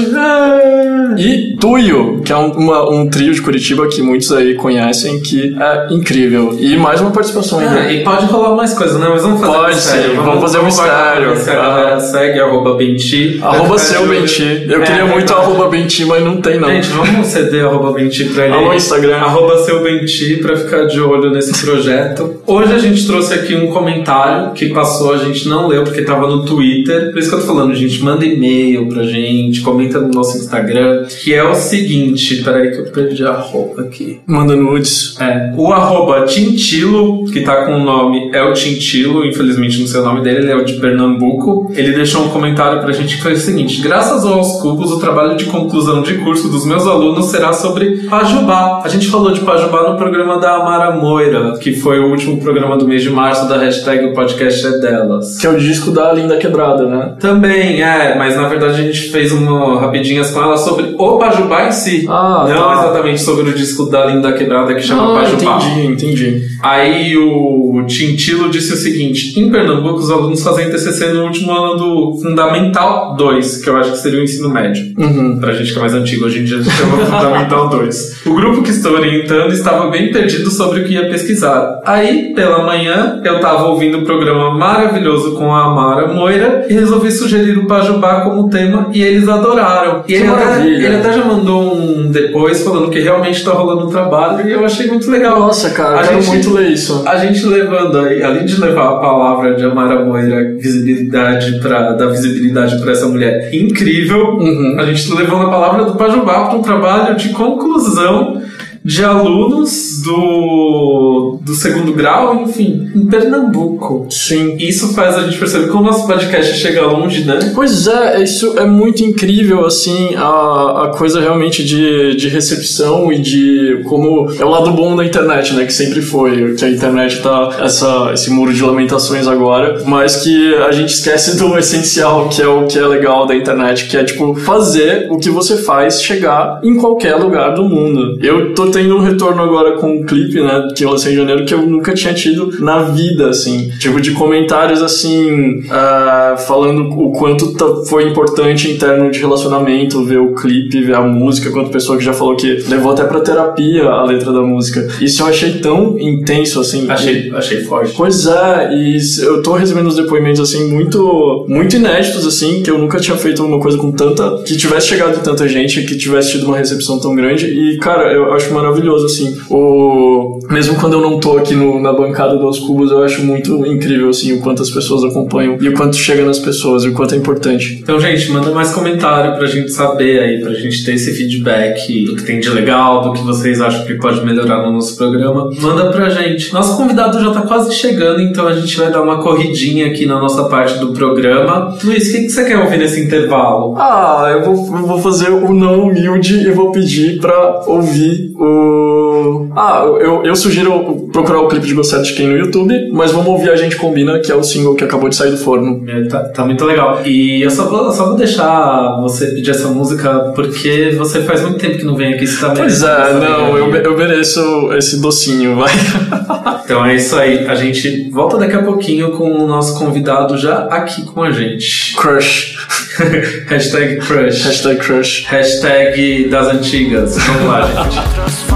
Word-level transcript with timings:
e 1.17 1.57
Tuyo, 1.59 2.21
que 2.25 2.33
é 2.33 2.37
um, 2.37 2.51
uma- 2.53 2.91
um 2.91 3.09
trio 3.09 3.33
de 3.33 3.41
Curitiba 3.43 3.87
que 3.89 4.03
muitos 4.03 4.31
aí 4.33 4.55
conhecem, 4.55 5.21
que 5.21 5.57
é 5.59 5.87
incrível. 5.93 6.57
E 6.59 6.77
mais 6.77 7.01
uma 7.01 7.11
participação 7.11 7.59
ainda. 7.59 7.81
Ah, 7.81 7.93
e 7.93 8.05
pode 8.05 8.27
rolar 8.27 8.55
mais 8.57 8.75
coisas, 8.75 8.99
né? 9.01 9.07
Mas 9.11 9.23
vamos 9.23 9.41
fazer 9.41 9.53
Pode 9.53 9.75
mistério. 9.75 10.11
sim, 10.11 10.17
vamos 10.17 10.41
fazer 10.41 10.59
um 10.59 10.65
mistério. 10.65 12.01
segue, 12.01 12.41
arroba 12.41 12.75
Benti. 12.77 13.41
Arroba 13.43 13.79
seu. 13.79 14.07
Benti. 14.07 14.67
Eu 14.69 14.83
É, 14.83 14.85
queria 14.87 15.05
muito 15.05 15.27
verdade. 15.27 15.41
arroba 15.41 15.69
Benti, 15.69 16.05
mas 16.05 16.25
não 16.25 16.41
tem 16.41 16.59
não. 16.61 16.69
Gente, 16.69 16.89
vamos 16.91 17.27
ceder 17.27 17.65
arroba 17.65 17.93
Benti 17.93 18.25
pra 18.27 18.45
ele. 18.45 18.55
Alô. 18.55 18.75
Instagram. 18.75 19.17
Arroba 19.17 19.59
seu 19.65 19.83
Benti 19.83 20.08
pra 20.43 20.57
ficar 20.57 20.87
de 20.87 21.01
olho 21.01 21.31
nesse 21.31 21.65
projeto. 21.65 22.43
Hoje 22.47 22.73
a 22.73 22.79
gente 22.79 23.07
trouxe 23.07 23.35
aqui 23.35 23.55
um 23.55 23.69
comentário 23.69 24.53
que 24.53 24.71
passou, 24.71 25.13
a 25.13 25.19
gente 25.19 25.49
não 25.49 25.69
leu 25.69 25.85
porque 25.85 26.03
tava 26.03 26.27
no 26.27 26.45
Twitter. 26.45 27.11
Por 27.11 27.19
isso 27.19 27.29
que 27.29 27.35
eu 27.35 27.41
tô 27.41 27.47
falando, 27.47 27.75
gente, 27.75 28.03
manda 28.03 28.25
e-mail 28.25 28.87
pra 28.89 29.03
gente, 29.05 29.61
comenta 29.61 30.01
no 30.01 30.09
nosso 30.09 30.39
Instagram, 30.39 31.07
que 31.23 31.35
é 31.35 31.45
o 31.45 31.55
seguinte, 31.55 32.43
peraí 32.43 32.71
que 32.71 32.79
eu 32.79 32.85
perdi 32.87 33.25
a 33.25 33.33
roupa 33.33 33.83
aqui. 33.83 34.21
Manda 34.27 34.57
nudes. 34.57 35.17
É, 35.21 35.53
o 35.57 35.73
arroba 35.73 36.25
Tintilo, 36.25 37.25
que 37.27 37.41
tá 37.41 37.65
com 37.65 37.77
o 37.77 37.85
nome 37.85 38.31
é 38.33 38.43
o 38.43 38.53
Tintilo, 38.53 39.27
infelizmente 39.27 39.81
não 39.81 39.87
sei 39.87 40.01
o 40.01 40.05
nome 40.05 40.23
dele, 40.23 40.39
ele 40.39 40.53
é 40.53 40.57
o 40.57 40.65
de 40.65 40.75
Pernambuco. 40.75 41.71
Ele 41.75 41.93
deixou 41.93 42.25
um 42.25 42.29
comentário 42.29 42.81
pra 42.81 42.93
gente 42.93 43.17
que 43.17 43.23
foi 43.23 43.33
o 43.35 43.39
seguinte: 43.39 43.81
graças 43.83 44.25
aos 44.25 44.61
cubos, 44.61 44.91
o 44.91 44.99
trabalho 44.99 45.37
de 45.37 45.45
conclusão 45.47 46.03
de 46.03 46.15
curso 46.19 46.49
dos 46.49 46.65
meus 46.65 46.87
alunos 46.87 47.27
será 47.27 47.53
sobre 47.53 48.09
Pajubá. 48.09 48.83
A 48.85 48.89
gente 48.89 49.09
falou 49.09 49.33
de 49.33 49.41
Pajubá 49.41 49.91
no 49.91 49.98
programa 49.99 50.39
da 50.39 50.57
Amara 50.57 50.93
Moira, 50.97 51.59
que 51.59 51.73
foi 51.75 51.99
o 51.99 52.07
último 52.11 52.41
programa 52.41 52.77
do 52.77 52.87
mês 52.87 53.03
de 53.03 53.11
março 53.11 53.49
da 53.49 53.59
hashtag 53.59 54.07
O 54.07 54.15
Podcast 54.15 54.67
é 54.67 54.71
Delas. 54.79 55.39
Que 55.39 55.47
é 55.47 55.51
o 55.51 55.59
disco 55.59 55.91
da 55.91 56.13
Linda 56.13 56.37
Quebrada, 56.37 56.87
né? 56.87 57.15
Também, 57.21 57.83
é, 57.83 58.17
mas 58.17 58.37
na 58.37 58.49
verdade 58.49 58.81
a 58.81 58.85
gente 58.85 59.11
fez 59.11 59.33
uma 59.33 59.81
rapidinhas 59.81 60.31
com 60.31 60.41
ela 60.43 60.57
sobre 60.57 60.95
o 60.97 61.19
Pajubá 61.19 61.67
em 61.69 61.73
si. 61.73 62.07
Ah, 62.09 62.47
não 62.49 62.69
tá. 62.69 62.73
exatamente 62.85 63.21
sobre 63.21 63.51
o 63.51 63.55
disco 63.55 63.87
da 63.91 64.07
Linda 64.07 64.33
Quebrada 64.33 64.75
que 64.75 64.81
chama 64.83 65.13
Ah, 65.13 65.21
Pajubá. 65.21 65.59
entendi, 65.59 65.87
entendi. 66.07 66.43
Aí 66.63 67.17
o 67.17 67.85
Tintilo 67.87 68.49
disse 68.51 68.73
o 68.73 68.77
seguinte: 68.77 69.39
em 69.39 69.51
Pernambuco, 69.51 69.99
os 69.99 70.11
alunos 70.11 70.43
fazem 70.43 70.71
TCC 70.71 71.13
no 71.13 71.25
último 71.25 71.53
ano 71.53 71.77
do 71.77 72.19
Fundamental 72.23 73.17
2, 73.17 73.63
que 73.65 73.71
eu 73.71 73.77
acho 73.77 73.93
que 73.93 73.99
seria 73.99 74.21
o 74.21 74.23
ensino 74.23 74.49
médio. 74.49 74.83
Uhum. 74.99 75.39
Pra 75.41 75.53
gente 75.53 75.73
que 75.73 75.79
é 75.79 75.81
mais 75.81 75.95
antigo, 75.95 76.25
hoje 76.27 76.41
em 76.41 76.45
dia 76.45 76.59
a 76.59 76.63
gente 76.63 76.75
chama 76.77 76.97
Fundamental 77.05 77.69
2. 77.69 78.27
O 78.27 78.35
grupo 78.35 78.63
que 78.63 78.71
estou 78.71 78.93
orientando 78.93 79.53
estava 79.53 79.88
bem 79.91 80.13
perdido 80.13 80.51
sobre 80.51 80.81
o 80.81 80.85
que 80.85 80.95
ia 80.95 81.09
pesquisar. 81.09 81.81
Aí, 81.85 82.33
pela 82.35 82.65
manhã, 82.65 83.21
eu 83.25 83.41
tava 83.41 83.67
ouvindo 83.69 83.99
um 83.99 84.05
programa 84.05 84.57
maravilhoso 84.57 85.35
com 85.35 85.55
a 85.55 85.67
Amara 85.67 86.07
Moira 86.09 86.67
e 86.69 86.73
resolvi 86.75 87.11
sugerir 87.11 87.59
o 87.59 87.67
Pajubá 87.67 88.23
como 88.23 88.49
tema 88.51 88.89
e 88.93 89.03
eles 89.03 89.29
adoraram. 89.29 90.01
E 90.01 90.03
Que 90.09 90.15
ele 90.15 90.29
até, 90.29 90.45
maravilha. 90.45 90.87
ele 90.87 90.97
até 90.97 91.13
já 91.13 91.25
mandou 91.25 91.75
um 91.77 92.11
depois 92.11 92.63
falando 92.63 92.91
que 92.91 93.01
realmente 93.01 93.45
tá 93.45 93.53
rolando 93.53 93.87
um 93.87 93.91
trabalho 93.91 94.47
e 94.49 94.53
eu 94.53 94.65
achei 94.65 94.87
muito 94.87 95.11
legal. 95.11 95.39
Nossa, 95.41 95.71
cara, 95.71 96.01
A 96.01 96.03
gente- 96.05 96.27
muito 96.29 96.53
ler 96.53 96.69
isso. 96.71 97.03
A 97.07 97.17
gente 97.17 97.45
levando 97.47 97.99
aí, 97.99 98.23
além 98.23 98.45
de 98.45 98.61
levar 98.61 98.89
a 98.89 98.97
palavra 98.97 99.55
de 99.55 99.65
Amara 99.65 100.05
Moira, 100.05 100.55
visibilidade 100.59 101.59
para 101.61 101.93
dar 101.93 102.07
visibilidade 102.07 102.79
para 102.81 102.93
essa 102.93 103.07
mulher 103.07 103.51
incrível, 103.53 104.39
Uhum. 104.39 104.77
a 104.79 104.85
gente 104.85 105.09
tá 105.09 105.15
levando 105.19 105.47
a 105.47 105.51
palavra 105.51 105.85
do 105.85 105.95
Pajubá 105.97 106.47
para 106.47 106.59
um 106.59 106.63
trabalho 106.63 107.17
de 107.17 107.29
conclusão 107.31 108.41
de 108.89 109.05
alunos 109.05 110.01
do, 110.03 111.39
do 111.43 111.53
segundo 111.53 111.93
grau, 111.93 112.43
enfim, 112.43 112.91
em 112.97 113.05
Pernambuco. 113.05 114.07
Sim. 114.09 114.57
Isso 114.59 114.95
faz 114.95 115.15
a 115.15 115.25
gente 115.25 115.37
perceber 115.37 115.67
como 115.67 115.83
o 115.83 115.87
nosso 115.89 116.07
podcast 116.07 116.57
chega 116.57 116.87
longe, 116.87 117.23
né? 117.25 117.53
Pois 117.55 117.87
é, 117.87 118.23
isso 118.23 118.59
é 118.59 118.65
muito 118.65 119.05
incrível, 119.05 119.67
assim, 119.67 120.15
a, 120.17 120.85
a 120.85 120.95
coisa 120.97 121.21
realmente 121.21 121.63
de, 121.63 122.17
de 122.17 122.29
recepção 122.31 123.13
e 123.13 123.19
de 123.19 123.83
como 123.85 124.33
é 124.33 124.43
o 124.43 124.49
lado 124.49 124.71
bom 124.71 124.97
da 124.97 125.05
internet, 125.05 125.53
né, 125.53 125.67
que 125.67 125.75
sempre 125.75 126.01
foi, 126.01 126.55
que 126.55 126.65
a 126.65 126.71
internet 126.71 127.21
tá 127.21 127.59
essa, 127.61 128.13
esse 128.15 128.31
muro 128.31 128.55
de 128.55 128.63
lamentações 128.63 129.27
agora, 129.27 129.83
mas 129.85 130.17
que 130.17 130.55
a 130.55 130.73
gente 130.73 130.95
esquece 130.95 131.37
do 131.37 131.59
essencial, 131.59 132.31
que 132.31 132.41
é 132.41 132.49
o 132.49 132.67
que 132.67 132.79
é 132.79 132.87
legal 132.87 133.27
da 133.27 133.37
internet, 133.37 133.87
que 133.87 133.99
é, 133.99 134.05
tipo, 134.05 134.35
fazer 134.35 135.09
o 135.11 135.19
que 135.19 135.29
você 135.29 135.59
faz 135.59 136.03
chegar 136.03 136.59
em 136.65 136.79
qualquer 136.79 137.17
lugar 137.17 137.55
do 137.55 137.65
mundo. 137.65 138.19
Eu 138.23 138.55
tô 138.55 138.78
tendo 138.79 138.97
um 138.97 139.01
retorno 139.01 139.43
agora 139.43 139.73
com 139.73 139.89
um 139.97 140.05
clipe, 140.05 140.41
né, 140.41 140.69
que 140.77 140.85
eu 140.85 140.91
lancei 140.91 141.13
em 141.13 141.17
janeiro, 141.17 141.45
que 141.45 141.53
eu 141.53 141.63
nunca 141.63 141.93
tinha 141.95 142.15
tido 142.15 142.49
na 142.61 142.83
vida, 142.83 143.29
assim, 143.29 143.71
tipo, 143.81 144.01
de 144.01 144.13
comentários, 144.13 144.81
assim, 144.81 145.65
ah, 145.69 146.37
falando 146.47 146.83
o 146.83 147.11
quanto 147.11 147.55
tá- 147.55 147.83
foi 147.89 148.09
importante 148.09 148.71
em 148.71 148.77
termos 148.79 149.11
de 149.11 149.19
relacionamento, 149.19 150.05
ver 150.05 150.19
o 150.19 150.33
clipe, 150.33 150.81
ver 150.83 150.95
a 150.95 151.01
música, 151.01 151.51
quanto 151.51 151.71
pessoa 151.71 151.99
que 151.99 152.05
já 152.05 152.13
falou 152.13 152.37
que 152.37 152.47
levou 152.69 152.93
até 152.93 153.03
pra 153.03 153.19
terapia 153.19 153.85
a 153.85 154.05
letra 154.05 154.33
da 154.33 154.43
música. 154.43 154.87
Isso 155.01 155.23
eu 155.23 155.27
achei 155.27 155.55
tão 155.55 155.99
intenso, 155.99 156.61
assim. 156.61 156.89
Achei, 156.89 157.33
achei 157.35 157.61
forte. 157.65 157.95
Pois 157.97 158.27
é, 158.27 158.71
e 158.75 158.97
eu 159.25 159.43
tô 159.43 159.55
recebendo 159.55 159.89
uns 159.89 159.97
depoimentos 159.97 160.41
assim 160.41 160.71
muito 160.73 161.45
muito 161.49 161.75
inéditos 161.75 162.25
assim, 162.27 162.63
que 162.63 162.71
eu 162.71 162.79
nunca 162.79 163.01
tinha 163.01 163.17
feito 163.17 163.43
uma 163.43 163.59
coisa 163.59 163.77
com 163.77 163.91
tanta 163.91 164.39
que 164.47 164.57
tivesse 164.57 164.87
chegado 164.89 165.19
em 165.19 165.23
tanta 165.23 165.49
gente, 165.49 165.83
que 165.83 165.97
tivesse 165.97 166.33
tido 166.33 166.47
uma 166.47 166.57
recepção 166.57 167.01
tão 167.01 167.15
grande 167.17 167.47
e 167.47 167.79
cara, 167.79 168.13
eu 168.13 168.33
acho 168.33 168.53
maravilhoso 168.55 168.68
assim. 169.05 169.37
O 169.51 170.18
mesmo 170.51 170.77
quando 170.77 170.95
eu 170.95 171.01
não 171.01 171.19
tô 171.21 171.37
aqui 171.39 171.55
no- 171.55 171.81
na 171.81 171.93
bancada 171.93 172.37
dos 172.37 172.59
cubos, 172.61 172.91
eu 172.91 173.03
acho 173.03 173.25
muito 173.25 173.65
incrível 173.67 174.09
assim 174.11 174.33
o 174.35 174.41
quanto 174.41 174.63
as 174.63 174.71
pessoas 174.71 175.05
acompanham 175.05 175.57
e 175.61 175.69
o 175.69 175.75
quanto 175.75 175.97
chega 175.97 176.25
nas 176.25 176.39
pessoas 176.39 176.85
e 176.85 176.89
o 176.89 176.93
quanto 176.93 177.15
é 177.15 177.19
importante. 177.19 177.79
Então, 177.83 177.99
gente, 178.01 178.31
manda 178.31 178.51
mais 178.51 178.73
comentário 178.73 179.37
pra 179.37 179.47
gente 179.47 179.71
saber 179.71 180.21
aí, 180.21 180.41
pra 180.41 180.53
gente 180.55 180.85
ter 180.85 180.95
esse 180.95 181.13
feedback 181.15 182.05
do 182.05 182.17
que 182.17 182.25
tem 182.25 182.41
de 182.41 182.49
legal, 182.51 183.03
do 183.03 183.13
que 183.13 183.23
vocês 183.23 183.61
acham 183.61 183.85
que 183.85 183.95
pode 183.95 184.25
melhorar 184.25 184.63
no 184.67 184.73
nosso 184.73 184.97
programa. 184.97 185.51
Manda 185.61 185.91
pra 185.91 186.09
gente. 186.09 186.53
Nosso 186.53 186.77
convidado 186.77 187.21
já 187.21 187.31
tá 187.31 187.43
quase 187.43 187.75
chegando, 187.75 188.21
então 188.21 188.47
a 188.47 188.53
gente 188.53 188.77
vai 188.77 188.91
dar 188.91 189.03
uma 189.03 189.23
corridinha 189.23 189.87
aqui 189.87 190.07
na 190.07 190.19
nossa 190.21 190.45
parte 190.45 190.79
do 190.79 190.93
programa. 190.93 191.77
Luiz, 191.85 192.09
o 192.09 192.13
que, 192.13 192.23
que 192.25 192.29
você 192.31 192.45
quer 192.45 192.59
ouvir 192.59 192.79
nesse 192.79 193.01
intervalo? 193.01 193.75
Ah, 193.77 194.29
eu 194.33 194.43
vou, 194.45 194.77
eu 194.79 194.87
vou 194.87 194.99
fazer 194.99 195.31
o 195.31 195.53
não 195.53 195.81
humilde 195.89 196.35
e 196.47 196.51
vou 196.51 196.73
pedir 196.73 197.19
pra 197.21 197.63
ouvir 197.67 198.33
o. 198.37 199.49
Ah, 199.57 199.85
eu, 200.01 200.25
eu 200.29 200.37
sugiro 200.37 201.09
procurar 201.13 201.41
o 201.41 201.49
clipe 201.49 201.67
de 201.67 201.75
Gostar 201.75 202.03
de 202.03 202.13
Quem 202.15 202.27
no 202.27 202.37
YouTube, 202.37 202.75
mas 202.93 203.13
vamos 203.13 203.29
ouvir 203.29 203.51
A 203.51 203.57
Gente 203.57 203.77
Combina, 203.77 204.19
que 204.21 204.31
é 204.31 204.35
o 204.35 204.43
single 204.43 204.75
que 204.75 204.85
acabou 204.85 205.09
de 205.09 205.17
sair 205.17 205.31
do 205.31 205.39
forno. 205.39 205.85
É, 205.89 206.09
Tá, 206.09 206.21
tá 206.21 206.45
muito 206.45 206.65
legal. 206.65 207.01
E 207.05 207.43
eu 207.43 207.51
só 207.51 207.69
vou, 207.69 207.93
só 207.93 208.07
vou 208.07 208.17
deixar 208.17 208.99
você 209.03 209.27
pedir 209.27 209.51
essa 209.51 209.69
música 209.69 210.33
porque 210.35 210.95
você 210.97 211.23
faz 211.23 211.43
muito 211.43 211.59
tempo 211.59 211.79
que 211.79 211.85
não 211.85 211.97
vem 211.97 212.15
aqui. 212.15 212.27
Você 212.27 212.41
tá 212.41 212.53
Pois 212.55 212.83
é, 212.83 213.13
não, 213.15 213.59
eu, 213.59 213.75
eu 213.75 213.97
mereço 213.97 214.41
esse 214.73 215.01
docinho, 215.01 215.57
vai. 215.57 215.73
Então 216.69 216.85
é 216.85 216.97
isso 216.97 217.17
aí. 217.17 217.47
A 217.47 217.55
gente 217.55 218.11
volta 218.11 218.37
daqui 218.37 218.55
a 218.55 218.63
pouquinho 218.63 219.13
com 219.13 219.31
o 219.31 219.47
nosso 219.47 219.79
convidado 219.79 220.37
já 220.37 220.67
aqui 220.67 221.03
com 221.03 221.23
a 221.23 221.31
gente. 221.31 221.97
Crush. 221.97 222.59
Hashtag 223.49 223.97
crush. 224.07 224.45
Hashtag 224.45 224.79
crush. 224.79 225.25
Hashtag 225.29 226.29
das 226.29 226.49
antigas. 226.49 227.17
Vamos 227.17 227.45
lá, 227.47 227.63
gente. 227.63 228.39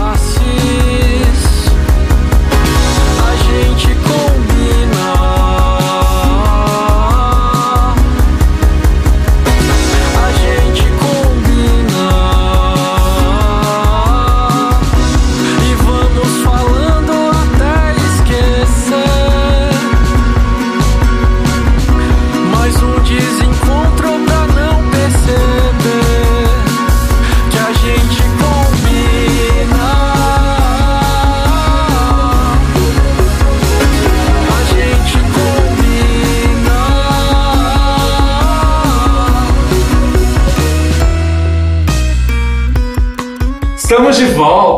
De 44.13 44.27
volta! 44.35 44.72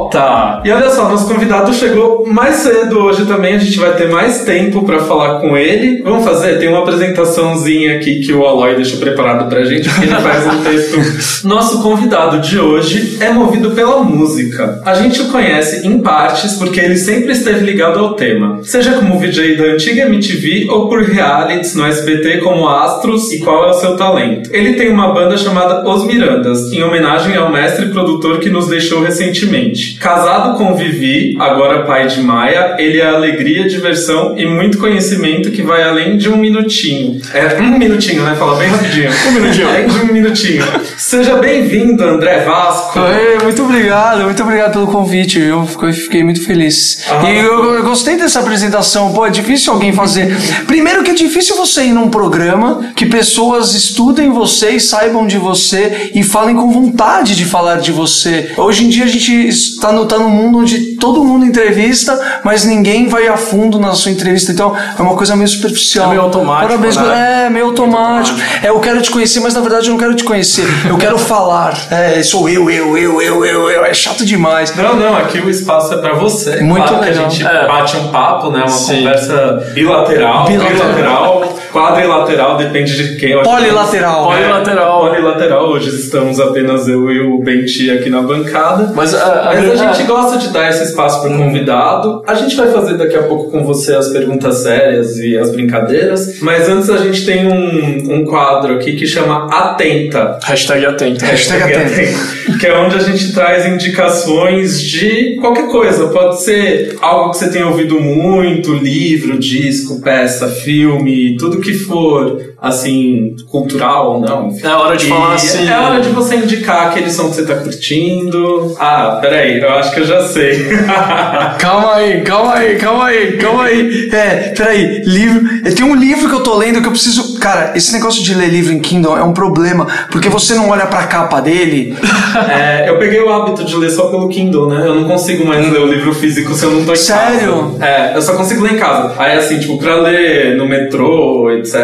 E 0.64 0.70
olha 0.70 0.90
só, 0.90 1.08
nosso 1.08 1.26
convidado 1.26 1.72
chegou 1.72 2.26
mais 2.26 2.56
cedo 2.56 2.98
hoje 2.98 3.24
também. 3.26 3.54
A 3.54 3.58
gente 3.58 3.78
vai 3.78 3.94
ter 3.94 4.08
mais 4.08 4.44
tempo 4.44 4.84
pra 4.84 5.00
falar 5.00 5.40
com 5.40 5.56
ele. 5.56 6.02
Vamos 6.02 6.24
fazer? 6.24 6.58
Tem 6.58 6.68
uma 6.68 6.80
apresentaçãozinha 6.80 7.96
aqui 7.96 8.20
que 8.20 8.32
o 8.32 8.46
Aloy 8.46 8.74
deixou 8.76 8.98
preparado 8.98 9.48
pra 9.48 9.64
gente, 9.64 9.88
porque 9.88 10.06
ele 10.06 10.16
faz 10.16 10.46
um 10.46 10.62
texto. 10.62 11.44
Nosso 11.46 11.82
convidado 11.82 12.40
de 12.40 12.58
hoje 12.58 13.18
é 13.20 13.30
movido 13.30 13.70
pela 13.72 14.02
música. 14.02 14.80
A 14.84 14.94
gente 14.94 15.22
o 15.22 15.28
conhece 15.30 15.86
em 15.86 16.00
partes 16.00 16.54
porque 16.54 16.80
ele 16.80 16.96
sempre 16.96 17.32
esteve 17.32 17.64
ligado 17.64 17.98
ao 17.98 18.14
tema, 18.14 18.60
seja 18.62 18.92
como 18.92 19.18
VJ 19.18 19.56
da 19.56 19.64
antiga 19.64 20.02
MTV 20.06 20.66
ou 20.70 20.88
por 20.88 21.02
realities 21.02 21.74
no 21.74 21.84
SBT 21.86 22.38
como 22.38 22.68
Astros 22.68 23.32
e 23.32 23.40
Qual 23.40 23.66
é 23.66 23.70
o 23.70 23.74
seu 23.74 23.96
talento. 23.96 24.50
Ele 24.52 24.74
tem 24.74 24.90
uma 24.90 25.12
banda 25.12 25.36
chamada 25.36 25.88
Os 25.88 26.04
Mirandas, 26.04 26.72
em 26.72 26.82
homenagem 26.82 27.36
ao 27.36 27.52
mestre 27.52 27.86
produtor 27.86 28.40
que 28.40 28.50
nos 28.50 28.68
deixou 28.68 29.02
recentemente. 29.02 29.93
Casado 30.00 30.56
com 30.58 30.74
Vivi, 30.76 31.36
agora 31.38 31.84
pai 31.84 32.06
de 32.06 32.20
Maia, 32.20 32.76
ele 32.78 33.00
é 33.00 33.06
alegria, 33.06 33.66
diversão 33.68 34.34
e 34.36 34.46
muito 34.46 34.78
conhecimento 34.78 35.50
que 35.50 35.62
vai 35.62 35.82
além 35.82 36.16
de 36.16 36.28
um 36.28 36.36
minutinho. 36.36 37.20
É 37.32 37.60
um 37.60 37.78
minutinho, 37.78 38.22
né? 38.22 38.34
Fala 38.34 38.58
bem 38.58 38.68
rapidinho. 38.68 39.10
Um 39.28 39.32
minutinho. 39.32 39.68
Além 39.74 39.86
de 39.88 39.98
um 40.00 40.12
minutinho. 40.12 40.64
Seja 40.96 41.36
bem-vindo, 41.36 42.02
André 42.04 42.40
Vasco. 42.44 42.98
Oi, 42.98 43.42
muito 43.44 43.62
obrigado, 43.62 44.22
muito 44.24 44.42
obrigado 44.42 44.72
pelo 44.72 44.86
convite. 44.86 45.38
Eu 45.40 45.66
fiquei- 45.66 46.22
muito 46.24 46.44
feliz. 46.44 47.04
Ah. 47.10 47.30
E 47.30 47.38
eu, 47.38 47.74
eu 47.74 47.82
gostei 47.82 48.16
dessa 48.16 48.40
apresentação. 48.40 49.12
Pô, 49.12 49.26
é 49.26 49.30
difícil 49.30 49.72
alguém 49.72 49.92
fazer. 49.92 50.34
Primeiro 50.66 51.02
que 51.02 51.10
é 51.10 51.14
difícil 51.14 51.56
você 51.56 51.84
ir 51.84 51.92
num 51.92 52.08
programa 52.10 52.92
que 52.96 53.06
pessoas 53.06 53.74
estudem 53.74 54.30
você 54.30 54.70
e 54.70 54.80
saibam 54.80 55.26
de 55.26 55.38
você 55.38 56.10
e 56.14 56.22
falem 56.22 56.56
com 56.56 56.70
vontade 56.70 57.34
de 57.36 57.44
falar 57.44 57.76
de 57.80 57.92
você. 57.92 58.52
Hoje 58.56 58.84
em 58.84 58.88
dia 58.88 59.04
a 59.04 59.08
gente 59.08 59.48
está 59.84 59.92
no, 59.92 60.06
tá 60.06 60.18
num 60.18 60.30
mundo 60.30 60.58
onde 60.60 60.96
todo 60.96 61.22
mundo 61.22 61.44
entrevista, 61.44 62.18
mas 62.42 62.64
ninguém 62.64 63.06
vai 63.06 63.28
a 63.28 63.36
fundo 63.36 63.78
na 63.78 63.92
sua 63.92 64.10
entrevista. 64.10 64.50
Então 64.50 64.74
é 64.98 65.02
uma 65.02 65.14
coisa 65.14 65.36
meio 65.36 65.48
superficial. 65.48 66.06
É 66.06 66.08
meio 66.10 66.22
automático, 66.22 66.68
Parabéns, 66.68 66.96
né? 66.96 67.44
é 67.46 67.50
meio 67.50 67.66
automático. 67.66 68.38
É, 68.62 68.68
eu 68.70 68.80
quero 68.80 69.02
te 69.02 69.10
conhecer, 69.10 69.40
mas 69.40 69.52
na 69.54 69.60
verdade 69.60 69.88
eu 69.88 69.92
não 69.92 69.98
quero 69.98 70.14
te 70.14 70.24
conhecer. 70.24 70.64
Eu 70.88 70.96
quero 70.96 71.18
falar. 71.18 71.74
É, 71.90 72.22
sou 72.22 72.48
eu, 72.48 72.70
eu, 72.70 72.96
eu, 72.96 73.20
eu, 73.20 73.44
eu, 73.44 73.70
eu. 73.70 73.84
É 73.84 73.92
chato 73.92 74.24
demais. 74.24 74.74
Não, 74.74 74.96
não, 74.96 75.16
aqui 75.16 75.38
o 75.38 75.50
espaço 75.50 75.92
é 75.92 75.98
pra 75.98 76.14
você. 76.14 76.60
Muito 76.62 76.86
claro 76.88 77.04
legal. 77.04 77.14
que 77.14 77.26
a 77.26 77.28
gente 77.28 77.46
É. 77.46 77.66
bate 77.68 77.96
um 77.98 78.08
papo, 78.08 78.50
né? 78.50 78.60
Uma 78.60 78.68
Sim. 78.68 78.98
conversa 78.98 79.62
bilateral, 79.74 80.46
Bilateral. 80.46 80.72
bilateral, 80.78 81.54
quadrilateral, 81.72 82.56
depende 82.56 82.96
de 82.96 83.16
quem. 83.16 83.34
Acho 83.34 83.42
que- 83.42 83.48
Polilateral. 83.56 84.24
Polilateral. 84.26 85.00
Polilateral. 85.10 85.68
Hoje 85.68 85.90
estamos 85.90 86.40
apenas 86.40 86.88
eu 86.88 87.10
e 87.10 87.20
o 87.20 87.38
Benti 87.42 87.90
aqui 87.90 88.08
na 88.08 88.22
bancada. 88.22 88.92
Mas 88.94 89.14
a, 89.14 89.50
a, 89.50 89.54
Mas 89.54 89.73
a 89.80 89.92
gente 89.92 90.06
gosta 90.06 90.38
de 90.38 90.48
dar 90.48 90.70
esse 90.70 90.84
espaço 90.84 91.20
para 91.20 91.34
o 91.34 91.36
convidado. 91.36 92.22
A 92.26 92.34
gente 92.34 92.56
vai 92.56 92.70
fazer 92.70 92.96
daqui 92.96 93.16
a 93.16 93.22
pouco 93.24 93.50
com 93.50 93.64
você 93.64 93.94
as 93.94 94.08
perguntas 94.08 94.58
sérias 94.58 95.18
e 95.18 95.36
as 95.36 95.50
brincadeiras. 95.50 96.40
Mas 96.40 96.68
antes 96.68 96.90
a 96.90 96.98
gente 96.98 97.24
tem 97.24 97.46
um, 97.46 98.14
um 98.14 98.24
quadro 98.24 98.74
aqui 98.74 98.94
que 98.96 99.06
chama 99.06 99.46
Atenta. 99.50 100.38
Hashtag 100.42 100.86
atento. 100.86 101.24
Hashtag 101.24 101.62
atenta. 101.62 102.58
Que 102.58 102.66
é 102.66 102.78
onde 102.78 102.96
a 102.96 103.00
gente 103.00 103.32
traz 103.32 103.66
indicações 103.66 104.80
de 104.80 105.36
qualquer 105.36 105.68
coisa. 105.68 106.08
Pode 106.08 106.42
ser 106.42 106.96
algo 107.00 107.30
que 107.30 107.38
você 107.38 107.50
tenha 107.50 107.66
ouvido 107.66 108.00
muito, 108.00 108.72
livro, 108.74 109.38
disco, 109.38 110.00
peça, 110.00 110.48
filme, 110.48 111.36
tudo 111.36 111.60
que 111.60 111.74
for, 111.74 112.53
assim, 112.64 113.36
cultural 113.50 114.14
ou 114.14 114.20
não. 114.20 114.48
enfim. 114.48 114.66
É 114.66 114.70
hora 114.74 114.96
de 114.96 115.06
E 115.06 115.08
falar 115.08 115.34
assim. 115.34 115.68
É 115.68 115.78
hora 115.78 116.00
de 116.00 116.08
você 116.10 116.36
indicar 116.36 116.88
aquele 116.88 117.10
som 117.10 117.28
que 117.28 117.36
você 117.36 117.44
tá 117.46 117.54
curtindo. 117.56 118.74
Ah, 118.78 119.18
peraí, 119.20 119.60
eu 119.60 119.70
acho 119.74 119.92
que 119.94 120.00
eu 120.00 120.06
já 120.06 120.22
sei. 120.22 120.64
Calma 121.58 121.94
aí, 121.94 122.20
calma 122.22 122.54
aí, 122.54 122.76
calma 122.76 123.06
aí, 123.06 123.32
calma 123.38 123.64
aí. 123.64 124.08
É, 124.12 124.52
peraí, 124.56 125.02
livro. 125.04 125.42
é, 125.64 125.70
Tem 125.70 125.84
um 125.84 125.94
livro 125.94 126.28
que 126.28 126.34
eu 126.34 126.42
tô 126.42 126.56
lendo 126.56 126.80
que 126.80 126.86
eu 126.86 126.90
preciso. 126.92 127.38
Cara, 127.38 127.72
esse 127.76 127.92
negócio 127.92 128.22
de 128.22 128.34
ler 128.34 128.48
livro 128.48 128.72
em 128.72 128.80
Kindle 128.80 129.16
é 129.16 129.22
um 129.22 129.32
problema, 129.32 129.86
porque 130.10 130.28
você 130.28 130.54
não 130.54 130.70
olha 130.70 130.86
pra 130.86 131.04
capa 131.06 131.40
dele. 131.40 131.96
É, 132.50 132.88
eu 132.88 132.98
peguei 132.98 133.20
o 133.20 133.32
hábito 133.32 133.64
de 133.64 133.76
ler 133.76 133.90
só 133.90 134.08
pelo 134.08 134.28
Kindle, 134.28 134.68
né? 134.68 134.86
Eu 134.86 134.96
não 134.96 135.04
consigo 135.04 135.46
mais 135.46 135.70
ler 135.70 135.80
o 135.80 135.86
livro 135.86 136.12
físico 136.12 136.52
se 136.52 136.64
eu 136.64 136.72
não 136.72 136.84
tô 136.84 136.92
em 136.92 136.96
Sério? 136.96 137.76
casa. 137.78 137.84
É, 137.84 138.16
eu 138.16 138.20
só 138.22 138.34
consigo 138.34 138.62
ler 138.62 138.72
em 138.74 138.76
casa. 138.76 139.14
Aí, 139.16 139.38
assim, 139.38 139.60
tipo, 139.60 139.78
pra 139.78 139.94
ler 139.96 140.56
no 140.56 140.66
metrô, 140.68 141.48
etc., 141.52 141.78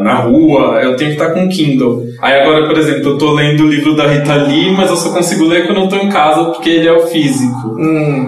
na 0.00 0.14
rua, 0.14 0.80
eu 0.82 0.96
tenho 0.96 1.10
que 1.14 1.22
estar 1.22 1.32
com 1.34 1.44
o 1.44 1.48
Kindle. 1.48 2.04
Aí 2.20 2.40
agora, 2.40 2.66
por 2.66 2.78
exemplo, 2.78 3.10
eu 3.10 3.18
tô 3.18 3.32
lendo 3.32 3.64
o 3.64 3.68
livro 3.68 3.94
da 3.96 4.06
Rita 4.06 4.34
Lee, 4.34 4.72
mas 4.76 4.88
eu 4.90 4.96
só 4.96 5.10
consigo 5.10 5.44
ler 5.44 5.66
quando 5.66 5.80
eu 5.82 5.88
tô 5.88 5.96
em 5.96 6.08
casa 6.08 6.44
porque 6.44 6.70
ele 6.70 6.88
é 6.88 6.92
o 6.92 7.06
físico. 7.08 7.76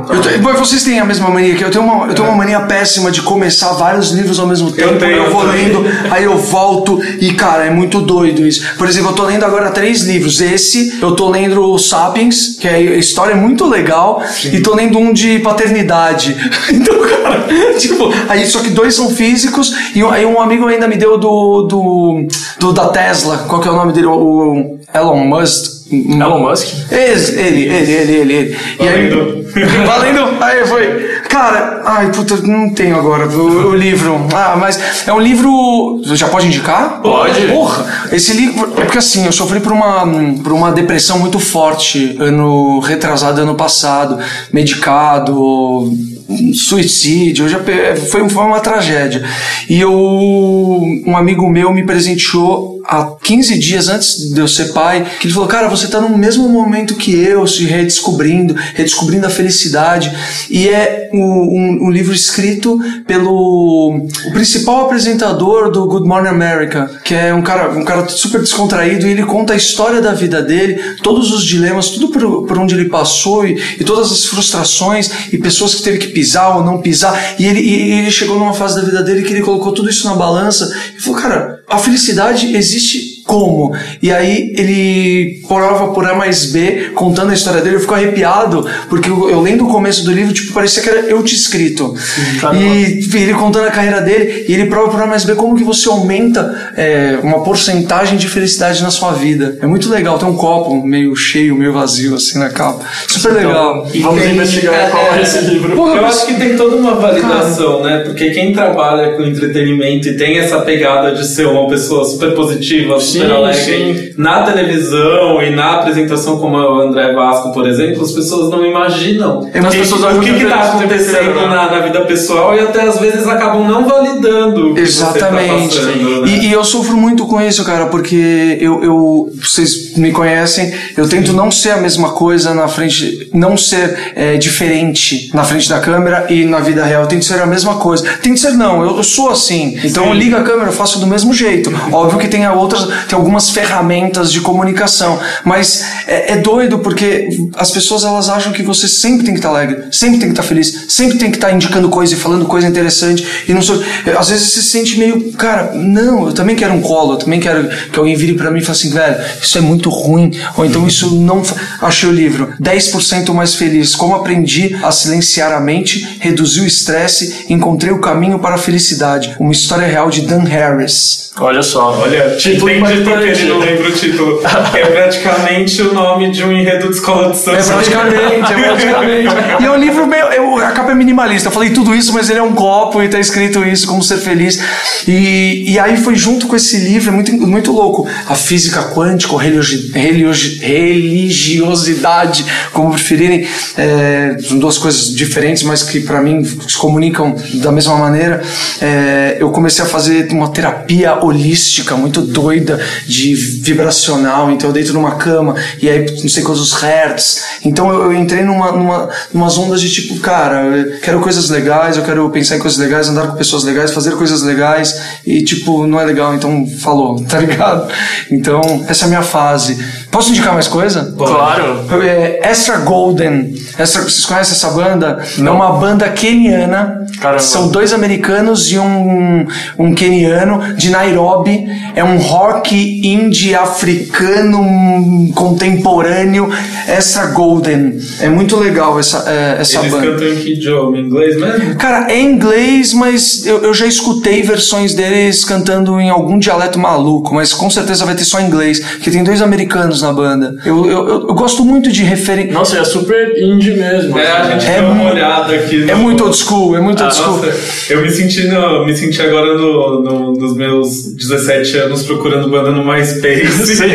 Tô- 0.06 0.42
Pô, 0.42 0.52
vocês 0.58 0.82
têm 0.82 0.98
a 1.00 1.04
mesma 1.04 1.28
mania 1.30 1.54
que 1.54 1.64
eu 1.64 1.70
tenho 1.70 1.84
uma, 1.84 2.06
eu 2.08 2.14
tenho 2.14 2.28
uma 2.28 2.36
mania 2.36 2.60
péssima 2.60 3.10
de 3.10 3.22
começar 3.22 3.72
vários 3.74 4.10
livros 4.10 4.38
ao 4.38 4.46
mesmo 4.46 4.70
tempo. 4.72 4.96
tenho, 4.98 5.12
eu 5.16 5.30
vou 5.30 5.42
eu 5.42 5.48
também. 5.48 5.68
lendo, 5.68 5.84
aí 6.10 6.24
eu 6.24 6.36
volto 6.36 7.00
e, 7.20 7.32
cara, 7.34 7.64
é 7.66 7.70
muito 7.70 8.00
doido 8.00 8.46
isso. 8.46 8.64
Por 8.76 8.88
exemplo, 8.88 9.10
eu 9.10 9.14
tô 9.14 9.24
lendo 9.24 9.44
agora 9.44 9.70
três 9.70 10.02
livros. 10.02 10.40
Esse, 10.40 10.98
eu 11.00 11.14
tô 11.14 11.28
lendo 11.28 11.62
o 11.62 11.78
Sapiens, 11.78 12.56
que 12.58 12.66
é, 12.68 12.74
a 12.74 12.80
história 12.96 13.32
é 13.32 13.36
muito 13.36 13.66
legal, 13.68 14.22
e 14.52 14.60
tô 14.60 14.74
lendo 14.74 14.98
um 14.98 15.12
de 15.12 15.38
paternidade. 15.38 16.34
Então, 16.74 16.98
cara, 16.98 17.44
tipo, 17.78 18.10
aí 18.28 18.44
só 18.46 18.60
que 18.60 18.70
dois 18.70 18.94
são 18.94 19.10
físicos, 19.10 19.72
e 19.94 20.02
aí 20.02 20.24
um 20.26 20.40
amigo 20.40 20.66
ainda 20.66 20.88
me 20.88 20.96
deu 20.96 21.16
do, 21.18 21.53
do, 21.62 22.26
do 22.58 22.72
da 22.72 22.88
Tesla, 22.88 23.38
qual 23.48 23.60
que 23.60 23.68
é 23.68 23.70
o 23.70 23.76
nome 23.76 23.92
dele? 23.92 24.06
O 24.06 24.78
Elon 24.92 25.24
Musk. 25.24 25.92
Elon 25.92 26.40
Musk? 26.40 26.68
Ele, 26.90 27.40
ele, 27.40 27.74
ele, 27.74 27.92
ele, 27.92 28.32
ele. 28.32 28.58
E 28.80 28.88
aí, 28.88 29.08
Valendo. 29.08 29.44
valendo, 29.86 30.42
aí 30.42 30.66
foi. 30.66 31.14
Cara, 31.28 31.82
ai, 31.84 32.10
puta, 32.12 32.36
não 32.38 32.70
tenho 32.70 32.96
agora 32.96 33.26
o, 33.28 33.70
o 33.70 33.74
livro. 33.74 34.26
Ah, 34.34 34.56
mas 34.58 35.06
é 35.06 35.12
um 35.12 35.20
livro. 35.20 36.00
Já 36.04 36.28
pode 36.28 36.46
indicar? 36.46 37.00
Pode. 37.00 37.46
Porra, 37.48 37.86
esse 38.12 38.32
livro. 38.32 38.72
É 38.76 38.84
porque 38.84 38.98
assim, 38.98 39.26
eu 39.26 39.32
sofri 39.32 39.60
por 39.60 39.72
uma, 39.72 40.06
por 40.42 40.52
uma 40.52 40.72
depressão 40.72 41.18
muito 41.18 41.38
forte 41.38 42.16
ano 42.20 42.80
retrasado, 42.80 43.40
ano 43.40 43.54
passado, 43.54 44.18
medicado. 44.52 45.92
Suicídio, 46.54 47.48
já 47.48 47.60
foi, 48.10 48.28
foi 48.28 48.44
uma 48.44 48.60
tragédia. 48.60 49.22
E 49.68 49.80
eu, 49.80 49.92
um 49.92 51.16
amigo 51.16 51.48
meu 51.48 51.72
me 51.72 51.84
presenteou 51.84 52.80
há 52.94 53.16
15 53.22 53.58
dias 53.58 53.88
antes 53.88 54.32
de 54.32 54.40
eu 54.40 54.48
ser 54.48 54.72
pai, 54.72 55.04
que 55.20 55.26
ele 55.26 55.34
falou: 55.34 55.48
Cara, 55.48 55.68
você 55.68 55.86
tá 55.88 56.00
no 56.00 56.16
mesmo 56.16 56.48
momento 56.48 56.94
que 56.94 57.12
eu, 57.14 57.46
se 57.46 57.64
redescobrindo, 57.64 58.54
redescobrindo 58.74 59.26
a 59.26 59.30
felicidade. 59.30 60.12
E 60.50 60.68
é 60.68 61.10
um, 61.12 61.18
um- 61.20 61.78
um 61.86 61.90
livro 61.90 62.14
escrito 62.14 62.78
pelo 63.06 64.06
principal 64.32 64.86
apresentador 64.86 65.70
do 65.70 65.86
Good 65.86 66.06
Morning 66.06 66.28
America, 66.28 66.90
que 67.04 67.14
é 67.14 67.32
um 67.34 67.42
cara, 67.42 67.70
um 67.70 67.84
cara 67.84 68.08
super 68.08 68.40
descontraído, 68.40 69.06
e 69.06 69.10
ele 69.10 69.24
conta 69.24 69.52
a 69.52 69.56
história 69.56 70.00
da 70.00 70.12
vida 70.12 70.42
dele, 70.42 70.80
todos 71.02 71.32
os 71.32 71.44
dilemas, 71.44 71.90
tudo 71.90 72.08
por, 72.08 72.46
por 72.46 72.58
onde 72.58 72.74
ele 72.74 72.88
passou, 72.88 73.46
e, 73.46 73.60
e 73.78 73.84
todas 73.84 74.10
as 74.10 74.24
frustrações, 74.24 75.10
e 75.32 75.38
pessoas 75.38 75.74
que 75.74 75.82
teve 75.82 75.98
que 75.98 76.08
pisar 76.08 76.56
ou 76.56 76.64
não 76.64 76.80
pisar. 76.80 77.34
E 77.38 77.46
ele, 77.46 77.60
e 77.60 77.92
ele 77.92 78.10
chegou 78.10 78.38
numa 78.38 78.54
fase 78.54 78.76
da 78.76 78.82
vida 78.82 79.02
dele 79.02 79.22
que 79.22 79.32
ele 79.32 79.42
colocou 79.42 79.72
tudo 79.72 79.90
isso 79.90 80.06
na 80.08 80.14
balança 80.14 80.70
e 80.96 81.00
falou: 81.00 81.20
Cara, 81.20 81.53
a 81.66 81.78
felicidade 81.78 82.54
existe 82.54 83.13
como? 83.26 83.74
E 84.02 84.10
aí 84.12 84.52
ele, 84.56 85.40
por 85.48 85.62
A 85.62 85.74
por 85.88 86.06
A 86.06 86.14
mais 86.14 86.46
B, 86.52 86.90
contando 86.94 87.30
a 87.30 87.34
história 87.34 87.60
dele, 87.60 87.76
eu 87.76 87.80
fico 87.80 87.94
arrepiado, 87.94 88.66
porque 88.88 89.08
eu, 89.08 89.30
eu 89.30 89.40
lendo 89.40 89.64
o 89.66 89.68
começo 89.68 90.04
do 90.04 90.12
livro, 90.12 90.32
tipo, 90.32 90.52
parecia 90.52 90.82
que 90.82 90.88
era 90.90 91.00
eu 91.00 91.22
te 91.22 91.34
escrito. 91.34 91.94
caramba. 92.40 92.62
e 92.64 93.00
ele 93.14 93.34
contando 93.34 93.66
a 93.66 93.70
carreira 93.70 94.00
dele, 94.00 94.44
e 94.48 94.52
ele 94.54 94.66
prova 94.66 94.90
por 94.90 95.00
A 95.02 95.06
mais 95.06 95.24
B 95.24 95.34
como 95.34 95.56
que 95.56 95.64
você 95.64 95.88
aumenta 95.88 96.72
é, 96.76 97.18
uma 97.22 97.42
porcentagem 97.42 98.18
de 98.18 98.28
felicidade 98.28 98.82
na 98.82 98.90
sua 98.90 99.12
vida. 99.12 99.56
É 99.60 99.66
muito 99.66 99.88
legal, 99.90 100.18
tem 100.18 100.28
um 100.28 100.36
copo 100.36 100.74
meio 100.84 101.14
cheio, 101.16 101.54
meio 101.56 101.72
vazio, 101.72 102.14
assim, 102.14 102.38
na 102.38 102.50
capa. 102.50 102.84
Super 103.08 103.32
legal. 103.32 103.86
Então, 103.94 104.10
vamos 104.10 104.22
tem- 104.24 104.34
investigar 104.34 104.74
é, 104.74 104.90
qual 104.90 105.14
é 105.14 105.18
é. 105.18 105.22
esse 105.22 105.38
livro. 105.40 105.74
Porra, 105.74 105.96
Eu 105.96 106.02
mas- 106.02 106.16
acho 106.16 106.26
que 106.26 106.34
tem 106.34 106.56
toda 106.56 106.76
uma 106.76 106.94
validação, 106.94 107.82
né? 107.82 107.98
Porque 108.04 108.30
quem 108.30 108.52
trabalha 108.52 109.12
com 109.16 109.22
entretenimento 109.22 110.08
e 110.08 110.16
tem 110.16 110.38
essa 110.38 110.60
pegada 110.60 111.12
de 111.14 111.26
ser 111.26 111.46
uma 111.46 111.68
pessoa 111.68 112.04
super 112.04 112.32
positiva, 112.34 112.96
super 113.14 113.28
Sim, 113.28 113.32
alegre, 113.32 114.12
sim. 114.12 114.14
na 114.18 114.42
televisão 114.42 115.42
e 115.42 115.50
na 115.50 115.74
apresentação 115.74 116.38
como 116.38 116.56
o 116.56 116.80
André 116.80 117.12
Vasco, 117.12 117.52
por 117.52 117.66
exemplo, 117.66 118.02
as 118.02 118.12
pessoas 118.12 118.50
não 118.50 118.64
imaginam 118.64 119.48
É, 119.52 119.60
mas 119.60 119.72
o 119.72 119.76
que, 119.76 119.82
as 119.82 119.90
pessoas 119.90 120.16
o 120.16 120.20
que, 120.20 120.44
tá 120.44 120.58
tempo 120.58 120.76
acontecendo 120.76 121.34
na, 121.48 121.70
na 121.70 121.80
vida 121.80 122.00
pessoal 122.02 122.54
e 122.54 122.60
até 122.60 122.82
às 122.82 122.98
vezes 122.98 123.26
acabam 123.26 123.66
não 123.66 123.86
validando 123.86 124.70
o 124.70 124.74
que 124.74 124.80
Exatamente. 124.80 125.78
tá 125.78 125.82
passando, 125.82 126.22
né? 126.22 126.28
e, 126.28 126.48
e 126.48 126.52
eu 126.52 126.64
sofro 126.64 126.96
muito 126.96 127.26
com 127.26 127.40
isso, 127.40 127.64
cara, 127.64 127.86
porque 127.86 128.58
eu, 128.60 128.82
eu 128.82 129.30
vocês 129.40 129.83
me 129.96 130.12
conhecem, 130.12 130.72
eu 130.96 131.08
tento 131.08 131.32
não 131.32 131.50
ser 131.50 131.70
a 131.70 131.76
mesma 131.76 132.12
coisa 132.12 132.54
na 132.54 132.68
frente, 132.68 133.28
não 133.32 133.56
ser 133.56 134.12
é, 134.14 134.36
diferente 134.36 135.30
na 135.32 135.44
frente 135.44 135.68
da 135.68 135.80
câmera 135.80 136.26
e 136.30 136.44
na 136.44 136.60
vida 136.60 136.84
real. 136.84 137.02
Eu 137.02 137.08
tento 137.08 137.24
ser 137.24 137.40
a 137.40 137.46
mesma 137.46 137.76
coisa. 137.76 138.04
Tento 138.22 138.38
ser 138.38 138.52
não, 138.52 138.82
eu, 138.82 138.96
eu 138.96 139.04
sou 139.04 139.30
assim. 139.30 139.78
Então 139.84 140.06
eu 140.06 140.14
ligo 140.14 140.36
a 140.36 140.42
câmera, 140.42 140.68
eu 140.68 140.72
faço 140.72 140.98
do 140.98 141.06
mesmo 141.06 141.32
jeito. 141.32 141.72
Óbvio 141.92 142.18
que 142.18 142.28
tem 142.28 142.46
outras, 142.48 142.86
tem 143.08 143.16
algumas 143.16 143.50
ferramentas 143.50 144.30
de 144.30 144.40
comunicação, 144.40 145.18
mas 145.44 145.84
é, 146.06 146.32
é 146.32 146.36
doido 146.36 146.78
porque 146.78 147.28
as 147.56 147.70
pessoas 147.70 148.04
elas 148.04 148.28
acham 148.28 148.52
que 148.52 148.62
você 148.62 148.88
sempre 148.88 149.24
tem 149.24 149.34
que 149.34 149.40
estar 149.40 149.48
alegre, 149.48 149.84
sempre 149.90 150.18
tem 150.18 150.28
que 150.28 150.32
estar 150.32 150.42
feliz, 150.42 150.86
sempre 150.88 151.18
tem 151.18 151.30
que 151.30 151.36
estar 151.36 151.52
indicando 151.52 151.88
coisa 151.88 152.14
e 152.14 152.16
falando 152.16 152.46
coisa 152.46 152.66
interessante 152.66 153.26
e 153.48 153.54
não 153.54 153.62
sei, 153.62 153.76
às 154.16 154.28
vezes 154.28 154.50
você 154.50 154.60
se 154.60 154.68
sente 154.68 154.98
meio, 154.98 155.32
cara, 155.32 155.72
não, 155.74 156.26
eu 156.26 156.32
também 156.32 156.56
quero 156.56 156.74
um 156.74 156.80
colo, 156.80 157.14
eu 157.14 157.18
também 157.18 157.40
quero 157.40 157.68
que 157.90 157.98
alguém 157.98 158.16
vire 158.16 158.34
pra 158.34 158.50
mim 158.50 158.58
e 158.58 158.62
fale 158.62 158.78
assim, 158.78 158.90
velho, 158.90 159.16
isso 159.40 159.58
é 159.58 159.60
muito 159.60 159.83
ruim, 159.90 160.30
ou 160.56 160.64
então 160.64 160.86
isso 160.86 161.14
não. 161.14 161.42
Achei 161.80 162.08
o 162.08 162.12
livro 162.12 162.52
10% 162.60 163.32
mais 163.32 163.54
feliz, 163.54 163.94
como 163.94 164.14
aprendi 164.14 164.76
a 164.82 164.90
silenciar 164.92 165.52
a 165.52 165.60
mente, 165.60 166.18
reduzir 166.20 166.60
o 166.60 166.66
estresse, 166.66 167.46
encontrei 167.48 167.92
o 167.92 168.00
caminho 168.00 168.38
para 168.38 168.54
a 168.54 168.58
felicidade. 168.58 169.34
Uma 169.38 169.52
história 169.52 169.86
real 169.86 170.10
de 170.10 170.22
Dan 170.22 170.44
Harris. 170.44 171.30
Olha 171.40 171.62
só. 171.62 171.98
Olha, 172.00 172.36
título 172.36 172.70
entendi 172.70 173.02
porque 173.02 173.24
ele 173.28 173.48
não 173.48 173.58
lembra 173.58 173.88
o 173.88 173.92
título. 173.92 174.40
É 174.74 174.86
praticamente 174.86 175.82
o 175.82 175.92
nome 175.92 176.30
de 176.30 176.44
um 176.44 176.52
enredo 176.52 176.88
de 176.88 176.94
escola 176.94 177.30
de 177.32 177.38
samba. 177.38 177.58
É 177.58 177.62
praticamente, 177.62 178.52
é 178.52 178.56
praticamente. 178.68 179.34
E 179.60 179.64
é 179.64 179.70
um 179.70 179.76
livro 179.76 180.06
meio. 180.06 180.24
eu- 180.26 180.58
a 180.58 180.70
capa 180.70 180.92
é 180.92 180.94
minimalista. 180.94 181.48
Eu 181.48 181.52
falei 181.52 181.70
tudo 181.70 181.94
isso, 181.94 182.12
mas 182.12 182.30
ele 182.30 182.38
é 182.38 182.42
um 182.42 182.52
copo 182.54 183.02
e 183.02 183.08
tá 183.08 183.18
escrito 183.18 183.64
isso, 183.64 183.86
como 183.88 184.02
ser 184.02 184.18
feliz. 184.18 184.60
E, 185.08 185.64
e 185.72 185.78
aí 185.78 185.96
foi 185.96 186.14
junto 186.14 186.46
com 186.46 186.54
esse 186.56 186.76
livro, 186.78 187.10
é 187.10 187.12
muito, 187.12 187.32
muito 187.32 187.72
louco. 187.72 188.06
A 188.28 188.34
física 188.34 188.82
quântica, 188.94 189.32
ou 189.32 189.38
religio- 189.38 189.54
religio- 189.54 189.73
religiosidade, 189.94 192.44
como 192.72 192.90
preferirem. 192.90 193.46
É, 193.76 194.36
são 194.40 194.58
duas 194.58 194.78
coisas 194.78 195.14
diferentes, 195.14 195.62
mas 195.62 195.82
que 195.82 196.00
pra 196.00 196.22
mim 196.22 196.42
se 196.44 196.76
comunicam 196.76 197.34
da 197.54 197.72
mesma 197.72 197.96
maneira. 197.96 198.42
É, 198.80 199.36
eu 199.38 199.50
comecei 199.50 199.84
a 199.84 199.88
fazer 199.88 200.26
uma 200.32 200.48
terapia 200.48 201.22
holística, 201.24 201.96
muito 201.96 202.22
doida, 202.22 202.80
de 203.06 203.34
vibracional. 203.34 204.50
Então 204.50 204.70
eu 204.70 204.74
deito 204.74 204.92
numa 204.92 205.16
cama 205.16 205.54
e 205.80 205.88
aí 205.88 206.06
não 206.22 206.28
sei 206.28 206.42
quantos 206.42 206.72
hertz. 206.72 207.42
Então 207.64 207.92
eu, 207.92 208.04
eu 208.04 208.12
entrei 208.12 208.42
numa, 208.42 208.72
numa, 208.72 209.08
numas 209.32 209.56
ondas 209.58 209.80
de 209.80 209.90
tipo, 209.90 210.18
cara, 210.20 210.64
eu 210.64 211.00
quero 211.00 211.20
coisas 211.20 211.48
legais, 211.50 211.96
eu 211.96 212.02
quero 212.02 212.28
pensar 212.30 212.56
em 212.56 212.58
coisas 212.58 212.78
legais, 212.78 213.08
andar 213.08 213.28
com 213.28 213.36
pessoas 213.36 213.64
legais, 213.64 213.92
fazer 213.92 214.12
coisas 214.12 214.42
legais 214.42 215.00
e 215.26 215.42
tipo, 215.42 215.86
não 215.86 216.00
é 216.00 216.04
legal, 216.04 216.34
então 216.34 216.66
falou, 216.80 217.22
tá 217.24 217.38
ligado? 217.38 217.88
Então, 218.30 218.84
essa 218.88 219.04
é 219.04 219.06
a 219.06 219.08
minha 219.08 219.22
fase 219.22 219.63
base 219.68 220.03
Posso 220.14 220.30
indicar 220.30 220.54
mais 220.54 220.68
coisa? 220.68 221.12
Claro. 221.18 221.86
É, 222.00 222.38
Extra 222.48 222.76
Golden. 222.78 223.52
Extra, 223.76 224.02
vocês 224.02 224.24
conhecem 224.24 224.52
essa 224.52 224.70
banda? 224.70 225.20
É 225.36 225.50
uma 225.50 225.72
banda 225.72 226.08
keniana. 226.08 227.04
Caramba. 227.20 227.42
São 227.42 227.68
dois 227.68 227.92
americanos 227.92 228.70
e 228.70 228.78
um, 228.78 229.44
um 229.76 229.92
keniano 229.92 230.76
de 230.76 230.90
Nairobi. 230.90 231.66
É 231.96 232.04
um 232.04 232.18
rock 232.18 232.76
indie 233.04 233.56
africano 233.56 234.60
hum, 234.60 235.32
contemporâneo. 235.34 236.48
Extra 236.86 237.26
Golden. 237.26 237.98
É 238.20 238.28
muito 238.28 238.56
legal 238.56 239.00
essa, 239.00 239.24
é, 239.26 239.56
essa 239.60 239.80
Eles 239.80 239.90
banda. 239.90 240.12
cantam 240.12 240.28
em 240.28 240.36
que 240.36 240.52
idioma? 240.52 240.96
Em 240.96 241.06
inglês 241.06 241.36
mesmo? 241.36 241.74
Cara, 241.74 242.12
é 242.12 242.20
inglês, 242.20 242.94
mas 242.94 243.44
eu, 243.44 243.64
eu 243.64 243.74
já 243.74 243.86
escutei 243.86 244.42
versões 244.42 244.94
deles 244.94 245.44
cantando 245.44 245.98
em 245.98 246.08
algum 246.08 246.38
dialeto 246.38 246.78
maluco, 246.78 247.34
mas 247.34 247.52
com 247.52 247.68
certeza 247.68 248.04
vai 248.04 248.14
ter 248.14 248.24
só 248.24 248.40
inglês, 248.40 248.78
porque 248.78 249.10
tem 249.10 249.24
dois 249.24 249.42
americanos 249.42 250.03
na 250.04 250.12
banda. 250.12 250.54
Eu, 250.64 250.84
eu, 250.86 251.08
eu, 251.08 251.28
eu 251.28 251.34
gosto 251.34 251.64
muito 251.64 251.90
de 251.90 252.02
referência. 252.02 252.52
Nossa, 252.52 252.78
é 252.78 252.84
super 252.84 253.36
indie 253.42 253.72
mesmo. 253.76 254.18
É, 254.18 254.30
a 254.30 254.50
gente 254.50 254.66
É 254.70 254.80
deu 254.80 254.90
uma 254.90 255.10
olhada 255.10 255.54
aqui. 255.54 255.82
É 255.90 255.94
no- 255.94 256.02
muito 256.02 256.24
old 256.24 256.36
school, 256.36 256.76
é 256.76 256.80
muito 256.80 257.02
Ah, 257.02 257.06
old 257.06 257.16
school. 257.16 257.36
nossa, 257.38 257.92
eu 257.92 258.02
me 258.02 258.10
senti, 258.10 258.46
no, 258.48 258.84
me 258.84 258.94
senti 258.96 259.20
agora 259.22 259.54
no, 259.56 260.02
no- 260.02 260.32
nos 260.32 260.56
meus 260.56 261.14
17 261.14 261.76
anos 261.78 262.02
procurando 262.04 262.48
banda 262.48 262.70
no 262.70 262.84
MySpace. 262.84 263.82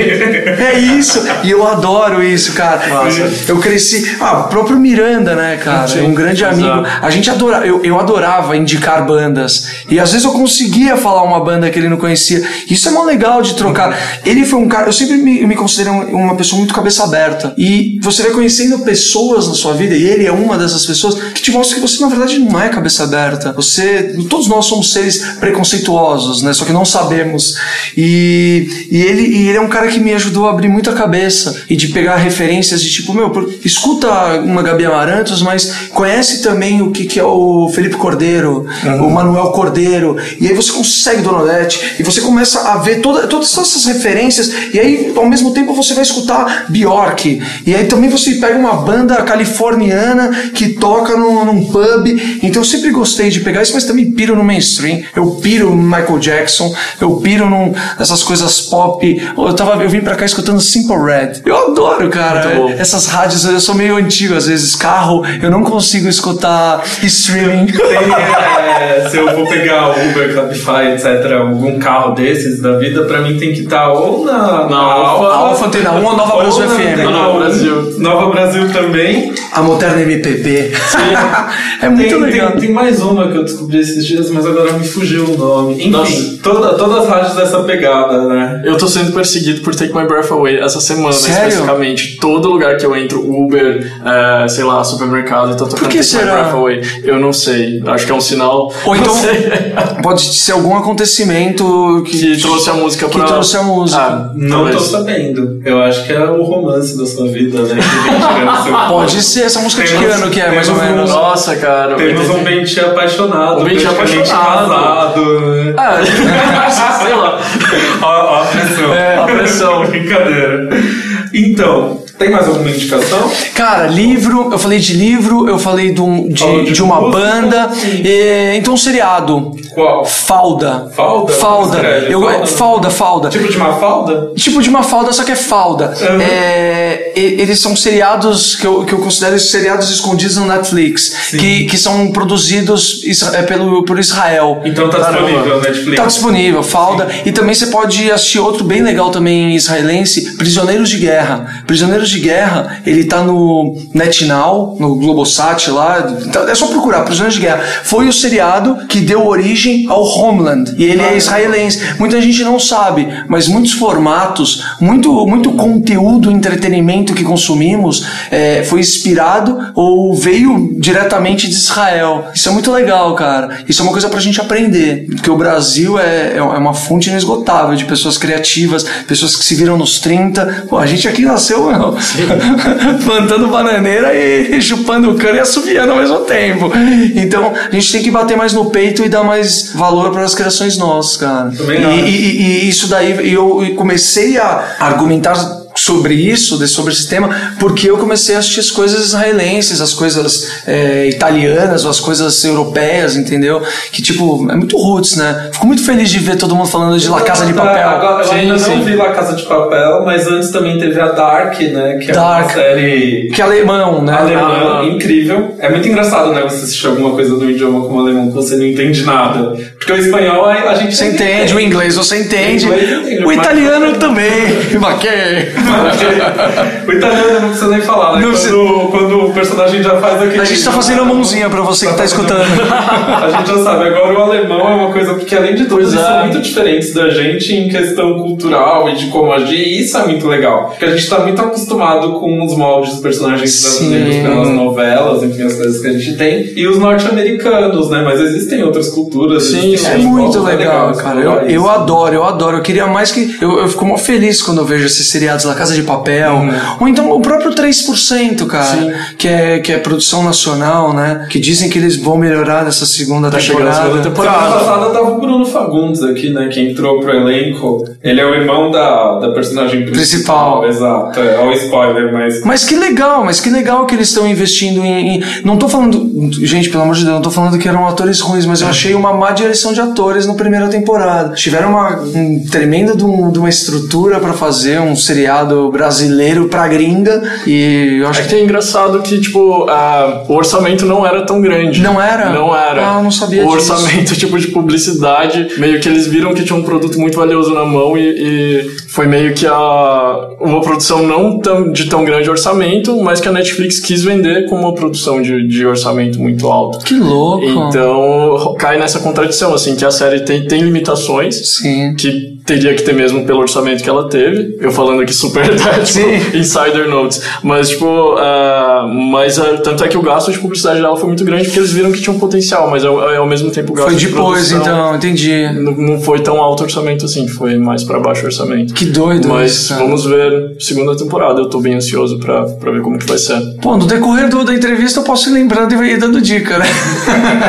É 0.60 0.78
isso, 0.78 1.22
e 1.44 1.52
eu 1.52 1.66
adoro 1.68 2.24
isso, 2.24 2.54
cara. 2.54 2.88
Massa. 2.88 3.30
Eu 3.48 3.58
cresci. 3.60 4.18
Ah, 4.20 4.40
o 4.40 4.44
próprio 4.50 4.78
Miranda, 4.78 5.36
né, 5.36 5.58
cara? 5.64 5.88
Sim, 5.88 6.02
um 6.02 6.14
grande 6.14 6.44
exato. 6.44 6.62
amigo. 6.64 6.88
A 7.02 7.10
gente 7.10 7.30
adora, 7.30 7.66
eu, 7.66 7.84
eu 7.84 8.00
adorava 8.00 8.56
indicar 8.58 9.06
bandas. 9.06 9.68
E 9.90 10.00
às 10.00 10.12
vezes 10.12 10.26
eu 10.26 10.32
conseguia 10.32 10.98
falar 10.98 11.24
uma 11.24 11.40
banda 11.40 11.70
que 11.70 11.78
ele 11.80 11.90
não 11.90 11.98
conhecia. 11.98 12.42
Isso 12.70 12.88
é 12.90 12.92
mó 12.92 13.04
legal 13.04 13.42
de 13.42 13.56
trocar. 13.56 13.98
Ele 14.26 14.46
foi 14.46 14.60
um 14.60 14.68
cara, 14.68 14.88
eu 14.88 14.94
sempre 14.94 15.18
me, 15.18 15.46
me 15.46 15.56
considero 15.56 15.92
um- 15.96 15.99
uma 16.08 16.36
pessoa 16.36 16.58
muito 16.58 16.74
cabeça 16.74 17.04
aberta. 17.04 17.54
E 17.58 18.00
você 18.02 18.24
vai 18.24 18.32
conhecendo 18.32 18.80
pessoas 18.80 19.48
na 19.48 19.54
sua 19.54 19.74
vida, 19.74 19.96
e 19.96 20.04
ele 20.04 20.26
é 20.26 20.32
uma 20.32 20.58
dessas 20.58 20.86
pessoas, 20.86 21.16
que 21.34 21.42
te 21.42 21.52
mostra 21.52 21.76
que 21.76 21.82
você, 21.82 22.02
na 22.02 22.10
verdade, 22.10 22.40
não 22.40 22.60
é 22.60 22.70
cabeça 22.70 23.04
aberta. 23.04 23.52
Você. 23.54 24.16
Todos 24.30 24.48
nós 24.48 24.66
somos 24.66 24.92
seres 24.94 25.18
preconceituosos, 25.40 26.42
né? 26.42 26.54
Só 26.54 26.66
que 26.66 26.72
não 26.72 26.86
sabemos. 26.86 27.56
E, 27.96 28.88
e, 28.92 29.02
ele, 29.02 29.22
e 29.22 29.48
ele 29.48 29.58
é 29.58 29.62
um 29.62 29.70
cara 29.70 29.88
que 29.88 30.00
me 30.00 30.14
ajudou 30.14 30.48
a 30.48 30.52
abrir 30.52 30.70
muito 30.70 30.90
a 30.90 30.94
cabeça 30.94 31.64
e 31.70 31.76
de 31.76 31.88
pegar 31.90 32.18
referências 32.18 32.82
de 32.82 32.90
tipo, 32.90 33.14
meu, 33.14 33.32
escuta 33.64 34.10
uma 34.42 34.62
Gabi 34.62 34.86
Amarantos, 34.86 35.42
mas 35.42 35.90
conhece 35.94 36.42
também 36.42 36.82
o 36.82 36.92
que, 36.92 37.06
que 37.06 37.20
é 37.20 37.24
o 37.24 37.70
Felipe 37.74 37.96
Cordeiro, 37.96 38.66
o 39.02 39.10
Manuel 39.10 39.52
Cordeiro, 39.52 40.18
e 40.40 40.48
aí 40.48 40.54
você 40.54 40.72
consegue 40.72 41.22
Dona 41.22 41.44
Odete, 41.44 41.96
e 42.00 42.04
você 42.04 42.22
começa 42.22 42.60
a 42.72 42.78
ver 42.78 43.02
toda, 43.02 43.28
todas 43.28 43.58
essas 43.58 43.86
referências, 43.86 44.52
e 44.74 44.80
aí 44.80 45.14
ao 45.16 45.28
mesmo 45.28 45.54
tempo 45.54 45.74
você 45.74 45.89
vai 45.94 46.04
escutar 46.04 46.66
Bjork, 46.70 47.42
e 47.66 47.76
aí 47.76 47.86
também 47.86 48.10
você 48.10 48.34
pega 48.36 48.58
uma 48.58 48.74
banda 48.74 49.16
californiana 49.24 50.52
que 50.54 50.74
toca 50.74 51.16
num, 51.16 51.46
num 51.46 51.66
pub, 51.66 52.08
então 52.42 52.62
eu 52.62 52.66
sempre 52.66 52.92
gostei 52.92 53.30
de 53.30 53.40
pegar 53.42 53.62
isso, 53.62 53.74
mas 53.74 53.86
também 53.86 54.12
piro 54.12 54.36
no 54.36 54.44
mainstream, 54.44 55.02
eu 55.16 55.32
piro 55.42 55.70
no 55.70 55.82
Michael 55.84 56.20
Jackson, 56.20 56.74
eu 57.00 57.18
piro 57.18 57.50
num, 57.50 57.74
nessas 57.98 58.24
coisas 58.24 58.62
pop, 58.62 59.34
eu, 59.38 59.54
tava, 59.54 59.82
eu 59.84 59.90
vim 59.90 60.02
pra 60.02 60.16
cá 60.16 60.26
escutando 60.26 60.60
Simple 60.60 60.98
Red, 60.98 61.42
eu 61.46 61.72
adoro, 61.72 62.10
cara, 62.10 62.56
Muito 62.56 62.62
bom. 62.62 62.82
essas 62.82 63.08
rádios, 63.08 63.46
eu 63.46 63.60
sou 63.60 63.76
meio 63.76 63.96
antigo 63.96 64.36
às 64.36 64.48
vezes, 64.48 64.76
carro, 64.76 65.24
eu 65.42 65.50
não 65.50 65.64
consigo 65.64 66.08
escutar 66.08 66.84
streaming. 67.04 67.68
Tem, 67.68 67.80
é, 68.80 69.10
se 69.10 69.18
eu 69.18 69.36
vou 69.36 69.48
pegar 69.48 69.90
Uber, 69.92 70.34
Cabify, 70.34 70.94
etc., 70.94 71.32
algum 71.40 71.80
carro 71.80 72.14
desses 72.14 72.62
da 72.62 72.78
vida, 72.78 73.04
pra 73.04 73.22
mim 73.22 73.38
tem 73.38 73.54
que 73.54 73.62
estar 73.62 73.92
ou 73.92 74.26
na, 74.26 74.68
na 74.68 74.78
Alfa. 74.78 75.26
Alfa 75.34 75.69
Antena 75.70 75.92
1 75.92 76.04
ou 76.04 76.18
Nova 76.18 76.34
ou 76.34 76.40
Brasil 76.42 76.68
FM. 76.68 76.98
Nova 77.04 77.30
1, 77.30 77.38
Brasil. 77.40 77.94
Nova 78.00 78.32
Brasil 78.32 78.74
também. 78.74 79.32
A 79.54 79.62
moderna 79.62 80.02
MPB. 80.02 80.72
é 81.82 81.90
muito 81.90 82.10
tem, 82.10 82.20
legal. 82.20 82.52
Tem, 82.52 82.60
tem 82.62 82.72
mais 82.72 83.00
uma 83.02 83.28
que 83.32 83.38
eu 83.38 83.44
descobri 83.44 83.80
esses 83.80 84.06
dias, 84.06 84.32
mas 84.32 84.46
agora 84.48 84.74
me 84.74 84.88
fugiu 84.88 85.26
o 85.26 85.38
nome. 85.38 85.76
Enfim, 85.76 85.90
Nossa. 85.92 86.40
toda, 86.42 86.74
todas 86.74 87.04
as 87.04 87.08
rádios 87.10 87.36
dessa 87.36 87.60
pegada, 87.64 88.28
né? 88.28 88.64
Eu 88.66 88.78
tô 88.78 88.88
sendo 88.88 89.12
perseguido 89.12 89.62
por 89.62 89.76
Take 89.76 89.96
My 89.96 90.06
Breath 90.06 90.32
Away 90.32 90.58
essa 90.58 90.82
semana, 90.82 91.14
Sério? 91.14 91.50
especificamente. 91.50 92.18
Todo 92.20 92.50
lugar 92.50 92.78
que 92.78 92.86
eu 92.86 92.96
entro, 92.96 93.20
Uber, 93.22 93.92
é, 94.44 94.48
sei 94.48 94.64
lá, 94.64 94.84
supermercado, 94.84 95.52
então 95.54 95.68
tocando 95.68 95.88
que 95.90 95.98
Take 95.98 96.04
será? 96.04 96.26
My 96.26 96.32
Breath 96.42 96.54
Away. 96.56 96.82
Eu 97.04 97.20
não 97.20 97.32
sei. 97.32 97.82
Acho 97.86 98.06
que 98.08 98.12
é 98.12 98.16
um 98.16 98.22
sinal. 98.22 98.74
Ou 98.86 98.96
então 98.96 99.14
pode 100.02 100.22
ser 100.22 100.54
algum 100.54 100.76
acontecimento 100.76 102.04
que, 102.08 102.36
que 102.36 102.42
trouxe 102.42 102.70
a 102.72 102.74
música 102.74 103.08
que 103.08 103.18
pra. 103.18 103.28
trouxe 103.28 103.56
a 103.58 103.64
música. 103.64 104.02
Ah, 104.02 104.32
Não 104.36 104.58
talvez. 104.58 104.76
tô 104.78 104.82
sabendo. 104.84 105.59
Eu 105.66 105.82
acho 105.84 106.06
que 106.06 106.14
é 106.14 106.24
o 106.24 106.44
romance 106.44 106.98
da 106.98 107.06
sua 107.06 107.28
vida, 107.28 107.62
né? 107.64 107.76
Pode 108.90 109.22
ser 109.22 109.44
essa 109.46 109.60
música 109.60 109.84
de 109.84 109.94
que 109.94 110.00
Temos- 110.00 110.16
ano 110.22 110.32
que 110.32 110.40
é, 110.40 110.52
mais 110.52 110.70
ou 110.70 110.76
temos 110.76 110.90
menos? 110.92 111.12
um- 111.12 111.14
Nossa, 111.16 111.56
cara. 111.58 111.96
Temos 111.96 112.30
um 112.30 112.34
80. 112.36 112.50
Benti 112.50 112.80
apaixonado, 112.80 113.62
Um 113.62 113.64
praticamente 113.66 114.32
apaixonado. 114.32 114.70
casado. 114.70 115.40
né? 115.42 115.74
Ah, 115.78 116.70
sei 117.04 117.14
lá. 117.14 117.40
Ó, 118.02 118.08
ó 118.08 118.42
a 118.44 118.46
pressão. 118.46 118.94
É, 118.94 119.18
a 119.18 119.24
pressão. 119.26 119.86
Brincadeira. 119.90 120.70
Então, 121.34 122.04
tem 122.20 122.30
mais 122.30 122.48
alguma 122.48 122.70
indicação? 122.70 123.32
Cara, 123.56 123.88
livro, 123.88 124.50
eu 124.52 124.60
falei 124.60 124.78
de 124.78 124.94
livro, 124.94 125.50
eu 125.50 125.58
falei 125.58 125.92
de, 125.94 126.02
um- 126.02 126.28
de, 126.30 126.66
de 126.66 126.72
de 126.74 126.84
uma 126.84 127.00
música? 127.02 127.18
banda. 127.20 127.70
Sim. 127.74 128.02
e- 128.04 128.56
então, 128.58 128.74
um 128.74 128.78
seriado. 128.78 129.56
Qual? 129.74 130.06
Falda. 130.06 130.92
Falda? 130.96 131.34
Falda. 131.34 131.78
Eu, 132.10 132.22
falda? 132.22 132.46
falda, 132.48 132.90
falda. 132.90 133.30
Tipo 133.30 133.48
de 133.50 133.58
uma 133.58 133.74
falda? 133.80 134.32
Tipo 134.36 134.62
de 134.62 134.70
uma 134.70 134.84
falda, 134.84 135.12
só 135.14 135.24
que 135.24 135.32
é 135.32 135.36
falda. 135.36 135.94
Uhum. 136.02 136.22
É, 136.22 137.12
eles 137.16 137.60
são 137.60 137.76
seriados 137.76 138.56
que 138.56 138.66
eu, 138.68 138.84
que 138.86 138.94
eu 138.94 139.00
considero 139.00 139.40
seriados 139.40 139.90
escondidos 139.90 140.38
no 140.38 140.46
Netflix, 140.46 141.30
que, 141.32 141.66
que 141.66 141.78
são 141.78 142.12
produzidos 142.12 143.02
é, 143.34 143.42
pelo, 143.44 143.84
por 143.86 143.98
Israel. 144.00 144.62
Então 144.66 144.90
tá 144.90 145.00
Caramba. 145.00 145.22
disponível 145.28 145.56
no 145.56 145.62
Netflix. 145.62 145.96
Tá 145.96 146.06
disponível, 146.06 146.64
falda. 146.64 147.08
E 147.26 147.32
também 147.32 147.56
você 147.56 147.68
pode 147.68 148.12
assistir 148.12 148.40
outro 148.40 148.64
bem 148.64 148.82
legal 148.82 149.10
também 149.12 149.56
israelense, 149.56 150.36
Prisioneiros 150.38 150.90
de 150.90 150.98
Guerra. 150.98 151.64
Prisioneiros 151.66 152.09
de 152.10 152.20
Guerra, 152.20 152.82
ele 152.86 153.06
tá 153.06 153.24
no 153.24 153.76
NetNow, 153.94 154.78
no 154.80 154.96
Globosat 154.96 155.70
lá. 155.70 156.16
Então, 156.26 156.48
É 156.48 156.56
só 156.56 156.68
procurar, 156.68 157.04
Prisioneiros 157.04 157.36
de 157.36 157.42
Guerra. 157.42 157.64
Foi 157.84 158.08
o 158.08 158.14
seriado 158.14 158.88
que 158.88 159.00
deu 159.00 159.26
origem 159.26 159.86
ao 159.90 160.04
Homeland. 160.04 160.74
E 160.78 160.84
ele 160.84 161.02
é 161.02 161.16
israelense. 161.16 161.80
Muita 161.98 162.22
gente 162.22 162.44
não 162.44 162.60
sabe, 162.60 163.08
mas 163.28 163.48
muitos 163.48 163.74
formatos, 163.74 164.64
muito, 164.80 165.26
muito 165.26 165.52
conteúdo, 165.54 166.32
entretenimento 166.32 167.14
que 167.14 167.24
consumimos 167.24 168.06
é, 168.32 168.64
foi 168.64 168.80
inspirado 168.80 169.72
ou 169.76 170.14
veio 170.14 170.76
diretamente 170.80 171.48
de 171.48 171.56
Israel. 171.56 172.26
Isso 172.34 172.50
é 172.50 172.52
muito 172.52 172.72
legal, 172.72 173.14
cara. 173.16 173.60
Isso 173.68 173.82
é 173.82 173.84
uma 173.84 173.92
coisa 173.92 174.10
pra 174.10 174.20
gente 174.20 174.40
aprender. 174.42 175.06
Porque 175.08 175.30
o 175.30 175.38
Brasil 175.38 176.00
é, 176.00 176.38
é 176.38 176.42
uma 176.42 176.74
fonte 176.74 177.10
inesgotável 177.10 177.76
de 177.76 177.86
pessoas 177.86 178.18
criativas, 178.18 178.86
pessoas 179.08 179.36
que 179.36 179.44
se 179.44 179.56
viram 179.56 179.78
nos 179.78 180.00
30. 180.00 180.66
Pô, 180.70 180.78
a 180.78 180.86
gente 180.86 181.08
aqui 181.08 181.24
nasceu 181.24 181.68
meu, 181.68 181.99
plantando 183.06 183.48
bananeira 183.48 184.14
e 184.14 184.60
chupando 184.62 185.16
cana 185.16 185.38
e 185.38 185.40
assobiando 185.40 185.92
ao 185.92 185.98
mesmo 186.00 186.20
tempo. 186.20 186.72
Então 187.16 187.54
a 187.72 187.74
gente 187.74 187.92
tem 187.92 188.02
que 188.04 188.12
bater 188.12 188.36
mais 188.38 188.54
no 188.54 188.70
peito 188.70 189.04
e 189.04 189.10
dar 189.10 189.24
mais 189.24 189.72
valor 189.74 190.12
para 190.12 190.24
as 190.24 190.36
criações 190.36 190.78
nossas, 190.78 191.18
cara. 191.18 191.52
Também 191.56 191.82
E, 191.82 192.10
e- 192.10 192.42
e- 192.66 192.70
isso 192.70 192.88
daí, 192.88 193.34
eu 193.34 193.74
comecei 193.76 194.38
a 194.38 194.76
argumentar 194.80 195.34
sobre 195.80 196.14
isso, 196.14 196.66
sobre 196.68 196.94
esse 196.94 197.08
tema, 197.08 197.54
porque 197.60 197.90
eu 197.90 197.98
comecei 197.98 198.36
a 198.36 198.40
assistir 198.40 198.60
as 198.60 198.70
coisas 198.72 199.06
israelenses, 199.08 199.80
as 199.82 199.94
coisas 199.94 200.48
é, 200.68 201.08
italianas, 201.08 201.86
ou 201.86 201.92
as 201.92 202.00
coisas 202.00 202.44
europeias, 202.44 203.16
entendeu? 203.16 203.62
Que, 203.92 204.02
tipo, 204.02 204.46
é 204.52 204.56
muito 204.56 204.78
roots, 204.78 205.16
né? 205.16 205.50
Fico 205.54 205.66
muito 205.66 205.84
feliz 205.84 206.10
de 206.10 206.20
ver 206.20 206.38
todo 206.38 206.56
mundo 206.56 206.68
falando 206.68 206.98
de 207.00 207.08
La 207.10 207.22
Casa 207.22 207.46
de 207.46 207.54
Papel. 207.54 207.90
Agora, 207.90 208.26
eu 208.26 208.32
ainda 208.32 208.60
sim. 208.60 208.76
não 208.76 208.84
vi 208.84 208.96
La 208.96 209.12
Casa 209.12 209.36
de 209.36 209.44
Papel, 209.44 210.04
mas 210.06 210.28
antes 210.28 210.50
também 210.52 210.78
teve 210.78 211.00
a 211.00 211.08
Dark, 211.12 211.60
né? 211.60 211.98
Que 211.98 212.12
é 212.12 212.14
Dark. 212.14 212.46
uma 212.46 212.54
série 212.54 213.30
Que 213.34 213.42
é 213.42 213.46
alemão, 213.46 214.02
né? 214.04 214.14
alemã 214.14 214.82
Ah. 214.82 214.86
incrível. 214.86 215.56
É 215.60 215.70
muito 215.70 215.88
engraçado, 215.88 216.34
né? 216.34 216.42
Você 216.44 216.64
assistir 216.66 216.88
alguma 216.88 217.12
coisa 217.12 217.36
no 217.36 217.50
idioma 217.50 217.82
como 217.82 218.00
alemão 218.02 218.28
que 218.28 218.34
você 218.34 218.56
não 218.56 218.66
entende 218.66 219.04
nada. 219.04 219.56
Porque 219.78 219.92
o 219.94 219.98
espanhol 219.98 220.46
a 220.46 220.76
gente 220.76 220.96
Você 220.96 221.08
entende, 221.08 221.54
o 221.56 221.60
inglês 221.60 221.96
você 221.96 222.22
entende, 222.22 222.66
O 222.68 222.74
inglês 222.74 222.92
entende, 223.00 223.24
o 223.24 223.28
mas- 223.28 223.38
italiano 223.38 223.94
também. 223.98 224.30
Maquê. 224.80 225.08
Porque 225.70 226.92
o 226.92 226.98
italiano 226.98 227.40
não 227.42 227.50
precisa 227.50 227.68
nem 227.68 227.82
falar, 227.82 228.20
né? 228.20 228.22
Quando, 228.22 228.88
quando 228.90 229.26
o 229.26 229.34
personagem 229.34 229.84
já 229.84 230.00
faz 230.00 230.22
aquele. 230.22 230.42
A 230.42 230.46
gente 230.46 230.64
tá 230.64 230.72
fazendo 230.72 231.02
a 231.02 231.06
mãozinha 231.06 231.50
pra 231.50 231.62
você 231.62 231.88
que 231.88 231.94
tá 231.96 232.06
escutando. 232.06 232.42
a 232.42 233.30
gente 233.38 233.48
já 233.48 233.64
sabe. 233.64 233.88
Agora 233.88 234.20
o 234.20 234.22
alemão 234.22 234.70
é 234.70 234.76
uma 234.76 234.92
coisa 234.92 235.16
que, 235.16 235.36
além 235.36 235.56
de 235.56 235.66
tudo, 235.66 235.82
eles 235.82 235.94
é. 235.94 235.98
são 235.98 236.20
muito 236.26 236.42
diferentes 236.42 236.94
da 236.94 237.10
gente 237.10 237.54
em 237.54 237.70
questão 237.70 238.20
cultural 238.20 238.90
e 238.90 238.96
de 238.96 239.08
como 239.08 239.32
agir. 239.32 239.60
E 239.60 239.82
isso 239.82 239.98
é 239.98 240.06
muito 240.06 240.28
legal. 240.28 240.68
Porque 240.70 240.86
a 240.86 240.96
gente 240.96 241.10
tá 241.10 241.20
muito 241.20 241.42
acostumado 241.42 242.14
com 242.14 242.44
os 242.44 242.56
moldes 242.56 242.92
dos 242.92 243.02
personagens 243.02 243.62
brasileiros 243.62 244.16
pelas 244.18 244.50
novelas, 244.50 245.24
enfim, 245.24 245.44
as 245.44 245.56
coisas 245.56 245.82
que 245.82 245.88
a 245.88 245.94
gente 245.94 246.18
tem. 246.18 246.54
E 246.56 246.68
os 246.68 246.78
norte-americanos, 246.80 247.90
né? 247.90 248.02
Mas 248.04 248.20
existem 248.20 248.64
outras 248.64 248.90
culturas. 248.90 249.44
Sim, 249.44 249.74
existem 249.74 249.94
É 249.94 249.98
muito 249.98 250.42
legal, 250.42 250.92
isso, 250.92 251.02
cara. 251.02 251.16
legal 251.16 251.38
Eu, 251.38 251.48
isso. 251.48 251.56
eu 251.56 251.70
adoro, 251.70 252.16
eu 252.16 252.24
adoro. 252.24 252.58
Eu 252.58 252.62
queria 252.62 252.88
mais 252.88 253.12
que. 253.12 253.38
Eu, 253.42 253.60
eu 253.60 253.68
fico 253.68 253.86
mó 253.86 253.98
feliz 253.98 254.42
quando 254.42 254.60
eu 254.60 254.66
vejo 254.66 254.86
esses 254.86 255.08
seriados 255.08 255.46
La 255.46 255.56
Casa 255.60 255.74
de 255.76 255.84
Papel. 255.84 256.42
Ou 256.80 256.88
então 256.88 257.12
o 257.12 257.20
próprio 257.22 257.52
3%, 257.54 258.46
cara. 258.48 258.64
Sim. 258.66 258.92
Que 259.18 259.28
é, 259.28 259.60
que 259.60 259.72
é 259.74 259.78
produção 259.78 260.24
nacional, 260.24 260.94
né? 260.94 261.28
Que 261.30 261.38
dizem 261.40 261.70
que 261.70 261.78
eles 261.78 261.98
vão 261.98 262.18
melhorar 262.18 262.64
nessa 262.64 262.86
segunda 262.86 263.30
Tá 263.30 263.38
temporada. 263.38 263.84
segunda 263.84 264.02
temporada. 264.04 264.38
Semana 264.40 264.60
passada 264.60 264.90
tava 264.92 265.12
o 265.12 265.20
Bruno 265.20 265.46
Fagundes 265.46 266.02
aqui, 266.02 266.30
né? 266.30 266.48
Que 266.48 266.62
entrou 266.62 267.00
pro 267.02 267.12
elenco. 267.14 267.84
Ele 268.02 268.22
é 268.22 268.26
o 268.26 268.34
irmão 268.34 268.72
da, 268.72 269.20
da 269.20 269.32
personagem 269.32 269.86
principal. 269.86 270.62
Principal. 270.62 270.68
Exato. 270.68 271.20
É, 271.20 271.40
o 271.46 271.52
spoiler, 271.52 272.14
mas. 272.14 272.42
Mas 272.46 272.64
que 272.64 272.76
legal, 272.76 273.26
mas 273.26 273.42
que 273.42 273.50
legal 273.50 273.86
que 273.86 273.96
eles 273.96 274.08
estão 274.08 274.26
investindo 274.28 274.80
em, 274.84 275.18
em- 275.18 275.24
Não 275.44 275.58
tô 275.58 275.68
falando. 275.68 276.10
Gente, 276.46 276.70
pelo 276.70 276.84
amor 276.84 276.96
de 276.96 277.02
Deus, 277.04 277.16
não 277.16 277.22
tô 277.22 277.32
falando 277.32 277.58
que 277.58 277.68
eram 277.68 277.86
atores 277.88 278.22
ruins, 278.22 278.46
mas 278.46 278.62
eu 278.62 278.68
achei 278.70 278.96
uma 278.96 279.12
má 279.14 279.32
direção 279.32 279.74
de 279.74 279.82
atores 279.82 280.26
na 280.26 280.34
primeira 280.36 280.68
temporada. 280.70 281.36
Tiveram 281.36 281.70
uma 281.72 282.00
um 282.02 282.44
tremenda 282.50 282.96
de, 282.96 283.04
um- 283.04 283.30
de 283.32 283.40
uma 283.40 283.50
estrutura 283.50 284.20
pra 284.20 284.32
fazer 284.34 284.80
um 284.80 284.96
seriado 284.96 285.39
brasileiro 285.72 286.48
pra 286.48 286.68
gringa 286.68 287.22
e 287.46 288.00
eu 288.02 288.08
acho 288.08 288.20
É 288.20 288.24
que. 288.24 288.30
que 288.30 288.36
é 288.36 288.44
engraçado 288.44 289.00
que, 289.02 289.20
tipo, 289.20 289.66
ah, 289.70 290.24
o 290.28 290.34
orçamento 290.34 290.86
não 290.86 291.06
era 291.06 291.26
tão 291.26 291.42
grande. 291.42 291.82
Não 291.82 292.02
era? 292.02 292.30
Não 292.30 292.56
era. 292.56 292.96
Ah, 292.96 292.98
eu 293.00 293.04
não 293.04 293.12
sabia 293.12 293.44
O 293.46 293.56
disso. 293.56 293.72
orçamento, 293.74 294.16
tipo, 294.18 294.38
de 294.40 294.48
publicidade, 294.50 295.48
meio 295.58 295.80
que 295.80 295.88
eles 295.90 296.08
viram 296.08 296.34
que 296.34 296.44
tinha 296.44 296.58
um 296.58 296.64
produto 296.64 297.00
muito 297.00 297.18
valioso 297.18 297.54
na 297.54 297.66
mão 297.66 297.98
e, 297.98 298.02
e 298.02 298.70
foi 298.90 299.08
meio 299.08 299.34
que 299.34 299.46
a, 299.48 300.30
uma 300.40 300.62
produção 300.62 301.04
não 301.06 301.40
tão, 301.40 301.72
de 301.72 301.86
tão 301.90 302.04
grande 302.06 302.30
orçamento, 302.30 302.96
mas 303.02 303.20
que 303.20 303.28
a 303.28 303.32
Netflix 303.32 303.80
quis 303.80 304.04
vender 304.04 304.48
como 304.50 304.64
uma 304.64 304.74
produção 304.74 305.22
de, 305.22 305.48
de 305.48 305.66
orçamento 305.66 306.20
muito 306.20 306.48
alto. 306.48 306.80
Que 306.80 306.96
louco. 306.96 307.46
Então, 307.46 308.56
cai 308.58 308.78
nessa 308.80 309.00
contradição, 309.00 309.54
assim, 309.54 309.76
que 309.76 309.86
a 309.86 309.92
série 309.92 310.22
tem, 310.22 310.46
tem 310.48 310.62
limitações, 310.62 311.36
Sim. 311.58 311.94
que 311.96 312.39
teria 312.50 312.74
que 312.74 312.82
ter 312.82 312.94
mesmo 312.94 313.26
pelo 313.26 313.40
orçamento 313.42 313.84
que 313.84 313.90
ela 313.90 314.10
teve. 314.10 314.58
Eu 314.60 314.72
falando 314.72 315.02
aqui 315.02 315.14
super 315.14 315.44
tipo, 315.56 315.86
Sim. 315.86 316.38
insider 316.38 316.88
notes. 316.90 317.22
Mas, 317.44 317.70
tipo, 317.70 318.16
ah, 318.18 318.90
mas 319.12 319.38
ah, 319.38 319.58
tanto 319.64 319.84
é 319.84 319.88
que 319.88 319.96
o 319.98 320.02
gasto 320.02 320.32
de 320.32 320.40
publicidade 320.40 320.82
dela 320.82 320.98
foi 320.98 321.08
muito 321.08 321.24
grande 321.24 321.44
porque 321.46 321.60
eles 321.60 321.72
viram 321.72 321.92
que 321.92 322.02
tinha 322.02 322.16
um 322.16 322.18
potencial, 322.20 322.70
mas 322.72 322.84
ao, 322.84 323.00
ao 323.00 323.28
mesmo 323.28 323.52
tempo 323.52 323.72
o 323.72 323.76
gasto 323.76 323.90
Foi 323.90 323.98
de 324.00 324.08
depois, 324.08 324.50
produção 324.52 324.62
então, 324.62 324.96
entendi. 324.96 325.48
Não, 325.54 325.72
não 325.74 326.02
foi 326.02 326.20
tão 326.22 326.38
alto 326.42 326.64
orçamento 326.64 327.06
assim, 327.06 327.28
foi 327.28 327.56
mais 327.58 327.84
pra 327.84 328.00
baixo 328.00 328.26
orçamento. 328.26 328.74
Que 328.74 328.86
doido 328.86 329.28
Mas 329.28 329.52
isso, 329.52 329.76
vamos 329.76 330.06
ver 330.06 330.56
segunda 330.60 330.98
temporada. 330.98 331.40
Eu 331.42 331.50
tô 331.50 331.62
bem 331.62 331.76
ansioso 331.76 332.18
pra, 332.20 332.44
pra 332.46 332.72
ver 332.72 332.82
como 332.82 332.98
que 332.98 333.06
vai 333.06 333.18
ser. 333.20 333.40
Pô, 333.62 333.78
no 333.78 333.86
decorrer 333.86 334.28
do- 334.30 334.44
da 334.44 334.54
entrevista 334.56 335.00
eu 335.02 335.04
posso 335.04 335.30
ir 335.30 335.34
lembrando 335.34 335.74
e 335.84 335.92
ir 335.92 335.98
dando 336.00 336.20
dica, 336.20 336.58
né? 336.58 336.66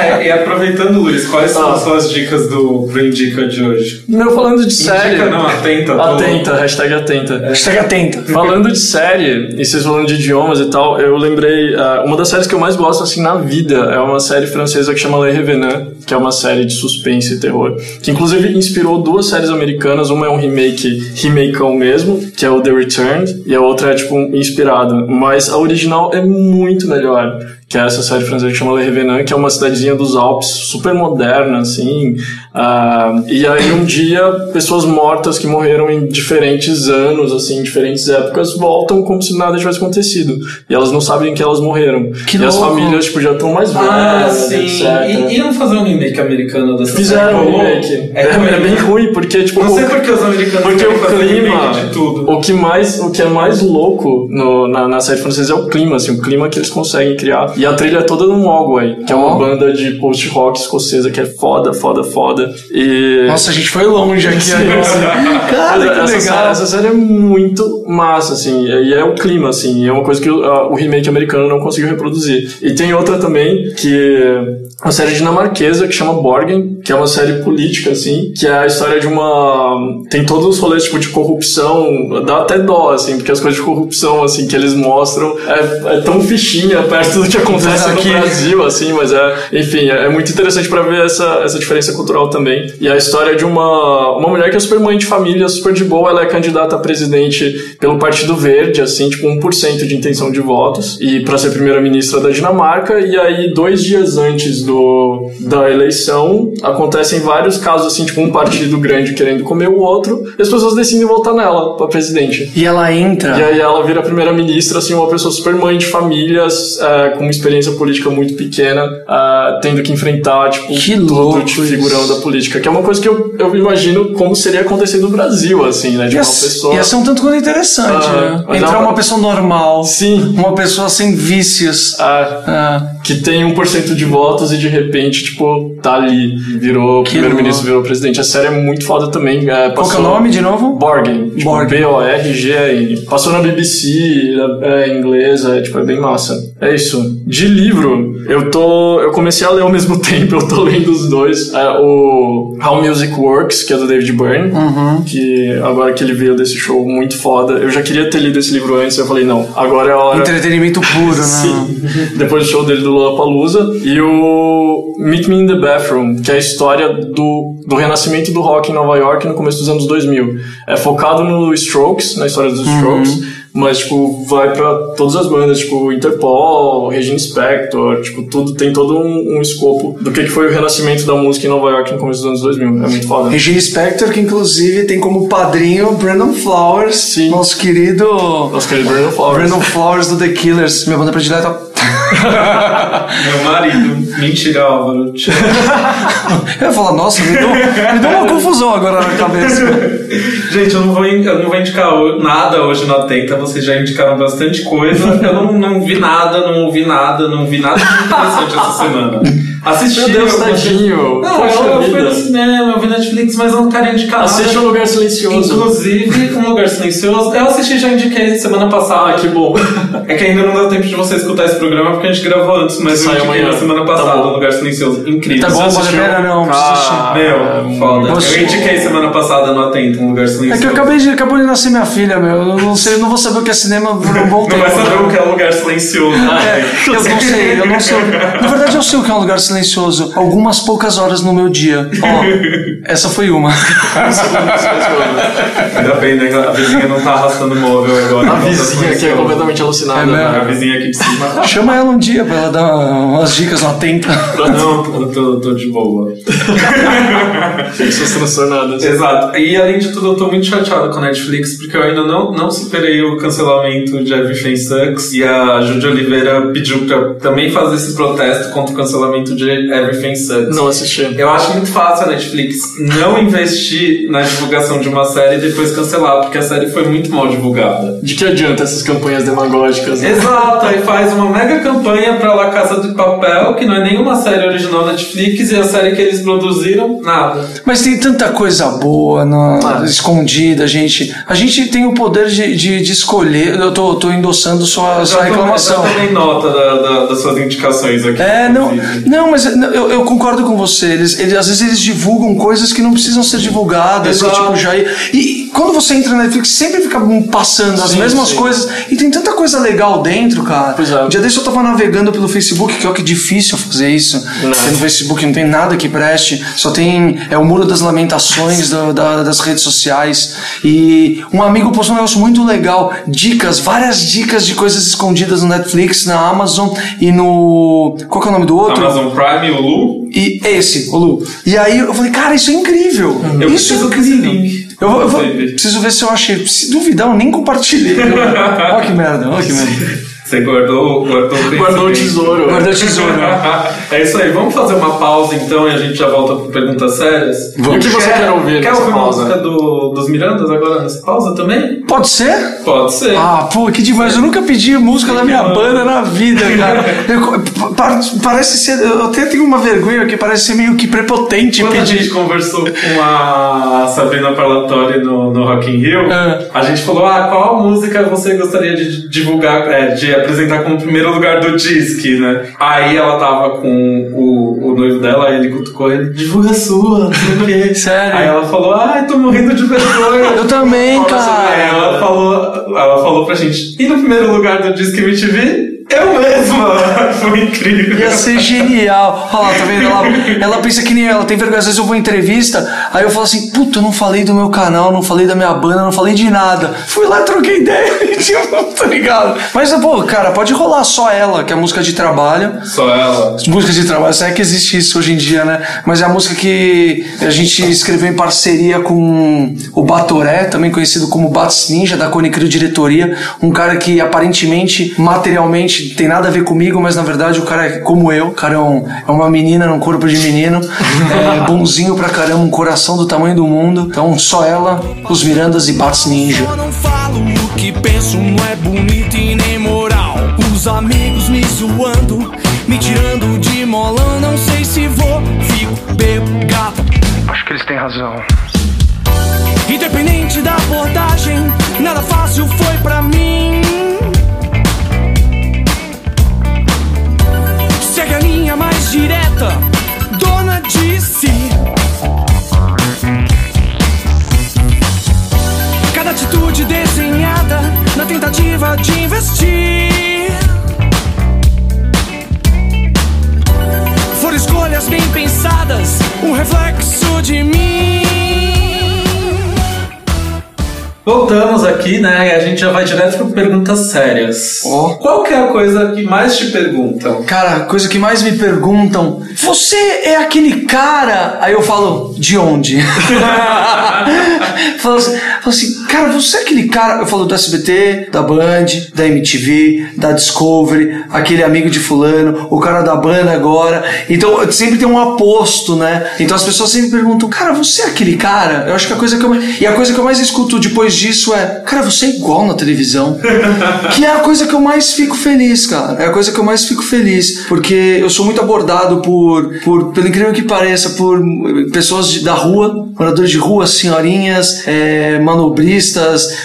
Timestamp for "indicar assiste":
213.92-214.57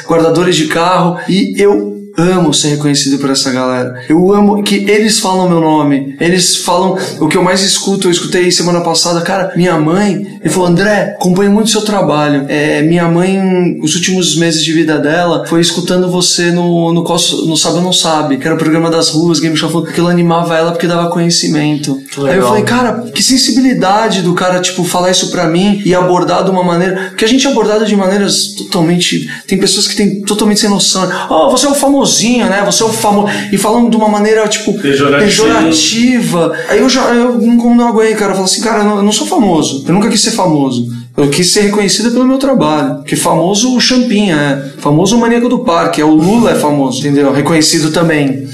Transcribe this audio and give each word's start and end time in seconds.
guardadores 0.07 0.55
de 0.55 0.67
carro. 0.67 1.19
E 1.27 1.53
eu 1.57 1.95
amo 2.17 2.53
ser 2.53 2.69
reconhecido 2.69 3.17
por 3.19 3.29
essa 3.29 3.51
galera. 3.51 4.03
Eu 4.09 4.33
amo 4.33 4.63
que 4.63 4.89
eles 4.89 5.19
falam 5.19 5.49
meu 5.49 5.59
nome. 5.59 6.15
Eles 6.19 6.57
falam 6.57 6.97
o 7.19 7.27
que 7.27 7.37
eu 7.37 7.43
mais 7.43 7.61
escuto. 7.61 8.07
Eu 8.07 8.11
escutei 8.11 8.51
semana 8.51 8.81
passada, 8.81 9.21
cara, 9.21 9.53
minha 9.55 9.77
mãe, 9.77 10.39
ele 10.41 10.49
falou, 10.49 10.67
André, 10.67 11.15
acompanho 11.15 11.51
muito 11.51 11.69
seu 11.69 11.81
trabalho. 11.81 12.45
É, 12.47 12.81
minha 12.81 13.07
mãe, 13.07 13.79
os 13.81 13.95
últimos 13.95 14.35
meses 14.35 14.63
de 14.63 14.73
vida 14.73 14.97
dela, 14.97 15.45
foi 15.47 15.61
escutando 15.61 16.09
você 16.09 16.51
no, 16.51 16.93
no, 16.93 17.03
no 17.03 17.57
Sabe 17.57 17.77
ou 17.77 17.81
Não 17.81 17.93
Sabe, 17.93 18.37
que 18.37 18.45
era 18.45 18.55
o 18.55 18.59
programa 18.59 18.89
das 18.89 19.09
ruas, 19.09 19.39
Game 19.39 19.55
Show, 19.55 19.69
falou 19.69 19.85
que 19.85 19.91
aquilo 19.91 20.07
animava 20.07 20.57
ela 20.57 20.71
porque 20.71 20.87
dava 20.87 21.09
conhecimento. 21.09 22.01
Aí 22.27 22.37
eu 22.37 22.47
falei, 22.47 22.63
cara, 22.63 23.05
que 23.13 23.21
sensibilidade 23.21 24.21
do 24.21 24.33
cara, 24.33 24.59
tipo, 24.59 24.83
falar 24.83 25.11
isso 25.11 25.31
pra 25.31 25.47
mim 25.47 25.81
e 25.85 25.93
abordar 25.93 26.43
de 26.43 26.51
uma 26.51 26.63
maneira. 26.63 27.07
Porque 27.09 27.25
a 27.25 27.27
gente 27.27 27.45
é 27.47 27.49
abordado 27.49 27.85
de 27.85 27.95
maneiras 27.95 28.53
totalmente. 28.53 29.29
Tem 29.47 29.57
pessoas 29.57 29.87
que 29.87 29.95
têm 29.95 30.21
totalmente 30.21 30.59
sem 30.59 30.69
noção. 30.69 31.09
Oh, 31.29 31.49
você 31.49 31.65
é 31.65 31.69
o 31.69 31.75
famosinho, 32.05 32.45
né? 32.47 32.63
Você 32.65 32.83
é 32.83 32.85
o 32.85 32.89
famoso. 32.89 33.27
E 33.51 33.57
falam 33.57 33.89
de 33.89 33.97
uma 33.97 34.07
maneira, 34.07 34.47
tipo, 34.47 34.73
Pejorativa. 34.79 35.25
pejorativa. 35.25 36.53
Aí 36.69 36.79
eu 36.79 36.89
já 36.89 37.13
eu 37.13 37.39
não, 37.41 37.75
não 37.75 37.87
aguentei, 37.87 38.15
cara. 38.15 38.31
Eu 38.31 38.35
falo 38.35 38.45
assim, 38.45 38.61
cara, 38.61 38.79
eu 38.79 38.85
não, 38.85 38.97
eu 38.97 39.03
não 39.03 39.11
sou 39.11 39.27
famoso. 39.27 39.83
Eu 39.87 39.93
nunca 39.93 40.09
quis 40.09 40.21
ser 40.21 40.31
famoso. 40.31 40.87
Eu 41.17 41.29
quis 41.29 41.53
ser 41.53 41.61
reconhecido 41.61 42.11
pelo 42.11 42.25
meu 42.25 42.37
trabalho. 42.37 42.95
Porque 42.95 43.15
famoso 43.15 43.73
o 43.73 43.79
Champinha 43.79 44.35
é. 44.35 44.81
Famoso 44.81 45.15
o 45.15 45.19
Maníaco 45.21 45.47
do 45.47 45.59
Parque. 45.59 46.01
É 46.01 46.05
o 46.05 46.09
Lula 46.13 46.51
é 46.51 46.55
famoso, 46.55 46.99
entendeu? 46.99 47.31
Reconhecido 47.31 47.89
também. 47.91 48.45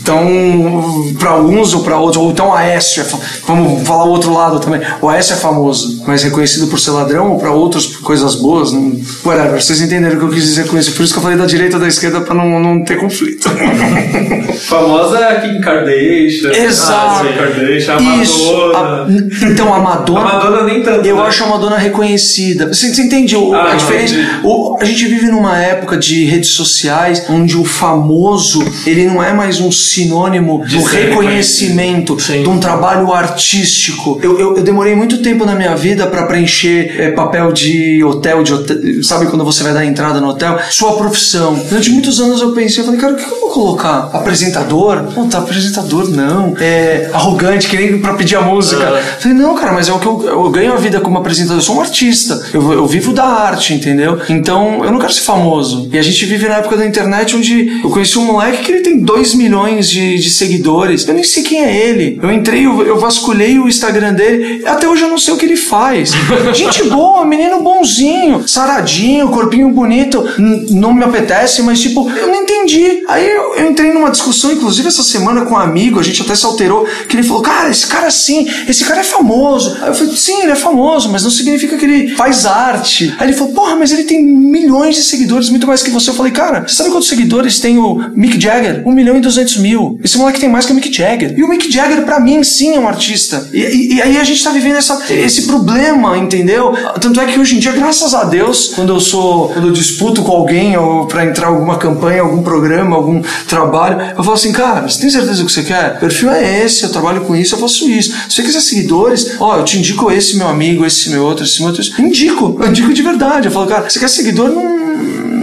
Então, 0.00 1.14
pra 1.18 1.30
alguns 1.30 1.72
ou 1.72 1.82
pra 1.82 1.98
outros, 1.98 2.22
ou 2.22 2.30
então 2.32 2.48
o 2.48 2.52
Aécio, 2.52 3.02
é 3.02 3.06
vamos 3.46 3.86
falar 3.86 4.04
o 4.04 4.08
outro 4.10 4.32
lado 4.32 4.58
também. 4.58 4.80
O 5.00 5.08
Aécio 5.08 5.34
é 5.34 5.36
famoso, 5.36 6.02
mas 6.06 6.22
reconhecido 6.24 6.66
por 6.66 6.78
ser 6.80 6.90
ladrão 6.90 7.30
ou 7.32 7.38
pra 7.38 7.52
outros 7.52 7.86
por 7.86 8.02
coisas 8.02 8.34
boas, 8.34 8.72
não, 8.72 8.92
whatever. 9.24 9.62
Vocês 9.62 9.80
entenderam 9.80 10.16
o 10.16 10.18
que 10.18 10.24
eu 10.24 10.30
quis 10.30 10.42
dizer 10.44 10.66
com 10.66 10.76
isso. 10.76 10.92
Por 10.94 11.04
isso 11.04 11.12
que 11.12 11.18
eu 11.18 11.22
falei 11.22 11.38
da 11.38 11.46
direita 11.46 11.76
ou 11.76 11.80
da 11.82 11.86
esquerda 11.88 12.20
pra 12.22 12.34
não, 12.34 12.58
não 12.58 12.82
ter 12.84 12.96
conflito. 12.98 13.48
Famosa 14.68 15.18
é 15.18 15.36
a 15.36 15.40
Kim 15.40 15.60
Kardashian. 15.60 16.50
Exato. 16.52 17.26
A 17.26 17.28
Kim 17.28 17.36
Kardashian, 17.38 17.96
a 17.96 18.16
Isso. 18.22 18.52
Madonna. 18.72 19.06
A- 19.06 19.46
então, 19.50 19.74
a 19.74 19.78
Madonna. 19.80 20.20
A 20.20 20.24
Madonna 20.24 20.62
nem 20.64 20.82
tanto, 20.82 21.06
Eu 21.06 21.16
né? 21.16 21.22
acho 21.22 21.44
a 21.44 21.46
Madonna 21.46 21.76
reconhecida. 21.76 21.99
Você, 22.08 22.54
você 22.88 23.02
entende 23.02 23.36
o- 23.36 23.52
Ah, 23.54 23.62
a 23.62 23.70
não, 23.70 23.76
diferença? 23.76 24.14
O- 24.42 24.76
a 24.80 24.84
gente 24.84 25.04
vive 25.06 25.26
numa 25.26 25.58
época 25.58 25.96
de 25.96 26.24
redes 26.24 26.50
sociais 26.50 27.24
onde 27.28 27.56
o 27.56 27.64
famoso 27.64 28.62
ele 28.86 29.04
não 29.06 29.22
é 29.22 29.32
mais 29.32 29.60
um 29.60 29.70
sinônimo 29.70 30.64
De 30.66 30.76
do 30.76 30.82
reconhecimento 30.82 32.16
de 32.16 32.48
um 32.48 32.58
trabalho 32.58 33.12
artístico. 33.12 34.18
Eu, 34.22 34.38
eu, 34.38 34.56
eu 34.56 34.62
demorei 34.62 34.94
muito 34.94 35.18
tempo 35.18 35.44
na 35.44 35.54
minha 35.54 35.74
vida 35.74 36.06
para 36.06 36.26
preencher 36.26 36.94
eh, 36.98 37.10
papel 37.12 37.52
de 37.52 38.02
hotel, 38.04 38.42
de 38.42 38.52
hotel, 38.54 38.76
sabe 39.02 39.26
quando 39.26 39.44
você 39.44 39.62
vai 39.62 39.72
dar 39.72 39.84
entrada 39.84 40.20
no 40.20 40.28
hotel? 40.28 40.58
Sua 40.70 40.92
profissão. 40.96 41.54
Durante 41.68 41.90
muitos 41.90 42.20
anos 42.20 42.40
eu 42.40 42.52
pensei, 42.52 42.80
eu 42.80 42.84
falei, 42.86 43.00
cara, 43.00 43.12
o 43.14 43.16
que 43.16 43.24
eu 43.24 43.40
vou 43.40 43.50
colocar? 43.50 44.10
Apresentador? 44.12 45.02
Puta, 45.14 45.38
apresentador 45.38 46.08
não. 46.08 46.54
É 46.60 47.10
arrogante, 47.12 47.68
que 47.68 47.76
nem 47.76 47.98
pra 47.98 48.14
pedir 48.14 48.36
a 48.36 48.42
música. 48.42 48.82
É. 48.84 49.02
Falei, 49.20 49.36
não, 49.36 49.54
cara, 49.54 49.72
mas 49.72 49.88
é 49.88 49.92
o 49.92 49.98
que 49.98 50.06
eu, 50.06 50.22
eu 50.26 50.50
ganho 50.50 50.72
a 50.72 50.76
vida 50.76 51.00
como 51.00 51.18
apresentador. 51.18 51.58
Eu 51.58 51.62
sou 51.62 51.76
um 51.76 51.80
artista. 51.90 52.40
Eu, 52.54 52.72
eu 52.72 52.86
vivo 52.86 53.12
da 53.12 53.24
arte, 53.24 53.74
entendeu? 53.74 54.18
Então, 54.28 54.84
eu 54.84 54.92
não 54.92 54.98
quero 54.98 55.12
ser 55.12 55.22
famoso. 55.22 55.88
E 55.92 55.98
a 55.98 56.02
gente 56.02 56.24
vive 56.24 56.48
na 56.48 56.56
época 56.56 56.76
da 56.76 56.86
internet 56.86 57.36
onde 57.36 57.80
eu 57.82 57.90
conheci 57.90 58.18
um 58.18 58.24
moleque 58.24 58.64
que 58.64 58.72
ele 58.72 58.80
tem 58.80 59.00
2 59.00 59.34
milhões 59.34 59.90
de, 59.90 60.18
de 60.18 60.30
seguidores. 60.30 61.06
Eu 61.06 61.14
nem 61.14 61.24
sei 61.24 61.42
quem 61.42 61.60
é 61.60 61.88
ele. 61.88 62.18
Eu 62.22 62.32
entrei, 62.32 62.64
eu, 62.64 62.86
eu 62.86 62.98
vasculhei 62.98 63.58
o 63.58 63.68
Instagram 63.68 64.14
dele. 64.14 64.62
Até 64.64 64.88
hoje 64.88 65.02
eu 65.02 65.08
não 65.08 65.18
sei 65.18 65.34
o 65.34 65.36
que 65.36 65.44
ele 65.44 65.56
faz. 65.56 66.12
Gente 66.54 66.84
boa, 66.84 67.24
menino 67.26 67.62
bonzinho, 67.62 68.46
saradinho, 68.46 69.28
corpinho 69.28 69.70
bonito. 69.70 70.24
Não 70.70 70.94
me 70.94 71.04
apetece, 71.04 71.62
mas 71.62 71.80
tipo, 71.80 72.08
eu 72.08 72.28
não 72.28 72.36
entendi. 72.42 73.02
Aí 73.08 73.28
eu, 73.28 73.54
eu 73.56 73.70
entrei 73.70 73.92
numa 73.92 74.10
discussão, 74.10 74.52
inclusive 74.52 74.88
essa 74.88 75.02
semana 75.02 75.42
com 75.42 75.54
um 75.54 75.58
amigo, 75.58 75.98
a 75.98 76.02
gente 76.02 76.22
até 76.22 76.34
se 76.34 76.46
alterou, 76.46 76.86
que 77.08 77.16
ele 77.16 77.26
falou, 77.26 77.42
cara, 77.42 77.70
esse 77.70 77.86
cara 77.86 78.10
sim, 78.10 78.46
esse 78.68 78.84
cara 78.84 79.00
é 79.00 79.04
famoso. 79.04 79.76
Aí 79.82 79.88
eu 79.88 79.94
falei, 79.94 80.16
sim, 80.16 80.42
ele 80.42 80.52
é 80.52 80.56
famoso, 80.56 81.10
mas 81.10 81.22
não 81.24 81.30
significa 81.30 81.76
que 81.80 81.86
ele 81.86 82.14
faz 82.14 82.46
arte. 82.46 83.14
Aí 83.18 83.28
ele 83.28 83.36
falou, 83.36 83.52
porra, 83.54 83.76
mas 83.76 83.90
ele 83.92 84.04
tem 84.04 84.22
milhões 84.24 84.94
de 84.96 85.02
seguidores, 85.02 85.48
muito 85.50 85.66
mais 85.66 85.82
que 85.82 85.90
você. 85.90 86.10
Eu 86.10 86.14
falei, 86.14 86.32
cara, 86.32 86.66
você 86.66 86.74
sabe 86.76 86.90
quantos 86.90 87.08
seguidores 87.08 87.58
tem 87.58 87.78
o 87.78 87.94
Mick 88.14 88.40
Jagger? 88.40 88.82
Um 88.86 88.92
milhão 88.92 89.16
e 89.16 89.20
duzentos 89.20 89.56
mil. 89.56 89.98
Esse 90.04 90.18
moleque 90.18 90.40
tem 90.40 90.48
mais 90.48 90.66
que 90.66 90.72
o 90.72 90.74
Mick 90.74 90.92
Jagger. 90.92 91.34
E 91.36 91.42
o 91.42 91.48
Mick 91.48 91.70
Jagger, 91.72 92.02
pra 92.04 92.20
mim, 92.20 92.42
sim, 92.44 92.74
é 92.74 92.78
um 92.80 92.86
artista. 92.88 93.48
E, 93.52 93.58
e- 93.60 93.94
e 93.94 94.02
aí 94.02 94.16
a 94.18 94.24
gente 94.24 94.42
tá 94.44 94.50
vivendo 94.50 94.76
essa, 94.76 94.98
esse 95.12 95.42
problema, 95.46 96.16
entendeu? 96.18 96.72
Tanto 97.00 97.20
é 97.20 97.26
que 97.26 97.38
hoje 97.40 97.56
em 97.56 97.58
dia, 97.58 97.72
graças 97.72 98.14
a 98.14 98.24
Deus, 98.24 98.72
quando 98.74 98.92
eu 98.92 99.00
sou, 99.00 99.48
quando 99.48 99.68
eu 99.68 99.72
disputo 99.72 100.22
com 100.22 100.32
alguém 100.32 100.76
ou 100.76 101.06
pra 101.06 101.24
entrar 101.24 101.46
em 101.48 101.54
alguma 101.54 101.76
campanha, 101.78 102.22
algum 102.22 102.42
programa, 102.42 102.94
algum 102.96 103.22
trabalho, 103.48 103.98
eu 104.16 104.22
falo 104.22 104.34
assim, 104.34 104.52
cara, 104.52 104.88
você 104.88 105.00
tem 105.00 105.10
certeza 105.10 105.40
do 105.42 105.46
que 105.46 105.52
você 105.52 105.62
quer? 105.62 105.94
O 105.96 106.00
perfil 106.00 106.30
é 106.30 106.64
esse, 106.64 106.82
eu 106.84 106.90
trabalho 106.90 107.22
com 107.22 107.34
isso, 107.34 107.54
eu 107.54 107.58
faço 107.58 107.88
isso. 107.90 108.12
Se 108.28 108.36
você 108.36 108.42
quiser 108.42 108.60
seguidores, 108.60 109.36
ó, 109.40 109.56
eu 109.56 109.64
te 109.64 109.78
indico 109.78 110.10
esse 110.10 110.36
meu 110.36 110.48
amigo, 110.48 110.84
esse 110.84 111.10
meu 111.10 111.24
outro, 111.24 111.44
esse 111.44 111.60
meu 111.60 111.69
outro. 111.70 112.02
Indico, 112.02 112.58
eu 112.62 112.68
indico 112.68 112.92
de 112.92 113.02
verdade. 113.02 113.48
Eu 113.48 113.52
falo, 113.52 113.66
cara, 113.66 113.88
você 113.88 113.98
quer 113.98 114.08
seguidor, 114.08 114.48
não, 114.48 114.80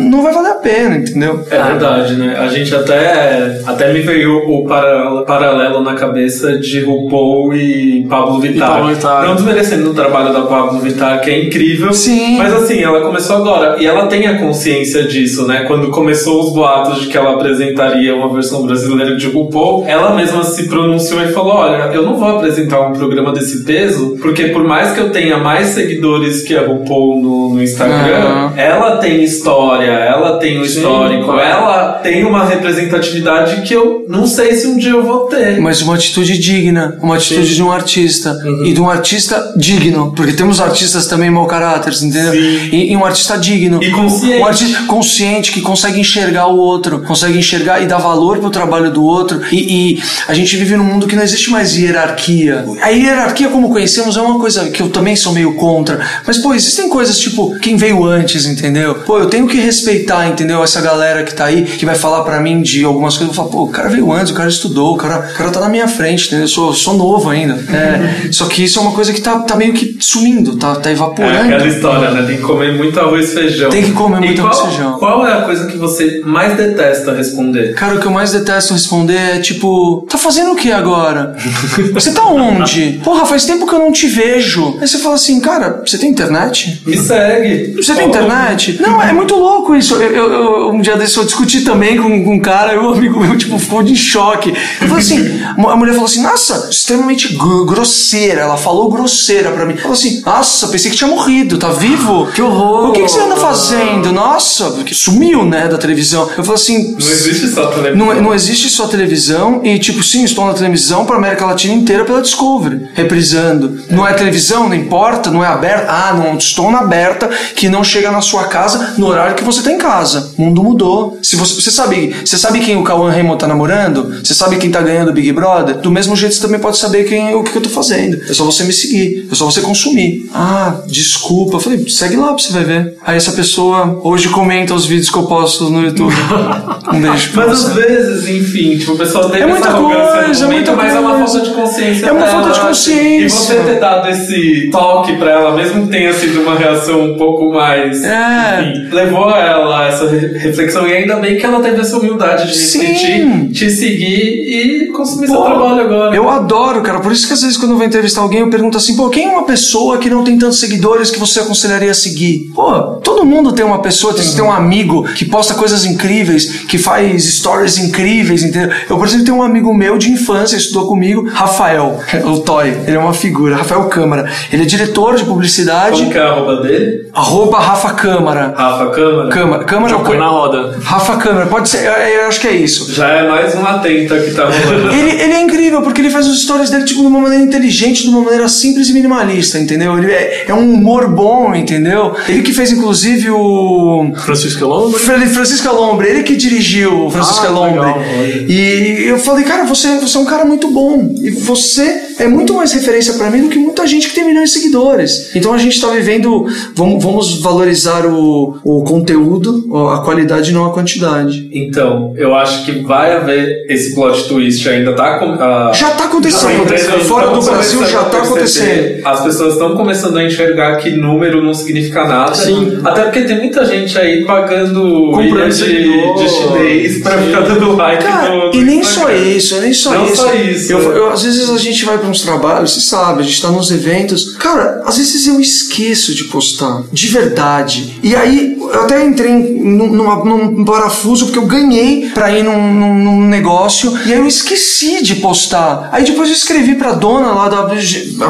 não 0.09 0.21
vai 0.23 0.33
valer 0.33 0.51
a 0.51 0.55
pena, 0.55 0.95
entendeu? 0.97 1.43
É 1.49 1.61
verdade, 1.63 2.15
né? 2.15 2.35
A 2.39 2.47
gente 2.47 2.73
até, 2.73 3.61
até 3.65 3.91
me 3.93 4.01
veio 4.01 4.37
o 4.49 4.65
para- 4.65 5.23
paralelo 5.23 5.81
na 5.81 5.93
cabeça 5.95 6.57
de 6.57 6.81
RuPaul 6.83 7.53
e 7.55 8.05
Pablo 8.07 8.39
Vittar. 8.39 8.69
Pablo 8.73 8.87
Vittar. 8.93 9.25
Não 9.25 9.35
desmerecendo 9.35 9.89
o 9.89 9.93
trabalho 9.93 10.31
da 10.33 10.41
Pablo 10.41 10.79
Vittar, 10.79 11.21
que 11.21 11.29
é 11.29 11.45
incrível. 11.45 11.93
Sim. 11.93 12.37
Mas 12.37 12.53
assim, 12.53 12.81
ela 12.81 13.01
começou 13.01 13.37
agora. 13.37 13.77
E 13.81 13.85
ela 13.85 14.07
tem 14.07 14.27
a 14.27 14.37
consciência 14.39 15.03
disso, 15.03 15.45
né? 15.47 15.63
Quando 15.67 15.89
começou 15.89 16.43
os 16.43 16.53
boatos 16.53 17.01
de 17.01 17.07
que 17.07 17.17
ela 17.17 17.33
apresentaria 17.33 18.15
uma 18.15 18.31
versão 18.33 18.65
brasileira 18.65 19.15
de 19.15 19.27
RuPaul, 19.27 19.85
ela 19.87 20.15
mesma 20.15 20.43
se 20.43 20.67
pronunciou 20.67 21.21
e 21.23 21.27
falou: 21.27 21.55
Olha, 21.55 21.91
eu 21.93 22.03
não 22.03 22.15
vou 22.17 22.27
apresentar 22.37 22.81
um 22.87 22.93
programa 22.93 23.31
desse 23.33 23.63
peso, 23.63 24.17
porque 24.21 24.45
por 24.49 24.63
mais 24.63 24.91
que 24.91 24.99
eu 24.99 25.09
tenha 25.11 25.37
mais 25.37 25.67
seguidores 25.67 26.07
que 26.46 26.56
a 26.56 26.65
RuPaul 26.65 27.22
no, 27.22 27.50
no 27.56 27.63
Instagram, 27.63 28.52
ela 28.56 28.98
tem 28.98 29.24
história, 29.24 29.91
ela 29.91 30.38
tem 30.39 30.60
um 30.60 30.63
histórico, 30.63 31.32
ela 31.32 31.93
tem 32.04 32.24
uma 32.24 32.46
representatividade 32.46 33.62
que 33.62 33.74
eu 33.74 34.06
não 34.08 34.26
sei 34.26 34.56
se 34.56 34.67
um 34.67 34.78
dia 34.78 34.91
eu 34.91 35.04
vou 35.04 35.28
ter. 35.28 35.60
Mas 35.60 35.82
uma 35.82 35.96
atitude 35.96 36.38
digna, 36.38 36.98
uma 37.02 37.15
atitude 37.15 37.54
de 37.54 37.62
um 37.62 37.72
artista. 37.72 38.32
Uhum. 38.43 38.65
E 38.65 38.74
de 38.74 38.82
um 38.82 38.89
artista 38.89 39.54
digno. 39.56 40.13
Porque 40.15 40.34
temos 40.34 40.60
artistas 40.60 41.08
também 41.08 41.30
mau 41.30 41.46
caráter, 41.46 41.93
entendeu? 41.93 42.32
Sim. 42.32 42.70
E, 42.72 42.91
e 42.91 42.98
um 42.98 43.06
artista 43.06 43.38
digno. 43.38 43.84
E 43.84 43.91
consciente. 43.91 44.41
Um 44.41 44.46
artista 44.46 44.84
consciente 44.84 45.52
que 45.52 45.62
consegue 45.62 46.00
enxergar 46.00 46.48
o 46.48 46.58
outro, 46.58 47.02
consegue 47.02 47.38
enxergar 47.38 47.82
e 47.82 47.86
dar 47.86 47.98
valor 47.98 48.39
pro 48.39 48.50
trabalho 48.50 48.91
do 48.91 49.04
outro. 49.04 49.41
E, 49.52 49.96
e 49.96 50.04
a 50.28 50.34
gente 50.34 50.56
vive 50.56 50.76
num 50.78 50.84
mundo 50.84 51.08
que 51.08 51.15
não 51.15 51.24
existe 51.24 51.50
mais 51.50 51.76
hierarquia. 51.76 52.65
A 52.82 52.89
hierarquia, 52.89 53.50
como 53.50 53.70
conhecemos, 53.70 54.15
é 54.17 54.22
uma 54.22 54.39
coisa 54.39 54.70
que 54.70 54.82
eu 54.82 54.89
também 54.89 55.15
sou 55.15 55.34
meio 55.34 55.54
contra. 55.56 55.96
Mas, 56.25 56.38
pô, 56.38 56.53
existem 56.53 56.89
coisas 56.89 57.17
tipo 57.19 57.57
quem 57.60 57.75
veio 57.75 58.03
antes, 58.05 58.45
entendeu? 58.45 58.95
Pô, 59.05 59.19
eu 59.19 59.27
tenho 59.27 59.47
que 59.47 59.57
respeitar, 59.57 60.27
entendeu? 60.27 60.63
Essa 60.63 60.81
galera 60.81 61.23
que 61.23 61.33
tá 61.33 61.45
aí, 61.45 61.63
que 61.63 61.86
vai 61.86 61.95
falar 61.95 62.23
pra 62.23 62.39
mim 62.39 62.62
de 62.62 62.83
algumas 62.83 63.17
coisas. 63.17 63.36
Eu 63.36 63.43
vou 63.43 63.49
falar, 63.49 63.49
pô, 63.63 63.69
o 63.69 63.71
cara 63.71 63.89
veio 63.89 64.12
antes, 64.12 64.31
o 64.31 64.36
cara 64.36 64.49
estudou, 64.49 64.93
o 64.93 64.97
cara, 64.97 65.29
o 65.33 65.38
cara 65.38 65.49
tá 65.51 65.60
na 65.60 65.69
minha 65.69 65.88
frente, 65.88 66.27
entendeu? 66.27 66.45
Eu 66.45 66.47
sou, 66.49 66.73
sou 66.73 66.93
novo 66.95 67.29
ainda. 67.29 67.53
É, 67.73 68.31
só 68.31 68.45
que 68.45 68.63
isso 68.63 68.79
é 68.79 68.81
uma 68.81 68.91
coisa 68.91 69.12
que 69.13 69.21
tá, 69.21 69.39
tá 69.39 69.55
meio 69.55 69.73
que 69.73 69.97
sumindo, 69.99 70.55
tá, 70.57 70.75
tá 70.75 70.89
É 70.89 70.93
evaporando. 70.93 71.39
aquela 71.53 71.67
história, 71.67 72.12
né? 72.12 72.23
Tem 72.27 72.38
que 72.38 72.43
comer 72.43 72.73
muito 72.77 72.99
arroz 72.99 73.29
e 73.31 73.33
feijão. 73.33 73.69
Tem 73.69 73.83
que 73.83 73.91
comer 73.91 74.19
muito 74.19 74.41
qual- 74.41 74.51
arroz 74.53 74.65
e 74.65 74.75
feijão. 74.75 74.93
Qual 74.99 75.27
é 75.27 75.33
a 75.33 75.41
coisa 75.41 75.67
que 75.67 75.77
você 75.77 76.21
mais 76.25 76.55
detesta 76.57 77.13
responder? 77.13 77.73
Cara, 77.75 77.95
o 77.95 77.99
que 77.99 78.05
eu 78.05 78.12
mais 78.12 78.31
detesto 78.31 78.73
responder 78.73 79.15
é 79.17 79.39
tipo, 79.39 80.05
tá 80.10 80.17
fazendo 80.17 80.51
o 80.51 80.55
que 80.55 80.71
agora? 80.71 81.36
Você 81.93 82.12
tá 82.12 82.25
onde? 82.25 82.99
Porra, 83.03 83.25
faz 83.25 83.45
tempo 83.45 83.65
que 83.67 83.73
eu 83.73 83.79
não 83.79 83.91
te 83.91 84.07
vejo. 84.07 84.77
Aí 84.81 84.88
você 84.88 84.97
fala 84.97 85.15
assim, 85.15 85.39
cara, 85.39 85.81
você 85.89 85.97
tem 85.97 86.10
internet? 86.10 86.82
Me 86.86 86.97
segue. 86.97 87.73
Você 87.76 87.93
tem 87.95 88.08
internet? 88.08 88.82
Não, 88.82 89.02
é 89.02 89.12
muito 89.13 89.36
louco 89.36 89.76
isso. 89.76 89.95
Eu, 89.95 90.12
eu- 90.12 90.34
eu- 90.34 90.69
um 90.69 90.82
dia 90.82 90.95
desse 90.95 91.17
eu 91.17 91.26
discuti 91.26 91.62
também 91.62 91.97
com, 91.97 92.23
com 92.23 92.36
um 92.36 92.39
cara 92.39 92.73
e 92.73 92.78
um 92.78 92.89
amigo 92.93 93.19
meu, 93.19 93.38
tipo, 93.38 93.58
ficou 93.60 93.82
de 93.84 93.95
choque. 93.95 94.50
Eu 94.82 94.88
falei 94.88 95.04
assim, 95.04 95.41
a 95.67 95.76
mulher 95.76 95.93
falou 95.93 96.06
assim, 96.08 96.21
nossa, 96.21 96.67
extremamente 96.69 97.36
gr- 97.36 97.65
grosseira. 97.65 98.41
Ela 98.41 98.58
falou 98.58 98.89
grosseira 98.91 99.52
pra 99.52 99.65
mim. 99.65 99.78
Falou 99.78 99.93
assim, 99.93 100.21
nossa, 100.26 100.67
pensei 100.67 100.91
que 100.91 100.97
tinha 100.97 101.10
morrido, 101.10 101.58
tá 101.58 101.69
vivo? 101.69 102.28
Que 102.34 102.41
horror. 102.41 102.89
O 102.89 102.91
que, 102.93 103.02
que 103.04 103.08
você 103.10 103.19
anda 103.19 103.36
fazendo? 103.36 104.12
Nossa, 104.12 104.73
sumiu, 104.93 105.45
né, 105.45 105.67
da 105.67 105.78
televisão. 105.78 106.23
Eu 106.38 106.43
falei 106.43 106.54
assim, 106.62 106.91
Não 107.00 107.10
existe 107.10 107.47
só 107.50 107.68
televisão. 107.68 107.95
não, 108.14 108.22
não 108.22 108.34
existe 108.34 108.70
só 108.70 108.88
televisão 108.88 109.61
e, 109.64 109.78
tipo, 109.80 110.03
sim, 110.03 110.24
estou 110.24 110.45
na 110.45 110.53
televisão 110.53 111.05
para 111.05 111.16
América 111.18 111.45
Latina 111.45 111.74
inteira 111.74 112.03
pela 112.05 112.22
Discovery, 112.22 112.88
reprisando. 112.93 113.80
Não 113.89 114.07
é 114.07 114.14
televisão, 114.14 114.68
não 114.70 114.76
importa, 114.76 115.30
não 115.32 115.43
é 115.43 115.47
aberta. 115.78 115.91
Ah, 115.91 116.13
não, 116.13 116.38
estou 116.38 116.71
na 116.71 116.80
aberta 116.80 117.30
que 117.55 117.69
não 117.69 117.84
chega 117.84 118.11
na 118.11 118.21
sua 118.21 118.45
casa 118.45 118.93
no 118.97 119.07
horário 119.07 119.36
que 119.36 119.43
você 119.43 119.59
está 119.59 119.71
em 119.71 119.78
casa. 119.78 120.32
O 120.38 120.41
mundo 120.41 120.63
mudou. 120.63 121.17
Se 121.21 121.36
você, 121.36 121.53
você 121.61 121.71
sabe, 121.71 122.15
você 122.25 122.38
sabe 122.38 122.59
quem 122.59 122.78
o 122.78 122.84
Cauã 122.84 123.11
Raymond 123.11 123.38
tá 123.39 123.47
namorando? 123.47 124.19
Você 124.23 124.34
sabe 124.34 124.57
quem 124.57 124.69
tá 124.71 124.82
ganhando 124.82 125.09
o 125.09 125.13
Big 125.13 125.32
Brother? 125.32 125.78
Do 125.78 125.91
mesmo 125.91 126.15
jeito 126.15 126.36
você 126.36 126.41
também 126.41 126.59
pode 126.59 126.78
saber 126.78 127.03
quem, 127.05 127.34
o 127.36 127.43
que 127.43 127.55
eu 127.55 127.61
tô 127.61 127.69
fazendo. 127.69 128.19
É 128.30 128.34
só 128.34 128.43
você 128.43 128.63
me 128.63 128.73
seguir, 128.73 129.28
é 129.32 129.36
só 129.36 129.45
você 129.45 129.61
consumir. 129.61 130.30
Ah, 130.34 130.75
desculpa. 130.88 131.55
Eu 131.57 131.59
falei, 131.59 131.88
segue 131.89 132.15
lá 132.15 132.28
pra 132.34 132.38
você 132.38 132.53
vai 132.53 132.63
ver. 132.63 132.97
Aí 133.05 133.17
essa 133.17 133.32
pessoa 133.32 133.99
hoje 134.03 134.30
comenta 134.30 134.73
os 134.73 134.86
vídeos 134.86 135.09
que 135.09 135.17
eu 135.17 135.23
posto 135.23 135.69
no 135.69 135.84
YouTube. 135.84 136.13
Um 136.88 137.01
beijo 137.01 137.34
pra 137.34 137.47
Mas 137.47 137.59
você. 137.63 137.67
às 137.67 137.75
vezes, 137.75 138.30
enfim, 138.30 138.78
tipo, 138.78 138.93
o 138.93 138.97
pessoal 138.97 139.30
tem 139.30 139.41
É 139.41 139.45
muita 139.45 139.73
coisa, 139.73 140.45
é 140.45 140.47
muita 140.47 140.73
mas 140.73 140.95
é 140.95 140.99
uma 140.99 141.17
coisa. 141.17 141.34
falta 141.34 141.49
de 141.49 141.53
consciência. 141.53 142.05
É 142.05 142.11
uma 142.13 142.25
falta 142.25 142.51
de 142.51 142.59
consciência. 142.61 143.25
E 143.25 143.30
você 143.30 143.55
ter 143.55 143.80
dado 143.82 144.07
esse 144.09 144.69
toque 144.71 145.17
pra 145.17 145.32
ela, 145.32 145.53
mesmo 145.53 145.66
que 145.70 145.88
tenha 145.88 146.13
sido 146.13 146.41
uma 146.41 146.55
reação 146.55 147.13
um 147.13 147.18
pouco 147.18 147.51
mais. 147.53 148.03
É. 148.03 148.61
Enfim, 148.61 148.95
levou 148.95 149.30
ela 149.30 149.84
a 149.84 149.88
essa 149.88 150.07
re- 150.09 150.38
reflexão. 150.38 150.88
E 150.88 150.93
ainda 150.93 151.15
bem 151.18 151.38
que 151.38 151.45
ela 151.45 151.59
teve 151.61 151.80
essa 151.82 151.97
humildade 151.97 152.47
de 152.47 152.55
Sim. 152.57 152.80
refletir, 152.80 153.51
te 153.51 153.70
seguir 153.70 154.86
e 154.88 154.88
consumir 154.88 155.28
seu 155.28 155.36
Pô, 155.38 155.43
trabalho 155.43 155.82
agora. 155.82 156.15
Eu 156.15 156.30
adoro, 156.30 156.82
cara. 156.82 156.99
Por 156.99 157.11
isso 157.11 157.28
que 157.28 157.34
às 157.34 157.41
vezes 157.41 157.57
quando 157.57 157.72
eu 157.72 157.78
vou 157.78 157.86
entrevistar 157.86 158.22
alguém, 158.22 158.39
eu 158.39 158.49
pergunto 158.49 158.78
assim, 158.78 158.95
pô, 158.95 159.09
quem 159.09 159.26
é 159.26 159.30
uma 159.30 159.43
pessoa 159.45 159.97
que 159.97 160.09
não 160.09 160.24
tem 160.24 160.38
tantos 160.38 160.59
seguidores 160.59 161.11
que 161.11 161.20
você 161.20 161.39
aconselharia 161.39 161.91
a 161.91 161.95
seguir? 161.95 162.51
Pô, 162.53 162.72
todo 163.03 163.26
mundo 163.26 163.51
tem 163.53 163.65
uma 163.65 163.80
pessoa, 163.82 164.13
tem, 164.13 164.26
tem 164.26 164.43
um 164.43 164.51
amigo 164.51 165.03
que 165.13 165.26
posta 165.26 165.53
coisas 165.53 165.86
incríveis, 165.86 166.63
que 166.68 166.78
faz 166.78 167.24
stories 167.26 167.78
incríveis, 167.78 168.43
entendeu? 168.43 168.70
Eu, 168.89 168.97
por 168.97 169.07
exemplo, 169.07 169.26
tenho 169.26 169.38
um 169.38 169.43
amigo 169.43 169.74
meu 169.74 169.97
de 169.97 170.11
infância, 170.11 170.55
estudou 170.55 170.88
comigo, 170.88 171.28
Rafael, 171.30 171.99
o 172.26 172.39
Toy. 172.39 172.68
Ele 172.88 172.95
é 172.95 172.99
uma 172.99 173.13
figura, 173.13 173.55
Rafael 173.55 173.84
Câmara. 173.86 174.30
Ele 174.51 174.63
é 174.63 174.65
diretor 174.65 175.15
de 175.15 175.24
publicidade, 175.26 175.57
Como 175.97 176.12
que 176.12 176.18
é 176.18 176.22
a 176.22 176.28
arroba 176.28 176.62
dele? 176.62 177.08
arroba 177.14 177.60
Rafa 177.60 177.93
Câmara. 177.93 178.53
Rafa 178.55 178.88
Câmara? 178.91 179.30
Câmara, 179.30 179.64
Câmara 179.64 179.93
Já 179.97 179.99
põe 180.03 180.18
na 180.18 180.28
roda. 180.28 180.78
Rafa 180.84 181.18
Câmara, 181.18 181.45
pode 181.47 181.70
ser, 181.70 181.86
eu, 181.86 181.91
eu 181.91 182.28
acho 182.28 182.39
que 182.39 182.47
é 182.47 182.51
isso. 182.55 182.93
Já 182.93 183.08
é 183.10 183.28
mais 183.28 183.53
uma 183.55 183.80
tenta 183.80 184.20
que 184.20 184.32
tá 184.32 184.43
rolando. 184.45 184.93
Ele, 184.97 185.22
ele 185.22 185.34
é 185.34 185.41
incrível, 185.41 185.82
porque 185.82 186.01
ele 186.01 186.10
faz 186.10 186.28
os 186.28 186.41
stories 186.43 186.70
dele 186.70 186.84
tipo, 186.86 187.01
de 187.01 187.08
uma 187.08 187.20
maneira 187.20 187.43
inteligente, 187.43 188.03
de 188.03 188.10
uma 188.10 188.22
maneira 188.22 188.47
simples 188.47 188.89
e 188.89 188.93
minimalista, 188.93 189.58
entendeu? 189.60 189.97
Ele 189.97 190.12
é, 190.12 190.45
é 190.47 190.53
um 190.53 190.74
humor 190.74 191.08
bom, 191.10 191.53
entendeu? 191.55 192.16
Ele 192.28 192.41
que 192.41 192.53
fez, 192.53 192.72
inclusive, 192.72 193.30
o. 193.30 194.12
Francisco 194.16 194.66
Lombre. 194.66 194.99
Francisco 194.99 195.74
Lombre, 195.74 196.08
ele 196.10 196.24
que 196.24 196.36
dirigiu 196.36 197.05
o 197.05 197.10
Francisco 197.12 197.45
Ah, 197.45 197.49
Lombre. 197.49 197.80
legal. 197.80 198.01
E 198.47 199.03
eu 199.08 199.20
falei, 199.20 199.43
cara, 199.43 199.66
você, 199.66 199.97
você 199.99 200.18
é 200.18 200.22
um 200.22 200.26
cara 200.26 200.45
muito 200.45 200.70
bom. 200.72 201.14
E 201.22 201.32
você 201.32 202.01
é 202.20 202.28
muito 202.28 202.53
mais 202.53 202.72
referência 202.74 203.13
pra 203.13 203.30
mim 203.30 203.43
do 203.43 203.49
que 203.49 203.57
muita 203.59 203.86
gente 203.88 204.09
que 204.09 204.15
tem 204.15 204.26
milhões 204.26 204.51
de 204.51 204.59
seguidores. 204.59 205.36
Então 205.36 205.53
a 205.53 205.57
gente 205.57 205.80
tá 205.80 205.89
vivendo. 205.89 206.45
Vamos, 206.76 207.03
vamos 207.03 207.41
valorizar 207.41 208.05
o, 208.05 208.57
o 208.63 208.84
conteúdo, 208.84 209.65
a 209.93 209.99
qualidade, 209.99 210.51
não 210.51 210.65
a 210.65 210.72
quantidade. 210.74 211.49
Então, 211.53 212.13
eu 212.18 212.34
acho 212.36 212.65
que 212.65 212.72
vai 212.84 213.13
haver 213.15 213.65
esse 213.70 213.93
plot 213.95 214.28
twist 214.28 214.68
ainda 214.68 214.93
tá 214.93 215.20
com, 215.20 215.26
ah, 215.41 215.72
Já 215.74 215.91
tá 215.91 216.05
acontecendo. 216.05 216.65
Fora 217.05 217.28
do 217.30 217.39
estão 217.39 217.53
Brasil 217.53 217.86
já 217.86 218.01
a 218.01 218.05
tá 218.05 218.18
acontecendo. 218.20 219.05
As 219.05 219.22
pessoas 219.24 219.53
estão 219.53 219.76
começando 219.76 220.18
a 220.18 220.24
enxergar 220.24 220.78
que 220.78 220.91
número 220.91 221.43
não 221.43 221.53
significa 221.53 222.05
nada. 222.05 222.34
Sim. 222.34 222.80
Até 222.84 223.03
porque 223.03 223.22
tem 223.22 223.38
muita 223.38 223.65
gente 223.65 223.97
aí 223.97 224.26
pagando 224.26 225.11
Comprando 225.11 225.51
de, 225.53 226.13
de 226.15 226.30
chinês 226.30 227.01
pra 227.01 227.18
Sim. 227.20 227.26
ficar 227.28 227.39
dando 227.41 227.76
like 227.76 228.03
Cara, 228.03 228.30
no, 228.30 228.49
no 228.49 228.55
e 228.55 228.63
nem 228.63 228.80
Instagram. 228.80 229.07
só 229.18 229.24
isso, 229.24 229.55
é 229.55 229.59
nem 229.61 229.74
só 229.74 229.91
Não 229.93 230.05
isso. 230.05 230.15
só 230.15 230.34
isso, 230.34 230.72
Eu, 230.74 230.93
é. 230.93 230.97
eu- 230.97 231.09
às 231.11 231.24
vezes 231.24 231.49
a 231.49 231.57
gente 231.57 231.86
vai 231.86 231.97
uns 232.10 232.22
trabalhos, 232.22 232.74
você 232.74 232.82
sabe, 232.82 233.22
a 233.22 233.24
gente 233.24 233.41
tá 233.41 233.49
nos 233.51 233.72
eventos. 233.72 234.36
Cara, 234.38 234.82
às 234.86 234.97
vezes 234.97 235.28
eu 235.28 235.39
esqueço 235.39 236.14
de 236.16 236.26
postar, 236.26 236.84
de 236.91 237.08
verdade. 237.08 237.99
E 238.03 238.16
aí, 238.16 238.58
eu 238.60 238.82
até 238.84 239.05
entrei 239.05 239.32
num, 239.34 239.88
numa- 239.91 240.24
num 240.26 240.66
parafuso 240.66 241.26
porque 241.26 241.39
eu 241.39 241.45
ganhei 241.45 242.10
pra 242.10 242.32
ir 242.38 242.43
num, 242.43 242.74
num- 242.74 242.95
num 243.03 243.28
negócio 243.28 243.91
e 244.05 244.14
aí 244.14 244.20
eu 244.20 244.28
esqueci 244.28 245.01
de 245.03 245.16
postar. 245.16 245.89
Aí 245.91 246.03
depois 246.03 246.30
eu 246.30 246.36
escrevi 246.36 246.76
pra 246.76 246.93
dona 246.93 247.32
lá 247.32 247.47
da 247.49 247.68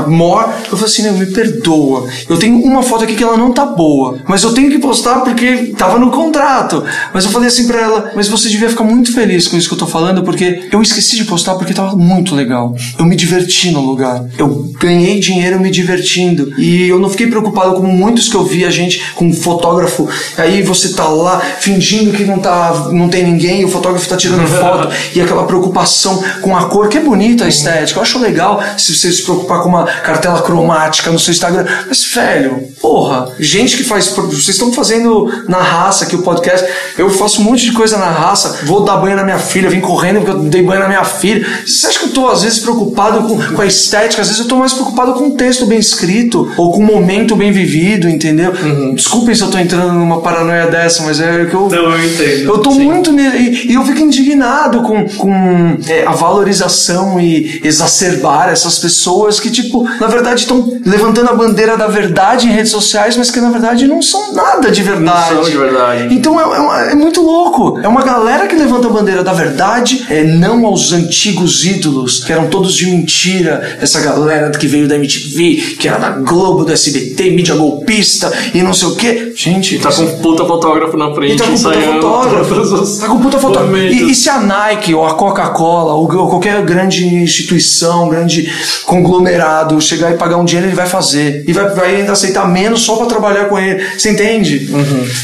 Mor, 0.08 0.44
eu 0.72 0.78
falei 0.78 0.86
assim: 0.86 1.10
me 1.12 1.26
perdoa. 1.28 2.08
Eu 2.30 2.38
tenho 2.38 2.60
uma 2.64 2.84
foto 2.84 3.04
aqui 3.04 3.16
que 3.16 3.24
ela 3.24 3.38
não 3.38 3.52
tá 3.52 3.66
boa, 3.66 4.20
mas 4.28 4.44
eu 4.44 4.54
tenho 4.54 4.70
que 4.72 4.80
postar 4.80 5.22
porque 5.22 5.74
tava 5.78 5.98
no 6.00 6.12
contrato. 6.12 6.84
Mas 7.14 7.26
eu 7.26 7.32
falei 7.32 7.48
assim 7.48 7.68
pra 7.68 7.80
ela: 7.82 8.12
mas 8.16 8.28
você 8.28 8.50
devia 8.50 8.70
ficar 8.70 8.84
muito 8.84 9.14
feliz 9.14 9.48
com 9.48 9.58
isso 9.58 9.68
que 9.68 9.74
eu 9.74 9.78
tô 9.80 9.88
falando 9.88 10.24
porque 10.24 10.68
eu 10.72 10.82
esqueci 10.82 11.16
de 11.16 11.26
postar 11.26 11.56
porque 11.56 11.74
tava 11.74 11.96
muito 11.96 12.36
legal. 12.36 12.76
Eu 12.98 13.06
me 13.06 13.16
diverti 13.16 13.67
no 13.72 13.82
lugar. 13.82 14.26
Eu 14.38 14.68
ganhei 14.80 15.20
dinheiro 15.20 15.60
me 15.60 15.70
divertindo. 15.70 16.54
E 16.58 16.88
eu 16.88 17.00
não 17.00 17.10
fiquei 17.10 17.28
preocupado 17.28 17.74
como 17.76 17.88
muitos 17.88 18.28
que 18.28 18.36
eu 18.36 18.44
vi 18.44 18.66
a 18.66 18.70
gente 18.70 19.14
com 19.16 19.26
um 19.26 19.34
fotógrafo. 19.34 20.08
Aí 20.38 20.62
você 20.62 20.94
tá 20.94 21.08
lá 21.08 21.40
fingindo 21.60 22.12
que 22.12 22.24
não, 22.24 22.40
tá, 22.40 22.90
não 22.92 23.10
tem 23.10 23.24
ninguém, 23.24 23.62
e 23.62 23.66
o 23.66 23.70
fotógrafo 23.70 24.08
tá 24.08 24.18
tirando 24.18 24.48
foto 24.48 24.90
e 25.16 25.22
aquela 25.22 25.46
preocupação 25.46 26.24
com 26.42 26.56
a 26.56 26.66
cor, 26.66 26.88
que 26.88 26.98
é 26.98 27.02
bonita 27.02 27.46
a 27.46 27.48
estética. 27.48 28.00
Eu 28.00 28.04
acho 28.04 28.20
legal 28.20 28.62
se 28.78 28.96
você 28.96 29.12
se 29.12 29.24
preocupar 29.24 29.62
com 29.62 29.70
uma 29.70 29.86
cartela 29.86 30.42
cromática 30.42 31.12
no 31.12 31.20
seu 31.20 31.32
Instagram. 31.32 31.66
Mas, 31.88 32.04
velho, 32.06 32.68
porra, 32.82 33.30
gente 33.40 33.78
que 33.78 33.84
faz. 33.84 34.08
Vocês 34.08 34.50
estão 34.50 34.72
fazendo 34.72 35.46
na 35.48 35.60
raça 35.60 36.06
aqui 36.06 36.16
o 36.16 36.22
podcast. 36.22 36.68
Eu 36.98 37.10
faço 37.10 37.42
um 37.42 37.46
monte 37.46 37.66
de 37.66 37.72
coisa 37.72 37.98
na 37.98 38.10
raça. 38.10 38.60
Vou 38.64 38.84
dar 38.84 38.98
banho 38.98 39.16
na 39.16 39.24
minha 39.24 39.40
filha, 39.40 39.70
vim 39.70 39.80
correndo 39.80 40.22
porque 40.22 40.32
eu 40.32 40.40
dei 40.44 40.64
banho 40.64 40.82
na 40.82 40.88
minha 40.88 41.04
filha. 41.04 41.46
Você 41.66 41.88
acha 41.88 42.00
que 42.00 42.06
eu 42.06 42.10
tô, 42.10 42.28
às 42.28 42.44
vezes, 42.44 42.60
preocupado 42.60 43.28
com, 43.28 43.56
com 43.56 43.57
a 43.62 43.66
estética? 43.68 44.22
Às 44.22 44.28
vezes 44.30 44.42
eu 44.42 44.48
tô 44.48 44.58
mais 44.58 44.74
preocupado 44.74 45.14
com 45.14 45.26
um 45.26 45.32
texto 45.36 45.66
bem 45.66 45.80
escrito 45.80 46.52
ou 46.58 46.72
com 46.72 46.82
um 46.82 46.86
momento 46.86 47.36
bem 47.36 47.52
vivido, 47.52 48.10
entendeu? 48.10 48.54
Desculpem 48.94 49.34
se 49.36 49.42
eu 49.42 49.50
tô 49.50 49.58
entrando 49.58 49.94
numa 49.94 50.22
paranoia 50.22 50.68
dessa, 50.68 51.04
mas 51.04 51.20
é 51.20 51.46
que 51.46 51.54
eu. 51.54 51.68
Então 51.68 51.92
eu 51.92 52.04
entendo. 52.06 52.50
Eu 52.50 52.58
tô 52.60 52.72
muito. 52.72 53.12
ne- 53.12 53.38
E, 53.38 53.72
e 53.72 53.74
eu 53.76 53.84
fico 53.86 54.00
indignado 54.00 54.82
com, 54.82 55.06
com 55.10 55.78
é, 55.88 56.06
a 56.06 56.12
valorização 56.12 57.20
e 57.20 57.62
exacerbar 57.64 58.50
essas 58.50 58.80
pessoas 58.80 59.40
que, 59.40 59.50
tipo, 59.50 59.84
na 60.00 60.08
verdade 60.08 60.42
estão 60.42 60.74
levantando 60.86 61.30
a 61.30 61.34
bandeira 61.34 61.78
da 61.78 61.88
verdade 61.88 62.48
em 62.48 62.52
redes 62.52 62.72
sociais, 62.72 63.16
mas 63.18 63.30
que 63.32 63.40
na 63.40 63.50
verdade 63.52 63.88
não 63.88 64.02
são 64.02 64.34
nada 64.34 64.72
de 64.72 64.82
verdade. 64.84 65.34
Não 65.36 65.44
são 65.44 65.52
de 65.52 65.58
verdade. 65.58 66.14
Então 66.14 66.40
é, 66.40 66.88
é 66.90 66.92
é 66.92 66.96
muito 66.96 67.22
louco. 67.22 67.80
É 67.82 67.88
uma 67.88 68.04
galera 68.04 68.48
que 68.48 68.56
levanta 68.56 68.88
a 68.88 68.92
bandeira 68.92 69.24
da 69.24 69.34
verdade, 69.34 70.06
é, 70.10 70.24
não 70.24 70.66
aos 70.66 70.94
antigos 70.94 71.66
ídolos, 71.66 72.24
que 72.24 72.32
eram 72.32 72.48
todos 72.48 72.74
de 72.74 72.86
mentira. 72.88 73.47
Essa 73.82 74.00
galera 74.02 74.50
que 74.52 74.68
veio 74.68 74.88
da 74.88 74.96
MTV, 74.96 75.76
que 75.80 75.88
era 75.88 75.98
da 75.98 76.10
Globo, 76.10 76.66
do 76.66 76.72
SBT, 76.72 77.32
mídia 77.32 77.56
golpista 77.56 78.32
e 78.54 78.62
não 78.62 78.74
sei 78.74 78.88
o 78.88 78.96
quê. 78.96 79.34
Gente, 79.36 79.78
Tá 79.80 79.92
com 79.92 80.04
um 80.04 80.18
puta 80.20 80.46
fotógrafo 80.46 80.98
na 80.98 81.14
frente, 81.14 81.36
e 81.36 81.38
tá 81.38 81.46
com 81.46 81.56
puta 81.58 81.82
fotógrafo. 81.82 83.00
Tá 83.00 83.08
com 83.08 83.20
puta 83.20 83.40
fotógrafo. 83.40 83.78
E, 83.78 84.12
e 84.12 84.16
se 84.16 84.30
a 84.30 84.40
Nike 84.40 84.94
ou 84.94 85.06
a 85.06 85.14
Coca-Cola 85.14 85.94
ou, 85.94 86.12
ou 86.14 86.30
qualquer 86.30 86.64
grande 86.64 87.06
instituição, 87.06 88.10
grande 88.10 88.50
conglomerado 88.86 89.80
chegar 89.82 90.12
e 90.14 90.18
pagar 90.18 90.38
um 90.38 90.46
dinheiro, 90.46 90.68
ele 90.68 90.76
vai 90.76 90.88
fazer. 90.88 91.44
E 91.48 91.54
vai, 91.54 91.70
vai 91.70 91.96
ainda 91.98 92.12
aceitar 92.14 92.48
menos 92.48 92.82
só 92.82 92.96
pra 92.96 93.06
trabalhar 93.06 93.46
com 93.46 93.58
ele. 93.58 93.84
Você 93.98 94.12
entende? 94.12 94.70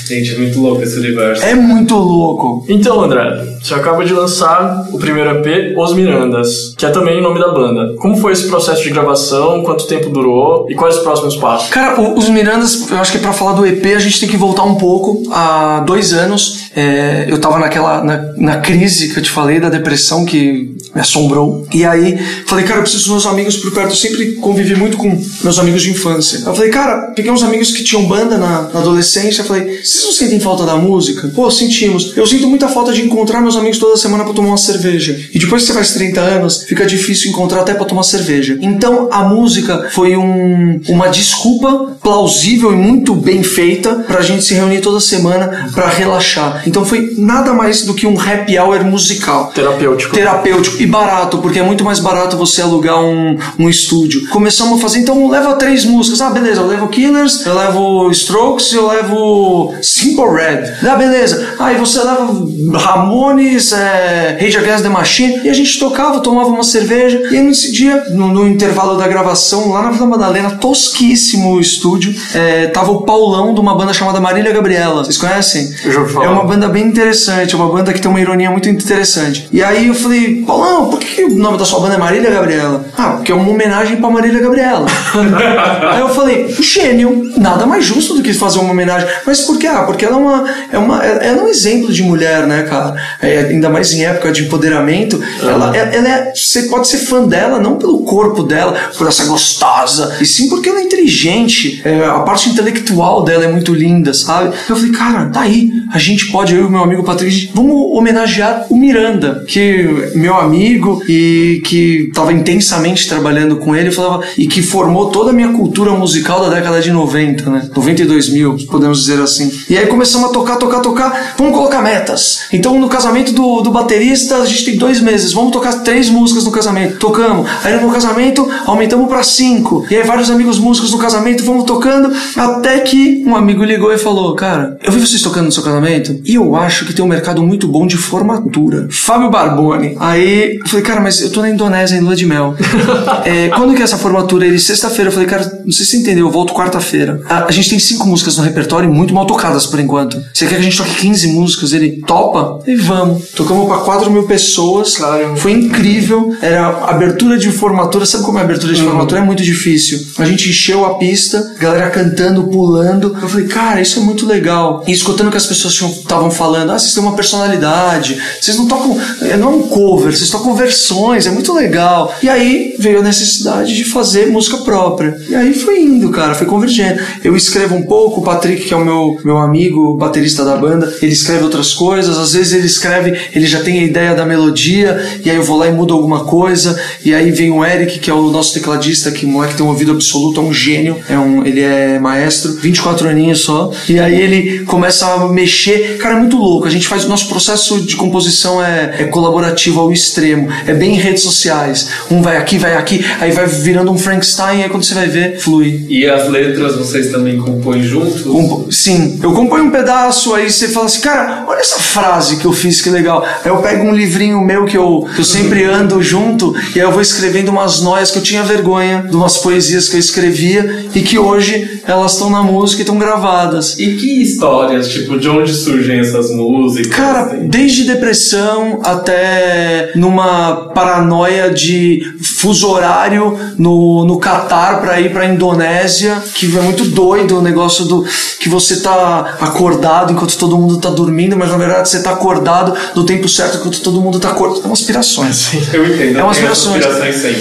Gente, 0.07 0.35
é 0.35 0.37
muito 0.37 0.59
louco 0.59 0.83
esse 0.83 0.97
universo. 0.97 1.43
É 1.43 1.55
muito 1.55 1.95
louco. 1.95 2.65
Então, 2.69 3.01
André, 3.01 3.52
você 3.63 3.73
acaba 3.73 4.03
de 4.03 4.13
lançar 4.13 4.87
o 4.91 4.99
primeiro 4.99 5.29
EP, 5.37 5.77
Os 5.77 5.93
Mirandas, 5.93 6.73
que 6.77 6.85
é 6.85 6.89
também 6.89 7.19
o 7.19 7.23
nome 7.23 7.39
da 7.39 7.47
banda. 7.51 7.95
Como 7.99 8.17
foi 8.17 8.33
esse 8.33 8.47
processo 8.47 8.83
de 8.83 8.89
gravação? 8.89 9.63
Quanto 9.63 9.87
tempo 9.87 10.09
durou? 10.09 10.67
E 10.69 10.75
quais 10.75 10.97
os 10.97 11.01
próximos 11.03 11.35
passos? 11.37 11.69
Cara, 11.69 11.99
o- 11.99 12.17
os 12.17 12.27
Mirandas, 12.29 12.89
eu 12.91 12.97
acho 12.97 13.11
que 13.11 13.19
pra 13.19 13.31
falar 13.33 13.53
do 13.53 13.65
EP 13.65 13.85
a 13.95 13.99
gente 13.99 14.19
tem 14.19 14.27
que 14.29 14.37
voltar 14.37 14.63
um 14.63 14.75
pouco. 14.75 15.23
Há 15.31 15.79
dois 15.85 16.13
anos 16.13 16.63
é, 16.75 17.25
eu 17.29 17.39
tava 17.39 17.57
naquela 17.59 18.03
na, 18.03 18.33
na 18.37 18.57
crise 18.57 19.13
que 19.13 19.19
eu 19.19 19.23
te 19.23 19.29
falei, 19.29 19.59
da 19.59 19.69
depressão 19.69 20.25
que 20.25 20.75
me 20.93 21.01
assombrou. 21.01 21.65
E 21.73 21.85
aí 21.85 22.17
falei, 22.47 22.65
cara, 22.65 22.79
eu 22.79 22.83
preciso 22.83 23.03
dos 23.03 23.11
meus 23.11 23.25
amigos 23.25 23.55
por 23.57 23.71
perto. 23.71 23.91
Eu 23.91 23.95
sempre 23.95 24.33
convivi 24.33 24.75
muito 24.75 24.97
com 24.97 25.09
meus 25.43 25.57
amigos 25.59 25.81
de 25.83 25.91
infância. 25.91 26.41
Eu 26.45 26.53
falei, 26.53 26.69
cara, 26.69 27.11
peguei 27.15 27.31
uns 27.31 27.43
amigos 27.43 27.71
que 27.71 27.83
tinham 27.83 28.05
banda 28.05 28.37
na, 28.37 28.63
na 28.73 28.79
adolescência. 28.79 29.41
Eu 29.41 29.45
falei, 29.45 29.63
vocês 29.83 30.03
não 30.03 30.11
sentem 30.11 30.39
falta 30.39 30.65
da 30.65 30.75
música? 30.75 31.31
Pô, 31.33 31.49
sentimos. 31.49 32.15
Eu 32.17 32.25
sinto 32.27 32.47
muita 32.47 32.67
falta 32.67 32.91
de 32.91 33.01
encontrar 33.01 33.41
meus 33.41 33.52
meus 33.53 33.55
amigos 33.57 33.77
toda 33.77 33.97
semana 33.97 34.23
pra 34.23 34.33
tomar 34.33 34.49
uma 34.49 34.57
cerveja. 34.57 35.19
E 35.33 35.39
depois 35.39 35.61
que 35.61 35.67
você 35.67 35.73
faz 35.73 35.93
30 35.93 36.19
anos, 36.19 36.63
fica 36.63 36.85
difícil 36.85 37.29
encontrar 37.29 37.61
até 37.61 37.73
pra 37.73 37.85
tomar 37.85 38.03
cerveja. 38.03 38.57
Então 38.61 39.09
a 39.11 39.23
música 39.23 39.89
foi 39.91 40.15
um, 40.15 40.81
uma 40.89 41.07
desculpa 41.07 41.95
plausível 42.01 42.73
e 42.73 42.75
muito 42.75 43.15
bem 43.15 43.43
feita 43.43 43.95
pra 44.07 44.21
gente 44.21 44.43
se 44.43 44.53
reunir 44.53 44.81
toda 44.81 44.99
semana 44.99 45.69
pra 45.73 45.87
relaxar. 45.87 46.63
Então 46.65 46.83
foi 46.85 47.13
nada 47.17 47.53
mais 47.53 47.83
do 47.83 47.93
que 47.93 48.07
um 48.07 48.19
happy 48.19 48.57
hour 48.57 48.83
musical. 48.83 49.51
Terapêutico. 49.53 50.13
Terapêutico 50.13 50.81
e 50.81 50.85
barato, 50.85 51.37
porque 51.37 51.59
é 51.59 51.63
muito 51.63 51.83
mais 51.83 51.99
barato 51.99 52.37
você 52.37 52.61
alugar 52.61 52.99
um, 53.01 53.37
um 53.59 53.69
estúdio. 53.69 54.27
Começamos 54.29 54.79
a 54.79 54.81
fazer, 54.81 54.99
então 54.99 55.29
leva 55.29 55.53
três 55.55 55.85
músicas. 55.85 56.21
Ah, 56.21 56.29
beleza, 56.29 56.61
eu 56.61 56.67
levo 56.67 56.87
Killers, 56.87 57.45
eu 57.45 57.55
levo 57.55 58.11
Strokes, 58.11 58.73
eu 58.73 58.87
levo 58.87 59.73
Simple 59.81 60.25
Red. 60.25 60.87
Ah, 60.87 60.95
beleza. 60.95 61.55
Aí 61.59 61.77
você 61.77 61.99
leva 61.99 62.33
Ramones, 62.77 63.42
é, 63.73 64.37
Rage 64.39 64.57
Against 64.57 64.83
the 64.83 64.89
Machine. 64.89 65.41
E 65.43 65.49
a 65.49 65.53
gente 65.53 65.79
tocava, 65.79 66.19
tomava 66.19 66.49
uma 66.49 66.63
cerveja. 66.63 67.21
E 67.31 67.37
aí 67.37 67.43
nesse 67.43 67.71
dia, 67.71 68.05
no, 68.09 68.27
no 68.27 68.47
intervalo 68.47 68.97
da 68.97 69.07
gravação, 69.07 69.71
lá 69.71 69.83
na 69.83 69.91
Vila 69.91 70.07
Madalena, 70.07 70.51
tosquíssimo 70.51 71.53
o 71.53 71.59
estúdio, 71.59 72.13
é, 72.33 72.67
tava 72.67 72.91
o 72.91 73.01
Paulão 73.01 73.53
de 73.53 73.59
uma 73.59 73.75
banda 73.75 73.93
chamada 73.93 74.19
Marília 74.19 74.51
Gabriela. 74.51 75.03
Vocês 75.03 75.17
conhecem? 75.17 75.73
Eu 75.83 75.91
já 75.91 75.99
ouvi 75.99 76.13
falar. 76.13 76.25
É 76.25 76.29
uma 76.29 76.45
banda 76.45 76.67
bem 76.67 76.85
interessante, 76.85 77.53
é 77.53 77.57
uma 77.57 77.71
banda 77.71 77.93
que 77.93 78.01
tem 78.01 78.09
uma 78.09 78.19
ironia 78.19 78.49
muito 78.49 78.69
interessante. 78.69 79.47
E 79.51 79.63
aí 79.63 79.87
eu 79.87 79.93
falei, 79.93 80.43
Paulão, 80.45 80.89
por 80.89 80.99
que 80.99 81.23
o 81.23 81.35
nome 81.35 81.57
da 81.57 81.65
sua 81.65 81.79
banda 81.79 81.95
é 81.95 81.97
Marília 81.97 82.29
Gabriela? 82.29 82.85
Ah, 82.97 83.13
porque 83.17 83.31
é 83.31 83.35
uma 83.35 83.49
homenagem 83.49 83.97
pra 83.97 84.09
Marília 84.09 84.41
Gabriela. 84.41 84.87
aí 85.91 85.99
eu 85.99 86.09
falei, 86.09 86.53
gênio, 86.59 87.31
nada 87.37 87.65
mais 87.65 87.85
justo 87.85 88.15
do 88.15 88.21
que 88.21 88.33
fazer 88.33 88.59
uma 88.59 88.71
homenagem. 88.71 89.07
Mas 89.25 89.41
por 89.41 89.57
quê? 89.57 89.67
Ah, 89.67 89.83
porque 89.83 90.05
ela 90.05 90.15
é 90.15 90.19
uma. 90.19 90.43
É 90.71 90.77
uma 90.77 91.03
ela 91.03 91.41
é 91.41 91.43
um 91.43 91.47
exemplo 91.47 91.91
de 91.91 92.03
mulher, 92.03 92.45
né, 92.47 92.63
cara? 92.63 92.95
É, 93.21 93.32
ainda 93.37 93.69
mais 93.69 93.93
em 93.93 94.05
época 94.05 94.31
de 94.31 94.45
empoderamento. 94.45 95.21
Ela, 95.41 95.75
ela, 95.75 95.95
ela 95.95 96.09
é. 96.09 96.33
Você 96.35 96.63
pode 96.63 96.87
ser 96.87 96.97
fã 96.99 97.25
dela, 97.25 97.59
não 97.59 97.77
pelo 97.77 98.03
corpo 98.03 98.43
dela, 98.43 98.73
por 98.97 99.07
essa 99.07 99.25
gostosa, 99.25 100.17
e 100.19 100.25
sim 100.25 100.49
porque 100.49 100.69
ela 100.69 100.79
é 100.79 100.83
inteligente. 101.03 101.81
É, 101.83 102.05
a 102.05 102.19
parte 102.19 102.49
intelectual 102.49 103.23
dela 103.23 103.45
é 103.45 103.51
muito 103.51 103.73
linda, 103.73 104.13
sabe? 104.13 104.55
Eu 104.69 104.75
falei, 104.75 104.91
cara, 104.91 105.25
tá 105.25 105.41
aí. 105.41 105.71
A 105.91 105.99
gente 105.99 106.31
pode, 106.31 106.55
eu 106.55 106.67
e 106.67 106.69
meu 106.69 106.81
amigo 106.81 107.03
Patrick, 107.03 107.51
vamos 107.53 107.75
homenagear 107.97 108.65
o 108.69 108.77
Miranda, 108.77 109.43
que 109.47 109.59
é 109.59 110.17
meu 110.17 110.35
amigo 110.35 111.01
e 111.07 111.61
que 111.65 112.07
estava 112.07 112.33
intensamente 112.33 113.07
trabalhando 113.07 113.57
com 113.57 113.75
ele 113.75 113.91
falava, 113.91 114.23
e 114.37 114.47
que 114.47 114.61
formou 114.61 115.09
toda 115.09 115.31
a 115.31 115.33
minha 115.33 115.49
cultura 115.49 115.91
musical 115.91 116.41
da 116.41 116.49
década 116.49 116.81
de 116.81 116.91
90, 116.91 117.49
né? 117.49 117.69
92 117.75 118.29
mil, 118.29 118.57
podemos 118.69 118.99
dizer 119.05 119.21
assim. 119.21 119.51
E 119.69 119.77
aí 119.77 119.87
começamos 119.87 120.29
a 120.29 120.33
tocar, 120.33 120.57
tocar, 120.57 120.79
tocar. 120.79 121.35
Vamos 121.37 121.53
colocar 121.53 121.81
metas. 121.81 122.43
Então 122.51 122.79
no 122.79 122.87
casamento 122.87 123.33
do, 123.33 123.61
do 123.61 123.71
baterista 123.71 124.37
a 124.37 124.45
gente 124.45 124.65
tem 124.65 124.77
dois 124.77 125.01
meses. 125.01 125.33
Vamos 125.33 125.51
tocar 125.51 125.73
três 125.83 126.09
músicas 126.09 126.45
no 126.45 126.51
casamento. 126.51 126.97
Tocamos. 126.97 127.47
Aí 127.63 127.79
no 127.79 127.91
casamento 127.91 128.49
aumentamos 128.65 129.07
para 129.07 129.23
cinco. 129.23 129.85
E 129.89 129.95
aí 129.95 130.03
vários 130.03 130.29
amigos 130.29 130.59
músicos 130.59 130.92
no 130.93 130.99
casamento 130.99 131.43
vamos 131.43 131.65
tocando 131.65 132.11
até 132.35 132.79
que 132.79 133.23
um 133.25 133.35
amigo 133.35 133.63
ligou 133.63 133.91
e 133.91 133.97
falou: 133.97 134.35
Cara, 134.35 134.77
eu 134.83 134.91
vi 134.91 134.99
vocês 134.99 135.21
tocando 135.21 135.45
no 135.45 135.51
seu 135.51 135.63
casamento 135.63 136.19
e 136.23 136.35
eu 136.35 136.55
acho 136.55 136.85
que 136.85 136.93
tem 136.93 137.03
um 137.03 137.07
mercado 137.07 137.43
muito 137.43 137.67
bom 137.67 137.85
de 137.85 137.97
formatura. 137.97 138.87
Fábio 138.91 139.29
Barboni. 139.29 139.95
Aí 139.99 140.57
eu 140.57 140.67
falei: 140.67 140.85
Cara, 140.85 141.01
mas 141.01 141.21
eu 141.21 141.31
tô 141.31 141.41
na 141.41 141.49
Indonésia 141.49 141.95
em 141.97 142.01
lua 142.01 142.15
de 142.15 142.25
mel. 142.25 142.55
É, 143.25 143.47
quando 143.49 143.73
que 143.73 143.81
é 143.81 143.85
essa 143.85 143.97
formatura? 143.97 144.45
Ele, 144.45 144.59
sexta-feira. 144.59 145.09
Eu 145.09 145.13
falei: 145.13 145.27
Cara, 145.27 145.43
não 145.65 145.71
sei 145.71 145.85
se 145.85 145.91
você 145.91 145.97
entendeu, 145.97 146.27
eu 146.27 146.31
volto 146.31 146.53
quarta-feira. 146.53 147.21
A, 147.29 147.45
a 147.45 147.51
gente 147.51 147.69
tem 147.69 147.79
cinco 147.79 148.07
músicas 148.07 148.37
no 148.37 148.43
repertório 148.43 148.91
muito 148.91 149.13
mal 149.13 149.25
tocadas 149.25 149.65
por 149.65 149.79
enquanto. 149.79 150.21
Você 150.33 150.45
quer 150.45 150.55
que 150.55 150.61
a 150.61 150.63
gente 150.63 150.77
toque 150.77 150.95
15 150.95 151.27
músicas? 151.27 151.73
Ele 151.73 152.01
topa? 152.05 152.59
E 152.67 152.75
vamos. 152.75 153.29
Tocamos 153.29 153.67
pra 153.67 153.77
4 153.77 154.11
mil 154.11 154.23
pessoas. 154.23 154.97
Foi 155.37 155.51
incrível. 155.51 156.35
Era 156.41 156.67
abertura 156.85 157.37
de 157.37 157.51
formatura. 157.51 158.05
Sabe 158.05 158.25
como 158.25 158.39
é 158.39 158.41
abertura 158.41 158.73
de 158.73 158.81
formatura? 158.81 159.21
É 159.21 159.23
muito 159.23 159.43
difícil. 159.43 159.99
A 160.17 160.25
gente 160.25 160.49
encheu 160.49 160.82
a 160.85 160.95
pista, 160.95 161.53
galera 161.59 161.89
cantando, 161.89 162.43
pulando. 162.45 163.17
Eu 163.21 163.29
falei, 163.29 163.47
cara, 163.47 163.81
isso 163.81 163.99
é 163.99 164.03
muito 164.03 164.25
legal. 164.25 164.83
E 164.87 164.91
escutando 164.91 165.31
que 165.31 165.37
as 165.37 165.45
pessoas 165.45 165.73
estavam 165.73 166.31
falando, 166.31 166.71
ah, 166.71 166.79
vocês 166.79 166.93
têm 166.93 167.03
uma 167.03 167.15
personalidade. 167.15 168.21
Vocês 168.39 168.57
não 168.57 168.67
tocam. 168.67 168.97
é, 169.21 169.37
Não 169.37 169.51
é 169.51 169.55
um 169.55 169.63
cover, 169.63 170.15
vocês 170.15 170.29
tocam 170.29 170.55
versões, 170.55 171.25
é 171.25 171.31
muito 171.31 171.53
legal. 171.53 172.13
E 172.21 172.29
aí 172.29 172.75
veio 172.79 172.99
a 172.99 173.03
necessidade 173.03 173.75
de 173.75 173.83
fazer 173.85 174.27
música 174.27 174.57
própria. 174.57 175.17
E 175.27 175.35
aí 175.35 175.53
foi 175.53 175.81
indo, 175.81 176.09
cara, 176.09 176.35
foi 176.35 176.47
convergendo. 176.47 177.01
Eu 177.23 177.35
escrevo 177.35 177.75
um 177.75 177.83
pouco, 177.83 178.21
o 178.21 178.23
Patrick, 178.23 178.65
que 178.65 178.73
é 178.73 178.77
o 178.77 178.85
meu, 178.85 179.17
meu 179.23 179.37
amigo, 179.37 179.95
baterista 179.95 180.43
da 180.43 180.55
banda, 180.55 180.93
ele 181.01 181.13
escreve 181.13 181.43
outras 181.43 181.73
coisas. 181.73 182.17
Às 182.17 182.33
vezes 182.33 182.53
ele 182.53 182.67
escreve, 182.67 183.17
ele 183.33 183.45
já 183.45 183.61
tem 183.61 183.79
a 183.79 183.83
ideia 183.83 184.15
da 184.15 184.25
melodia, 184.25 185.19
e 185.23 185.29
aí 185.29 185.35
eu 185.35 185.43
vou 185.43 185.57
lá 185.57 185.67
e 185.67 185.71
mudo 185.71 185.93
alguma 185.93 186.25
coisa. 186.25 186.79
E 187.03 187.13
aí 187.13 187.31
vem 187.31 187.51
o 187.51 187.63
Eric, 187.63 187.99
que 187.99 188.09
é 188.09 188.13
o 188.13 188.29
nosso 188.31 188.53
tecladista, 188.53 189.11
que 189.11 189.25
moleque 189.25 189.55
tem 189.55 189.65
um 189.65 189.69
ouvido 189.69 189.91
absoluto, 189.91 190.39
é 190.39 190.43
um 190.43 190.53
gênio, 190.53 190.72
é 191.09 191.17
um, 191.17 191.45
ele 191.45 191.61
é 191.61 191.99
maestro, 191.99 192.53
24 192.53 193.07
aninhos 193.09 193.39
só. 193.41 193.71
E 193.87 193.99
aí 193.99 194.19
ele 194.19 194.59
começa 194.65 195.05
a 195.07 195.27
mexer. 195.29 195.97
Cara, 195.97 196.15
é 196.15 196.19
muito 196.19 196.37
louco. 196.37 196.67
A 196.67 196.69
gente 196.69 196.87
faz 196.87 197.05
o 197.05 197.09
nosso 197.09 197.27
processo 197.27 197.81
de 197.81 197.95
composição 197.95 198.63
é, 198.63 198.95
é 198.99 199.03
colaborativo 199.05 199.79
ao 199.79 199.91
extremo. 199.91 200.47
É 200.67 200.73
bem 200.73 200.95
em 200.95 200.97
redes 200.97 201.23
sociais. 201.23 201.89
Um 202.11 202.21
vai 202.21 202.37
aqui, 202.37 202.57
vai 202.57 202.75
aqui, 202.75 203.05
aí 203.19 203.31
vai 203.31 203.45
virando 203.47 203.91
um 203.91 203.97
Frankenstein, 203.97 204.59
e 204.59 204.63
aí 204.63 204.69
quando 204.69 204.83
você 204.83 204.93
vai 204.93 205.07
ver, 205.07 205.39
flui. 205.39 205.85
E 205.89 206.05
as 206.07 206.27
letras 206.29 206.75
vocês 206.75 207.11
também 207.11 207.37
compõem 207.37 207.83
juntos? 207.83 208.21
Compo- 208.23 208.71
Sim, 208.71 209.19
eu 209.21 209.31
componho 209.33 209.65
um 209.65 209.71
pedaço, 209.71 210.33
aí 210.33 210.49
você 210.51 210.67
fala 210.69 210.85
assim, 210.85 211.01
cara, 211.01 211.45
olha 211.47 211.59
essa 211.59 211.79
frase 211.79 212.37
que 212.37 212.45
eu 212.45 212.53
fiz, 212.53 212.81
que 212.81 212.89
legal. 212.89 213.23
Aí 213.23 213.49
eu 213.51 213.57
pego 213.57 213.83
um 213.85 213.93
livrinho 213.93 214.41
meu 214.41 214.65
que 214.65 214.77
eu, 214.77 215.07
que 215.13 215.21
eu 215.21 215.25
sempre 215.25 215.63
ando 215.63 216.01
junto, 216.01 216.53
e 216.75 216.79
aí 216.79 216.85
eu 216.85 216.91
vou 216.91 217.01
escrevendo 217.01 217.49
umas 217.49 217.81
noias 217.81 218.11
que 218.11 218.17
eu 218.17 218.23
tinha 218.23 218.43
vergonha 218.43 219.03
de 219.09 219.15
umas 219.15 219.37
poesias 219.37 219.87
que 219.89 219.95
eu 219.95 219.99
escrevia 219.99 220.62
e 220.93 221.01
que 221.01 221.17
hoje 221.17 221.81
elas 221.87 222.13
estão 222.13 222.29
na 222.29 222.43
música 222.43 222.81
e 222.81 222.83
estão 222.83 222.97
gravadas. 222.97 223.77
E 223.79 223.95
que 223.95 224.21
histórias, 224.21 224.89
tipo, 224.89 225.17
de 225.17 225.29
onde 225.29 225.53
surgem 225.53 225.99
essas 225.99 226.31
músicas? 226.31 226.95
Cara, 226.95 227.21
assim? 227.23 227.47
desde 227.47 227.83
depressão 227.83 228.79
até 228.83 229.91
numa 229.95 230.71
paranoia 230.73 231.49
de 231.49 232.01
fuso 232.21 232.69
horário 232.69 233.37
no, 233.57 234.05
no 234.05 234.17
Catar 234.17 234.81
pra 234.81 234.99
ir 234.99 235.11
pra 235.11 235.25
Indonésia, 235.25 236.21
que 236.33 236.45
é 236.57 236.61
muito 236.61 236.85
doido 236.85 237.39
o 237.39 237.41
negócio 237.41 237.85
do 237.85 238.05
que 238.39 238.49
você 238.49 238.81
tá 238.81 239.37
acordado 239.39 240.11
enquanto 240.11 240.37
todo 240.37 240.57
mundo 240.57 240.77
tá 240.77 240.89
dormindo, 240.89 241.37
mas 241.37 241.49
na 241.49 241.57
verdade 241.57 241.89
você 241.89 242.01
tá 242.01 242.11
acordado 242.11 242.73
no 242.95 243.05
tempo 243.05 243.27
certo 243.27 243.57
enquanto 243.57 243.81
todo 243.81 244.01
mundo 244.01 244.19
tá 244.19 244.29
acordado. 244.29 244.61
São 244.61 244.73
aspirações. 244.73 245.73
Eu 245.73 245.85
entendo. 245.85 246.19
É 246.19 246.23
umas 246.23 246.37
aspirações. 246.37 246.83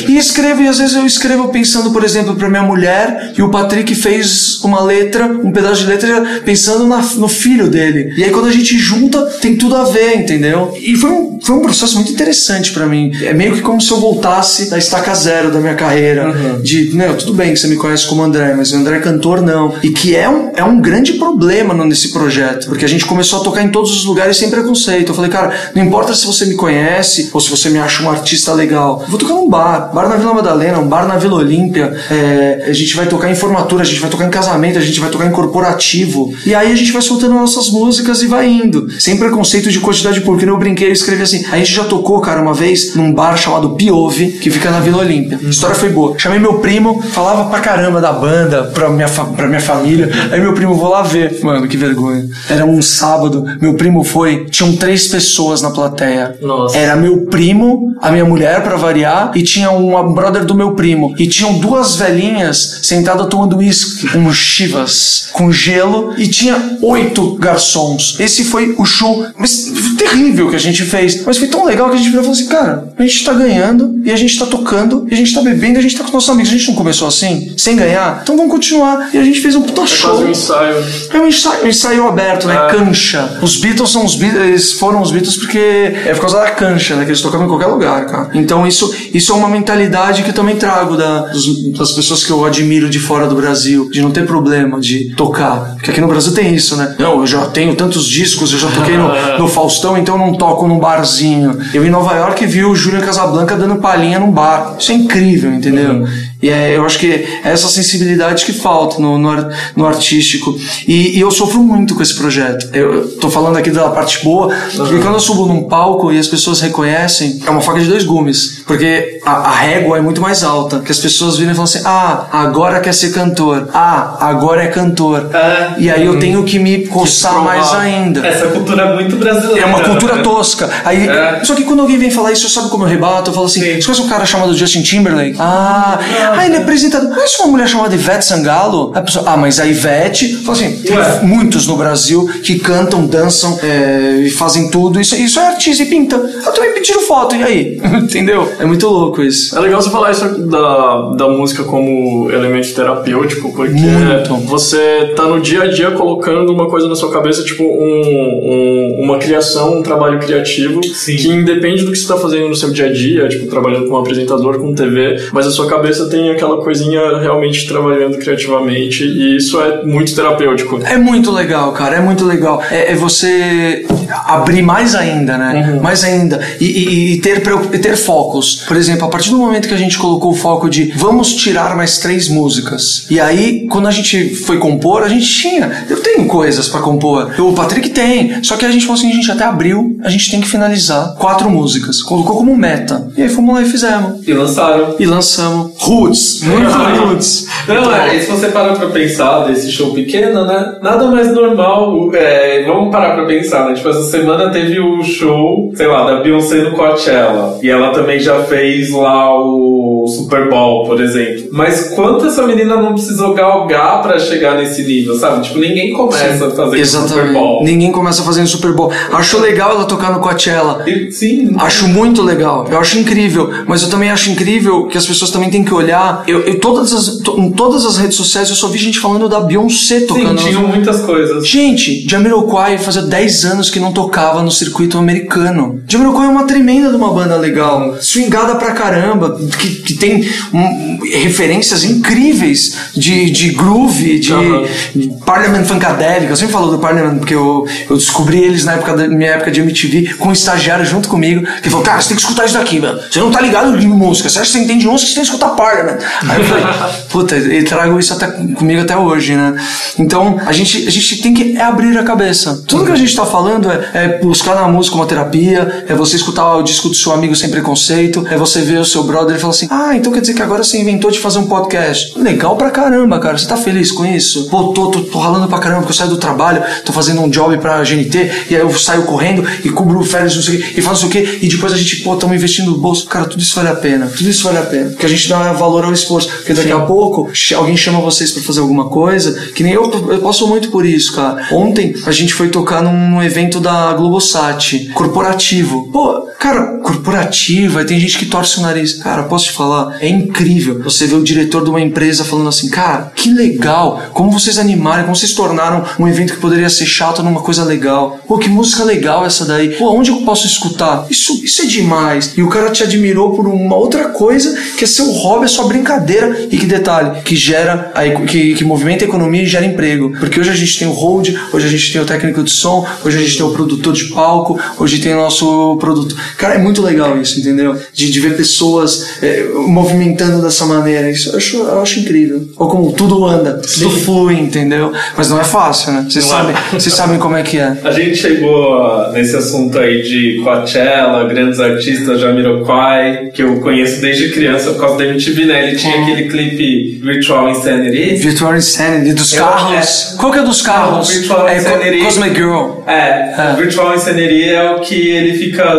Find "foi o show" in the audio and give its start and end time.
68.44-69.24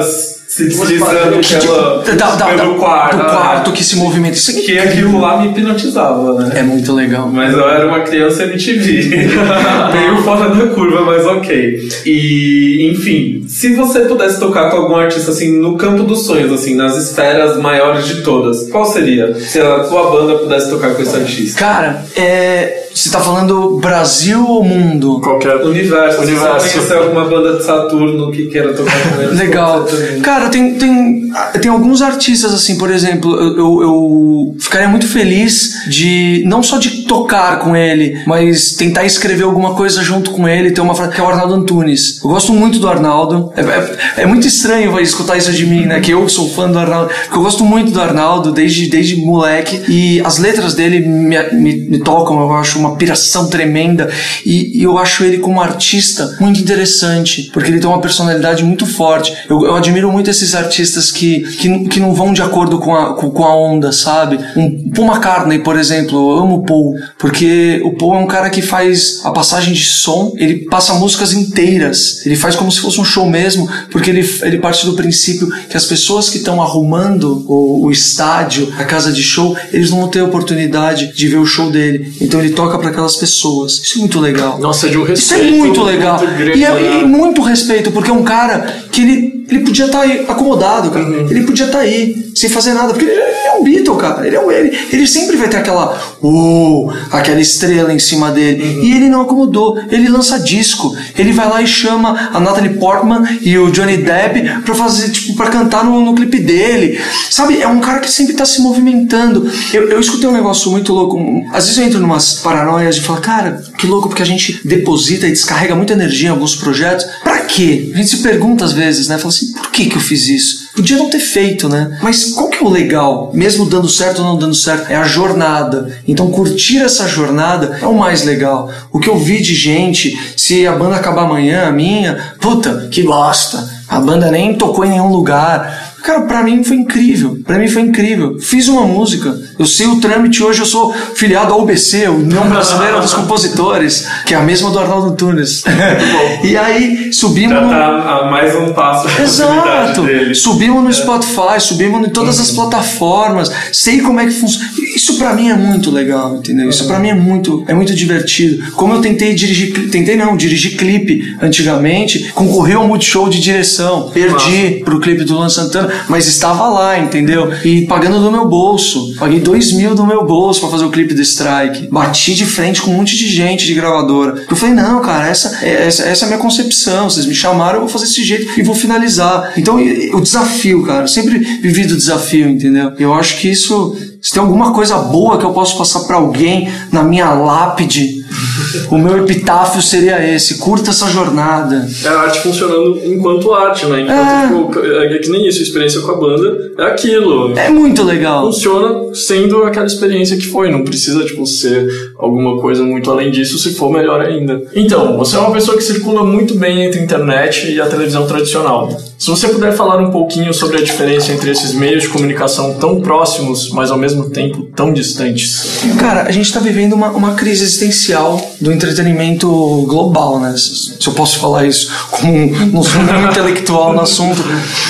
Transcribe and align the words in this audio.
se 0.55 0.65
deslizando 0.65 1.39
pela, 1.61 2.03
Da- 2.15 2.35
da- 2.35 2.45
pelo 2.45 2.73
da- 2.73 2.79
quarto. 2.79 3.17
do 3.17 3.23
quarto 3.23 3.71
que 3.71 3.83
se 3.83 3.95
movimenta. 3.95 4.35
Isso 4.35 4.51
é 4.51 4.53
Que 4.53 4.77
aquilo 4.79 5.19
lá 5.19 5.41
me 5.41 5.47
hipnotizava, 5.49 6.33
né? 6.33 6.51
É 6.59 6.61
muito 6.63 6.93
legal. 6.93 7.27
Mas 7.31 7.53
eu 7.53 7.67
era 7.67 7.87
uma 7.87 8.01
criança 8.01 8.43
MTV. 8.43 9.09
Meio 9.93 10.17
fora 10.23 10.49
da 10.49 10.67
curva, 10.67 11.01
mas 11.01 11.25
ok. 11.25 11.79
E, 12.05 12.91
enfim, 12.91 13.45
se 13.47 13.75
você 13.75 14.01
pudesse 14.01 14.39
tocar 14.39 14.69
com 14.69 14.77
algum 14.77 14.95
artista, 14.95 15.31
assim, 15.31 15.59
no 15.59 15.75
campo 15.77 16.03
dos 16.03 16.25
sonhos, 16.25 16.51
assim, 16.51 16.75
nas 16.75 16.95
esferas 16.97 17.57
maiores 17.57 18.05
de 18.05 18.21
todas, 18.21 18.69
qual 18.69 18.85
seria? 18.85 19.33
Se 19.35 19.59
a 19.59 19.83
sua 19.85 20.11
banda 20.11 20.37
pudesse 20.37 20.69
tocar 20.69 20.93
com 20.93 21.01
esse 21.01 21.15
artista? 21.15 21.59
Cara, 21.59 22.05
é, 22.15 22.83
você 22.93 23.09
tá 23.09 23.19
falando 23.19 23.77
Brasil 23.79 24.45
ou 24.47 24.63
mundo? 24.63 25.19
Qualquer. 25.21 25.57
Universo. 25.57 26.21
Universo. 26.21 26.67
Se 26.69 26.79
você 26.79 26.93
alguma 26.93 27.25
banda 27.25 27.57
de 27.57 27.63
Saturno 27.63 28.31
que 28.31 28.45
queira 28.47 28.73
tocar 28.73 28.93
com 29.15 29.21
eles. 29.21 29.37
Legal. 29.39 29.83
também. 29.83 30.21
Cara, 30.43 30.49
tem, 30.51 30.73
tem, 30.75 31.31
tem 31.61 31.71
alguns 31.71 32.01
artistas, 32.01 32.53
assim, 32.53 32.77
por 32.77 32.91
exemplo, 32.91 33.33
eu, 33.33 33.81
eu, 33.81 34.55
ficaria 34.59 34.89
muito 34.89 35.07
feliz 35.07 35.85
de, 35.87 36.43
não 36.45 36.61
só 36.61 36.77
de 36.77 37.03
tocar 37.03 37.59
com 37.59 37.75
ele, 37.75 38.21
mas 38.27 38.73
tentar 38.73 39.05
escrever 39.05 39.43
alguma 39.43 39.73
coisa 39.73 40.03
junto 40.03 40.31
com 40.31 40.47
ele, 40.47 40.71
ter 40.71 40.81
uma 40.81 40.93
frase, 40.95 41.13
que 41.13 41.21
é 41.21 41.23
o 41.23 41.29
Arnaldo 41.29 41.53
Antunes. 41.53 42.21
Eu 42.21 42.29
gosto 42.29 42.51
muito 42.51 42.77
do 42.77 42.89
Arnaldo. 42.89 43.53
É, 43.55 43.61
é, 43.61 44.23
é 44.23 44.25
muito 44.25 44.45
estranho 44.45 44.99
escutar 44.99 45.37
isso 45.37 45.53
de 45.53 45.65
mim, 45.65 45.85
né? 45.85 46.01
Que 46.01 46.11
eu 46.11 46.27
sou 46.27 46.49
fã 46.49 46.69
do 46.69 46.77
Arnaldo. 46.77 47.09
Porque 47.23 47.37
eu 47.37 47.43
gosto 47.43 47.63
muito 47.63 47.91
do 47.91 48.01
Arnaldo 48.01 48.51
desde, 48.51 48.87
desde 48.87 49.15
moleque. 49.15 49.81
E 49.87 50.19
as 50.25 50.39
letras 50.39 50.73
dele 50.73 50.99
me, 50.99 51.37
me, 51.53 51.75
me 51.89 51.99
tocam, 51.99 52.39
eu 52.41 52.53
acho 52.53 52.77
uma 52.79 52.95
piração 52.97 53.49
tremenda. 53.49 54.09
E, 54.45 54.79
e 54.79 54.83
eu 54.83 54.97
acho 54.97 55.23
ele 55.23 55.37
como 55.37 55.61
artista 55.61 56.35
muito 56.39 56.59
interessante, 56.59 57.49
porque 57.53 57.71
ele 57.71 57.79
tem 57.79 57.89
uma 57.89 58.01
personalidade 58.01 58.63
muito 58.63 58.85
forte. 58.85 59.33
Eu, 59.49 59.65
eu 59.65 59.75
admiro 59.75 60.11
muito 60.11 60.32
esses 60.33 60.55
artistas 60.55 61.11
que, 61.11 61.41
que, 61.57 61.85
que 61.87 61.99
não 61.99 62.13
vão 62.13 62.33
de 62.33 62.41
acordo 62.41 62.79
com 62.79 62.95
a, 62.95 63.15
com, 63.15 63.29
com 63.31 63.43
a 63.43 63.55
onda, 63.55 63.91
sabe? 63.91 64.37
Um 64.55 64.91
Paul 64.91 65.07
McCartney, 65.07 65.59
por 65.59 65.77
exemplo, 65.77 66.31
eu 66.31 66.39
amo 66.39 66.55
o 66.57 66.63
Paul, 66.63 66.95
porque 67.17 67.81
o 67.83 67.95
Paul 67.95 68.15
é 68.15 68.19
um 68.19 68.27
cara 68.27 68.49
que 68.49 68.61
faz 68.61 69.21
a 69.23 69.31
passagem 69.31 69.73
de 69.73 69.85
som, 69.85 70.33
ele 70.37 70.65
passa 70.65 70.93
músicas 70.93 71.33
inteiras, 71.33 72.25
ele 72.25 72.35
faz 72.35 72.55
como 72.55 72.71
se 72.71 72.79
fosse 72.79 72.99
um 72.99 73.05
show 73.05 73.29
mesmo, 73.29 73.69
porque 73.91 74.09
ele, 74.09 74.27
ele 74.43 74.57
parte 74.59 74.85
do 74.85 74.93
princípio 74.93 75.49
que 75.69 75.77
as 75.77 75.85
pessoas 75.85 76.29
que 76.29 76.37
estão 76.37 76.61
arrumando 76.61 77.45
o, 77.47 77.85
o 77.85 77.91
estádio, 77.91 78.71
a 78.77 78.83
casa 78.83 79.11
de 79.11 79.23
show, 79.23 79.55
eles 79.71 79.89
não 79.89 79.99
vão 79.99 80.07
ter 80.07 80.21
oportunidade 80.21 81.13
de 81.13 81.27
ver 81.27 81.37
o 81.37 81.45
show 81.45 81.69
dele. 81.69 82.13
Então 82.21 82.39
ele 82.39 82.51
toca 82.51 82.77
para 82.77 82.89
aquelas 82.89 83.15
pessoas. 83.15 83.73
Isso 83.73 83.97
é 83.97 83.99
muito 83.99 84.19
legal. 84.19 84.59
Nossa, 84.59 84.89
de 84.89 84.97
um 84.97 85.03
Isso 85.03 85.33
respeito. 85.33 85.53
é 85.53 85.57
muito 85.57 85.83
legal. 85.83 86.19
grande, 86.19 86.59
e, 86.59 86.63
é, 86.63 86.71
né? 86.71 87.01
e 87.01 87.05
muito 87.05 87.41
respeito, 87.41 87.91
porque 87.91 88.09
é 88.09 88.13
um 88.13 88.23
cara 88.23 88.85
que 88.91 89.01
ele, 89.01 89.42
ele 89.49 89.59
podia 89.61 89.85
estar 89.85 90.01
aí 90.01 90.25
acomodado, 90.27 90.91
cara. 90.91 91.05
Ele 91.05 91.43
podia 91.43 91.65
estar 91.65 91.79
aí, 91.79 92.31
sem 92.35 92.49
fazer 92.49 92.73
nada, 92.73 92.93
porque 92.93 93.05
ele 93.05 93.19
é 93.19 93.55
um 93.59 93.63
Beatle, 93.63 93.97
cara. 93.97 94.25
Ele, 94.25 94.35
é 94.35 94.39
um, 94.39 94.51
ele, 94.51 94.77
ele 94.91 95.07
sempre 95.07 95.37
vai 95.37 95.49
ter 95.49 95.57
aquela, 95.57 95.97
uh, 96.21 96.91
aquela 97.11 97.39
estrela 97.39 97.93
em 97.93 97.99
cima 97.99 98.31
dele. 98.31 98.79
E 98.81 98.95
ele 98.95 99.09
não 99.09 99.21
acomodou. 99.21 99.77
Ele 99.91 100.07
lança 100.09 100.39
disco. 100.39 100.95
Ele 101.17 101.31
vai 101.31 101.47
lá 101.47 101.61
e 101.61 101.67
chama 101.67 102.29
a 102.33 102.39
Natalie 102.39 102.77
Portman 102.77 103.23
e 103.41 103.57
o 103.57 103.71
Johnny 103.71 103.97
Depp 103.97 104.61
pra 104.63 104.73
fazer, 104.73 105.09
tipo, 105.11 105.35
pra 105.35 105.49
cantar 105.49 105.83
no, 105.83 106.01
no 106.01 106.15
clipe 106.15 106.39
dele. 106.39 106.99
Sabe? 107.29 107.61
É 107.61 107.67
um 107.67 107.79
cara 107.79 107.99
que 107.99 108.11
sempre 108.11 108.33
tá 108.33 108.45
se 108.45 108.61
movimentando. 108.61 109.49
Eu, 109.73 109.89
eu 109.89 109.99
escutei 109.99 110.27
um 110.27 110.33
negócio 110.33 110.71
muito 110.71 110.93
louco. 110.93 111.19
Às 111.51 111.65
vezes 111.65 111.77
eu 111.77 111.85
entro 111.85 111.99
numas 111.99 112.33
paranoias 112.35 112.95
de 112.95 113.01
falar, 113.01 113.21
cara, 113.21 113.63
que 113.77 113.87
louco, 113.87 114.07
porque 114.07 114.23
a 114.23 114.25
gente 114.25 114.61
deposita 114.65 115.27
e 115.27 115.31
descarrega 115.31 115.75
muita 115.75 115.93
energia 115.93 116.29
em 116.29 116.31
alguns 116.31 116.55
projetos. 116.55 117.05
Pra 117.23 117.42
quê? 117.47 117.91
A 117.93 117.97
gente 117.97 118.09
se 118.09 118.17
pergunta 118.17 118.65
às 118.65 118.73
vezes, 118.73 119.07
né? 119.07 119.17
Fala 119.17 119.29
assim, 119.29 119.51
por 119.53 119.71
que 119.71 119.85
que 119.85 119.95
eu 119.95 120.01
fiz 120.01 120.27
isso? 120.27 120.69
Podia 120.75 120.97
não 120.97 121.09
ter 121.09 121.19
feito, 121.19 121.69
né? 121.69 121.99
Mas 122.01 122.31
qual 122.31 122.49
que 122.49 122.63
é 122.63 122.67
o 122.67 122.69
legal? 122.69 123.31
Mesmo 123.33 123.65
dando 123.65 123.87
certo 123.87 124.19
ou 124.19 124.25
não 124.25 124.37
dando 124.37 124.55
certo, 124.55 124.91
é 124.91 124.95
a 124.95 125.03
jornada. 125.03 125.99
Então 126.07 126.31
curtir 126.31 126.79
essa 126.79 127.07
jornada 127.07 127.77
é 127.81 127.85
o 127.85 127.97
mais 127.97 128.23
legal. 128.23 128.71
O 128.91 128.99
que 128.99 129.09
eu 129.09 129.17
vi 129.17 129.41
de 129.41 129.53
gente, 129.53 130.17
se 130.35 130.65
a 130.65 130.71
banda 130.73 130.95
acabar 130.95 131.23
amanhã, 131.23 131.67
a 131.67 131.71
minha, 131.71 132.35
puta, 132.39 132.87
que 132.91 133.03
bosta. 133.03 133.71
A 133.87 133.99
banda 133.99 134.31
nem 134.31 134.55
tocou 134.55 134.83
em 134.83 134.89
nenhum 134.89 135.11
lugar. 135.11 135.92
Cara, 136.03 136.21
pra 136.23 136.43
mim 136.43 136.61
foi 136.65 136.75
incrível. 136.75 137.39
Pra 137.45 137.57
mim 137.57 137.69
foi 137.69 137.81
incrível. 137.83 138.37
Fiz 138.37 138.67
uma 138.67 138.85
música. 138.85 139.33
Eu 139.57 139.65
sei 139.65 139.87
o 139.87 140.01
trâmite 140.01 140.43
hoje, 140.43 140.59
eu 140.59 140.65
sou 140.65 140.93
filiado 141.15 141.53
ao 141.53 141.61
UBC, 141.61 142.09
o 142.09 142.15
União 142.17 142.49
Brasileira 142.49 142.99
dos 142.99 143.13
Compositores, 143.13 144.05
que 144.25 144.33
é 144.33 144.37
a 144.37 144.41
mesma 144.41 144.69
do 144.69 144.79
Arnaldo 144.79 145.11
Antunes. 145.11 145.63
e 146.43 146.57
aí 146.57 147.13
subimos 147.13 147.53
Já 147.53 147.61
no... 147.61 147.69
tá 147.69 148.19
a 148.19 148.29
mais 148.29 148.53
um 148.53 148.73
passo 148.73 149.07
Exato. 149.21 150.01
dele. 150.01 150.35
Subimos 150.35 150.83
no 150.83 150.91
Spotify, 150.91 151.59
subimos 151.59 152.05
em 152.05 152.09
todas 152.09 152.37
as 152.37 152.51
plataformas, 152.51 153.49
sei 153.71 154.01
como 154.01 154.19
é 154.19 154.25
que 154.25 154.31
funciona. 154.31 154.69
Isso 154.95 155.17
pra 155.17 155.33
mim 155.33 155.49
é 155.49 155.55
muito 155.55 155.89
legal, 155.89 156.35
entendeu? 156.35 156.69
Isso 156.69 156.85
pra 156.85 156.99
mim 156.99 157.09
é 157.09 157.15
muito, 157.15 157.63
é 157.65 157.73
muito 157.73 157.95
divertido. 157.95 158.71
Como 158.73 158.93
eu 158.93 158.99
tentei 159.01 159.33
dirigir, 159.33 159.89
tentei 159.89 160.17
não, 160.17 160.35
dirigir 160.35 160.75
clipe 160.75 161.37
antigamente, 161.41 162.31
concorri 162.33 162.73
ao 162.73 162.85
Multishow 162.85 163.29
de 163.29 163.39
direção, 163.39 164.09
perdi 164.09 164.81
pro 164.83 164.99
clipe 164.99 165.23
do 165.23 165.35
Luan 165.35 165.49
Santana, 165.49 165.92
mas 166.09 166.27
estava 166.27 166.67
lá, 166.67 166.99
entendeu? 166.99 167.51
E 167.63 167.85
pagando 167.85 168.19
do 168.19 168.31
meu 168.31 168.47
bolso, 168.47 169.13
paguei 169.17 169.39
dois 169.39 169.71
mil 169.71 169.95
do 169.95 170.05
meu 170.05 170.25
bolso 170.25 170.59
pra 170.61 170.69
fazer 170.69 170.85
o 170.85 170.91
clipe 170.91 171.13
do 171.13 171.21
Strike. 171.21 171.87
Bati 171.91 172.33
de 172.35 172.45
frente 172.45 172.81
com 172.81 172.91
um 172.91 172.95
monte 172.97 173.15
de 173.17 173.27
gente 173.27 173.65
de 173.65 173.73
gravadora. 173.73 174.45
Eu 174.49 174.55
falei, 174.55 174.75
não, 174.75 175.01
cara, 175.01 175.27
essa, 175.27 175.59
é- 175.65 175.87
essa, 175.87 176.03
essa 176.03 176.23
é 176.23 176.25
a 176.25 176.27
minha 176.29 176.39
concepção. 176.39 177.09
Vocês 177.09 177.25
me 177.25 177.35
chamaram, 177.35 177.75
eu 177.75 177.79
vou 177.81 177.89
fazer 177.89 178.05
desse 178.05 178.23
jeito 178.23 178.59
e 178.59 178.63
vou 178.63 178.75
finalizar. 178.75 179.53
Então, 179.57 179.77
o 180.13 180.21
desafio, 180.21 180.83
cara, 180.83 181.03
eu 181.03 181.07
sempre 181.07 181.39
vivi 181.39 181.85
do 181.85 181.95
desafio, 181.95 182.47
entendeu? 182.49 182.91
Eu 182.99 183.13
acho 183.13 183.37
que 183.39 183.49
isso. 183.49 183.95
Se 184.21 184.31
tem 184.31 184.41
alguma 184.41 184.71
coisa 184.73 184.97
boa 184.97 185.37
que 185.37 185.43
eu 185.43 185.51
posso 185.51 185.77
passar 185.77 185.99
pra 186.01 186.15
alguém 186.15 186.69
na 186.91 187.03
minha 187.03 187.29
lápide, 187.33 188.23
o 188.89 188.97
meu 188.97 189.17
epitáfio 189.23 189.81
seria 189.81 190.25
esse. 190.27 190.57
Curta 190.57 190.89
essa 190.91 191.07
jornada. 191.09 191.87
É 192.03 192.07
a 192.07 192.19
arte 192.21 192.39
funcionando 192.39 192.99
enquanto 193.05 193.53
arte, 193.53 193.85
né? 193.85 194.01
Enquanto, 194.01 194.73
tipo, 194.73 194.85
é 194.85 195.19
que 195.19 195.29
nem 195.29 195.47
isso, 195.47 195.59
a 195.59 195.63
experiência 195.63 196.01
com 196.01 196.11
a 196.11 196.17
banda 196.17 196.73
é 196.77 196.83
aquilo. 196.83 197.57
É 197.57 197.69
muito 197.69 198.03
legal. 198.03 198.45
Funciona 198.45 199.13
sendo 199.13 199.63
aquela 199.63 199.85
experiência 199.85 200.37
que 200.37 200.47
foi, 200.47 200.71
não 200.71 200.83
precisa, 200.83 201.23
tipo, 201.23 201.45
ser 201.45 201.87
alguma 202.17 202.59
coisa 202.59 202.83
muito 202.83 203.09
além 203.09 203.31
disso, 203.31 203.57
se 203.57 203.73
for 203.73 203.91
melhor 203.91 204.21
ainda. 204.21 204.61
Então, 204.75 205.17
você 205.17 205.35
é 205.35 205.39
uma 205.39 205.51
pessoa 205.51 205.77
que 205.77 205.83
circula 205.83 206.23
muito 206.23 206.55
bem 206.55 206.85
entre 206.85 206.99
a 206.99 207.03
internet 207.03 207.71
e 207.71 207.81
a 207.81 207.85
televisão 207.85 208.25
tradicional. 208.25 208.89
Se 209.23 209.29
você 209.29 209.47
puder 209.47 209.71
falar 209.71 209.99
um 209.99 210.11
pouquinho 210.11 210.53
sobre 210.53 210.79
a 210.79 210.83
diferença 210.83 211.31
entre 211.31 211.49
esses 211.49 211.71
meios 211.73 212.03
de 212.03 212.09
comunicação 212.09 212.73
tão 212.73 212.99
próximos, 212.99 213.69
mas 213.69 213.89
ao 213.89 213.97
mesmo 213.97 214.29
tempo 214.29 214.63
tão 214.75 214.91
distantes. 214.91 215.79
Cara, 215.97 216.23
a 216.23 216.31
gente 216.31 216.51
tá 216.51 216.59
vivendo 216.59 216.91
uma, 216.91 217.07
uma 217.07 217.33
crise 217.33 217.63
existencial 217.63 218.37
do 218.59 218.69
entretenimento 218.69 219.47
global, 219.87 220.41
né? 220.41 220.53
Se 220.57 221.07
eu 221.07 221.13
posso 221.13 221.39
falar 221.39 221.65
isso 221.65 221.89
como 222.11 222.33
um, 222.33 222.47
nenhum 222.47 222.83
intelectual 223.31 223.93
no 223.93 224.01
assunto. 224.01 224.43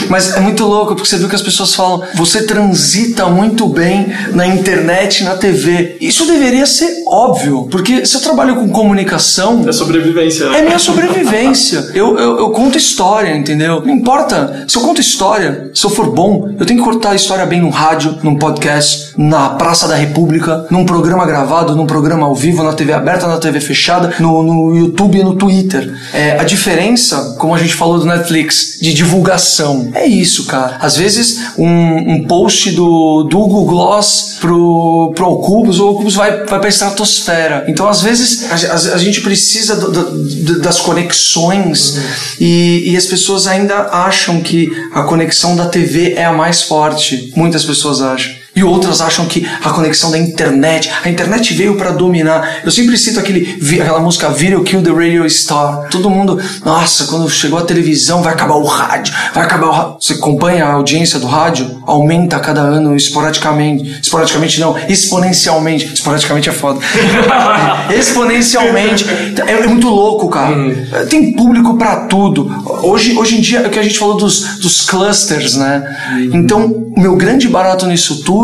Mas 0.09 0.35
é 0.35 0.39
muito 0.39 0.65
louco, 0.65 0.95
porque 0.95 1.07
você 1.07 1.19
viu 1.19 1.29
que 1.29 1.35
as 1.35 1.43
pessoas 1.43 1.75
falam, 1.75 2.01
você 2.15 2.41
transita 2.41 3.27
muito 3.27 3.67
bem 3.67 4.07
na 4.33 4.47
internet 4.47 5.23
na 5.23 5.35
TV. 5.35 5.95
Isso 6.01 6.25
deveria 6.25 6.65
ser 6.65 7.03
óbvio, 7.05 7.67
porque 7.69 8.03
se 8.03 8.17
eu 8.17 8.21
trabalho 8.21 8.55
com 8.55 8.67
comunicação, 8.69 9.63
É 9.67 9.71
sobrevivência, 9.71 10.49
né? 10.49 10.57
é 10.57 10.61
minha 10.63 10.79
sobrevivência. 10.79 11.91
Eu, 11.93 12.17
eu, 12.17 12.39
eu 12.39 12.49
conto 12.49 12.79
história, 12.79 13.37
entendeu? 13.37 13.79
Não 13.85 13.93
importa. 13.93 14.22
Se 14.67 14.77
eu 14.77 14.81
conto 14.81 15.01
história, 15.01 15.71
se 15.73 15.85
eu 15.85 15.89
for 15.89 16.11
bom, 16.11 16.49
eu 16.59 16.65
tenho 16.65 16.79
que 16.79 16.85
contar 16.89 17.11
a 17.11 17.15
história 17.15 17.45
bem 17.45 17.61
no 17.61 17.69
rádio, 17.69 18.17
num 18.23 18.35
podcast, 18.37 19.13
na 19.17 19.49
Praça 19.51 19.87
da 19.87 19.95
República, 19.95 20.65
num 20.69 20.85
programa 20.85 21.25
gravado, 21.25 21.75
num 21.75 21.85
programa 21.85 22.25
ao 22.25 22.35
vivo, 22.35 22.63
na 22.63 22.73
TV 22.73 22.93
aberta, 22.93 23.27
na 23.27 23.37
TV 23.37 23.59
fechada, 23.59 24.13
no, 24.19 24.41
no 24.43 24.75
YouTube 24.75 25.17
e 25.19 25.23
no 25.23 25.35
Twitter. 25.35 25.93
É, 26.13 26.39
a 26.39 26.43
diferença, 26.43 27.35
como 27.39 27.53
a 27.53 27.59
gente 27.59 27.73
falou 27.75 27.99
do 27.99 28.05
Netflix, 28.05 28.77
de 28.81 28.93
divulgação. 28.93 29.89
É 29.93 30.05
isso, 30.05 30.45
cara. 30.45 30.77
Às 30.81 30.97
vezes, 30.97 31.39
um, 31.57 32.13
um 32.13 32.27
post 32.27 32.71
do, 32.71 33.23
do 33.23 33.39
Google 33.39 33.65
Gloss 33.65 34.37
pro, 34.39 35.11
pro 35.15 35.27
Ocubus, 35.29 35.79
o 35.79 35.89
Ocubus 35.91 36.15
vai, 36.15 36.45
vai 36.45 36.59
pra 36.59 36.69
estratosfera. 36.69 37.65
Então, 37.67 37.87
às 37.87 38.01
vezes, 38.01 38.51
a, 38.51 38.55
a- 38.73 38.95
a 38.95 38.97
gente 38.97 39.21
precisa 39.21 39.75
do- 39.75 39.91
do- 39.91 40.59
das 40.61 40.79
conexões 40.79 41.97
e, 42.39 42.91
e 42.91 42.97
as 42.97 43.05
pessoas 43.05 43.47
ainda 43.47 43.75
acham 44.05 44.41
que 44.41 44.69
a 44.91 45.03
conexão 45.03 45.55
da 45.55 45.67
TV 45.67 46.13
é 46.13 46.25
a 46.25 46.33
mais 46.33 46.61
forte. 46.61 47.31
Muitas 47.35 47.63
pessoas 47.63 48.01
acham. 48.01 48.42
E 48.55 48.63
outras 48.63 49.01
acham 49.01 49.25
que 49.25 49.47
a 49.63 49.69
conexão 49.71 50.11
da 50.11 50.17
internet, 50.17 50.89
a 51.03 51.09
internet 51.09 51.53
veio 51.55 51.75
para 51.75 51.89
dominar. 51.89 52.59
Eu 52.63 52.71
sempre 52.71 52.95
cito 52.97 53.19
aquele, 53.19 53.59
aquela 53.81 53.99
música 53.99 54.29
Video 54.29 54.63
Kill 54.63 54.83
the 54.83 54.91
Radio 54.91 55.27
Star. 55.27 55.87
Todo 55.89 56.09
mundo, 56.09 56.39
nossa, 56.63 57.05
quando 57.05 57.27
chegou 57.29 57.57
a 57.57 57.63
televisão 57.63 58.21
vai 58.21 58.33
acabar 58.33 58.55
o 58.55 58.65
rádio, 58.65 59.13
vai 59.33 59.43
acabar 59.43 59.67
o 59.67 59.71
rádio. 59.71 59.95
Você 59.99 60.13
acompanha 60.13 60.65
a 60.65 60.73
audiência 60.73 61.17
do 61.17 61.25
rádio? 61.25 61.81
Aumenta 61.87 62.37
a 62.37 62.39
cada 62.39 62.61
ano 62.61 62.95
esporadicamente. 62.95 64.01
Esporadicamente 64.03 64.59
não, 64.59 64.77
exponencialmente. 64.87 65.91
Esporadicamente 65.91 66.49
é 66.49 66.53
foda. 66.53 66.79
exponencialmente. 67.97 69.05
É, 69.47 69.51
é, 69.51 69.67
muito 69.67 69.89
louco, 69.89 70.29
cara. 70.29 70.55
Hum. 70.55 70.75
Tem 71.09 71.33
público 71.33 71.75
para 71.75 72.01
tudo. 72.01 72.51
Hoje, 72.83 73.17
hoje 73.17 73.37
em 73.37 73.41
dia, 73.41 73.61
é 73.61 73.67
o 73.67 73.71
que 73.71 73.79
a 73.79 73.83
gente 73.83 73.97
falou 73.97 74.15
dos, 74.15 74.59
dos 74.59 74.81
clusters, 74.81 75.55
né? 75.55 75.83
Hum. 76.11 76.29
Então, 76.33 76.65
o 76.95 76.99
meu 76.99 77.15
grande 77.15 77.47
barato 77.47 77.87
nisso 77.87 78.23
tudo 78.23 78.42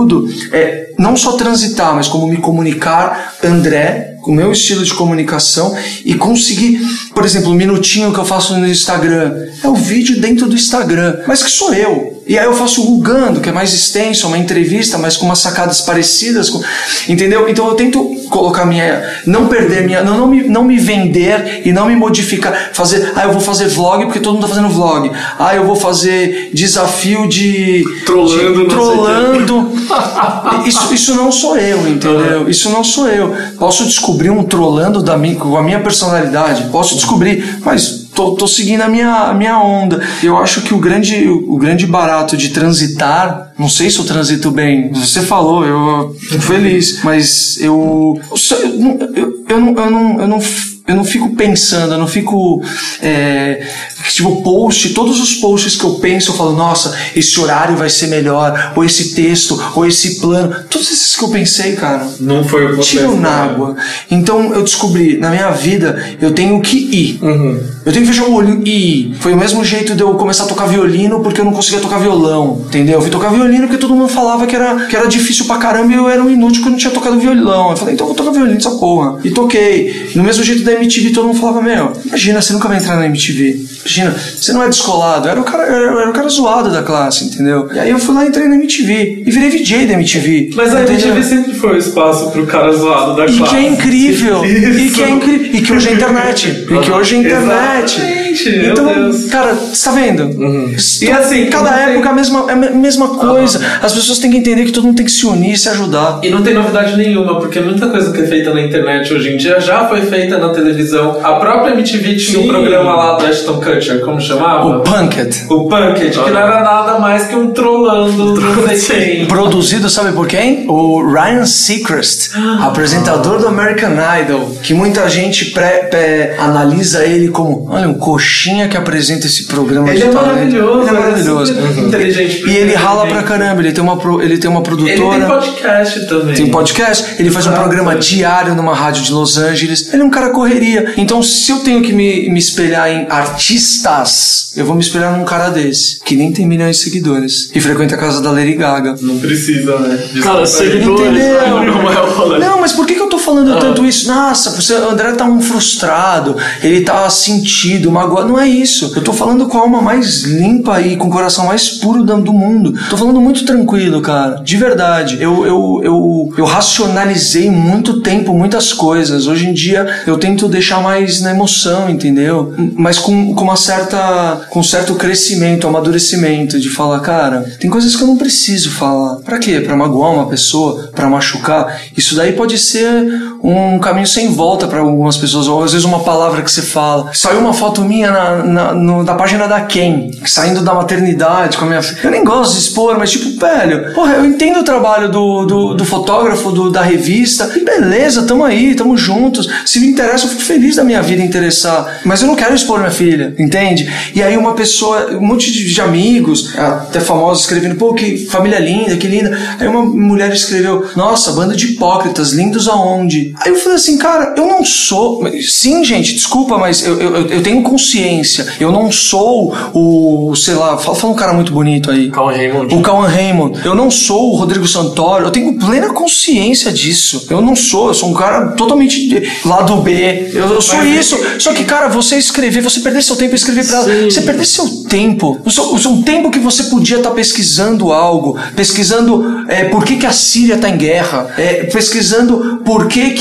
é 0.51 0.91
não 0.97 1.15
só 1.15 1.33
transitar, 1.33 1.95
mas 1.95 2.07
como 2.07 2.27
me 2.27 2.37
comunicar, 2.37 3.35
André, 3.43 4.17
o 4.23 4.31
meu 4.31 4.51
estilo 4.51 4.83
de 4.83 4.93
comunicação 4.93 5.75
e 6.05 6.15
conseguir, 6.15 6.79
por 7.13 7.25
exemplo, 7.25 7.51
um 7.51 7.55
minutinho 7.55 8.13
que 8.13 8.19
eu 8.19 8.25
faço 8.25 8.57
no 8.57 8.67
Instagram, 8.67 9.33
é 9.63 9.67
o 9.67 9.75
vídeo 9.75 10.19
dentro 10.19 10.47
do 10.47 10.55
Instagram, 10.55 11.19
mas 11.27 11.43
que 11.43 11.51
sou 11.51 11.73
eu. 11.73 12.19
E 12.29 12.37
aí 12.37 12.45
eu 12.45 12.53
faço 12.53 12.83
rugando, 12.83 13.41
que 13.41 13.49
é 13.49 13.51
mais 13.51 13.73
extenso, 13.73 14.27
uma 14.27 14.37
entrevista, 14.37 14.99
mas 14.99 15.17
com 15.17 15.25
umas 15.25 15.39
sacadas 15.39 15.81
parecidas, 15.81 16.47
com, 16.47 16.61
entendeu? 17.07 17.49
Então 17.49 17.67
eu 17.67 17.73
tento 17.73 18.19
colocar 18.29 18.67
minha, 18.67 19.03
não 19.25 19.47
perder 19.47 19.83
minha, 19.83 20.03
não, 20.03 20.15
não, 20.15 20.27
me, 20.27 20.43
não 20.43 20.63
me 20.63 20.77
vender 20.77 21.63
e 21.65 21.71
não 21.71 21.87
me 21.87 21.95
modificar, 21.95 22.69
fazer, 22.71 23.13
ah, 23.15 23.23
eu 23.23 23.31
vou 23.31 23.41
fazer 23.41 23.67
vlog 23.67 24.05
porque 24.05 24.19
todo 24.19 24.33
mundo 24.33 24.43
tá 24.43 24.47
fazendo 24.47 24.69
vlog. 24.69 25.11
Ah, 25.39 25.55
eu 25.55 25.65
vou 25.65 25.75
fazer 25.75 26.51
desafio 26.53 27.27
de 27.27 27.83
trolando, 28.05 28.61
de, 28.61 28.69
trolando. 28.69 29.71
isso, 30.67 30.93
isso 30.93 31.15
não 31.15 31.31
sou 31.31 31.57
eu, 31.57 31.87
entendeu? 31.87 32.47
Isso 32.47 32.69
não 32.69 32.83
sou 32.83 33.07
eu. 33.07 33.35
Posso 33.57 33.87
descobrir 34.09 34.31
um 34.31 34.43
trolando 34.43 35.03
da 35.03 35.17
minha, 35.17 35.35
com 35.35 35.55
a 35.55 35.61
minha 35.61 35.79
personalidade, 35.79 36.69
posso 36.71 36.95
descobrir, 36.95 37.59
mas 37.63 38.07
tô, 38.15 38.31
tô 38.31 38.47
seguindo 38.47 38.81
a 38.81 38.87
minha, 38.87 39.29
a 39.29 39.33
minha 39.33 39.59
onda. 39.59 40.01
Eu 40.23 40.37
acho 40.37 40.61
que 40.61 40.73
o 40.73 40.79
grande, 40.79 41.27
o 41.27 41.57
grande 41.57 41.85
barato 41.85 42.35
de 42.35 42.49
transitar, 42.49 43.51
não 43.57 43.69
sei 43.69 43.89
se 43.89 43.99
eu 43.99 44.05
transito 44.05 44.49
bem, 44.49 44.91
você 44.91 45.21
falou, 45.21 45.63
eu 45.65 46.15
fico 46.19 46.41
feliz, 46.41 47.03
mas 47.03 47.59
eu, 47.61 48.19
eu, 48.31 49.09
eu, 49.15 49.45
eu, 49.47 49.59
não, 49.59 49.83
eu, 49.83 49.91
não, 49.91 50.21
eu 50.21 50.27
não 50.27 50.41
eu 50.89 50.95
não 50.95 51.03
fico 51.03 51.35
pensando, 51.35 51.93
eu 51.93 51.99
não 51.99 52.07
fico. 52.07 52.63
É, 52.99 53.63
tipo, 54.11 54.41
post, 54.41 54.89
todos 54.89 55.19
os 55.19 55.35
posts 55.35 55.75
que 55.75 55.83
eu 55.83 55.91
penso, 55.95 56.31
eu 56.31 56.35
falo, 56.35 56.53
nossa, 56.53 56.97
esse 57.15 57.39
horário 57.39 57.77
vai 57.77 57.91
ser 57.91 58.07
melhor, 58.07 58.73
ou 58.75 58.83
esse 58.83 59.13
texto, 59.13 59.61
ou 59.75 59.85
esse 59.85 60.19
plano. 60.19 60.55
Todos 60.67 60.91
esses 60.91 61.15
que 61.15 61.23
eu 61.23 61.29
pensei, 61.29 61.73
cara. 61.73 62.07
Não 62.19 62.43
foi 62.43 62.65
o 62.65 62.77
que 62.77 62.81
Tiro 62.81 63.15
na 63.15 63.29
água. 63.29 63.75
Então 64.09 64.51
eu 64.51 64.63
descobri, 64.63 65.19
na 65.19 65.29
minha 65.29 65.51
vida, 65.51 66.17
eu 66.19 66.33
tenho 66.33 66.59
que 66.59 66.77
ir. 66.77 67.23
Uhum. 67.23 67.61
Eu 67.85 67.93
tenho 67.93 68.05
que 68.05 68.11
fechar 68.11 68.25
o 68.25 68.33
olho 68.33 68.63
e 68.65 68.71
ir. 68.71 69.15
Foi 69.19 69.33
o 69.33 69.37
mesmo 69.37 69.63
jeito 69.63 69.93
de 69.93 70.01
eu 70.01 70.15
começar 70.15 70.45
a 70.45 70.47
tocar 70.47 70.65
violino 70.65 71.19
porque 71.21 71.39
eu 71.39 71.45
não 71.45 71.53
conseguia 71.53 71.79
tocar 71.79 71.99
violão, 71.99 72.63
entendeu? 72.65 72.95
Eu 72.95 73.01
fui 73.01 73.11
tocar 73.11 73.29
violino 73.29 73.67
porque 73.67 73.77
todo 73.77 73.93
mundo 73.93 74.09
falava 74.09 74.47
que 74.47 74.55
era, 74.55 74.87
que 74.87 74.95
era 74.95 75.07
difícil 75.07 75.45
pra 75.45 75.57
caramba 75.57 75.91
e 75.91 75.95
eu 75.95 76.09
era 76.09 76.23
um 76.23 76.29
inútil 76.31 76.63
que 76.63 76.67
eu 76.67 76.71
não 76.71 76.79
tinha 76.79 76.91
tocado 76.91 77.19
violão. 77.19 77.69
Eu 77.69 77.77
falei, 77.77 77.93
então 77.93 78.07
eu 78.07 78.13
vou 78.13 78.15
tocar 78.15 78.31
violino 78.31 78.57
essa 78.57 78.71
porra. 78.71 79.19
E 79.23 79.29
toquei. 79.29 80.09
No 80.15 80.23
mesmo 80.23 80.43
jeito 80.43 80.63
da 80.63 80.78
MTV, 80.79 81.11
todo 81.11 81.27
mundo 81.27 81.39
falava, 81.39 81.61
meu, 81.61 81.93
imagina, 82.05 82.41
você 82.41 82.53
nunca 82.53 82.67
vai 82.67 82.77
entrar 82.77 82.97
na 82.97 83.05
MTV. 83.05 83.65
Imagina, 83.79 84.11
você 84.11 84.53
não 84.53 84.63
é 84.63 84.69
descolado. 84.69 85.27
Era 85.27 85.39
o 85.39 85.43
cara, 85.43 85.63
eu 85.63 85.99
era 85.99 86.09
o 86.09 86.13
cara 86.13 86.27
zoado 86.29 86.71
da 86.71 86.83
classe, 86.83 87.25
entendeu? 87.25 87.69
E 87.73 87.79
aí 87.79 87.89
eu 87.89 87.99
fui 87.99 88.15
lá 88.15 88.25
e 88.25 88.29
entrei 88.29 88.47
na 88.47 88.55
MTV. 88.55 89.23
E 89.25 89.31
virei 89.31 89.49
VJ 89.49 89.85
da 89.85 89.93
MTV. 89.93 90.51
Mas 90.55 90.75
a 90.75 90.83
entendeu? 90.83 91.09
MTV 91.09 91.23
sempre 91.23 91.53
foi 91.53 91.75
o 91.75 91.77
espaço 91.77 92.31
pro 92.31 92.45
cara 92.45 92.71
zoado 92.71 93.15
da 93.15 93.25
e 93.25 93.37
classe. 93.37 93.55
Que 93.55 93.59
é 93.59 93.67
incrível. 93.67 94.45
e 94.45 94.89
que 94.89 95.03
é 95.03 95.09
incrível. 95.09 95.51
E 95.53 95.61
que 95.61 95.73
hoje 95.73 95.89
é 95.89 95.93
internet. 95.93 96.65
E 96.69 96.81
que 96.81 96.91
hoje 96.91 97.15
é 97.15 97.17
internet. 97.19 97.99
Exatamente, 97.99 98.18
então, 98.33 98.85
meu 98.85 98.95
Deus. 99.11 99.25
cara, 99.25 99.53
você 99.53 99.83
tá 99.89 99.91
vendo? 99.95 100.23
Uhum. 100.41 100.75
E 101.01 101.11
assim, 101.11 101.45
cada 101.47 101.69
época 101.71 102.01
tem- 102.01 102.09
a 102.09 102.13
mesma, 102.13 102.45
é 102.49 102.53
a 102.53 102.55
mesma 102.55 103.07
coisa. 103.09 103.59
As 103.81 103.93
pessoas 103.93 104.19
têm 104.19 104.31
que 104.31 104.37
entender 104.37 104.65
que 104.65 104.71
todo 104.71 104.85
mundo 104.85 104.95
tem 104.97 105.05
que 105.05 105.11
se 105.11 105.25
unir 105.25 105.53
e 105.53 105.57
se 105.57 105.69
ajudar. 105.69 106.19
E 106.23 106.29
não 106.29 106.41
tem 106.41 106.53
novidade 106.53 106.95
nenhuma, 106.97 107.39
porque 107.39 107.59
muita 107.59 107.87
coisa 107.87 108.11
que 108.11 108.21
é 108.21 108.27
feita 108.27 108.53
na 108.53 108.61
internet 108.61 109.13
hoje 109.13 109.29
em 109.33 109.37
dia 109.37 109.59
já 109.59 109.87
foi 109.87 110.01
feita 110.01 110.37
na 110.37 110.49
televisão. 110.49 111.19
A 111.23 111.33
própria 111.33 111.73
MTV 111.73 112.15
tinha 112.17 112.39
um 112.39 112.43
Sim. 112.43 112.47
programa 112.47 112.95
lá 112.95 113.17
do 113.17 113.25
Ashton 113.25 113.59
Kutcher, 113.61 114.01
como 114.01 114.19
chamava? 114.19 114.67
O 114.77 114.81
Punked. 114.81 115.45
O 115.49 115.67
Punked, 115.67 116.11
que 116.11 116.29
não 116.31 116.39
era 116.39 116.61
nada 116.63 116.99
mais 116.99 117.27
que 117.27 117.35
um 117.35 117.51
trollando, 117.51 118.39
não 118.39 118.67
sei 118.77 119.15
quem. 119.17 119.25
Produzido, 119.27 119.89
sabe 119.89 120.11
por 120.13 120.27
quem? 120.27 120.65
O 120.69 121.05
Ryan 121.11 121.45
Seacrest, 121.45 122.31
apresentador 122.61 123.39
do 123.39 123.47
American 123.47 123.91
Idol, 124.21 124.51
que 124.63 124.73
muita 124.73 125.07
gente 125.09 125.45
pré, 125.51 125.83
pré- 125.89 126.35
analisa 126.37 127.05
ele 127.05 127.29
como, 127.29 127.67
olha, 127.69 127.87
um 127.87 127.93
coxinha 128.19 128.67
que 128.67 128.75
apresenta 128.77 129.25
esse 129.27 129.45
programa 129.45 129.89
Ele 129.89 129.97
de 129.97 130.03
é 130.03 130.07
talento. 130.09 130.27
maravilhoso, 130.35 130.81
Ele 130.81 130.89
é 130.89 130.99
maravilhoso. 130.99 131.55
super 131.55 131.77
inteligente. 131.83 132.43
E 132.49 132.55
ele 132.57 132.73
rala 132.75 133.07
pra 133.07 133.23
caramba, 133.23 133.61
ele 133.61 133.71
tem 133.71 133.83
uma, 133.83 133.97
pro- 133.97 134.21
ele 134.21 134.37
tem 134.37 134.49
uma 134.49 134.59
Ele 134.59 134.65
produtora. 134.65 135.19
tem 135.19 135.27
podcast 135.27 136.07
também. 136.07 136.35
Tem 136.35 136.47
podcast, 136.51 137.15
ele 137.17 137.31
faz 137.31 137.47
um 137.47 137.51
Ah, 137.51 137.53
programa 137.53 137.93
sim. 137.93 138.15
diário 138.17 138.55
numa 138.55 138.75
rádio 138.75 139.03
de 139.03 139.11
Los 139.11 139.37
Angeles. 139.37 139.93
Ele 139.93 140.01
é 140.01 140.05
um 140.05 140.09
cara 140.09 140.29
correria. 140.31 140.93
Então, 140.97 141.23
se 141.23 141.51
eu 141.51 141.59
tenho 141.59 141.81
que 141.81 141.93
me, 141.93 142.29
me 142.29 142.39
espelhar 142.39 142.89
em 142.89 143.07
artistas, 143.09 144.51
eu 144.55 144.65
vou 144.65 144.75
me 144.75 144.81
espelhar 144.81 145.17
num 145.17 145.25
cara 145.25 145.49
desse, 145.49 145.99
que 146.03 146.15
nem 146.15 146.31
tem 146.31 146.45
milhões 146.47 146.77
de 146.77 146.83
seguidores. 146.83 147.49
E 147.53 147.59
frequenta 147.59 147.95
a 147.95 147.97
casa 147.97 148.21
da 148.21 148.31
Lady 148.31 148.53
Gaga. 148.55 148.95
Não 149.01 149.17
precisa, 149.19 149.77
né? 149.79 149.95
Desculpa 149.97 150.21
Cara, 150.21 150.45
seguidores, 150.45 151.01
Entendeu? 151.01 151.63
não 151.63 152.35
é. 152.35 152.39
Não, 152.39 152.59
mas 152.61 152.73
por 152.73 152.85
que, 152.85 152.95
que 152.95 153.01
eu 153.01 153.07
tô 153.07 153.17
falando 153.17 153.53
Ah. 153.53 153.59
tanto 153.59 153.85
isso? 153.85 154.07
Nossa, 154.07 154.51
você, 154.51 154.73
o 154.73 154.89
André 154.89 155.11
tá 155.13 155.25
um 155.25 155.41
frustrado, 155.41 156.35
ele 156.63 156.81
tá 156.81 157.09
sentido, 157.09 157.89
magoado. 158.09 158.29
Não 158.29 158.39
é 158.39 158.47
isso. 158.47 158.91
Eu 158.95 159.03
tô 159.03 159.13
falando 159.13 159.47
com 159.47 159.57
a 159.57 159.61
alma 159.61 159.81
mais 159.81 160.23
limpa 160.23 160.81
e 160.81 160.97
com 160.97 161.07
o 161.07 161.11
coração 161.11 161.45
mais 161.45 161.69
puro 161.69 162.03
do 162.03 162.33
mundo. 162.33 162.73
Tô 162.89 162.97
falando 162.97 163.21
muito 163.21 163.45
tranquilo, 163.45 164.01
cara. 164.01 164.41
De 164.43 164.57
verdade. 164.57 165.17
Eu, 165.21 165.45
eu, 165.45 165.81
eu, 165.83 166.33
eu 166.37 166.45
racionalizei 166.45 167.49
muito 167.49 168.01
tempo 168.01 168.33
muitas 168.33 168.73
coisas. 168.73 169.27
Hoje 169.27 169.47
em 169.47 169.53
dia 169.53 170.03
eu 170.07 170.17
tento 170.17 170.47
deixar 170.47 170.81
mais 170.81 171.21
na 171.21 171.31
emoção, 171.31 171.89
entendeu? 171.89 172.53
Mas 172.75 172.97
com, 172.97 173.33
com 173.33 173.43
uma 173.43 173.55
certa. 173.55 174.47
com 174.49 174.59
um 174.59 174.63
certo 174.63 174.95
crescimento, 174.95 175.67
amadurecimento, 175.67 176.59
de 176.59 176.69
falar, 176.69 176.99
cara, 177.01 177.41
tem 177.59 177.69
coisas 177.69 177.95
que 177.95 178.01
eu 178.01 178.07
não 178.07 178.17
preciso 178.17 178.71
falar. 178.71 179.17
Pra 179.17 179.37
quê? 179.37 179.59
Pra 179.61 179.75
magoar 179.75 180.13
uma 180.13 180.27
pessoa? 180.27 180.89
Pra 180.95 181.09
machucar? 181.09 181.81
Isso 181.95 182.15
daí 182.15 182.33
pode 182.33 182.57
ser 182.57 183.37
um 183.41 183.79
caminho 183.79 184.07
sem 184.07 184.33
volta 184.33 184.67
pra 184.67 184.79
algumas 184.79 185.17
pessoas, 185.17 185.47
ou 185.47 185.63
às 185.63 185.71
vezes 185.71 185.85
uma 185.85 185.99
palavra 186.01 186.41
que 186.41 186.51
você 186.51 186.61
fala. 186.61 187.09
Saiu 187.13 187.39
uma 187.39 187.53
foto 187.53 187.81
minha 187.83 188.11
na, 188.11 188.35
na, 188.43 188.73
no- 188.73 189.03
da 189.03 189.15
página 189.15 189.47
da 189.47 189.61
Ken, 189.61 190.11
saindo 190.25 190.61
da 190.63 190.73
maternidade 190.73 191.57
com 191.57 191.65
a 191.65 191.67
minha 191.67 191.81
filha. 191.81 191.99
Eu 192.03 192.11
nem 192.11 192.23
gosto 192.23 192.53
de 192.53 192.59
expor, 192.59 192.97
mas 192.97 193.11
tipo, 193.11 193.39
velho, 193.39 193.93
porra, 193.93 194.13
eu 194.15 194.25
entendo 194.25 194.59
o 194.59 194.63
trabalho 194.63 195.09
do, 195.11 195.45
do, 195.45 195.73
do 195.73 195.85
fotógrafo, 195.85 196.51
do, 196.51 196.69
da 196.69 196.81
revista, 196.81 197.49
e 197.55 197.63
beleza, 197.63 198.23
tamo 198.25 198.43
aí, 198.43 198.75
tamo 198.75 198.97
juntos. 198.97 199.47
Se 199.65 199.79
me 199.79 199.87
interessa, 199.87 200.25
eu 200.25 200.29
fico 200.29 200.41
feliz 200.41 200.75
da 200.75 200.83
minha 200.83 201.01
vida 201.01 201.21
interessar, 201.23 201.99
mas 202.05 202.21
eu 202.21 202.27
não 202.27 202.35
quero 202.35 202.53
expor 202.55 202.79
minha 202.79 202.91
filha, 202.91 203.33
entende? 203.39 203.89
E 204.13 204.21
aí 204.21 204.35
uma 204.37 204.53
pessoa, 204.53 205.11
um 205.13 205.25
monte 205.25 205.51
de, 205.51 205.73
de 205.73 205.81
amigos, 205.81 206.53
até 206.57 206.99
famosos, 206.99 207.43
escrevendo, 207.43 207.75
pô, 207.75 207.93
que 207.93 208.25
família 208.27 208.59
linda, 208.59 208.97
que 208.97 209.07
linda. 209.07 209.37
Aí 209.59 209.67
uma 209.67 209.83
mulher 209.83 210.31
escreveu, 210.33 210.85
nossa, 210.95 211.31
banda 211.31 211.55
de 211.55 211.67
hipócritas, 211.73 212.31
lindos 212.33 212.67
aonde? 212.67 213.28
Aí 213.41 213.51
eu 213.51 213.55
falei 213.59 213.75
assim, 213.75 213.97
cara, 213.97 214.33
eu 214.37 214.45
não 214.47 214.63
sou. 214.63 215.21
Sim, 215.41 215.83
gente, 215.83 216.13
desculpa, 216.13 216.57
mas 216.57 216.85
eu, 216.85 216.99
eu, 216.99 217.27
eu 217.27 217.43
tenho 217.43 217.61
consciência. 217.63 218.45
Eu 218.59 218.71
não 218.71 218.91
sou 218.91 219.53
o, 219.73 220.35
sei 220.35 220.53
lá, 220.55 220.77
fala, 220.77 220.95
fala 220.95 221.13
um 221.13 221.15
cara 221.15 221.33
muito 221.33 221.51
bonito 221.51 221.91
aí. 221.91 222.09
Calma, 222.09 222.31
Raymond. 222.33 222.73
O 222.75 222.81
Cauan 222.81 223.07
Raymond. 223.07 223.59
Eu 223.65 223.75
não 223.75 223.89
sou 223.91 224.31
o 224.31 224.35
Rodrigo 224.35 224.67
Santoro. 224.67 225.25
Eu 225.25 225.31
tenho 225.31 225.57
plena 225.57 225.89
consciência 225.93 226.71
disso. 226.71 227.27
Eu 227.29 227.41
não 227.41 227.55
sou. 227.55 227.87
Eu 227.89 227.93
sou 227.93 228.09
um 228.09 228.13
cara 228.13 228.47
totalmente 228.51 229.21
lado 229.45 229.75
B. 229.77 230.31
Eu, 230.33 230.45
eu 230.53 230.61
sou 230.61 230.77
Mas 230.77 230.99
isso. 230.99 231.15
é 231.15 231.17
que- 231.35 231.39
Só 231.39 231.53
que, 231.53 231.63
cara, 231.63 231.87
você 231.89 232.17
escrever, 232.17 232.61
você 232.61 232.79
perder 232.79 233.03
seu 233.03 233.15
tempo 233.15 233.35
escrever 233.35 233.65
pra 233.67 233.77
ela. 233.77 234.09
Você 234.09 234.21
perder 234.21 234.45
seu 234.45 234.67
tempo. 234.89 235.39
O 235.45 235.51
seu, 235.51 235.73
o 235.73 235.79
seu 235.79 235.97
tempo 236.03 236.29
que 236.31 236.39
você 236.39 236.63
podia 236.63 236.97
estar 236.97 237.11
pesquisando 237.11 237.91
algo. 237.91 238.37
Pesquisando 238.55 239.45
é, 239.47 239.65
por 239.65 239.83
que, 239.83 239.97
que 239.97 240.05
a 240.05 240.11
Síria 240.11 240.57
tá 240.57 240.69
em 240.69 240.77
guerra. 240.77 241.27
é, 241.37 241.63
pesquisando 241.65 242.61
por 242.65 242.87
que, 242.87 243.11
que 243.11 243.18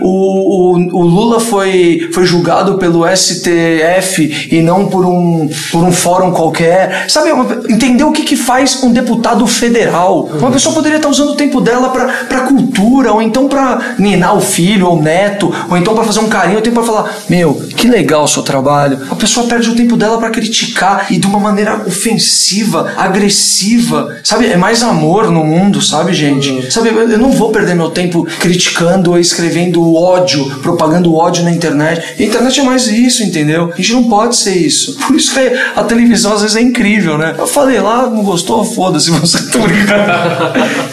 o, 0.00 0.08
o, 0.08 1.00
o 1.00 1.02
Lula 1.02 1.40
foi, 1.40 2.08
foi 2.12 2.24
julgado 2.24 2.78
pelo 2.78 3.04
STF 3.06 4.48
e 4.50 4.60
não 4.60 4.86
por 4.86 5.04
um, 5.06 5.48
por 5.70 5.84
um 5.84 5.92
fórum 5.92 6.32
qualquer? 6.32 7.06
Sabe, 7.08 7.30
entender 7.68 8.04
o 8.04 8.12
que, 8.12 8.22
que 8.22 8.36
faz 8.36 8.82
um 8.82 8.92
deputado 8.92 9.46
federal? 9.46 10.28
Uma 10.38 10.50
pessoa 10.50 10.74
poderia 10.74 10.96
estar 10.96 11.08
usando 11.08 11.30
o 11.30 11.36
tempo 11.36 11.60
dela 11.60 11.90
pra, 11.90 12.06
pra 12.28 12.40
cultura, 12.40 13.12
ou 13.12 13.22
então 13.22 13.48
pra 13.48 13.94
ninar 13.98 14.36
o 14.36 14.40
filho 14.40 14.86
ou 14.86 14.98
o 14.98 15.02
neto, 15.02 15.52
ou 15.68 15.76
então 15.76 15.94
pra 15.94 16.04
fazer 16.04 16.20
um 16.20 16.28
carinho, 16.28 16.56
ou 16.56 16.62
tempo 16.62 16.76
pra 16.76 16.84
falar: 16.84 17.14
Meu, 17.28 17.54
que 17.76 17.88
legal 17.88 18.24
o 18.24 18.28
seu 18.28 18.42
trabalho. 18.42 18.98
A 19.10 19.14
pessoa 19.14 19.46
perde 19.46 19.70
o 19.70 19.74
tempo 19.74 19.96
dela 19.96 20.18
pra 20.18 20.30
criticar 20.30 21.06
e 21.10 21.18
de 21.18 21.26
uma 21.26 21.38
maneira 21.38 21.82
ofensiva, 21.86 22.92
agressiva. 22.96 24.16
Sabe, 24.22 24.46
é 24.46 24.56
mais 24.56 24.82
amor 24.82 25.30
no 25.30 25.44
mundo, 25.44 25.80
sabe, 25.80 26.12
gente? 26.12 26.70
Sabe, 26.70 26.88
eu 26.88 27.18
não 27.18 27.30
vou 27.30 27.50
perder 27.50 27.74
meu 27.74 27.90
tempo 27.90 28.26
criticando 28.38 29.16
escrevendo 29.22 29.94
ódio, 29.94 30.44
propagando 30.62 31.14
ódio 31.14 31.44
na 31.44 31.50
internet. 31.50 32.14
A 32.18 32.22
internet 32.22 32.60
é 32.60 32.62
mais 32.62 32.86
isso, 32.88 33.22
entendeu? 33.22 33.70
A 33.72 33.76
gente 33.76 33.92
não 33.94 34.04
pode 34.04 34.36
ser 34.36 34.54
isso. 34.54 34.96
Por 35.06 35.16
isso 35.16 35.32
que 35.32 35.40
a 35.76 35.82
televisão 35.84 36.32
às 36.34 36.42
vezes 36.42 36.56
é 36.56 36.60
incrível, 36.60 37.16
né? 37.16 37.34
Eu 37.38 37.46
falei 37.46 37.80
lá, 37.80 38.06
não 38.08 38.22
gostou? 38.22 38.64
Foda-se, 38.64 39.10
você 39.12 39.38
tá 39.50 39.58
brincando. 39.58 40.02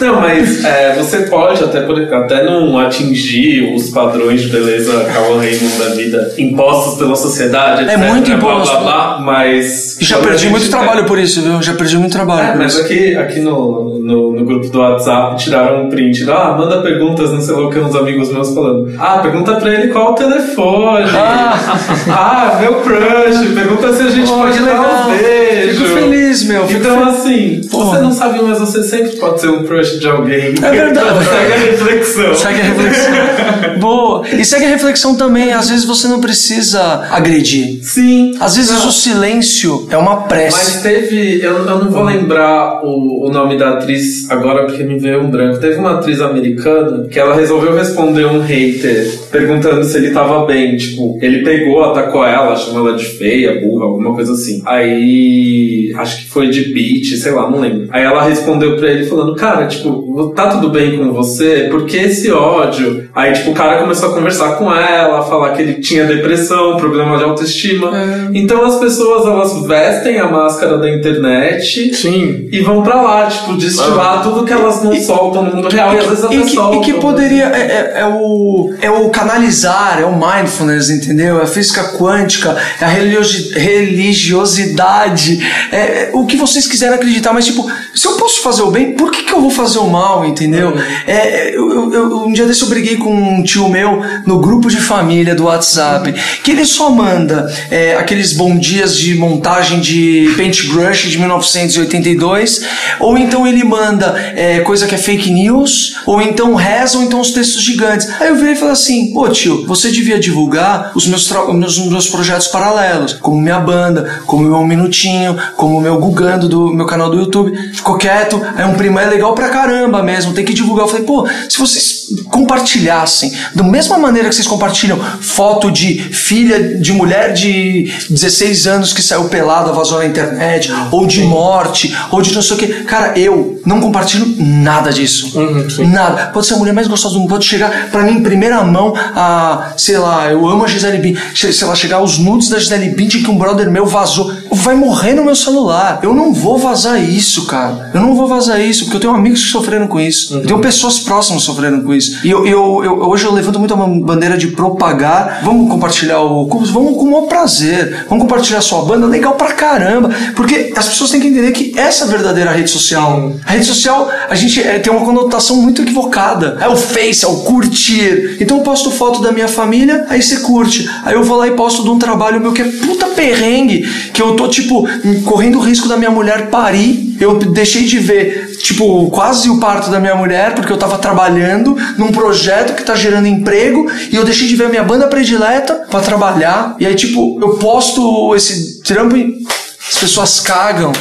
Não, 0.00 0.20
mas 0.20 0.64
é, 0.64 0.94
você 0.96 1.18
pode 1.22 1.62
até, 1.62 1.82
por- 1.82 2.00
até 2.14 2.44
não 2.44 2.78
atingir 2.78 3.74
os 3.74 3.90
padrões 3.90 4.42
de 4.42 4.48
beleza 4.48 4.92
Raymond 5.10 5.78
da 5.78 5.88
vida 5.94 6.34
impostos 6.38 6.98
pela 6.98 7.14
sociedade, 7.16 7.82
É 7.88 7.94
etc, 7.94 8.08
muito 8.08 8.26
blá, 8.26 8.36
imposto. 8.36 8.78
blá, 8.78 8.82
blá, 8.82 9.20
mas... 9.20 10.00
E 10.00 10.04
já 10.04 10.18
perdi 10.18 10.48
muito 10.48 10.62
tem- 10.62 10.70
trabalho 10.70 11.04
por 11.04 11.18
isso, 11.18 11.42
viu? 11.42 11.60
Já 11.62 11.74
perdi 11.74 11.96
muito 11.98 12.12
trabalho 12.12 12.48
É, 12.48 12.50
por 12.52 12.58
mas 12.58 12.72
isso. 12.74 12.82
aqui, 12.82 13.14
aqui 13.16 13.40
no, 13.40 13.98
no, 13.98 14.32
no 14.32 14.44
grupo 14.44 14.68
do 14.68 14.78
WhatsApp 14.78 15.36
tiraram 15.42 15.84
um 15.86 15.88
print. 15.90 16.28
Ah, 16.30 16.54
manda 16.58 16.80
perguntas, 16.82 17.30
não 17.32 17.40
sei 17.40 17.54
lá 17.54 17.62
o 17.66 17.70
que, 17.70 17.78
uns 17.78 17.94
amigos 17.94 18.19
meus 18.28 18.52
falando. 18.54 18.92
Ah, 18.98 19.18
pergunta 19.18 19.54
pra 19.56 19.72
ele 19.72 19.88
qual 19.92 20.12
o 20.12 20.14
telefone. 20.14 21.06
Ah, 22.08 22.58
meu 22.60 22.80
crush. 22.80 23.54
Pergunta 23.54 23.92
se 23.94 24.02
a 24.02 24.10
gente 24.10 24.28
Pô, 24.28 24.38
pode 24.38 24.58
dar 24.58 24.64
legal. 24.64 25.08
um 25.08 25.16
beijo. 25.18 25.84
Fico 25.84 25.94
feliz, 26.00 26.44
meu. 26.44 26.66
Fico 26.66 26.80
Então, 26.80 26.98
feliz. 26.98 27.14
assim, 27.20 27.60
Porra. 27.70 27.84
você 27.96 28.02
não 28.02 28.12
sabe, 28.12 28.40
mas 28.42 28.58
você 28.58 28.82
sempre 28.82 29.16
pode 29.16 29.40
ser 29.40 29.48
um 29.48 29.62
crush 29.64 29.98
de 29.98 30.08
alguém. 30.08 30.54
É 30.62 30.70
verdade. 30.70 31.24
Segue 31.24 31.52
a 31.52 31.56
reflexão. 31.56 32.34
Segue 32.34 32.60
a 32.60 32.64
reflexão. 32.64 33.78
Boa. 33.78 34.26
E 34.28 34.44
segue 34.44 34.64
a 34.64 34.68
reflexão 34.68 35.14
também. 35.14 35.52
Às 35.52 35.70
vezes 35.70 35.84
você 35.84 36.08
não 36.08 36.20
precisa 36.20 37.06
agredir. 37.10 37.82
Sim. 37.84 38.34
Às 38.40 38.56
vezes 38.56 38.72
Não. 38.72 38.88
o 38.88 38.92
silêncio 38.92 39.88
é 39.90 39.96
uma 39.96 40.22
prece. 40.22 40.56
Mas 40.56 40.82
teve, 40.82 41.40
eu, 41.42 41.66
eu 41.66 41.78
não 41.78 41.90
vou 41.90 42.02
lembrar 42.04 42.84
o, 42.84 43.26
o 43.26 43.30
nome 43.30 43.56
da 43.58 43.70
atriz 43.70 44.28
agora 44.30 44.66
porque 44.66 44.82
me 44.82 44.98
veio 44.98 45.20
um 45.22 45.30
branco. 45.30 45.58
Teve 45.58 45.76
uma 45.78 45.94
atriz 45.94 46.20
americana 46.20 47.06
que 47.08 47.18
ela 47.18 47.34
resolveu 47.34 47.74
responder 47.74 48.09
um 48.12 48.40
hater 48.40 49.18
perguntando 49.30 49.84
se 49.84 49.96
ele 49.96 50.10
tava 50.10 50.44
bem. 50.46 50.76
Tipo, 50.76 51.18
ele 51.22 51.42
pegou, 51.42 51.82
atacou 51.84 52.24
ela, 52.24 52.56
chamou 52.56 52.88
ela 52.88 52.96
de 52.96 53.04
feia, 53.04 53.60
burra, 53.60 53.84
alguma 53.84 54.14
coisa 54.14 54.32
assim. 54.32 54.62
Aí, 54.66 55.92
acho 55.96 56.18
que 56.24 56.30
foi 56.30 56.48
de 56.48 56.72
beat, 56.72 57.16
sei 57.16 57.32
lá, 57.32 57.50
não 57.50 57.60
lembro. 57.60 57.88
Aí 57.90 58.02
ela 58.04 58.22
respondeu 58.22 58.76
pra 58.76 58.90
ele 58.90 59.06
falando, 59.06 59.34
cara, 59.34 59.66
tipo, 59.66 60.32
tá 60.34 60.48
tudo 60.48 60.70
bem 60.70 60.98
com 60.98 61.12
você? 61.12 61.68
Por 61.70 61.86
que 61.86 61.96
esse 61.96 62.30
ódio? 62.30 63.08
Aí, 63.14 63.32
tipo, 63.32 63.50
o 63.50 63.54
cara 63.54 63.80
começou 63.80 64.10
a 64.10 64.14
conversar 64.14 64.56
com 64.56 64.72
ela, 64.72 65.22
falar 65.22 65.50
que 65.52 65.62
ele 65.62 65.74
tinha 65.74 66.04
depressão, 66.04 66.76
problema 66.76 67.16
de 67.18 67.24
autoestima. 67.24 67.90
Então 68.32 68.64
as 68.64 68.76
pessoas, 68.78 69.26
elas 69.26 69.66
vestem 69.66 70.18
a 70.18 70.28
máscara 70.28 70.78
da 70.78 70.88
internet 70.90 71.94
Sim. 71.94 72.48
e 72.50 72.60
vão 72.60 72.82
pra 72.82 73.00
lá, 73.00 73.26
tipo, 73.26 73.54
destilar 73.54 74.22
tudo 74.22 74.44
que 74.44 74.52
elas 74.52 74.82
não 74.82 74.94
soltam 74.96 75.44
no 75.44 75.56
mundo 75.56 75.68
real. 75.68 75.94
E 75.94 75.98
às 75.98 76.06
vezes 76.06 76.24
até 76.24 76.36
e 76.36 76.42
que, 76.42 76.50
soltam. 76.50 76.80
e 76.80 76.84
que 76.84 76.92
poderia. 76.94 77.44
É, 77.44 77.60
é- 77.96 77.99
é 78.00 78.06
o, 78.06 78.74
é 78.80 78.90
o 78.90 79.08
canalizar, 79.10 79.98
é 80.00 80.04
o 80.04 80.12
mindfulness, 80.18 80.88
entendeu? 80.90 81.38
É 81.40 81.42
a 81.44 81.46
física 81.46 81.82
quântica, 81.98 82.56
é 82.80 82.84
a 82.84 82.88
religiosi- 82.88 83.52
religiosidade, 83.58 85.38
é, 85.70 85.76
é 85.76 86.10
o 86.12 86.24
que 86.26 86.36
vocês 86.36 86.66
quiserem 86.66 86.94
acreditar, 86.94 87.32
mas 87.32 87.44
tipo, 87.46 87.70
se 87.94 88.06
eu 88.06 88.12
posso 88.12 88.40
fazer 88.42 88.62
o 88.62 88.70
bem, 88.70 88.94
por 88.94 89.10
que, 89.10 89.24
que 89.24 89.32
eu 89.32 89.40
vou 89.40 89.50
fazer 89.50 89.78
o 89.78 89.88
mal, 89.88 90.24
entendeu? 90.24 90.72
É, 91.06 91.12
é, 91.12 91.56
eu- 91.56 91.92
eu- 91.92 92.24
um 92.26 92.32
dia 92.32 92.46
desse 92.46 92.62
eu 92.62 92.68
briguei 92.68 92.96
com 92.96 93.12
um 93.14 93.42
tio 93.42 93.68
meu 93.68 94.02
no 94.26 94.40
grupo 94.40 94.68
de 94.70 94.76
família 94.78 95.34
do 95.34 95.44
WhatsApp, 95.44 96.12
que 96.42 96.50
ele 96.52 96.64
só 96.64 96.90
manda 96.90 97.50
é, 97.70 97.94
aqueles 97.96 98.32
bom 98.32 98.56
dias 98.56 98.96
de 98.96 99.14
montagem 99.14 99.80
de 99.80 100.32
paintbrush 100.36 101.08
de 101.10 101.18
1982, 101.18 102.62
ou 102.98 103.16
então 103.18 103.46
ele 103.46 103.64
manda 103.64 104.14
é, 104.36 104.60
coisa 104.60 104.86
que 104.86 104.94
é 104.94 104.98
fake 104.98 105.30
news, 105.30 105.94
ou 106.06 106.20
então 106.22 106.54
reza, 106.54 106.98
ou 106.98 107.04
então 107.04 107.20
os 107.20 107.30
textos 107.32 107.62
gigantes. 107.62 107.89
Aí 108.18 108.28
eu 108.28 108.36
virei 108.36 108.52
e 108.52 108.56
falei 108.56 108.72
assim: 108.72 109.12
pô, 109.12 109.28
tio, 109.28 109.66
você 109.66 109.90
devia 109.90 110.18
divulgar 110.18 110.92
os 110.94 111.06
meus, 111.06 111.30
meus, 111.52 111.78
meus 111.78 112.08
projetos 112.08 112.48
paralelos, 112.48 113.14
como 113.14 113.40
minha 113.40 113.60
banda, 113.60 114.20
como 114.26 114.44
meu 114.44 114.64
Minutinho, 114.64 115.36
como 115.56 115.78
o 115.78 115.80
meu 115.80 115.98
Gugando 115.98 116.48
do 116.48 116.68
meu 116.72 116.86
canal 116.86 117.10
do 117.10 117.18
YouTube. 117.18 117.52
Ficou 117.74 117.96
quieto, 117.96 118.40
aí 118.54 118.64
um 118.64 118.74
primo 118.74 118.98
é 118.98 119.06
legal 119.06 119.34
pra 119.34 119.48
caramba 119.48 120.02
mesmo, 120.02 120.32
tem 120.32 120.44
que 120.44 120.54
divulgar. 120.54 120.84
Eu 120.86 120.88
falei, 120.88 121.04
pô, 121.04 121.26
se 121.48 121.58
vocês 121.58 122.00
compartilhassem, 122.30 123.32
da 123.54 123.62
mesma 123.62 123.98
maneira 123.98 124.28
que 124.28 124.34
vocês 124.34 124.46
compartilham 124.46 124.98
foto 125.20 125.70
de 125.70 125.98
filha 126.12 126.78
de 126.78 126.92
mulher 126.92 127.32
de 127.32 127.92
16 128.08 128.66
anos 128.66 128.92
que 128.92 129.02
saiu 129.02 129.28
pelada, 129.28 129.72
vazou 129.72 129.98
na 129.98 130.06
internet, 130.06 130.70
ou 130.90 131.06
de 131.06 131.22
morte, 131.22 131.96
ou 132.10 132.22
de 132.22 132.34
não 132.34 132.42
sei 132.42 132.56
o 132.56 132.58
que. 132.58 132.68
Cara, 132.84 133.18
eu 133.18 133.60
não 133.64 133.80
compartilho 133.80 134.34
nada 134.38 134.92
disso. 134.92 135.32
nada. 135.86 136.26
Pode 136.26 136.46
ser 136.46 136.54
a 136.54 136.56
mulher 136.56 136.72
mais 136.72 136.86
gostosa 136.86 137.14
do 137.14 137.20
mundo, 137.20 137.30
pode 137.30 137.44
chegar 137.44 137.69
pra 137.90 138.02
mim 138.02 138.12
em 138.18 138.22
primeira 138.22 138.62
mão 138.64 138.92
a, 138.96 139.72
sei 139.76 139.98
lá, 139.98 140.30
eu 140.30 140.46
amo 140.46 140.64
a 140.64 140.68
Gisele 140.68 140.98
Bündchen, 140.98 141.22
che- 141.34 141.52
sei 141.52 141.66
lá, 141.66 141.74
chegar 141.74 142.02
os 142.02 142.18
nudes 142.18 142.48
da 142.48 142.58
Gisele 142.58 142.90
Bündchen 142.90 143.22
que 143.22 143.30
um 143.30 143.38
brother 143.38 143.70
meu 143.70 143.86
vazou. 143.86 144.30
Vai 144.52 144.74
morrer 144.74 145.14
no 145.14 145.24
meu 145.24 145.34
celular. 145.36 146.00
Eu 146.02 146.12
não 146.14 146.32
vou 146.32 146.58
vazar 146.58 147.02
isso, 147.02 147.46
cara. 147.46 147.90
Eu 147.94 148.00
não 148.00 148.14
vou 148.14 148.26
vazar 148.28 148.60
isso, 148.60 148.84
porque 148.84 148.96
eu 148.96 149.00
tenho 149.00 149.14
amigos 149.14 149.42
que 149.44 149.48
sofreram 149.50 149.86
com 149.86 150.00
isso. 150.00 150.34
Eu 150.34 150.46
tenho 150.46 150.58
pessoas 150.60 150.98
próximas 151.00 151.42
sofrendo 151.42 151.82
com 151.82 151.94
isso. 151.94 152.18
E 152.24 152.30
eu, 152.30 152.46
eu, 152.46 152.84
eu- 152.84 153.08
hoje 153.08 153.24
eu 153.24 153.32
levanto 153.32 153.58
muito 153.58 153.74
a 153.74 153.76
bandeira 153.76 154.36
de 154.36 154.48
propagar. 154.48 155.40
Vamos 155.44 155.70
compartilhar 155.70 156.20
o. 156.20 156.46
Vamos 156.48 156.96
com 156.96 157.04
o 157.04 157.10
maior 157.10 157.26
prazer. 157.26 158.06
Vamos 158.08 158.24
compartilhar 158.24 158.58
a 158.58 158.62
sua 158.62 158.82
banda, 158.82 159.06
legal 159.06 159.34
pra 159.34 159.52
caramba. 159.52 160.10
Porque 160.34 160.72
as 160.76 160.88
pessoas 160.88 161.10
têm 161.10 161.20
que 161.20 161.28
entender 161.28 161.52
que 161.52 161.78
essa 161.78 162.04
é 162.04 162.08
a 162.08 162.10
verdadeira 162.10 162.50
rede 162.52 162.70
social. 162.70 163.32
A 163.46 163.52
rede 163.52 163.64
social, 163.66 164.08
a 164.28 164.34
gente 164.34 164.60
eh, 164.62 164.78
tem 164.78 164.92
uma 164.92 165.04
conotação 165.04 165.56
muito 165.56 165.82
equivocada. 165.82 166.56
É 166.60 166.68
o 166.68 166.76
Face, 166.76 167.24
é 167.24 167.28
o 167.28 167.36
curtir. 167.60 168.38
Então 168.40 168.58
eu 168.58 168.62
posto 168.62 168.90
foto 168.90 169.20
da 169.20 169.30
minha 169.30 169.48
família, 169.48 170.06
aí 170.08 170.22
você 170.22 170.40
curte. 170.40 170.88
Aí 171.04 171.14
eu 171.14 171.22
vou 171.22 171.36
lá 171.36 171.46
e 171.46 171.52
posto 171.52 171.82
de 171.82 171.90
um 171.90 171.98
trabalho 171.98 172.40
meu 172.40 172.52
que 172.52 172.62
é 172.62 172.64
puta 172.64 173.06
perrengue, 173.06 173.82
que 174.12 174.22
eu 174.22 174.34
tô, 174.34 174.48
tipo, 174.48 174.88
correndo 175.24 175.58
o 175.58 175.60
risco 175.60 175.88
da 175.88 175.96
minha 175.96 176.10
mulher 176.10 176.48
parir. 176.48 177.16
Eu 177.20 177.38
deixei 177.38 177.84
de 177.84 177.98
ver, 177.98 178.56
tipo, 178.62 179.10
quase 179.10 179.50
o 179.50 179.58
parto 179.58 179.90
da 179.90 180.00
minha 180.00 180.14
mulher, 180.14 180.54
porque 180.54 180.72
eu 180.72 180.78
tava 180.78 180.96
trabalhando 180.96 181.76
num 181.98 182.10
projeto 182.10 182.74
que 182.74 182.82
tá 182.82 182.94
gerando 182.94 183.26
emprego, 183.26 183.90
e 184.10 184.16
eu 184.16 184.24
deixei 184.24 184.48
de 184.48 184.56
ver 184.56 184.66
a 184.66 184.68
minha 184.70 184.82
banda 184.82 185.06
predileta 185.06 185.74
pra 185.90 186.00
trabalhar. 186.00 186.76
E 186.80 186.86
aí, 186.86 186.94
tipo, 186.94 187.38
eu 187.42 187.50
posto 187.56 188.34
esse 188.34 188.82
trampo 188.82 189.16
e 189.16 189.36
as 189.86 189.98
pessoas 189.98 190.40
cagam. 190.40 190.92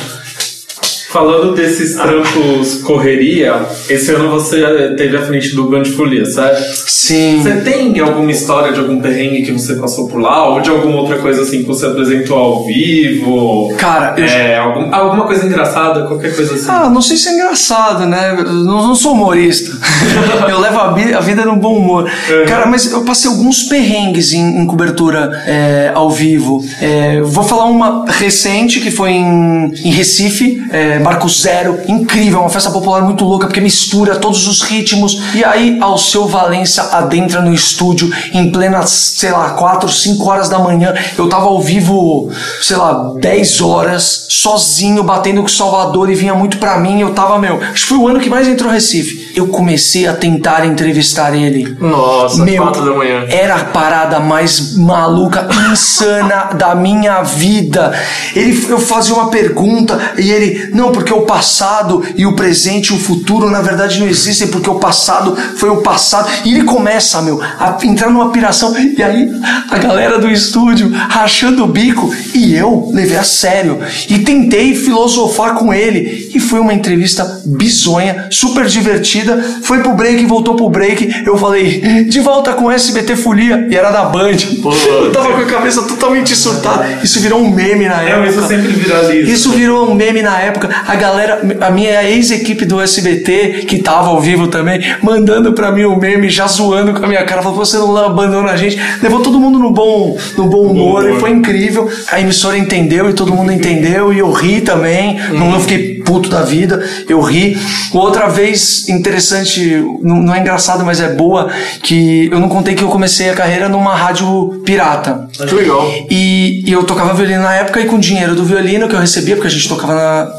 Falando 1.11 1.55
desses 1.55 1.95
trampos 1.95 2.83
correria, 2.83 3.65
esse 3.89 4.11
ano 4.11 4.29
você 4.29 4.93
teve 4.95 5.17
à 5.17 5.23
frente 5.23 5.55
do 5.55 5.67
Band 5.67 5.85
Folia, 5.85 6.23
certo? 6.23 6.61
Sim. 6.85 7.41
Você 7.41 7.61
tem 7.61 7.99
alguma 7.99 8.31
história 8.31 8.71
de 8.71 8.79
algum 8.79 9.01
perrengue 9.01 9.41
que 9.41 9.51
você 9.51 9.73
passou 9.75 10.07
por 10.07 10.21
lá? 10.21 10.47
Ou 10.49 10.61
de 10.61 10.69
alguma 10.69 10.97
outra 11.01 11.17
coisa 11.17 11.41
assim 11.41 11.61
que 11.61 11.67
você 11.67 11.87
apresentou 11.87 12.37
ao 12.37 12.65
vivo? 12.67 13.73
Cara, 13.77 14.13
eu 14.19 14.25
É, 14.25 14.57
algum- 14.59 14.93
alguma 14.93 15.25
coisa 15.25 15.47
engraçada, 15.47 16.03
qualquer 16.05 16.35
coisa 16.35 16.53
assim. 16.53 16.65
Ah, 16.69 16.87
não 16.91 17.01
sei 17.01 17.17
se 17.17 17.29
é 17.29 17.33
engraçado, 17.33 18.05
né? 18.05 18.35
Eu 18.37 18.53
não, 18.53 18.93
sou 18.93 19.13
humorista. 19.13 19.71
eu 20.47 20.59
levo 20.59 20.77
a, 20.77 20.89
a 21.17 21.21
vida 21.21 21.43
no 21.43 21.55
bom 21.55 21.75
humor. 21.77 22.07
Cara, 22.47 22.67
mas 22.67 22.91
eu 22.91 23.03
passei 23.03 23.31
alguns 23.31 23.63
perrengues 23.63 24.31
em, 24.31 24.61
em 24.61 24.65
cobertura 24.67 25.41
é, 25.47 25.91
ao 25.95 26.11
vivo. 26.11 26.63
É, 26.79 27.19
vou 27.21 27.43
falar 27.43 27.65
uma 27.65 28.05
recente 28.07 28.79
que 28.79 28.91
foi 28.91 29.09
em, 29.11 29.73
em 29.83 29.91
Recife, 29.91 30.61
é, 30.71 30.98
Barco 30.99 31.27
Zero. 31.29 31.79
Incrível, 31.87 32.39
uma 32.41 32.49
festa 32.49 32.69
popular 32.69 33.01
muito 33.01 33.25
louca 33.25 33.47
porque 33.47 33.61
mistura 33.61 34.15
todos 34.15 34.47
os 34.47 34.61
ritmos. 34.61 35.21
E 35.33 35.43
aí, 35.43 35.77
Alceu 35.81 36.27
Valença 36.27 36.89
adentra 36.95 37.41
no 37.41 37.53
estúdio 37.53 38.09
em 38.33 38.51
plena, 38.51 38.85
sei 38.85 39.31
lá, 39.31 39.51
4, 39.51 39.89
5 39.89 40.29
horas 40.29 40.49
da 40.49 40.59
manhã. 40.59 40.93
Eu 41.17 41.27
tava 41.27 41.45
ao 41.45 41.61
vivo, 41.61 42.29
sei 42.61 42.77
lá, 42.77 43.13
10 43.19 43.61
horas, 43.61 44.27
sozinho, 44.29 45.03
batendo 45.03 45.41
com 45.41 45.47
o 45.47 45.51
Salvador 45.51 46.09
e 46.09 46.15
vinha 46.15 46.33
muito 46.33 46.57
pra 46.57 46.79
mim. 46.79 47.01
Eu 47.01 47.13
tava, 47.13 47.37
meu, 47.37 47.61
acho 47.61 47.83
que 47.83 47.89
foi 47.89 47.97
o 47.97 48.07
ano 48.07 48.19
que 48.19 48.29
mais 48.29 48.47
entrou 48.47 48.71
Recife. 48.71 49.31
Eu 49.35 49.47
comecei 49.47 50.07
a 50.07 50.13
tentar 50.13 50.65
entrevistar 50.65 51.33
ele. 51.35 51.75
Nossa, 51.79 52.43
Meu, 52.43 52.63
quatro 52.63 52.85
da 52.85 52.91
manhã. 52.91 53.25
Era 53.29 53.55
a 53.55 53.65
parada 53.65 54.19
mais 54.19 54.75
maluca, 54.77 55.47
insana 55.71 56.49
da 56.53 56.75
minha 56.75 57.21
vida. 57.21 57.93
Ele, 58.35 58.65
eu 58.69 58.79
fazia 58.79 59.13
uma 59.13 59.29
pergunta 59.29 59.97
e 60.17 60.31
ele, 60.31 60.69
não, 60.73 60.88
Não, 60.89 60.93
porque 60.93 61.13
o 61.13 61.21
passado 61.21 62.03
e 62.15 62.25
o 62.25 62.33
presente 62.35 62.87
e 62.87 62.95
o 62.95 62.99
futuro 62.99 63.49
na 63.49 63.61
verdade 63.61 63.99
não 63.99 64.07
existem, 64.07 64.47
porque 64.47 64.69
o 64.69 64.75
passado 64.75 65.37
foi 65.55 65.69
o 65.69 65.77
passado. 65.77 66.27
E 66.45 66.51
ele 66.55 66.63
começa, 66.63 67.21
meu, 67.21 67.39
a 67.41 67.77
entrar 67.83 68.09
numa 68.09 68.31
piração. 68.31 68.73
E 68.77 69.03
aí 69.03 69.29
a 69.69 69.77
galera 69.77 70.17
do 70.17 70.29
estúdio 70.29 70.89
rachando 70.91 71.63
o 71.63 71.67
bico 71.67 72.11
e 72.33 72.55
eu 72.55 72.89
levei 72.91 73.17
a 73.17 73.23
sério 73.23 73.79
e 74.09 74.19
tentei 74.19 74.73
filosofar 74.75 75.53
com 75.55 75.71
ele. 75.73 76.31
E 76.33 76.39
foi 76.39 76.59
uma 76.59 76.73
entrevista 76.73 77.41
bizonha, 77.45 78.27
super 78.31 78.65
divertida. 78.65 79.39
Foi 79.61 79.79
pro 79.81 79.93
break, 79.93 80.25
voltou 80.25 80.55
pro 80.55 80.69
break. 80.69 81.23
Eu 81.25 81.37
falei, 81.37 82.05
de 82.05 82.19
volta 82.19 82.53
com 82.53 82.71
SBT 82.71 83.15
Folia. 83.15 83.67
E 83.69 83.75
era 83.75 83.91
da 83.91 84.05
Band. 84.05 84.37
Eu 84.89 85.11
tava 85.11 85.33
com 85.33 85.41
a 85.41 85.45
cabeça 85.45 85.83
totalmente 85.83 86.35
surtada. 86.35 86.99
Isso 87.03 87.19
virou 87.19 87.39
um 87.41 87.49
meme 87.53 87.87
na 87.87 88.01
É, 88.03 88.09
época. 88.11 88.19
mas 88.25 88.35
isso 88.35 88.47
sempre 88.47 88.71
viraliza. 88.73 89.31
Isso 89.31 89.49
virou 89.51 89.89
um 89.91 89.93
meme 89.93 90.21
na 90.21 90.39
época. 90.39 90.69
A 90.87 90.95
galera, 90.95 91.41
a 91.61 91.71
minha 91.71 92.03
ex-equipe 92.03 92.65
do 92.65 92.81
SBT, 92.81 93.65
que 93.67 93.79
tava 93.79 94.09
ao 94.09 94.19
vivo 94.19 94.47
também, 94.47 94.81
mandando 95.01 95.53
pra 95.53 95.71
mim 95.71 95.83
o 95.83 95.95
meme, 95.95 96.29
já 96.29 96.47
zoando 96.47 96.93
com 96.93 97.05
a 97.05 97.07
minha 97.07 97.23
cara. 97.23 97.41
Falou, 97.41 97.57
você 97.57 97.77
não 97.77 97.95
abandona 97.97 98.51
a 98.51 98.57
gente. 98.57 98.79
Levou 99.01 99.21
todo 99.21 99.39
mundo 99.39 99.59
no 99.59 99.71
bom, 99.71 100.17
no 100.37 100.47
bom 100.47 100.63
humor, 100.63 101.03
humor. 101.03 101.17
e 101.17 101.19
foi 101.19 101.31
incrível. 101.31 101.89
A 102.11 102.19
emissora 102.19 102.57
entendeu 102.57 103.09
e 103.09 103.13
todo 103.13 103.33
mundo 103.33 103.51
entendeu, 103.51 104.13
e 104.13 104.19
eu 104.19 104.31
ri 104.31 104.61
também. 104.61 105.19
Não 105.31 105.53
eu 105.53 105.59
fiquei 105.59 105.98
puto 106.09 106.27
da 106.27 106.41
vida, 106.41 106.83
eu 107.07 107.21
ri. 107.21 107.55
Outra 107.93 108.27
vez 108.27 108.89
interessante, 108.89 109.61
não, 110.01 110.15
não 110.15 110.33
é 110.33 110.39
engraçado, 110.39 110.83
mas 110.83 110.99
é 110.99 111.13
boa, 111.13 111.51
que 111.83 112.27
eu 112.31 112.39
não 112.39 112.49
contei 112.49 112.73
que 112.73 112.83
eu 112.83 112.87
comecei 112.87 113.29
a 113.29 113.35
carreira 113.35 113.69
numa 113.69 113.93
rádio 113.93 114.59
pirata. 114.65 115.29
Que 115.31 115.53
legal. 115.53 115.87
E, 116.09 116.63
e 116.65 116.71
eu 116.71 116.83
tocava 116.83 117.13
violino 117.13 117.43
na 117.43 117.53
época 117.53 117.79
e 117.79 117.85
com 117.85 117.97
o 117.97 117.99
dinheiro 117.99 118.33
do 118.33 118.43
violino 118.43 118.89
que 118.89 118.95
eu 118.95 118.99
recebia, 118.99 119.35
porque 119.35 119.47
a 119.47 119.51
gente 119.51 119.69
tocava 119.69 119.93
na, 119.93 120.31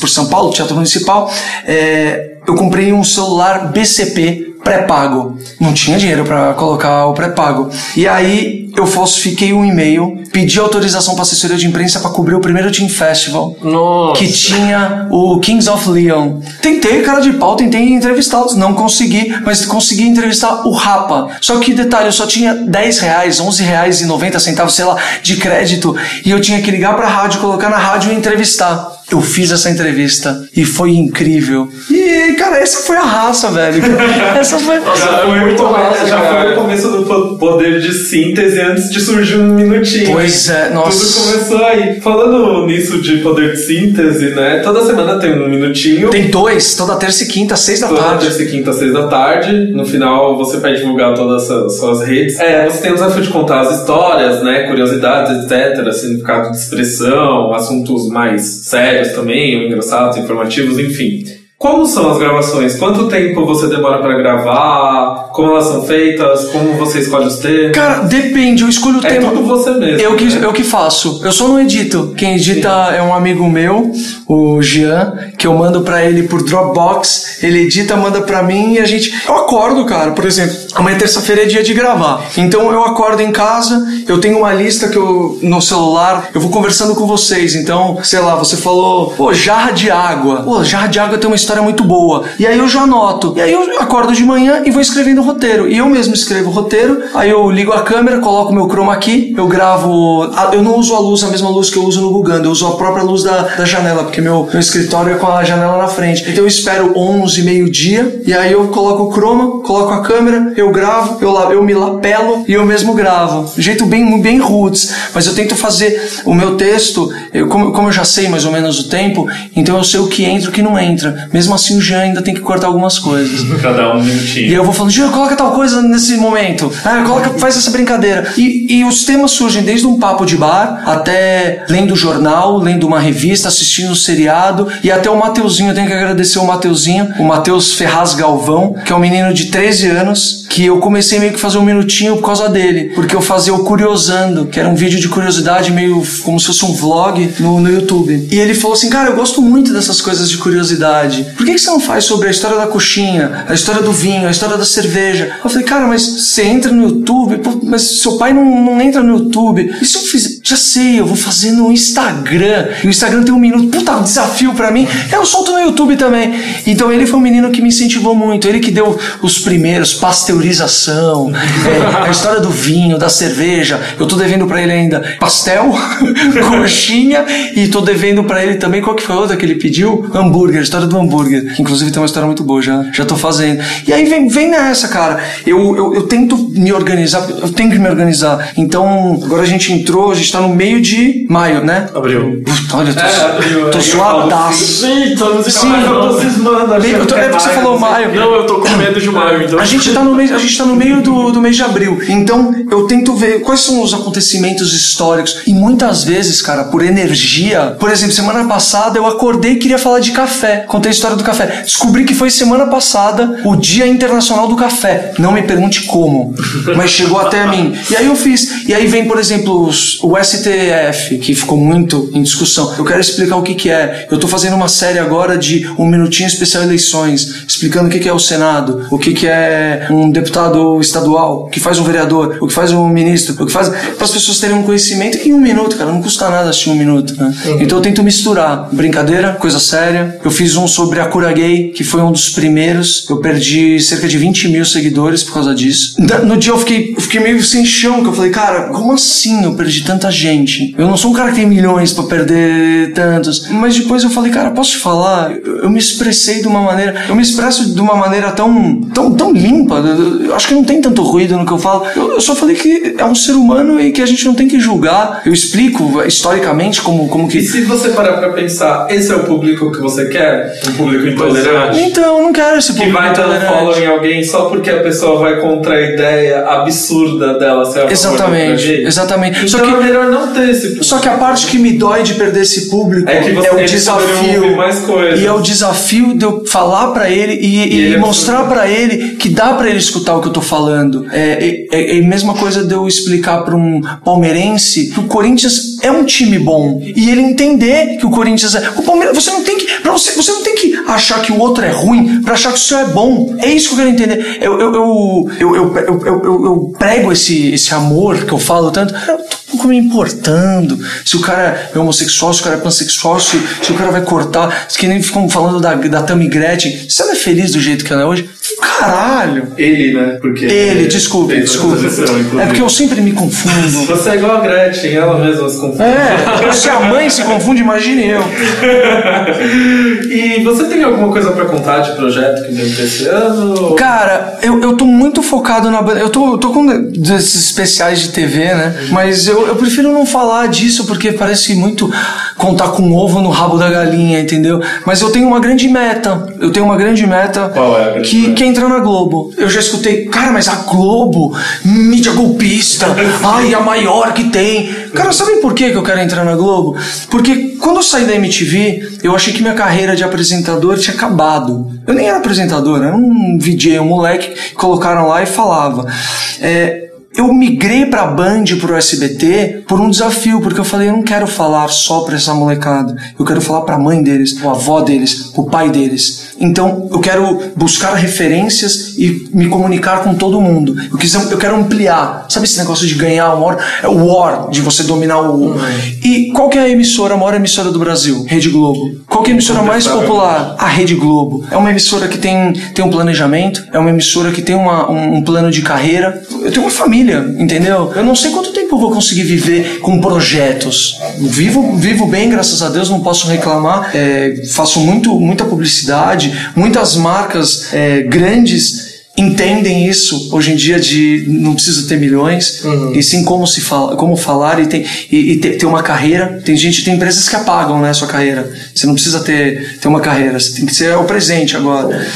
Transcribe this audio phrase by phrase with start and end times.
[0.00, 1.30] por São Paulo, Teatro Municipal,
[1.66, 5.38] é, eu comprei um celular BCP pré-pago.
[5.58, 7.70] Não tinha dinheiro para colocar o pré-pago.
[7.96, 12.40] E aí eu falsifiquei um e-mail, pedi autorização para assessoria de imprensa para cobrir o
[12.40, 13.56] primeiro Team Festival.
[13.62, 14.20] Nossa.
[14.20, 16.40] Que tinha o Kings of Leon.
[16.60, 18.54] Tentei, cara de pau, tentei entrevistá-los.
[18.54, 21.28] Não consegui, mas consegui entrevistar o Rapa.
[21.40, 24.96] Só que, detalhe, eu só tinha 10 reais, 11 reais e 90 centavos, sei lá,
[25.22, 25.96] de crédito.
[26.24, 28.97] E eu tinha que ligar pra rádio, colocar na rádio e entrevistar.
[29.10, 31.66] Eu fiz essa entrevista e foi incrível.
[31.90, 33.82] E, cara, essa foi a raça, velho.
[34.38, 34.76] Essa foi.
[34.76, 36.42] Já foi, muito massa, já cara.
[36.42, 40.12] foi o começo do po- poder de síntese antes de surgir um minutinho.
[40.12, 41.20] Pois é, nossa.
[41.22, 42.00] Tudo começou aí.
[42.00, 44.60] Falando nisso de poder de síntese, né?
[44.62, 46.10] Toda semana tem um minutinho.
[46.10, 48.26] Tem dois, toda terça e quinta, seis da Toda tarde.
[48.26, 49.72] terça e quinta, seis da tarde.
[49.72, 52.38] No final, você vai divulgar todas as suas redes.
[52.38, 54.64] É, você tem o desafio de contar as histórias, né?
[54.68, 55.92] Curiosidades, etc.
[55.92, 61.24] Significado de expressão, assuntos mais sérios também, ou engraçados, informativos, enfim.
[61.58, 62.78] Como são as gravações?
[62.78, 65.27] Quanto tempo você demora pra gravar?
[65.38, 66.46] Como elas são feitas?
[66.46, 67.70] Como você escolhe os temas?
[67.70, 69.30] Cara, depende, eu escolho o é tema.
[69.30, 70.00] tudo você mesmo.
[70.00, 70.40] Eu que, né?
[70.42, 71.20] eu que faço.
[71.22, 72.12] Eu só não edito.
[72.16, 73.88] Quem edita é um amigo meu,
[74.26, 77.40] o Jean, que eu mando pra ele por Dropbox.
[77.40, 79.14] Ele edita, manda pra mim e a gente.
[79.28, 80.10] Eu acordo, cara.
[80.10, 82.20] Por exemplo, amanhã terça-feira é dia de gravar.
[82.36, 86.50] Então eu acordo em casa, eu tenho uma lista que eu no celular, eu vou
[86.50, 87.54] conversando com vocês.
[87.54, 90.42] Então, sei lá, você falou, pô, jarra de água.
[90.42, 92.24] Pô, jarra de água tem uma história muito boa.
[92.40, 93.34] E aí eu já anoto.
[93.36, 95.68] E aí eu acordo de manhã e vou escrevendo roteiro.
[95.68, 99.34] E eu mesmo escrevo o roteiro, aí eu ligo a câmera, coloco meu chroma aqui,
[99.36, 100.24] eu gravo.
[100.52, 102.66] Eu não uso a luz, a mesma luz que eu uso no Guganda, eu uso
[102.66, 105.88] a própria luz da, da janela, porque meu, meu escritório é com a janela na
[105.88, 106.22] frente.
[106.22, 110.70] Então eu espero 11, meio-dia, e aí eu coloco o chroma, coloco a câmera, eu
[110.70, 113.52] gravo, eu, eu me lapelo e eu mesmo gravo.
[113.54, 117.88] De jeito bem, bem roots, mas eu tento fazer o meu texto, eu, como, como
[117.88, 120.48] eu já sei mais ou menos o tempo, então eu sei o que entra e
[120.48, 121.28] o que não entra.
[121.32, 123.40] Mesmo assim, o Jean ainda tem que cortar algumas coisas.
[123.60, 124.52] Cada um E minutinho.
[124.54, 126.72] eu vou falando, Coloca tal coisa nesse momento.
[126.84, 128.32] Ah, coloca, faz essa brincadeira.
[128.36, 133.00] E, e os temas surgem desde um papo de bar até lendo jornal, lendo uma
[133.00, 135.70] revista, assistindo um seriado e até o Mateuzinho.
[135.70, 139.46] Eu tenho que agradecer o Mateuzinho, o Mateus Ferraz Galvão, que é um menino de
[139.46, 142.92] 13 anos, que eu comecei meio que fazer um minutinho por causa dele.
[142.94, 146.64] Porque eu fazia o Curiosando, que era um vídeo de curiosidade, meio como se fosse
[146.64, 148.28] um vlog no, no YouTube.
[148.30, 151.26] E ele falou assim, cara, eu gosto muito dessas coisas de curiosidade.
[151.36, 154.26] Por que, que você não faz sobre a história da coxinha, a história do vinho,
[154.26, 155.36] a história da cerveja?
[155.42, 159.02] Eu falei, cara, mas você entra no YouTube, pô, mas seu pai não, não entra
[159.02, 159.74] no YouTube.
[159.80, 160.38] E se eu fizer?
[160.42, 162.68] Já sei, eu vou fazer no Instagram.
[162.82, 164.86] E o Instagram tem um minuto, puta um desafio pra mim.
[165.12, 166.32] Eu solto no YouTube também.
[166.66, 168.48] Então ele foi um menino que me incentivou muito.
[168.48, 169.92] Ele que deu os primeiros,
[170.38, 173.80] pasteurização, é, a história do vinho, da cerveja.
[173.98, 175.74] Eu tô devendo pra ele ainda pastel,
[176.48, 177.24] coxinha
[177.54, 180.08] e tô devendo pra ele também, qual que foi a outra que ele pediu?
[180.14, 181.54] Hambúrguer, a história do hambúrguer.
[181.54, 183.62] Que inclusive tem uma história muito boa, já, já tô fazendo.
[183.86, 185.20] E aí vem, vem nessa, cara.
[185.46, 188.52] Eu, eu, eu tento me organizar, eu tenho que me organizar.
[188.56, 191.88] Então, agora a gente entrou, a gente tá no meio de maio, né?
[191.94, 192.42] Abril.
[192.44, 194.86] Puta, olha, eu tô, É, abril, tô é, suadaço.
[194.86, 198.14] Eita, não sei Sim, eu tô cismando, Eu tô- é você falou maio.
[198.14, 199.58] Não, eu tô com medo de maio, então.
[199.58, 201.98] A gente tá no mês, a gente tá no meio do, do mês de abril.
[202.08, 205.42] Então, eu tento ver quais são os acontecimentos históricos.
[205.46, 207.76] E muitas vezes, cara, por energia.
[207.78, 210.64] Por exemplo, semana passada eu acordei e queria falar de café.
[210.68, 211.62] Contei a história do café.
[211.62, 215.12] Descobri que foi semana passada o Dia Internacional do Café.
[215.18, 216.34] Não me pergunte como,
[216.76, 217.74] mas chegou até mim.
[217.90, 218.66] E aí eu fiz.
[218.66, 219.68] E aí vem, por exemplo,
[220.02, 222.74] o STF, que ficou muito em discussão.
[222.76, 224.06] Eu quero explicar o que, que é.
[224.10, 228.08] Eu tô fazendo uma série agora de um minutinho especial eleições, explicando o que, que
[228.08, 232.38] é o Senado, o que, que é um deputado estadual, o que faz um vereador,
[232.40, 233.68] o que faz um ministro, o que faz.
[233.68, 235.90] para as pessoas terem um conhecimento em um minuto, cara.
[235.90, 237.34] Não custa nada assistir um minuto, né?
[237.44, 237.62] Uhum.
[237.62, 240.18] Então eu tento misturar brincadeira, coisa séria.
[240.24, 243.06] Eu fiz um sobre a cura gay, que foi um dos primeiros.
[243.08, 245.96] Eu perdi cerca de 20 mil seguidores por causa disso.
[246.24, 249.44] No dia eu fiquei, eu fiquei meio sem chão, que eu falei, cara, como assim
[249.44, 250.74] eu perdi tanta gente?
[250.76, 253.48] Eu não sou um cara que tem milhões pra perder tantos.
[253.48, 255.32] Mas depois eu falei, cara, posso te falar?
[255.32, 257.04] Eu, eu me expressei de uma maneira.
[257.08, 259.76] Eu me expresso de uma maneira tão, tão, tão limpa.
[259.76, 261.84] Eu, eu acho que não tem tanto ruído no que eu falo.
[261.96, 264.48] Eu, eu só falei que é um ser humano e que a gente não tem
[264.48, 265.22] que julgar.
[265.24, 267.42] Eu explico historicamente como, como E que.
[267.42, 270.58] se você parar pra pensar, esse é o público que você quer?
[270.68, 271.80] Um público intolerante?
[271.80, 273.52] Então, eu não quero esse Que público vai dar um intolerante.
[273.58, 278.70] follow em alguém só porque a pessoa vai contra a ideia absurda dela ser Exatamente,
[278.86, 279.36] exatamente.
[279.46, 280.84] Então Só que- é melhor não ter esse público.
[280.84, 283.58] Só que a parte que me dói de perder esse público É que você- o
[283.58, 285.20] eles poderiam desafio mais coisas.
[285.20, 288.44] e é o desafio de eu falar pra ele e, e E ele é mostrar
[288.44, 291.06] pra ele que dá pra ele escutar o que eu tô falando.
[291.10, 295.78] É, é, é a mesma coisa de eu explicar pra um palmeirense que o Corinthians
[295.82, 298.70] é um time bom e ele entender que o Corinthians é.
[298.76, 301.38] O Palmeiras, você não tem que, para você, você não tem que achar que o
[301.38, 303.34] outro é ruim pra achar que o seu é bom.
[303.38, 304.38] É isso que eu quero entender.
[304.40, 308.38] Eu eu, eu, eu, eu, eu, eu- eu- eu prego esse esse amor que eu
[308.38, 308.94] falo tanto.
[308.94, 313.18] Eu tô pouco me importando se o cara é homossexual, se o cara é pansexual,
[313.20, 314.66] se, se o cara vai cortar.
[314.68, 316.88] Que nem ficam falando da, da Tammy Gretchen.
[316.88, 319.48] Se ela é feliz do jeito que ela é hoje, caralho!
[319.56, 320.18] Ele, né?
[320.20, 321.86] Porque Ele, desculpe, desculpe.
[322.40, 323.86] É porque eu sempre me confundo.
[323.86, 325.82] Você é igual a Gretchen, ela mesma se confunde.
[325.82, 328.22] É, se a mãe se confunde, imagine eu.
[330.10, 333.74] e você tem alguma coisa pra contar de projeto que deu pra esse ano?
[333.74, 336.00] Cara, eu, eu tô muito focado na banda.
[336.00, 338.88] Eu tô, eu tô com desses especiais de TV, né?
[338.90, 341.90] Mas eu, eu prefiro não falar disso porque parece muito
[342.36, 344.60] contar com ovo no rabo da galinha, entendeu?
[344.86, 346.26] Mas eu tenho uma grande meta.
[346.40, 348.34] Eu tenho uma grande meta Qual é a grande que, meta?
[348.38, 349.34] Que é entrar na Globo.
[349.36, 352.86] Eu já escutei, cara, mas a Globo, mídia golpista,
[353.24, 354.72] ai, a maior que tem.
[354.94, 356.76] Cara, sabe por que eu quero entrar na Globo?
[357.10, 361.68] Porque quando eu saí da MTV, eu achei que minha carreira de apresentador tinha acabado.
[361.84, 365.84] Eu nem era apresentador, era um VJ, um moleque que colocaram lá e falava.
[366.40, 371.02] É, eu migrei pra Band pro SBT por um desafio, porque eu falei, eu não
[371.02, 372.96] quero falar só pra essa molecada.
[373.18, 376.28] Eu quero falar pra mãe deles, pra avó deles, pro pai deles.
[376.40, 380.76] Então, eu quero buscar referências e me comunicar com todo mundo.
[380.90, 382.26] Eu, quis, eu quero ampliar.
[382.28, 383.58] Sabe esse negócio de ganhar hora?
[383.82, 385.56] É o war, de você dominar o...
[386.04, 388.24] E qual que é a emissora, a maior emissora do Brasil?
[388.28, 388.98] Rede Globo.
[389.06, 390.54] Qual que é a emissora mais popular?
[390.58, 391.44] A Rede Globo.
[391.50, 395.16] É uma emissora que tem, tem um planejamento, é uma emissora que tem uma, um,
[395.16, 396.22] um plano de carreira.
[396.42, 396.97] Eu tenho uma família,
[397.38, 397.92] entendeu?
[397.94, 400.98] Eu não sei quanto tempo eu vou conseguir viver com projetos.
[401.18, 403.90] Vivo, vivo bem, graças a Deus, não posso reclamar.
[403.94, 408.87] É, faço muito, muita publicidade, muitas marcas é, grandes
[409.18, 412.62] entendem isso hoje em dia de não precisa ter milhões
[412.94, 416.40] e sim como se fala como falar e tem e, e ter, ter uma carreira.
[416.44, 418.50] Tem gente tem empresas que apagam né a sua carreira.
[418.74, 422.06] Você não precisa ter ter uma carreira você tem que ser o presente agora.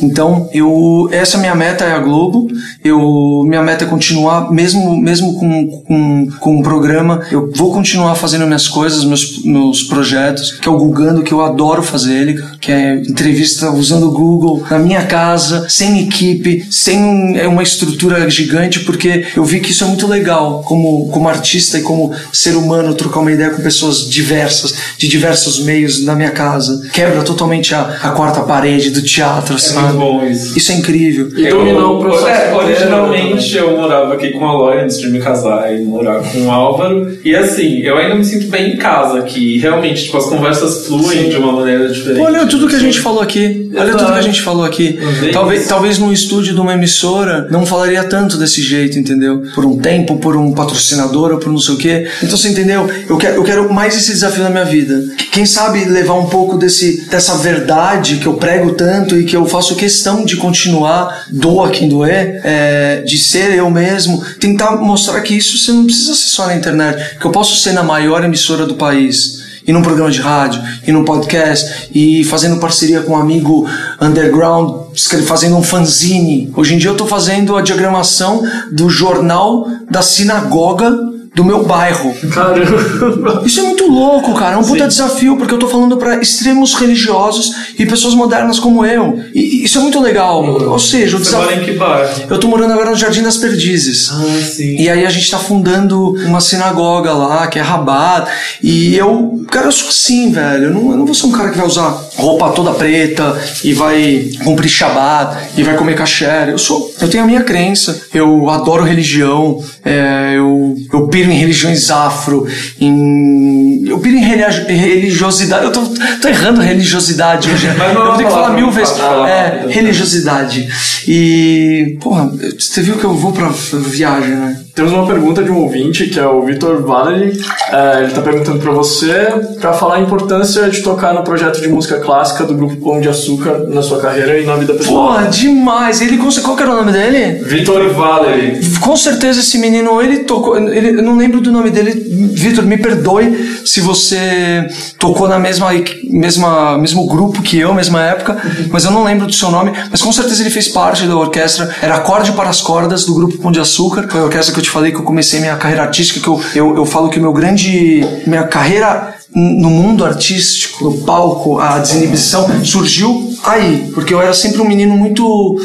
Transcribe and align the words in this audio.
Então 0.00 0.48
eu 0.52 1.08
essa 1.10 1.36
minha 1.36 1.54
meta 1.54 1.84
é 1.84 1.92
a 1.92 1.98
Globo. 1.98 2.48
Eu 2.84 3.44
minha 3.46 3.62
meta 3.62 3.84
é 3.84 3.88
continuar 3.88 4.52
mesmo 4.52 4.96
mesmo 4.96 5.34
com 5.34 5.66
com, 5.86 6.28
com 6.38 6.56
um 6.58 6.62
programa 6.62 7.22
eu 7.30 7.50
vou 7.54 7.72
continuar 7.72 8.14
fazendo 8.14 8.46
minhas 8.46 8.68
coisas 8.68 9.04
meus 9.04 9.44
meus 9.44 9.82
projetos 9.82 10.52
que 10.52 10.68
é 10.68 10.70
o 10.70 10.78
Gugando 10.78 11.22
que 11.22 11.32
eu 11.32 11.40
adoro 11.40 11.82
fazer 11.82 12.14
ele 12.14 12.42
que 12.60 12.70
é 12.70 12.94
entrevista 12.94 13.70
usando 13.70 14.08
o 14.08 14.12
Google 14.12 14.64
na 14.70 14.78
minha 14.78 15.04
casa 15.06 15.66
sem 15.68 16.00
equipe 16.00 16.51
sem 16.70 16.98
um- 16.98 17.36
é 17.36 17.46
uma 17.46 17.62
estrutura 17.62 18.28
gigante, 18.28 18.80
porque 18.80 19.24
eu 19.36 19.44
vi 19.44 19.60
que 19.60 19.70
isso 19.70 19.84
é 19.84 19.86
muito 19.86 20.06
legal, 20.06 20.62
como, 20.66 21.08
como 21.08 21.28
artista 21.28 21.78
e 21.78 21.82
como 21.82 22.12
ser 22.32 22.56
humano, 22.56 22.94
trocar 22.94 23.20
uma 23.20 23.32
ideia 23.32 23.50
com 23.50 23.62
pessoas 23.62 24.08
diversas, 24.08 24.74
de 24.98 25.08
diversos 25.08 25.60
meios 25.60 26.04
na 26.04 26.14
minha 26.14 26.30
casa. 26.30 26.80
Quebra 26.92 27.22
totalmente 27.22 27.74
a, 27.74 27.80
a 28.02 28.10
quarta 28.10 28.40
parede 28.42 28.90
do 28.90 29.02
teatro, 29.02 29.56
É 29.56 29.58
sabe? 29.58 29.96
bom 29.96 30.24
isso. 30.26 30.56
Isso 30.58 30.72
é 30.72 30.74
incrível. 30.76 31.28
E 31.36 31.48
dominar 31.48 31.86
o 31.86 31.98
processo 32.00 32.28
É, 32.32 32.52
originalmente 32.54 33.56
eu 33.56 33.76
morava 33.76 34.14
aqui 34.14 34.30
com 34.30 34.44
a 34.46 34.52
Loi 34.52 34.80
antes 34.80 34.98
de 34.98 35.08
me 35.08 35.18
casar 35.20 35.74
e 35.74 35.84
morar 35.84 36.20
com 36.22 36.46
o 36.46 36.50
Álvaro. 36.50 37.16
E 37.24 37.34
assim, 37.34 37.78
eu 37.80 37.96
ainda 37.96 38.14
me 38.14 38.24
sinto 38.24 38.46
bem 38.48 38.74
em 38.74 38.76
casa 38.76 39.18
aqui. 39.18 39.58
Realmente, 39.58 40.04
tipo, 40.04 40.16
as 40.16 40.26
conversas 40.26 40.86
fluem 40.86 41.28
de 41.28 41.36
uma 41.36 41.52
maneira 41.52 41.88
diferente. 41.88 42.20
Olha 42.20 42.46
tudo 42.46 42.68
que 42.68 42.76
a 42.76 42.78
gente 42.78 43.00
falou 43.00 43.20
aqui. 43.22 43.70
Olha 43.74 43.88
Exato. 43.88 43.98
tudo 43.98 44.12
que 44.12 44.18
a 44.18 44.22
gente 44.22 44.42
falou 44.42 44.64
aqui. 44.64 44.98
Talvez, 45.32 45.66
talvez 45.66 45.98
num 45.98 46.12
estúdio 46.12 46.41
de 46.42 46.60
uma 46.60 46.74
emissora 46.74 47.46
não 47.50 47.66
falaria 47.66 48.04
tanto 48.04 48.36
desse 48.36 48.62
jeito, 48.62 48.98
entendeu? 48.98 49.42
Por 49.54 49.64
um 49.64 49.78
tempo, 49.78 50.18
por 50.18 50.36
um 50.36 50.52
patrocinador 50.52 51.32
ou 51.32 51.38
por 51.38 51.50
não 51.50 51.58
sei 51.58 51.74
o 51.74 51.78
quê. 51.78 52.08
Então 52.22 52.36
você 52.36 52.48
entendeu? 52.48 52.88
Eu 53.08 53.16
quero, 53.16 53.34
eu 53.36 53.44
quero 53.44 53.72
mais 53.72 53.96
esse 53.96 54.12
desafio 54.12 54.42
na 54.42 54.50
minha 54.50 54.64
vida. 54.64 55.02
Quem 55.30 55.46
sabe 55.46 55.84
levar 55.84 56.14
um 56.14 56.26
pouco 56.26 56.56
desse, 56.56 57.08
dessa 57.08 57.36
verdade 57.36 58.16
que 58.16 58.26
eu 58.26 58.34
prego 58.34 58.72
tanto 58.72 59.16
e 59.18 59.24
que 59.24 59.36
eu 59.36 59.46
faço 59.46 59.76
questão 59.76 60.24
de 60.24 60.36
continuar, 60.36 61.26
doa 61.30 61.70
quem 61.70 61.88
doer, 61.88 62.40
é, 62.44 63.02
de 63.02 63.18
ser 63.18 63.54
eu 63.54 63.70
mesmo, 63.70 64.22
tentar 64.40 64.76
mostrar 64.76 65.20
que 65.20 65.34
isso 65.34 65.58
você 65.58 65.72
não 65.72 65.84
precisa 65.84 66.14
ser 66.14 66.28
só 66.28 66.46
na 66.46 66.56
internet, 66.56 67.18
que 67.18 67.24
eu 67.24 67.30
posso 67.30 67.56
ser 67.56 67.72
na 67.72 67.82
maior 67.82 68.24
emissora 68.24 68.66
do 68.66 68.74
país 68.74 69.41
e 69.66 69.72
num 69.72 69.82
programa 69.82 70.10
de 70.10 70.20
rádio, 70.20 70.60
e 70.86 70.92
num 70.92 71.04
podcast, 71.04 71.88
e 71.94 72.24
fazendo 72.24 72.58
parceria 72.60 73.02
com 73.02 73.12
um 73.12 73.16
amigo 73.16 73.68
underground, 74.00 74.96
fazendo 75.26 75.56
um 75.56 75.62
fanzine. 75.62 76.52
Hoje 76.56 76.74
em 76.74 76.78
dia 76.78 76.90
eu 76.90 76.96
tô 76.96 77.06
fazendo 77.06 77.56
a 77.56 77.62
diagramação 77.62 78.42
do 78.72 78.88
jornal 78.88 79.66
da 79.90 80.02
sinagoga 80.02 81.12
do 81.34 81.44
meu 81.44 81.64
bairro. 81.64 82.14
Caramba. 82.30 83.42
Isso 83.46 83.60
é 83.60 83.62
muito 83.62 83.86
louco, 83.86 84.34
cara. 84.34 84.54
É 84.54 84.58
um 84.58 84.64
puta 84.64 84.86
desafio, 84.86 85.36
porque 85.36 85.54
eu 85.54 85.58
tô 85.58 85.66
falando 85.66 85.96
pra 85.96 86.16
extremos 86.16 86.74
religiosos 86.74 87.72
e 87.78 87.86
pessoas 87.86 88.14
modernas 88.14 88.58
como 88.58 88.84
eu. 88.84 89.18
E 89.34 89.64
isso 89.64 89.78
é 89.78 89.80
muito 89.80 90.00
legal. 90.00 90.44
Ou 90.44 90.78
seja, 90.78 91.16
o 91.16 91.24
Você 91.24 91.34
mora 91.34 91.54
em 91.54 91.64
que 91.64 91.72
bairro? 91.72 92.10
Eu 92.28 92.38
tô 92.38 92.48
morando 92.48 92.72
agora 92.72 92.90
no 92.90 92.96
Jardim 92.96 93.22
das 93.22 93.38
Perdizes. 93.38 94.10
Ah, 94.12 94.42
sim. 94.42 94.76
E 94.76 94.88
aí 94.90 95.06
a 95.06 95.10
gente 95.10 95.30
tá 95.30 95.38
fundando 95.38 96.14
uma 96.26 96.40
sinagoga 96.40 97.12
lá, 97.12 97.46
que 97.46 97.58
é 97.58 97.62
Rabat. 97.62 98.30
E 98.62 98.94
eu, 98.94 99.42
cara, 99.50 99.66
eu 99.66 99.72
sou 99.72 99.88
assim, 99.88 100.30
velho. 100.30 100.64
Eu 100.64 100.70
não, 100.74 100.90
eu 100.90 100.98
não 100.98 101.06
vou 101.06 101.14
ser 101.14 101.26
um 101.26 101.32
cara 101.32 101.50
que 101.50 101.56
vai 101.56 101.66
usar 101.66 101.98
roupa 102.16 102.50
toda 102.50 102.72
preta 102.72 103.40
e 103.64 103.72
vai 103.72 104.30
cumprir 104.44 104.68
Shabbat 104.68 105.52
e 105.56 105.62
vai 105.62 105.76
comer 105.76 105.94
kasher. 105.94 106.50
Eu 106.50 106.58
sou, 106.58 106.92
eu 107.00 107.08
tenho 107.08 107.24
a 107.24 107.26
minha 107.26 107.42
crença. 107.42 108.02
Eu 108.12 108.50
adoro 108.50 108.84
religião. 108.84 109.62
é, 109.84 110.34
eu, 110.36 110.76
eu 110.92 111.08
piro 111.22 111.32
em 111.32 111.38
religiões 111.38 111.90
afro. 111.90 112.46
Em, 112.80 113.84
eu 113.86 113.98
piro 113.98 114.16
em 114.16 114.24
religi- 114.24 114.66
religiosidade. 114.72 115.64
Eu 115.64 115.72
tô, 115.72 115.80
tô 116.20 116.28
errando 116.28 116.60
religiosidade 116.60 117.50
hoje. 117.50 117.68
Mas 117.78 117.94
não 117.94 118.06
é 118.06 118.08
eu 118.10 118.16
tenho 118.16 118.28
que 118.28 118.34
falar 118.34 118.50
mil 118.50 118.70
vezes. 118.70 118.94
É, 118.98 119.02
rápido. 119.02 119.68
religiosidade. 119.70 120.68
E, 121.06 121.96
porra, 122.00 122.30
você 122.58 122.82
viu 122.82 122.96
que 122.96 123.04
eu 123.04 123.14
vou 123.14 123.32
pra 123.32 123.48
viagem, 123.48 124.30
né? 124.30 124.60
Temos 124.74 124.90
uma 124.92 125.06
pergunta 125.06 125.44
de 125.44 125.50
um 125.50 125.58
ouvinte, 125.58 126.06
que 126.06 126.18
é 126.18 126.26
o 126.26 126.42
Vitor 126.46 126.82
Valery. 126.82 127.38
É, 127.70 128.04
ele 128.04 128.12
tá 128.12 128.22
perguntando 128.22 128.58
pra 128.58 128.72
você 128.72 129.26
pra 129.60 129.74
falar 129.74 129.96
a 129.96 130.00
importância 130.00 130.68
de 130.70 130.80
tocar 130.82 131.12
no 131.12 131.22
projeto 131.22 131.60
de 131.60 131.68
música 131.68 132.00
clássica 132.00 132.44
do 132.44 132.54
grupo 132.54 132.76
Pão 132.76 132.98
de 132.98 133.08
Açúcar 133.08 133.66
na 133.68 133.82
sua 133.82 134.00
carreira 134.00 134.38
e 134.38 134.46
na 134.46 134.56
vida 134.56 134.72
pessoal. 134.72 135.08
Porra, 135.08 135.26
demais. 135.26 136.00
Ele, 136.00 136.16
qual 136.16 136.56
que 136.56 136.62
era 136.62 136.72
o 136.72 136.76
nome 136.76 136.90
dele? 136.90 137.44
Vitor 137.44 137.86
Valery. 137.90 138.60
Com 138.80 138.96
certeza 138.96 139.40
esse 139.40 139.58
menino, 139.58 140.00
ele 140.00 140.20
tocou. 140.20 140.56
Ele, 140.56 140.98
eu 140.98 141.02
não 141.02 141.18
lembro 141.18 141.40
do 141.42 141.52
nome 141.52 141.70
dele. 141.70 141.92
Vitor, 142.32 142.64
me 142.64 142.78
perdoe 142.78 143.62
se 143.66 143.80
você 143.80 144.66
tocou 144.98 145.28
na 145.28 145.38
mesma, 145.38 145.70
mesma 146.04 146.78
mesmo 146.78 147.06
grupo 147.06 147.42
que 147.42 147.58
eu, 147.58 147.74
mesma 147.74 148.02
época, 148.02 148.40
mas 148.70 148.84
eu 148.84 148.90
não 148.90 149.04
lembro 149.04 149.26
do 149.26 149.32
seu 149.32 149.50
nome. 149.50 149.72
Mas 149.90 150.00
com 150.00 150.10
certeza 150.12 150.42
ele 150.42 150.50
fez 150.50 150.66
parte 150.68 151.06
da 151.06 151.14
orquestra. 151.14 151.74
Era 151.82 151.96
Acorde 151.96 152.32
para 152.32 152.48
as 152.48 152.62
Cordas 152.62 153.04
do 153.04 153.14
grupo 153.14 153.36
Pão 153.38 153.52
de 153.52 153.60
Açúcar. 153.60 154.06
Foi 154.08 154.20
a 154.20 154.24
orquestra 154.24 154.54
que 154.54 154.60
eu 154.60 154.61
te 154.62 154.70
falei 154.70 154.90
que 154.92 154.98
eu 154.98 155.02
comecei 155.02 155.40
minha 155.40 155.56
carreira 155.56 155.82
artística. 155.82 156.20
Que 156.20 156.28
eu, 156.28 156.40
eu, 156.54 156.76
eu 156.76 156.86
falo 156.86 157.10
que 157.10 157.20
meu 157.20 157.32
grande. 157.32 158.06
Minha 158.26 158.44
carreira 158.44 159.14
no 159.34 159.70
mundo 159.70 160.04
artístico, 160.04 160.84
no 160.84 160.98
palco, 161.04 161.58
a 161.58 161.78
desinibição 161.78 162.46
surgiu 162.64 163.32
aí, 163.42 163.90
porque 163.94 164.12
eu 164.12 164.20
era 164.20 164.34
sempre 164.34 164.60
um 164.60 164.68
menino 164.68 164.94
muito 164.94 165.56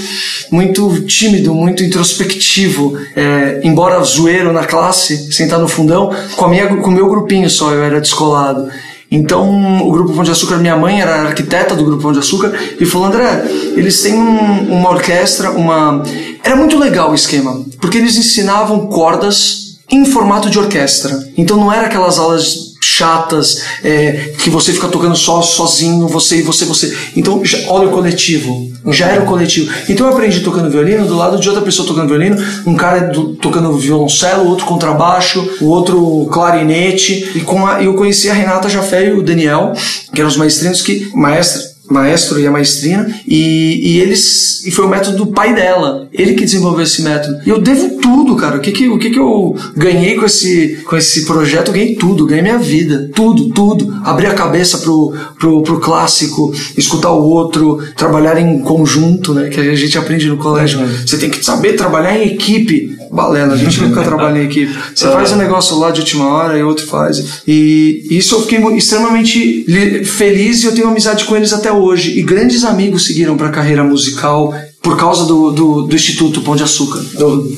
muito 0.49 1.02
tímido, 1.02 1.53
muito 1.53 1.84
introspectivo, 1.84 2.98
é, 3.14 3.60
embora 3.65 4.02
zoeiro 4.03 4.53
na 4.53 4.64
classe, 4.64 5.34
sentado 5.34 5.61
no 5.64 5.68
fundão, 5.68 6.11
com 6.38 6.45
a 6.45 6.48
minha 6.48 6.68
com 6.78 6.90
o 6.90 6.94
meu 6.94 7.10
grupinho 7.10 7.49
só, 7.49 7.72
eu 7.74 7.84
era 7.84 7.99
descolado. 7.99 8.69
Então, 9.10 9.88
o 9.88 9.91
Grupo 9.91 10.14
Pão 10.14 10.24
de 10.24 10.32
Açúcar, 10.32 10.57
minha 10.57 10.76
mãe 10.76 10.99
era 11.02 11.22
arquiteta 11.24 11.74
do 11.76 11.84
Grupo 11.86 12.03
Pão 12.03 12.11
de 12.11 12.19
Açúcar, 12.19 12.52
e 12.80 12.86
falou: 12.86 13.07
André, 13.07 13.44
eles 13.76 14.02
têm 14.02 14.14
um- 14.14 14.74
uma 14.80 14.90
orquestra, 14.90 15.52
uma. 15.52 16.03
Era 16.44 16.56
muito 16.56 16.78
legal 16.78 17.12
o 17.12 17.16
esquema, 17.16 17.64
porque 17.80 17.98
eles 17.98 18.16
ensinavam 18.18 18.88
cordas 18.88 19.78
em 19.90 20.06
formato 20.06 20.50
de 20.50 20.60
orquestra. 20.60 21.28
Então, 21.38 21.58
não 21.58 21.72
era 21.72 21.88
aquelas 21.88 22.18
aulas 22.20 22.68
chatas 22.82 23.62
é, 23.84 24.34
que 24.40 24.50
você 24.50 24.74
fica 24.74 24.88
tocando 24.88 25.16
só 25.16 25.42
sozinho, 25.42 26.08
você 26.08 26.38
e 26.38 26.42
você, 26.42 26.66
você. 26.66 26.96
Então, 27.16 27.44
já- 27.46 27.60
olha 27.70 27.88
o 27.88 27.92
coletivo. 27.92 28.68
Já 28.90 29.08
era 29.08 29.24
o 29.24 29.26
coletivo. 29.26 29.70
Então 29.90 30.08
eu 30.08 30.14
aprendi 30.14 30.40
tocando 30.40 30.70
violino 30.70 31.06
do 31.06 31.16
lado 31.18 31.38
de 31.40 31.48
outra 31.50 31.62
pessoa 31.64 31.86
tocando 31.86 32.08
violino, 32.08 32.38
um 32.66 32.74
cara 32.76 33.02
do- 33.12 33.36
tocando 33.36 33.74
violoncelo, 33.74 34.48
outro 34.48 34.66
contrabaixo, 34.66 35.46
o 35.60 35.66
outro 35.66 36.26
clarinete. 36.32 37.32
E 37.36 37.42
com 37.42 37.68
a, 37.68 37.84
eu 37.84 37.94
conheci 37.96 38.30
a 38.30 38.34
Renata 38.34 38.70
Jafé 38.70 39.08
e 39.10 39.12
o 39.14 39.22
Daniel, 39.22 39.74
que 40.14 40.22
eram 40.22 40.30
os 40.30 40.38
maestrinos 40.38 40.82
que. 40.82 41.10
Maestra, 41.14 41.62
maestro 41.90 42.40
e 42.40 42.48
a 42.48 42.52
maestrina, 42.52 43.08
e, 43.28 43.94
e 43.94 44.00
eles 44.00 44.66
e 44.66 44.72
foi 44.72 44.86
o 44.86 44.90
método 44.90 45.18
do 45.18 45.28
pai 45.28 45.56
dela, 45.56 46.10
ele 46.12 46.34
que 46.34 46.44
desenvolveu 46.44 46.84
esse 46.84 47.02
método. 47.02 47.40
E 47.46 47.50
eu 47.50 47.62
devo 47.62 47.98
tudo, 48.02 48.36
cara. 48.36 48.58
O 48.58 48.60
que 48.60 48.72
que, 48.72 48.90
o 48.90 48.98
que, 48.98 49.10
que 49.10 49.20
eu 49.20 49.56
ganhei 49.76 50.16
com 50.16 50.26
esse, 50.26 50.80
com 50.86 50.98
esse 50.98 51.26
projeto? 51.26 51.70
Eu 51.70 51.74
ganhei 51.74 51.96
tudo, 51.96 52.26
ganhei 52.26 52.44
minha 52.44 52.58
vida, 52.58 53.10
tudo, 53.16 53.50
tudo. 53.50 53.94
Abrir 54.04 54.28
a 54.28 54.34
cabeça 54.34 54.80
pro, 54.80 55.14
pro, 55.40 55.62
pro 55.64 55.80
clássico, 55.80 56.54
escutar 56.76 57.12
o 57.12 57.24
outro, 57.24 57.80
trabalhar 57.96 58.38
em 58.38 58.60
conjunto, 58.60 59.34
né? 59.34 59.48
Que 59.50 59.62
a 59.62 59.76
gente 59.76 59.98
aprende 59.98 60.28
no 60.28 60.38
colégio. 60.38 60.80
Você 61.06 61.18
tem 61.18 61.30
que 61.30 61.44
saber 61.44 61.74
trabalhar 61.74 62.18
em 62.18 62.34
equipe. 62.34 62.97
Balela, 63.12 63.54
a 63.54 63.58
gente 63.58 63.80
nunca 63.84 64.02
trabalha 64.04 64.40
em 64.40 64.46
equipe. 64.46 64.74
Você 64.94 65.08
faz 65.08 65.32
um 65.32 65.38
negócio 65.38 65.78
lá 65.80 65.92
de 65.92 66.02
última 66.02 66.28
hora 66.28 66.58
e 66.58 66.64
outro 66.64 66.86
faz. 66.86 67.42
E 67.48 68.06
isso 68.12 68.36
eu 68.36 68.42
fiquei 68.42 68.60
extremamente 68.76 69.66
li- 69.68 70.04
feliz 70.06 70.64
e 70.64 70.66
eu 70.66 70.74
tenho 70.74 70.88
amizade 70.88 71.26
com 71.26 71.36
eles 71.36 71.54
até 71.54 71.72
hoje. 71.72 72.18
E 72.18 72.22
grandes 72.24 72.64
amigos 72.64 73.06
seguiram 73.06 73.38
para 73.38 73.48
a 73.48 73.52
carreira 73.52 73.84
musical 73.84 74.54
por 74.88 74.96
causa 74.96 75.26
do, 75.26 75.52
do, 75.52 75.82
do 75.82 75.96
Instituto 75.96 76.40
Pão 76.40 76.56
de 76.56 76.64
Açúcar. 76.64 77.00
Do 77.20 77.52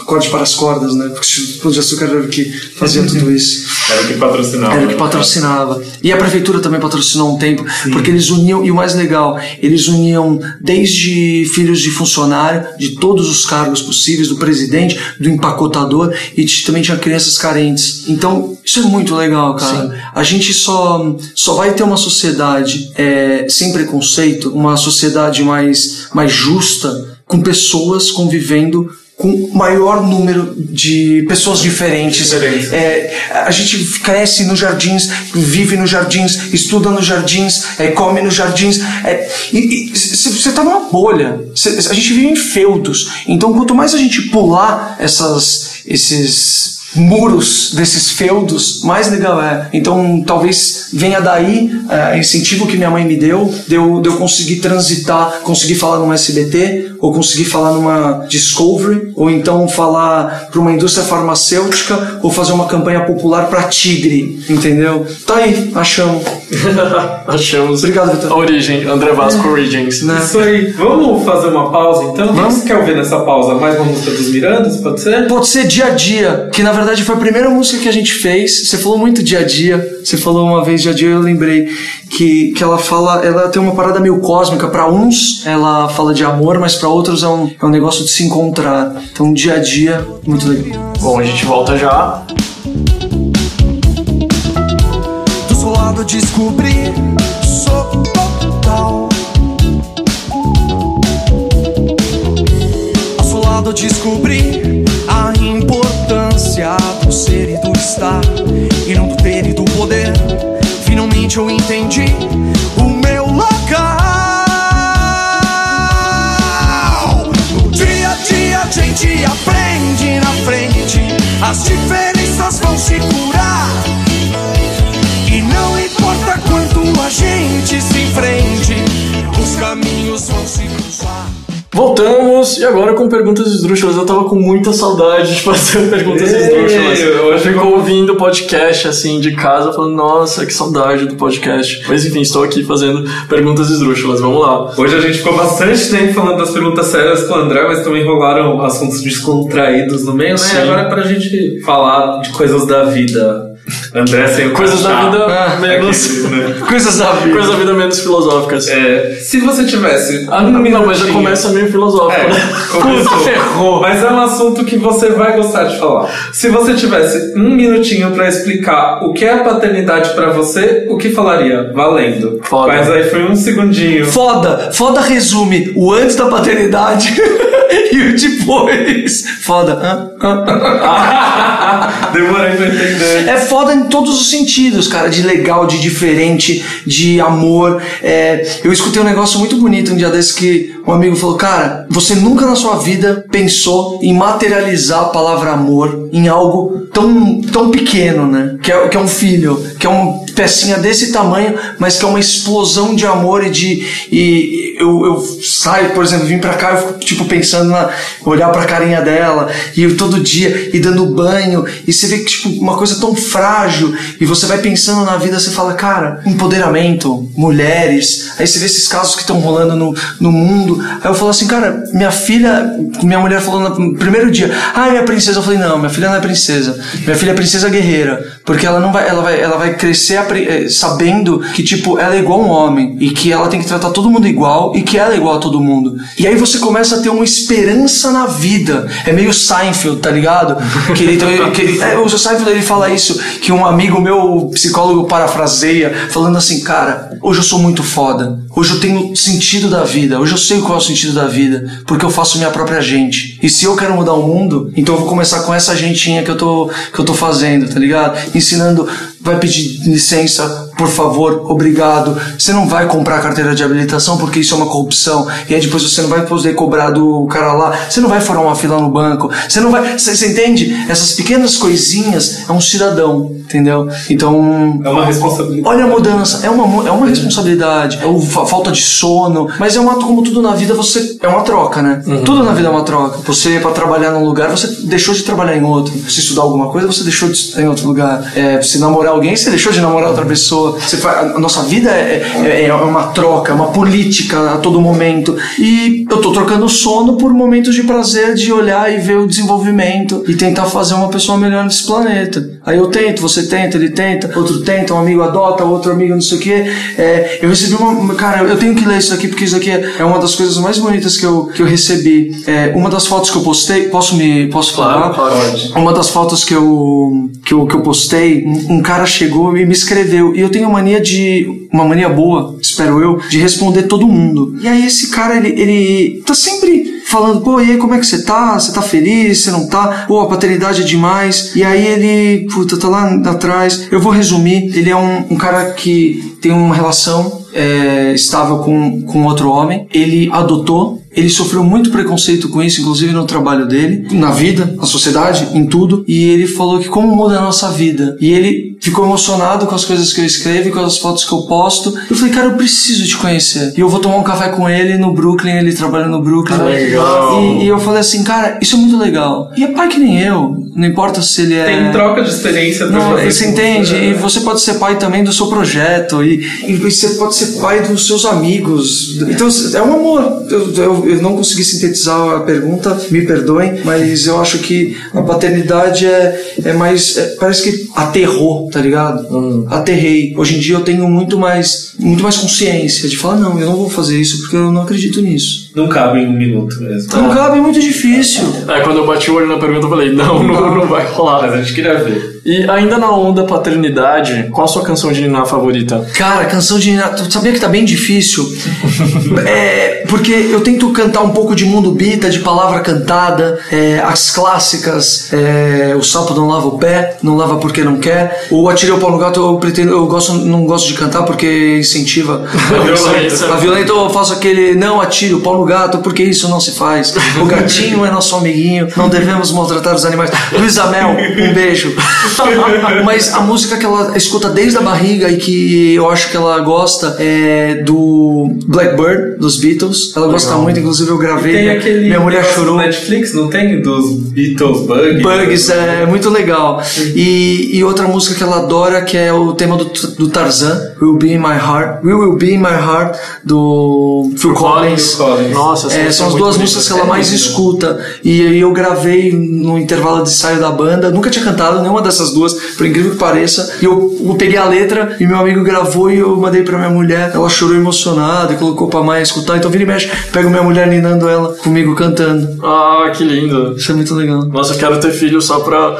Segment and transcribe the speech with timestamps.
[0.00, 1.08] Acorde para as Cordas, né?
[1.08, 2.44] Porque o Instituto Pão de Açúcar era o que
[2.76, 3.68] fazia tudo isso.
[3.90, 4.74] Era o que patrocinava.
[4.74, 5.82] Era o que patrocinava.
[6.02, 7.62] E a prefeitura também patrocinou um tempo,
[7.92, 13.28] porque eles uniam, e o mais legal, eles uniam desde filhos de funcionário, de todos
[13.28, 18.08] os cargos possíveis, do presidente, do empacotador, e também tinha crianças carentes.
[18.08, 20.10] Então, isso é muito legal, cara.
[20.14, 26.32] A gente só, só vai ter uma sociedade é, sem preconceito, uma sociedade mais, mais
[26.32, 26.61] justa,
[27.26, 32.32] com pessoas convivendo com maior número de pessoas diferentes.
[32.72, 33.14] É,
[33.46, 38.80] a gente cresce nos jardins, vive nos jardins, estuda nos jardins, é, come nos jardins.
[39.04, 41.40] é, e você tá numa bolha.
[41.54, 43.10] Cê- a gente vive em feudos.
[43.28, 49.68] Então, quanto mais a gente pular essas, esses muros desses feudos, mais legal é.
[49.72, 54.16] Então, talvez venha daí é, incentivo que minha mãe me deu, de eu, de eu
[54.16, 60.60] conseguir transitar, conseguir falar numa SBT, ou conseguir falar numa Discovery, ou então falar para
[60.60, 65.06] uma indústria farmacêutica, ou fazer uma campanha popular para Tigre, entendeu?
[65.26, 66.22] Tá aí, achamos.
[67.26, 68.32] Achamos Obrigado, Vitor.
[68.32, 70.02] a origem, André Vasco Origins.
[70.02, 70.20] Né?
[70.22, 70.70] Isso aí.
[70.72, 72.26] Vamos fazer uma pausa então?
[72.26, 72.54] O que Vamos.
[72.54, 73.54] você quer ouvir nessa pausa?
[73.54, 75.26] Mais uma música dos Mirandas, pode ser?
[75.28, 78.12] Pode ser dia a dia, que na verdade foi a primeira música que a gente
[78.12, 78.68] fez.
[78.68, 80.00] Você falou muito dia a dia.
[80.04, 81.68] Você falou uma vez dia a dia, eu lembrei
[82.10, 84.68] que, que ela fala, ela tem uma parada meio cósmica.
[84.68, 88.10] Para uns, ela fala de amor, mas para outros é um, é um negócio de
[88.10, 89.02] se encontrar.
[89.12, 90.92] Então, dia a dia, muito legal.
[91.00, 92.22] Bom, a gente volta já.
[95.48, 96.92] Do seu lado descobri
[97.44, 99.08] sou total
[103.18, 104.61] Ao seu lado descobri
[106.52, 108.20] do ser e do estar
[108.86, 110.12] E não do ter e do poder
[110.84, 112.04] Finalmente eu entendi
[112.76, 113.48] o meu local
[117.54, 121.00] No dia a dia a gente aprende na frente
[121.42, 123.72] As diferenças vão se curar
[125.32, 128.74] e não importa quanto a gente se enfrente,
[129.40, 130.71] os caminhos vão se.
[131.74, 133.96] Voltamos e agora com perguntas esdrúxulas.
[133.96, 137.00] Eu tava com muita saudade de fazer perguntas Ei, esdrúxulas.
[137.00, 141.82] eu Eu fico ouvindo o podcast assim de casa, falando, nossa, que saudade do podcast.
[141.88, 144.20] Mas enfim, estou aqui fazendo perguntas esdrúxulas.
[144.20, 144.70] Vamos lá.
[144.76, 148.04] Hoje a gente ficou bastante tempo falando das perguntas sérias com o André, mas também
[148.04, 150.36] rolaram assuntos descontraídos no meio, né?
[150.36, 150.56] Sim.
[150.56, 153.51] E agora é pra gente falar de coisas da vida.
[153.94, 156.04] André sem Coisas da vida Ah, menos.
[156.04, 156.54] Aqueles, né?
[156.66, 157.32] Coisas da vida.
[157.32, 158.68] Coisas da vida menos filosóficas.
[158.68, 160.26] É, se você tivesse.
[160.30, 162.40] Ah, não, não, mas já começa meio filosófico, É, né?
[163.24, 163.80] ferrou.
[163.80, 166.08] Mas é um assunto que você vai gostar de falar.
[166.32, 171.10] Se você tivesse um minutinho pra explicar o que é paternidade pra você, o que
[171.10, 171.70] falaria?
[171.74, 172.40] Valendo.
[172.42, 172.72] Foda.
[172.72, 174.06] Mas aí foi um segundinho.
[174.06, 177.14] Foda, foda resume o antes da paternidade
[177.92, 179.22] e o depois.
[179.42, 179.72] Foda.
[179.74, 180.10] hã?
[180.20, 181.51] Hã?
[182.12, 183.28] Demorei pra entender.
[183.28, 187.82] É foda em todos os sentidos, cara, de legal, de diferente, de amor.
[188.02, 191.86] É, eu escutei um negócio muito bonito um dia desse que um amigo falou, cara,
[191.88, 197.70] você nunca na sua vida pensou em materializar a palavra amor em algo tão, tão
[197.70, 198.56] pequeno, né?
[198.62, 202.08] Que é, que é um filho, que é uma pecinha desse tamanho, mas que é
[202.08, 204.06] uma explosão de amor e de.
[204.10, 207.90] E eu, eu saio, por exemplo, vim pra cá, eu fico tipo pensando na.
[208.24, 212.48] olhar pra carinha dela, e todo dia, e dando banho, e você vê que, tipo,
[212.60, 218.32] uma coisa tão frágil, e você vai pensando na vida, você fala, cara, empoderamento, mulheres,
[218.38, 220.82] aí você vê esses casos que estão rolando no, no mundo.
[221.02, 225.02] Aí eu falo assim, cara, minha filha, minha mulher falou no primeiro dia, ah, minha
[225.02, 225.38] princesa.
[225.38, 226.78] Eu falei, não, minha filha não é princesa.
[227.04, 228.40] Minha filha é princesa guerreira.
[228.44, 232.18] Porque ela não vai, ela vai, ela vai crescer eh, sabendo que, tipo, ela é
[232.18, 232.96] igual um homem.
[233.00, 235.38] E que ela tem que tratar todo mundo igual e que ela é igual a
[235.38, 235.96] todo mundo.
[236.18, 238.88] E aí você começa a ter uma esperança na vida.
[239.06, 240.56] É meio Seinfeld, tá ligado?
[240.94, 241.16] Que ele,
[241.52, 246.36] que ele, é, o Seinfeld ele fala isso, que um amigo meu, psicólogo, parafraseia, falando
[246.36, 248.40] assim, cara, hoje eu sou muito foda.
[248.54, 250.18] Hoje eu tenho sentido da vida.
[250.20, 251.82] Hoje eu sei qual é o sentido da vida.
[251.86, 253.38] Porque eu faço minha própria gente.
[253.42, 256.30] E se eu quero mudar o mundo, então eu vou começar com essa gentinha que
[256.30, 258.18] eu tô, que eu tô fazendo, tá ligado?
[258.34, 258.86] Ensinando,
[259.22, 262.16] vai pedir licença, por favor, obrigado.
[262.38, 265.26] Você não vai comprar carteira de habilitação porque isso é uma corrupção.
[265.48, 267.72] E aí depois você não vai poder cobrar do cara lá.
[267.88, 269.30] Você não vai furar uma fila no banco.
[269.48, 269.98] Você não vai.
[269.98, 270.74] Você, você entende?
[270.88, 273.88] Essas pequenas coisinhas é um cidadão, entendeu?
[274.10, 274.80] Então.
[274.84, 275.68] É uma responsabilidade.
[275.68, 279.80] Olha a mudança, é uma, é uma responsabilidade, é fa- falta de sono, mas é
[279.80, 282.02] uma, como tudo na vida, você é uma troca, né?
[282.24, 283.18] Tudo na vida é uma troca.
[283.26, 285.92] Você, pra trabalhar num lugar, você deixou de trabalhar em outro.
[286.10, 288.32] Se estudar alguma coisa, você deixou de estudar em outro lugar.
[288.34, 290.78] É, se namorar alguém, você deixou de namorar outra pessoa.
[290.78, 294.80] Você faz, a nossa vida é, é, é uma troca, é uma política a todo
[294.80, 295.36] momento.
[295.58, 300.24] E eu tô trocando sono por momentos de prazer, de olhar e ver o desenvolvimento
[300.28, 302.60] e tentar fazer uma pessoa melhor nesse planeta.
[302.64, 306.20] Aí eu tento, você tenta, ele tenta, outro tenta, um amigo adota, outro amigo não
[306.20, 306.64] sei o quê.
[306.96, 308.14] É, eu recebi uma.
[308.14, 310.78] Cara, eu tenho que ler isso aqui porque isso aqui é uma das coisas mais
[310.78, 312.42] bonitas que eu, que eu recebi.
[312.46, 315.30] É, uma das fotos que eu postei, posso me posso Claro, falar?
[315.30, 315.72] pode.
[315.74, 319.64] Uma das fotos que eu, que eu, que eu postei, um, um cara chegou e
[319.64, 320.34] me escreveu.
[320.34, 321.68] E eu tenho mania de.
[321.72, 324.56] Uma mania boa, espero eu, de responder todo mundo.
[324.60, 328.06] E aí esse cara, ele, ele tá sempre falando, pô, e aí como é que
[328.06, 328.58] você tá?
[328.58, 329.40] Você tá feliz?
[329.40, 330.04] Você não tá?
[330.06, 331.54] Pô, a paternidade é demais.
[331.54, 333.88] E aí ele, puta, tá lá atrás.
[333.90, 334.76] Eu vou resumir.
[334.76, 339.86] Ele é um, um cara que tem uma relação é, estável com, com outro homem.
[339.92, 341.01] Ele adotou.
[341.14, 345.66] Ele sofreu muito preconceito com isso, inclusive no trabalho dele, na vida, na sociedade, em
[345.66, 346.04] tudo.
[346.08, 348.16] E ele falou que como muda a nossa vida.
[348.20, 351.42] E ele ficou emocionado com as coisas que eu escrevo, com as fotos que eu
[351.42, 351.94] posto.
[352.10, 353.74] Eu falei, cara, eu preciso te conhecer.
[353.76, 356.58] E eu vou tomar um café com ele no Brooklyn, ele trabalha no Brooklyn.
[356.58, 357.42] Legal.
[357.42, 359.52] E, e eu falei assim, cara, isso é muito legal.
[359.56, 360.56] E é pai que nem eu.
[360.74, 361.64] Não importa se ele é.
[361.64, 363.90] Tem troca de experiência pra Não, você entende?
[363.90, 364.14] você, E né?
[364.14, 366.24] você pode ser pai também do seu projeto.
[366.24, 369.20] E, e você pode ser pai dos seus amigos.
[369.28, 370.44] Então, é um amor.
[370.50, 375.22] Eu, eu, eu não consegui sintetizar a pergunta, me perdoem, mas eu acho que a
[375.22, 377.16] paternidade é, é mais.
[377.16, 379.66] é- parece que aterrou, tá ligado?
[379.70, 380.34] Aterrei.
[380.36, 383.76] Hoje em dia eu tenho muito mais, muito mais consciência de falar: não, eu não
[383.76, 385.70] vou fazer isso porque eu não acredito nisso.
[385.74, 387.12] Não cabe em um minuto mesmo.
[387.16, 388.42] Não cabe, é muito difícil.
[388.68, 391.12] Aí quando eu bati o olho na pergunta, eu falei, não, não, não vai Mas
[391.12, 391.44] rolar.
[391.50, 392.40] a gente queria ver.
[392.44, 396.04] E ainda na onda paternidade, qual a sua canção de Niná favorita?
[396.14, 398.44] Cara, canção de Nina, tu sabia que tá bem difícil?
[399.46, 404.30] é, porque eu tento cantar um pouco de mundo bita, de palavra cantada, é, as
[404.30, 408.48] clássicas, é, o sapo não lava o pé, não lava porque não quer.
[408.50, 411.78] O atirei o pau no gato, eu pretendo, eu gosto, não gosto de cantar porque
[411.78, 413.46] incentiva a violência.
[413.46, 416.72] A violência eu faço aquele não atire o pau no gato porque isso não se
[416.72, 417.14] faz.
[417.40, 420.30] O gatinho é nosso amiguinho, não devemos maltratar os animais.
[420.52, 421.94] Luísa Mel, um beijo.
[423.04, 426.58] Mas a música que ela escuta desde a barriga e que eu acho que ela
[426.60, 430.12] gosta é do Blackbird, dos Beatles.
[430.16, 431.52] Ela gosta muito, inclusive eu gravei.
[431.54, 432.76] Tem aquele minha mulher chorou.
[432.76, 433.80] do Netflix, não tem?
[433.82, 435.22] Dos Beatles Bugs.
[435.22, 436.82] Bugs é muito legal.
[437.14, 441.16] E, e outra música que ela adora que é o tema do, do Tarzan, Will
[441.16, 445.14] Be in My Heart, Will Will Be in My Heart do Phil Collins.
[445.14, 445.52] Collins.
[445.52, 447.98] Nossa, É, música são é as duas músicas que ela mais escuta.
[448.24, 451.10] E aí eu gravei no intervalo de ensaio da banda.
[451.10, 453.78] Nunca tinha cantado nenhuma dessas duas, por incrível que pareça.
[453.80, 456.90] E eu, eu peguei a letra e meu amigo gravou e eu mandei pra minha
[456.90, 457.30] mulher.
[457.34, 459.56] Ela chorou emocionada e colocou pra mãe escutar.
[459.56, 462.58] Então vira e mexe, pego minha mulher ninando ela comigo cantando.
[462.64, 463.74] Ah, que lindo.
[463.76, 464.44] Isso é muito legal.
[464.44, 465.96] Nossa, eu quero ter filho só pra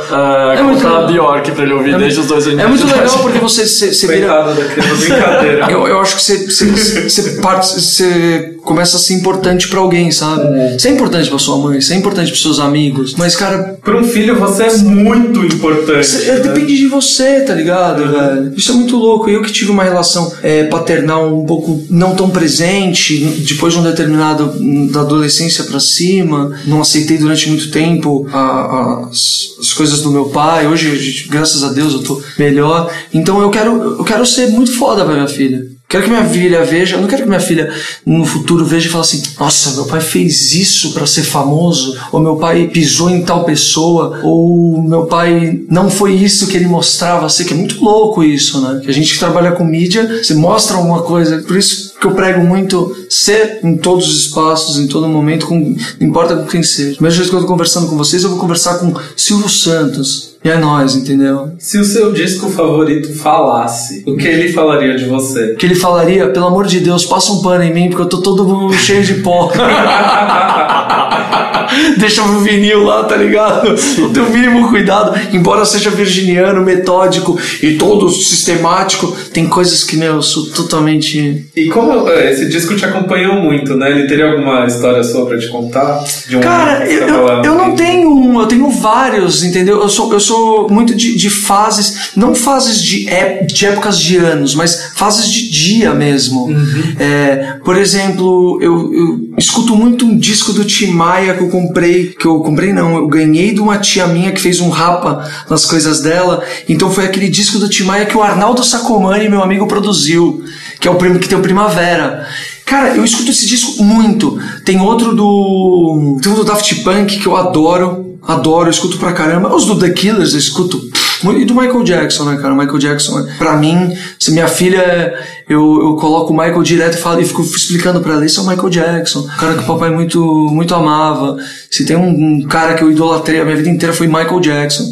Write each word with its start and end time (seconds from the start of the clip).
é, 0.55 0.59
É 0.59 0.62
muito 0.62 0.86
a. 0.86 1.07
Bjork 1.07 1.51
pra 1.53 1.65
ele 1.65 1.73
ouvir 1.74 1.97
desde 1.99 2.20
os 2.20 2.27
dois 2.27 2.47
anos. 2.47 2.59
É 2.61 2.66
muito 2.66 2.86
legal 2.86 3.19
porque 3.20 3.39
você, 3.39 3.66
você 3.66 4.07
vira. 4.07 4.28
Coitada 4.28 4.55
da 4.55 4.65
criança, 4.65 4.94
brincadeira. 4.97 5.70
Eu, 5.70 5.89
eu 5.89 6.01
acho 6.01 6.16
que 6.16 7.40
parte- 7.40 7.74
você 7.81 8.51
começa 8.62 8.97
a 8.97 9.01
ser 9.01 9.14
importante 9.14 9.68
pra 9.68 9.80
alguém, 9.80 10.10
sabe? 10.10 10.43
Você 10.78 10.89
é 10.89 10.93
importante 10.93 11.28
pra 11.28 11.39
sua 11.39 11.56
mãe, 11.59 11.80
você 11.80 11.94
é 11.94 11.97
importante 11.97 12.30
pros 12.30 12.43
seus 12.43 12.59
amigos. 12.60 13.14
Mas, 13.16 13.34
cara, 13.36 13.78
Para 13.82 13.97
um 13.98 14.05
filho, 14.05 14.39
você 14.39 14.62
é 14.64 14.76
muito 14.78 15.44
importante. 15.44 16.06
Cê- 16.06 16.28
é, 16.30 16.34
né? 16.34 16.40
depende 16.40 16.76
de 16.76 16.86
você, 16.86 17.40
tá 17.40 17.55
ligado, 17.55 18.10
velho? 18.10 18.52
Isso 18.56 18.70
é 18.72 18.74
muito 18.74 18.97
louco. 18.97 19.28
Eu 19.28 19.43
que 19.43 19.52
tive 19.52 19.70
uma 19.70 19.82
relação 19.82 20.32
é, 20.43 20.64
paternal 20.64 21.36
um 21.36 21.44
pouco 21.47 21.82
não 21.90 22.14
tão 22.14 22.30
presente, 22.30 23.18
depois 23.47 23.72
de 23.74 23.80
um 23.80 23.82
determinado 23.82 24.52
da 24.90 25.01
adolescência 25.01 25.64
pra 25.64 25.80
cima, 25.80 26.52
não 26.66 26.80
aceitei 26.80 27.18
durante 27.18 27.48
muito 27.48 27.70
tempo 27.70 28.26
a- 28.32 28.39
a- 28.39 29.09
as, 29.10 29.56
as 29.60 29.72
coisas 29.72 30.01
do 30.02 30.10
meu 30.10 30.26
pai. 30.26 30.66
Hoje, 30.68 31.26
graças 31.28 31.62
a 31.64 31.72
Deus, 31.72 31.93
eu 31.94 32.02
tô 32.02 32.22
melhor. 32.39 32.90
Então 33.12 33.40
eu 33.43 33.51
quero, 33.51 33.97
eu 33.98 34.05
quero 34.05 34.24
ser 34.24 34.48
muito 34.51 34.72
foda 34.76 35.05
pra 35.05 35.14
minha 35.14 35.28
filha. 35.28 35.62
Quero 35.93 36.05
que 36.05 36.10
minha 36.10 36.24
filha 36.24 36.64
veja, 36.64 36.97
eu 36.97 37.02
não 37.02 37.06
quero 37.06 37.24
que 37.24 37.28
minha 37.28 37.39
filha 37.39 37.70
no 38.06 38.24
futuro 38.24 38.64
veja 38.64 38.86
e 38.86 38.90
fale 38.90 39.02
assim: 39.02 39.23
nossa, 39.39 39.73
meu 39.73 39.85
pai 39.85 40.01
fez 40.01 40.55
isso 40.55 40.94
pra 40.94 41.06
ser 41.06 41.23
famoso, 41.23 41.94
ou 42.10 42.19
meu 42.19 42.36
pai 42.36 42.66
pisou 42.69 43.10
em 43.10 43.20
tal 43.20 43.44
pessoa, 43.44 44.19
ou 44.23 44.82
meu 44.82 45.05
pai 45.05 45.60
não 45.69 45.90
foi 45.90 46.14
isso 46.14 46.47
que 46.47 46.56
ele 46.56 46.64
mostrava 46.64 47.28
ser, 47.28 47.44
que 47.44 47.52
é 47.52 47.56
muito 47.59 47.85
louco 47.85 48.24
isso, 48.24 48.59
né? 48.62 48.81
Que 48.82 48.89
a 48.89 48.94
gente 48.94 49.12
que 49.12 49.19
trabalha 49.19 49.52
com 49.52 49.66
mídia, 49.66 50.23
você 50.24 50.32
mostra 50.32 50.78
alguma 50.78 51.02
coisa, 51.02 51.43
por 51.43 51.59
isso 51.59 51.93
que 52.01 52.06
eu 52.06 52.12
prego 52.12 52.43
muito 52.43 52.97
ser 53.10 53.60
em 53.62 53.77
todos 53.77 54.09
os 54.09 54.20
espaços, 54.28 54.78
em 54.78 54.86
todo 54.86 55.06
momento, 55.06 55.47
com, 55.47 55.77
não 56.01 56.09
importa 56.09 56.36
com 56.36 56.47
quem 56.47 56.62
seja. 56.62 56.97
Mesmo 57.02 57.19
jeito 57.19 57.28
que 57.28 57.36
eu 57.36 57.40
tô 57.43 57.47
conversando 57.47 57.86
com 57.89 57.98
vocês, 57.98 58.24
eu 58.24 58.31
vou 58.31 58.39
conversar 58.39 58.78
com 58.78 58.94
Silvio 59.14 59.51
Santos. 59.51 60.31
E 60.44 60.48
é 60.48 60.59
nóis, 60.59 60.97
entendeu? 60.97 61.52
Se 61.59 61.78
o 61.78 61.85
seu 61.85 62.12
disco 62.12 62.51
favorito 62.51 63.14
falasse, 63.16 64.02
o 64.06 64.16
que 64.16 64.27
ele 64.27 64.52
falaria 64.52 64.97
de 64.97 65.05
você? 65.05 65.55
que 65.55 65.66
ele 65.66 65.77
falaria, 65.77 66.31
pelo 66.31 66.47
amor 66.47 66.66
de 66.66 66.81
Deus, 66.81 67.05
passa 67.05 67.32
um 67.32 67.43
pano 67.43 67.62
em 67.62 67.73
mim, 67.73 67.89
porque 67.89 68.02
eu 68.02 68.09
tô 68.09 68.20
todo 68.20 68.73
cheio 68.73 69.05
de 69.05 69.14
pó. 69.14 69.52
Deixa 71.99 72.23
o 72.23 72.39
vinil 72.40 72.82
lá, 72.85 73.05
tá 73.05 73.16
ligado? 73.16 73.74
Não 73.99 74.12
tem 74.12 74.23
o 74.23 74.31
mínimo 74.31 74.69
cuidado. 74.69 75.12
Embora 75.32 75.65
seja 75.65 75.90
virginiano, 75.90 76.62
metódico 76.62 77.39
e 77.62 77.74
todo 77.74 78.09
sistemático, 78.11 79.15
tem 79.32 79.47
coisas 79.49 79.85
que, 79.85 79.97
meu, 79.97 80.15
eu 80.16 80.23
sou 80.23 80.47
totalmente. 80.47 81.47
E 81.57 81.66
como 81.69 82.09
é, 82.09 82.32
esse 82.32 82.49
disco 82.49 82.74
te 82.77 82.85
acompanhou 82.85 83.36
muito, 83.36 83.77
né? 83.77 83.90
Ele 83.90 84.07
teria 84.07 84.31
alguma 84.31 84.66
história 84.66 85.03
sua 85.05 85.27
pra 85.27 85.39
te 85.39 85.49
contar? 85.49 86.03
De 86.28 86.36
um 86.36 86.40
Cara, 86.40 86.86
eu, 86.90 87.07
eu, 87.09 87.27
eu 87.44 87.55
não 87.55 87.74
tenho 87.74 88.11
um, 88.12 88.40
eu 88.40 88.47
tenho 88.47 88.69
vários, 88.70 89.43
entendeu? 89.44 89.81
Eu 89.81 89.89
sou, 89.89 90.12
eu 90.12 90.20
sou 90.20 90.69
muito 90.70 90.94
de, 90.94 91.16
de 91.16 91.31
fases, 91.31 92.11
não 92.16 92.35
fases 92.35 92.81
de, 92.82 93.09
ép- 93.09 93.47
de 93.53 93.66
épocas 93.66 93.99
de 93.99 94.16
anos, 94.16 94.55
mas 94.55 94.93
fases 94.94 95.31
de 95.31 95.51
dia 95.51 95.94
mesmo. 95.94 96.49
É, 96.99 97.57
por 97.65 97.77
exemplo, 97.77 98.59
eu, 98.62 98.93
eu 98.93 99.20
escuto 99.39 99.74
muito 99.77 100.05
um 100.05 100.16
disco 100.16 100.53
do 100.53 100.65
Tim 100.65 100.89
Maia 100.93 101.35
que 101.35 101.43
eu 101.43 101.49
comprei, 101.66 102.09
que 102.09 102.26
eu 102.26 102.40
comprei 102.40 102.72
não, 102.72 102.97
eu 102.97 103.06
ganhei 103.06 103.55
de 103.55 103.60
uma 103.60 103.78
tia 103.78 104.06
minha 104.06 104.32
que 104.32 104.40
fez 104.40 104.60
um 104.60 104.68
rapa 104.68 105.28
nas 105.48 105.64
coisas 105.64 106.01
dela. 106.01 106.43
Então 106.68 106.90
foi 106.90 107.05
aquele 107.05 107.28
disco 107.28 107.59
do 107.59 107.68
Tim 107.68 107.84
Maia 107.84 108.06
que 108.06 108.16
o 108.16 108.22
Arnaldo 108.22 108.64
Sacomani, 108.64 109.28
meu 109.28 109.43
amigo, 109.43 109.66
produziu, 109.66 110.43
que 110.80 110.89
é 110.89 110.90
o 110.90 110.97
primo 110.97 111.18
que 111.18 111.28
tem 111.28 111.39
o 111.39 111.43
Primavera. 111.43 112.26
Cara, 112.64 112.97
eu 112.97 113.05
escuto 113.05 113.30
esse 113.30 113.47
disco 113.47 113.82
muito. 113.82 114.39
Tem 114.64 114.80
outro 114.80 115.14
do. 115.14 116.18
Tem 116.22 116.32
um 116.32 116.36
do 116.36 116.44
Daft 116.44 116.74
Punk 116.82 117.18
que 117.18 117.26
eu 117.26 117.36
adoro. 117.36 118.16
Adoro, 118.22 118.68
eu 118.68 118.70
escuto 118.70 118.98
pra 118.98 119.12
caramba. 119.12 119.55
Os 119.55 119.66
do 119.66 119.78
The 119.78 119.90
Killers 119.90 120.32
eu 120.32 120.39
escuto. 120.39 120.80
E 121.36 121.44
do 121.44 121.55
Michael 121.55 121.82
Jackson, 121.85 122.24
né, 122.24 122.36
cara? 122.40 122.55
O 122.55 122.57
Michael 122.57 122.78
Jackson, 122.78 123.27
pra 123.39 123.57
mim, 123.57 123.97
se 124.19 124.32
minha 124.32 124.49
filha, 124.49 125.15
eu, 125.49 125.81
eu 125.82 125.97
coloco 125.97 126.32
o 126.32 126.36
Michael 126.36 126.62
direto 126.62 126.97
e, 126.97 127.01
falo, 127.01 127.20
e 127.20 127.24
fico 127.24 127.43
explicando 127.43 128.01
pra 128.01 128.15
ela: 128.15 128.27
esse 128.27 128.39
é 128.39 128.43
o 128.43 128.47
Michael 128.47 128.70
Jackson, 128.70 129.20
o 129.20 129.36
cara 129.36 129.55
que 129.55 129.62
o 129.62 129.66
papai 129.66 129.90
muito, 129.90 130.20
muito 130.51 130.74
amava. 130.74 131.36
Se 131.70 131.85
tem 131.85 131.97
um, 131.97 132.09
um 132.09 132.43
cara 132.49 132.74
que 132.74 132.82
eu 132.82 132.90
idolatrei 132.90 133.40
a 133.40 133.44
minha 133.44 133.57
vida 133.57 133.69
inteira 133.69 133.94
foi 133.94 134.07
Michael 134.07 134.40
Jackson. 134.40 134.85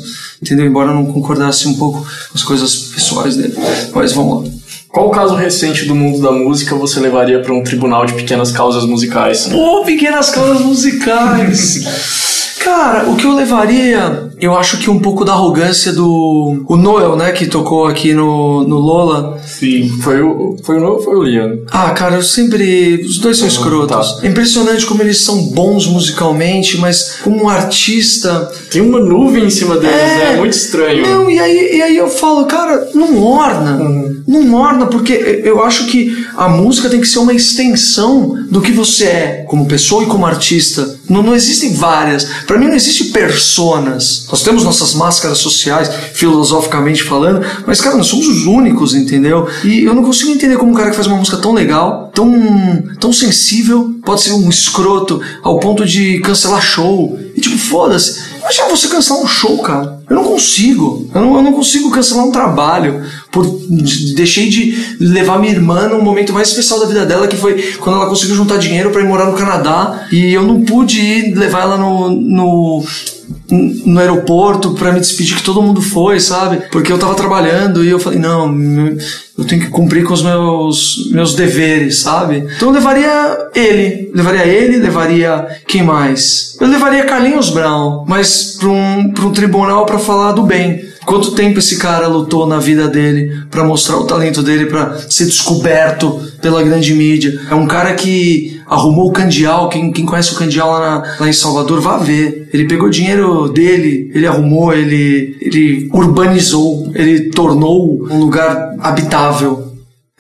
Entendeu? 0.43 0.65
Embora 0.67 0.91
eu 0.91 0.95
não 0.95 1.05
concordasse 1.05 1.69
um 1.69 1.75
pouco 1.75 2.01
com 2.01 2.35
as 2.35 2.43
coisas 2.43 2.75
pessoais 2.95 3.37
dele. 3.37 3.55
Mas 3.95 4.13
vamos 4.13 4.45
lá. 4.45 4.51
Qual 4.89 5.11
caso 5.11 5.37
recente 5.37 5.85
do 5.85 5.95
mundo 5.95 6.21
da 6.21 6.33
música 6.33 6.75
você 6.75 6.99
levaria 6.99 7.41
pra 7.41 7.55
um 7.55 7.63
tribunal 7.63 8.07
de 8.07 8.15
pequenas 8.15 8.51
causas 8.51 8.85
musicais? 8.85 9.47
Pô, 9.47 9.85
pequenas 9.85 10.31
causas 10.31 10.63
musicais. 10.63 12.39
Cara, 12.61 13.09
o 13.09 13.17
que 13.17 13.25
eu 13.25 13.35
levaria, 13.35 14.29
eu 14.39 14.57
acho 14.57 14.77
que 14.79 14.91
um 14.91 14.99
pouco 14.99 15.25
da 15.25 15.33
arrogância 15.33 15.93
do 15.95 16.63
o 16.69 16.77
Noel, 16.77 17.17
né, 17.17 17.33
que 17.33 17.47
tocou 17.47 17.87
aqui 17.87 18.13
no, 18.13 18.65
no 18.65 18.77
Lola. 18.77 19.41
Sim. 19.45 19.89
Foi 20.03 20.21
o, 20.21 20.57
foi 20.63 20.77
o 20.77 20.81
Noel 20.81 20.93
ou 20.95 21.03
foi 21.03 21.17
o 21.17 21.23
Liam? 21.23 21.59
Ah, 21.71 21.91
cara, 21.91 22.17
eu 22.17 22.23
sempre. 22.23 23.03
Os 23.03 23.19
dois 23.19 23.39
são 23.39 23.49
escrotos. 23.49 24.17
tá. 24.17 24.27
É 24.27 24.29
impressionante 24.29 24.85
como 24.85 25.03
eles 25.03 25.19
são 25.19 25.43
bons 25.47 25.87
musicalmente, 25.87 26.77
mas 26.79 27.19
como 27.23 27.45
um 27.45 27.49
artista. 27.49 28.51
Tem 28.71 28.83
uma 28.83 29.01
nuvem 29.01 29.45
em 29.45 29.51
cima 29.51 29.77
deles, 29.77 29.97
né? 29.97 30.35
É 30.35 30.37
muito 30.37 30.53
estranho. 30.53 31.03
Não, 31.03 31.31
e 31.31 31.39
aí, 31.39 31.77
e 31.79 31.83
aí 31.83 31.97
eu 31.97 32.09
falo, 32.09 32.45
cara, 32.45 32.91
não 32.95 33.23
orna. 33.23 33.79
Não 34.27 34.55
orna, 34.55 34.87
porque 34.87 35.43
eu 35.45 35.65
acho 35.65 35.87
que 35.87 36.25
a 36.37 36.49
música 36.49 36.89
tem 36.89 37.01
que 37.01 37.09
ser 37.09 37.19
uma 37.19 37.33
extensão 37.33 38.37
do 38.51 38.61
que 38.61 38.71
você 38.71 39.05
é 39.05 39.45
como 39.49 39.67
pessoa 39.67 40.05
e 40.05 40.07
como 40.07 40.27
artista. 40.27 40.99
Não, 41.09 41.23
não 41.23 41.35
existem 41.35 41.75
várias. 41.75 42.27
Pra 42.51 42.59
mim 42.59 42.67
não 42.67 42.75
existe 42.75 43.05
personas. 43.13 44.27
Nós 44.29 44.43
temos 44.43 44.65
nossas 44.65 44.93
máscaras 44.93 45.39
sociais, 45.39 45.89
filosoficamente 46.15 47.05
falando, 47.05 47.47
mas, 47.65 47.81
cara, 47.81 47.97
nós 47.97 48.09
somos 48.09 48.27
os 48.27 48.45
únicos, 48.45 48.93
entendeu? 48.93 49.47
E 49.63 49.85
eu 49.85 49.95
não 49.95 50.03
consigo 50.03 50.33
entender 50.33 50.57
como 50.57 50.73
um 50.73 50.75
cara 50.75 50.91
que 50.91 50.97
faz 50.97 51.07
uma 51.07 51.17
música 51.17 51.37
tão 51.37 51.53
legal, 51.53 52.11
tão, 52.13 52.29
tão 52.99 53.13
sensível, 53.13 53.95
pode 54.05 54.23
ser 54.23 54.33
um 54.33 54.51
escroto 54.51 55.23
ao 55.45 55.61
ponto 55.61 55.87
de 55.87 56.19
cancelar 56.23 56.61
show. 56.61 57.17
E 57.37 57.41
tipo, 57.41 57.57
foda-se. 57.57 58.19
Imagina 58.51 58.69
você 58.69 58.89
cancelar 58.89 59.23
um 59.23 59.29
show, 59.29 59.59
cara. 59.59 60.01
Eu 60.11 60.17
não 60.17 60.25
consigo. 60.25 61.09
Eu 61.15 61.21
não, 61.21 61.37
eu 61.37 61.43
não 61.43 61.53
consigo 61.53 61.89
cancelar 61.89 62.27
um 62.27 62.33
trabalho. 62.33 63.01
Por, 63.31 63.47
deixei 64.17 64.49
de 64.49 64.97
levar 64.99 65.39
minha 65.39 65.53
irmã 65.53 65.87
no 65.87 66.03
momento 66.03 66.33
mais 66.33 66.49
especial 66.49 66.81
da 66.81 66.87
vida 66.87 67.07
dela, 67.07 67.29
que 67.29 67.37
foi 67.37 67.63
quando 67.79 67.95
ela 67.95 68.09
conseguiu 68.09 68.35
juntar 68.35 68.57
dinheiro 68.57 68.91
pra 68.91 69.03
ir 69.03 69.07
morar 69.07 69.27
no 69.27 69.37
Canadá. 69.37 70.09
E 70.11 70.35
eu 70.35 70.43
não 70.43 70.63
pude 70.63 71.01
ir 71.01 71.33
levar 71.37 71.63
ela 71.63 71.77
no, 71.77 72.11
no, 72.11 72.85
no 73.51 74.01
aeroporto 74.01 74.75
pra 74.75 74.93
me 74.93 75.01
despedir, 75.01 75.37
que 75.37 75.43
todo 75.43 75.63
mundo 75.63 75.81
foi, 75.81 76.19
sabe? 76.21 76.63
Porque 76.71 76.93
eu 76.93 76.99
tava 76.99 77.15
trabalhando 77.15 77.85
e 77.85 77.89
eu 77.89 77.99
falei, 77.99 78.19
não, 78.19 78.49
eu 79.39 79.45
tenho 79.45 79.63
que 79.63 79.69
cumprir 79.69 80.05
com 80.05 80.13
os 80.13 80.23
meus, 80.23 81.11
meus 81.13 81.35
deveres, 81.35 82.01
sabe? 82.01 82.47
Então 82.57 82.69
eu 82.69 82.75
levaria 82.75 83.49
ele, 83.55 84.11
levaria 84.15 84.47
ele, 84.47 84.79
levaria 84.79 85.47
quem 85.67 85.83
mais? 85.83 86.57
Eu 86.61 86.69
levaria 86.69 87.05
Carlinhos 87.05 87.51
Brown, 87.51 88.05
mas 88.07 88.40
pra 88.59 88.69
um, 88.69 88.99
um 89.27 89.33
tribunal 89.33 89.87
pra 89.87 89.99
falar 89.99 90.33
do 90.33 90.43
bem. 90.43 90.89
Quanto 91.07 91.33
tempo 91.33 91.59
esse 91.59 91.77
cara 91.79 92.07
lutou 92.07 92.47
na 92.47 92.59
vida 92.59 92.87
dele 92.87 93.45
pra 93.51 93.65
mostrar 93.65 93.97
o 93.97 94.05
talento 94.05 94.43
dele, 94.43 94.67
pra 94.67 94.97
ser 95.09 95.25
descoberto 95.25 96.21
pela 96.41 96.63
grande 96.63 96.95
mídia? 96.95 97.41
É 97.51 97.55
um 97.55 97.67
cara 97.67 97.95
que 97.95 98.61
arrumou 98.67 99.09
o 99.09 99.13
Candial. 99.13 99.69
Quem, 99.71 99.91
quem 99.93 100.05
conhece 100.07 100.33
o 100.33 100.37
Candial 100.37 100.71
lá, 100.71 100.79
na- 100.81 101.17
lá 101.21 101.29
em 101.29 101.33
Salvador, 101.33 101.81
vá 101.81 101.97
ver. 101.97 102.49
Ele 102.53 102.69
pegou 102.69 102.89
dinheiro 102.91 103.49
dele, 103.49 104.11
ele 104.15 104.27
arrumou, 104.27 104.73
ele, 104.73 105.37
ele 105.41 105.89
urbanizou, 105.93 106.91
ele 106.95 107.31
tornou 107.31 108.07
um 108.11 108.19
lugar 108.21 108.75
habitável. 108.79 109.69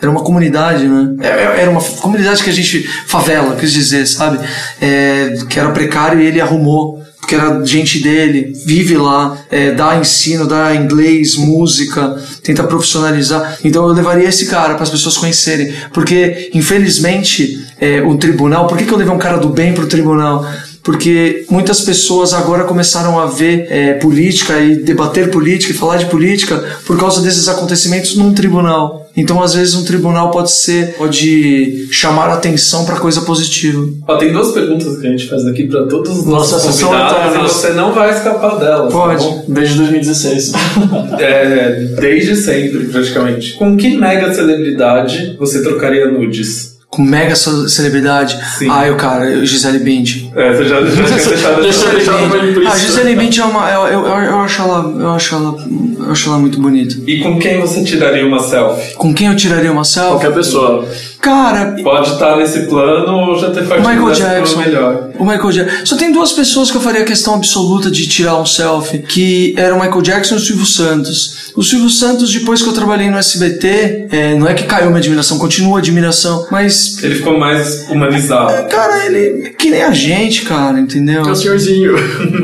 Era 0.01 0.10
uma 0.10 0.22
comunidade, 0.22 0.88
né? 0.88 1.14
É- 1.20 1.26
é- 1.28 1.60
Era 1.60 1.70
uma 1.70 1.82
comunidade 1.82 2.42
que 2.42 2.48
a 2.48 2.52
gente. 2.55 2.82
favela, 3.06 3.55
quis 3.56 3.70
dizer, 3.70 4.06
sabe? 4.06 4.38
É, 4.80 5.34
que 5.48 5.59
era 5.60 5.70
precário 5.72 6.20
e 6.20 6.26
ele 6.26 6.40
arrumou. 6.40 6.99
Que 7.31 7.36
era 7.36 7.65
gente 7.65 8.02
dele, 8.02 8.52
vive 8.66 8.97
lá, 8.97 9.39
é, 9.48 9.70
dá 9.70 9.97
ensino, 9.97 10.48
dá 10.48 10.74
inglês, 10.74 11.36
música, 11.36 12.20
tenta 12.43 12.65
profissionalizar. 12.65 13.57
Então 13.65 13.86
eu 13.86 13.94
levaria 13.94 14.28
esse 14.28 14.47
cara 14.47 14.74
para 14.74 14.82
as 14.82 14.90
pessoas 14.90 15.16
conhecerem, 15.16 15.73
porque 15.93 16.51
infelizmente 16.52 17.65
é, 17.81 18.02
o 18.02 18.16
tribunal, 18.16 18.66
por 18.66 18.77
que, 18.77 18.85
que 18.85 18.93
eu 18.93 18.98
levei 18.98 19.15
um 19.15 19.19
cara 19.19 19.39
do 19.39 19.48
bem 19.48 19.73
pro 19.73 19.86
tribunal? 19.86 20.44
Porque 20.82 21.44
muitas 21.51 21.81
pessoas 21.81 22.32
agora 22.32 22.65
começaram 22.65 23.19
a 23.19 23.27
ver 23.27 23.66
é, 23.70 23.94
política 23.94 24.59
e 24.61 24.77
debater 24.77 25.31
política 25.31 25.73
e 25.73 25.77
falar 25.77 25.98
de 25.98 26.07
política 26.07 26.62
por 26.86 26.98
causa 26.98 27.20
desses 27.20 27.48
acontecimentos 27.48 28.16
num 28.16 28.32
tribunal. 28.32 29.01
Então, 29.16 29.43
às 29.43 29.55
vezes, 29.55 29.74
um 29.74 29.85
tribunal 29.85 30.31
pode 30.31 30.52
ser, 30.52 30.94
pode 30.97 31.89
chamar 31.90 32.31
atenção 32.31 32.85
para 32.85 32.97
coisa 32.97 33.20
positiva. 33.23 33.86
Ó, 34.07 34.16
tem 34.16 34.32
duas 34.32 34.52
perguntas 34.52 34.98
que 34.98 35.07
a 35.07 35.11
gente 35.11 35.28
faz 35.28 35.44
aqui 35.47 35.66
para 35.66 35.86
todos 35.86 36.19
os 36.19 36.24
nossos 36.24 36.65
Nossa, 36.65 36.86
convidados 36.86 37.35
e 37.35 37.39
você 37.39 37.73
não 37.73 37.93
vai 37.93 38.11
escapar 38.15 38.59
delas. 38.59 38.93
Pode. 38.93 39.23
tá 39.23 39.31
bom? 39.31 39.44
Desde 39.48 39.77
2016. 39.77 40.52
É, 41.20 41.73
desde 42.01 42.35
sempre, 42.36 42.86
praticamente. 42.86 43.55
Com 43.55 43.77
que 43.77 43.97
mega 43.97 44.32
celebridade 44.32 45.36
você 45.39 45.62
trocaria 45.62 46.11
nudes? 46.11 46.78
Com 46.90 47.02
mega 47.02 47.36
ce- 47.36 47.68
celebridade. 47.68 48.36
Sim. 48.58 48.68
Ah, 48.68 48.84
eu, 48.84 48.96
cara, 48.96 49.46
Gisele 49.46 49.78
Bündchen. 49.78 50.32
É, 50.34 50.52
você 50.52 50.64
já, 50.64 50.80
já 50.84 51.04
tinha 51.04 51.90
deixado 51.92 52.68
A. 52.68 52.76
Gisele 52.76 53.14
Bündchen 53.14 53.44
é 53.44 53.46
uma, 53.46 53.70
eu, 53.70 53.86
eu, 53.86 54.06
eu 54.06 54.40
acho 54.40 54.60
ela, 54.60 54.94
eu 54.98 55.10
acho 55.10 55.34
ela, 55.36 55.54
eu 56.00 56.10
acho 56.10 56.28
ela 56.28 56.38
muito 56.40 56.60
bonita. 56.60 56.96
E 57.06 57.20
com 57.20 57.38
quem 57.38 57.60
você 57.60 57.84
tiraria 57.84 58.26
uma 58.26 58.40
selfie? 58.40 58.94
Com 58.94 59.14
quem 59.14 59.28
eu 59.28 59.36
tiraria 59.36 59.70
uma 59.70 59.84
selfie? 59.84 60.10
Qualquer 60.10 60.34
pessoa. 60.34 60.84
Cara, 61.20 61.76
Pode 61.82 62.10
estar 62.12 62.36
nesse 62.38 62.60
plano 62.60 63.12
ou 63.14 63.38
já 63.38 63.50
ter 63.50 63.66
partido 63.68 63.88
Michael 63.88 64.12
Jackson. 64.14 64.56
melhor. 64.58 65.10
O 65.18 65.24
Michael 65.24 65.52
Jackson. 65.52 65.86
Só 65.86 65.96
tem 65.96 66.10
duas 66.12 66.32
pessoas 66.32 66.70
que 66.70 66.76
eu 66.78 66.80
faria 66.80 67.04
questão 67.04 67.34
absoluta 67.34 67.90
de 67.90 68.08
tirar 68.08 68.36
um 68.40 68.46
selfie, 68.46 68.98
que 69.00 69.54
eram 69.56 69.76
o 69.76 69.80
Michael 69.80 70.00
Jackson 70.02 70.34
e 70.34 70.38
o 70.38 70.40
Silvio 70.40 70.64
Santos. 70.66 71.52
O 71.54 71.62
Silvio 71.62 71.90
Santos, 71.90 72.32
depois 72.32 72.62
que 72.62 72.68
eu 72.68 72.72
trabalhei 72.72 73.10
no 73.10 73.18
SBT, 73.18 74.06
é, 74.10 74.34
não 74.34 74.48
é 74.48 74.54
que 74.54 74.62
caiu 74.64 74.86
minha 74.86 74.98
admiração, 74.98 75.38
continua 75.38 75.76
a 75.76 75.78
admiração, 75.80 76.46
mas. 76.50 76.80
Ele 77.02 77.15
ficou 77.15 77.39
mais 77.39 77.89
humanizado. 77.89 78.69
Cara, 78.69 79.07
ele 79.07 79.47
é 79.47 79.51
que 79.51 79.70
nem 79.70 79.82
a 79.82 79.93
gente, 79.93 80.43
cara, 80.43 80.78
entendeu? 80.78 81.23
É 81.23 81.31
o 81.31 81.35
senhorzinho. 81.35 81.94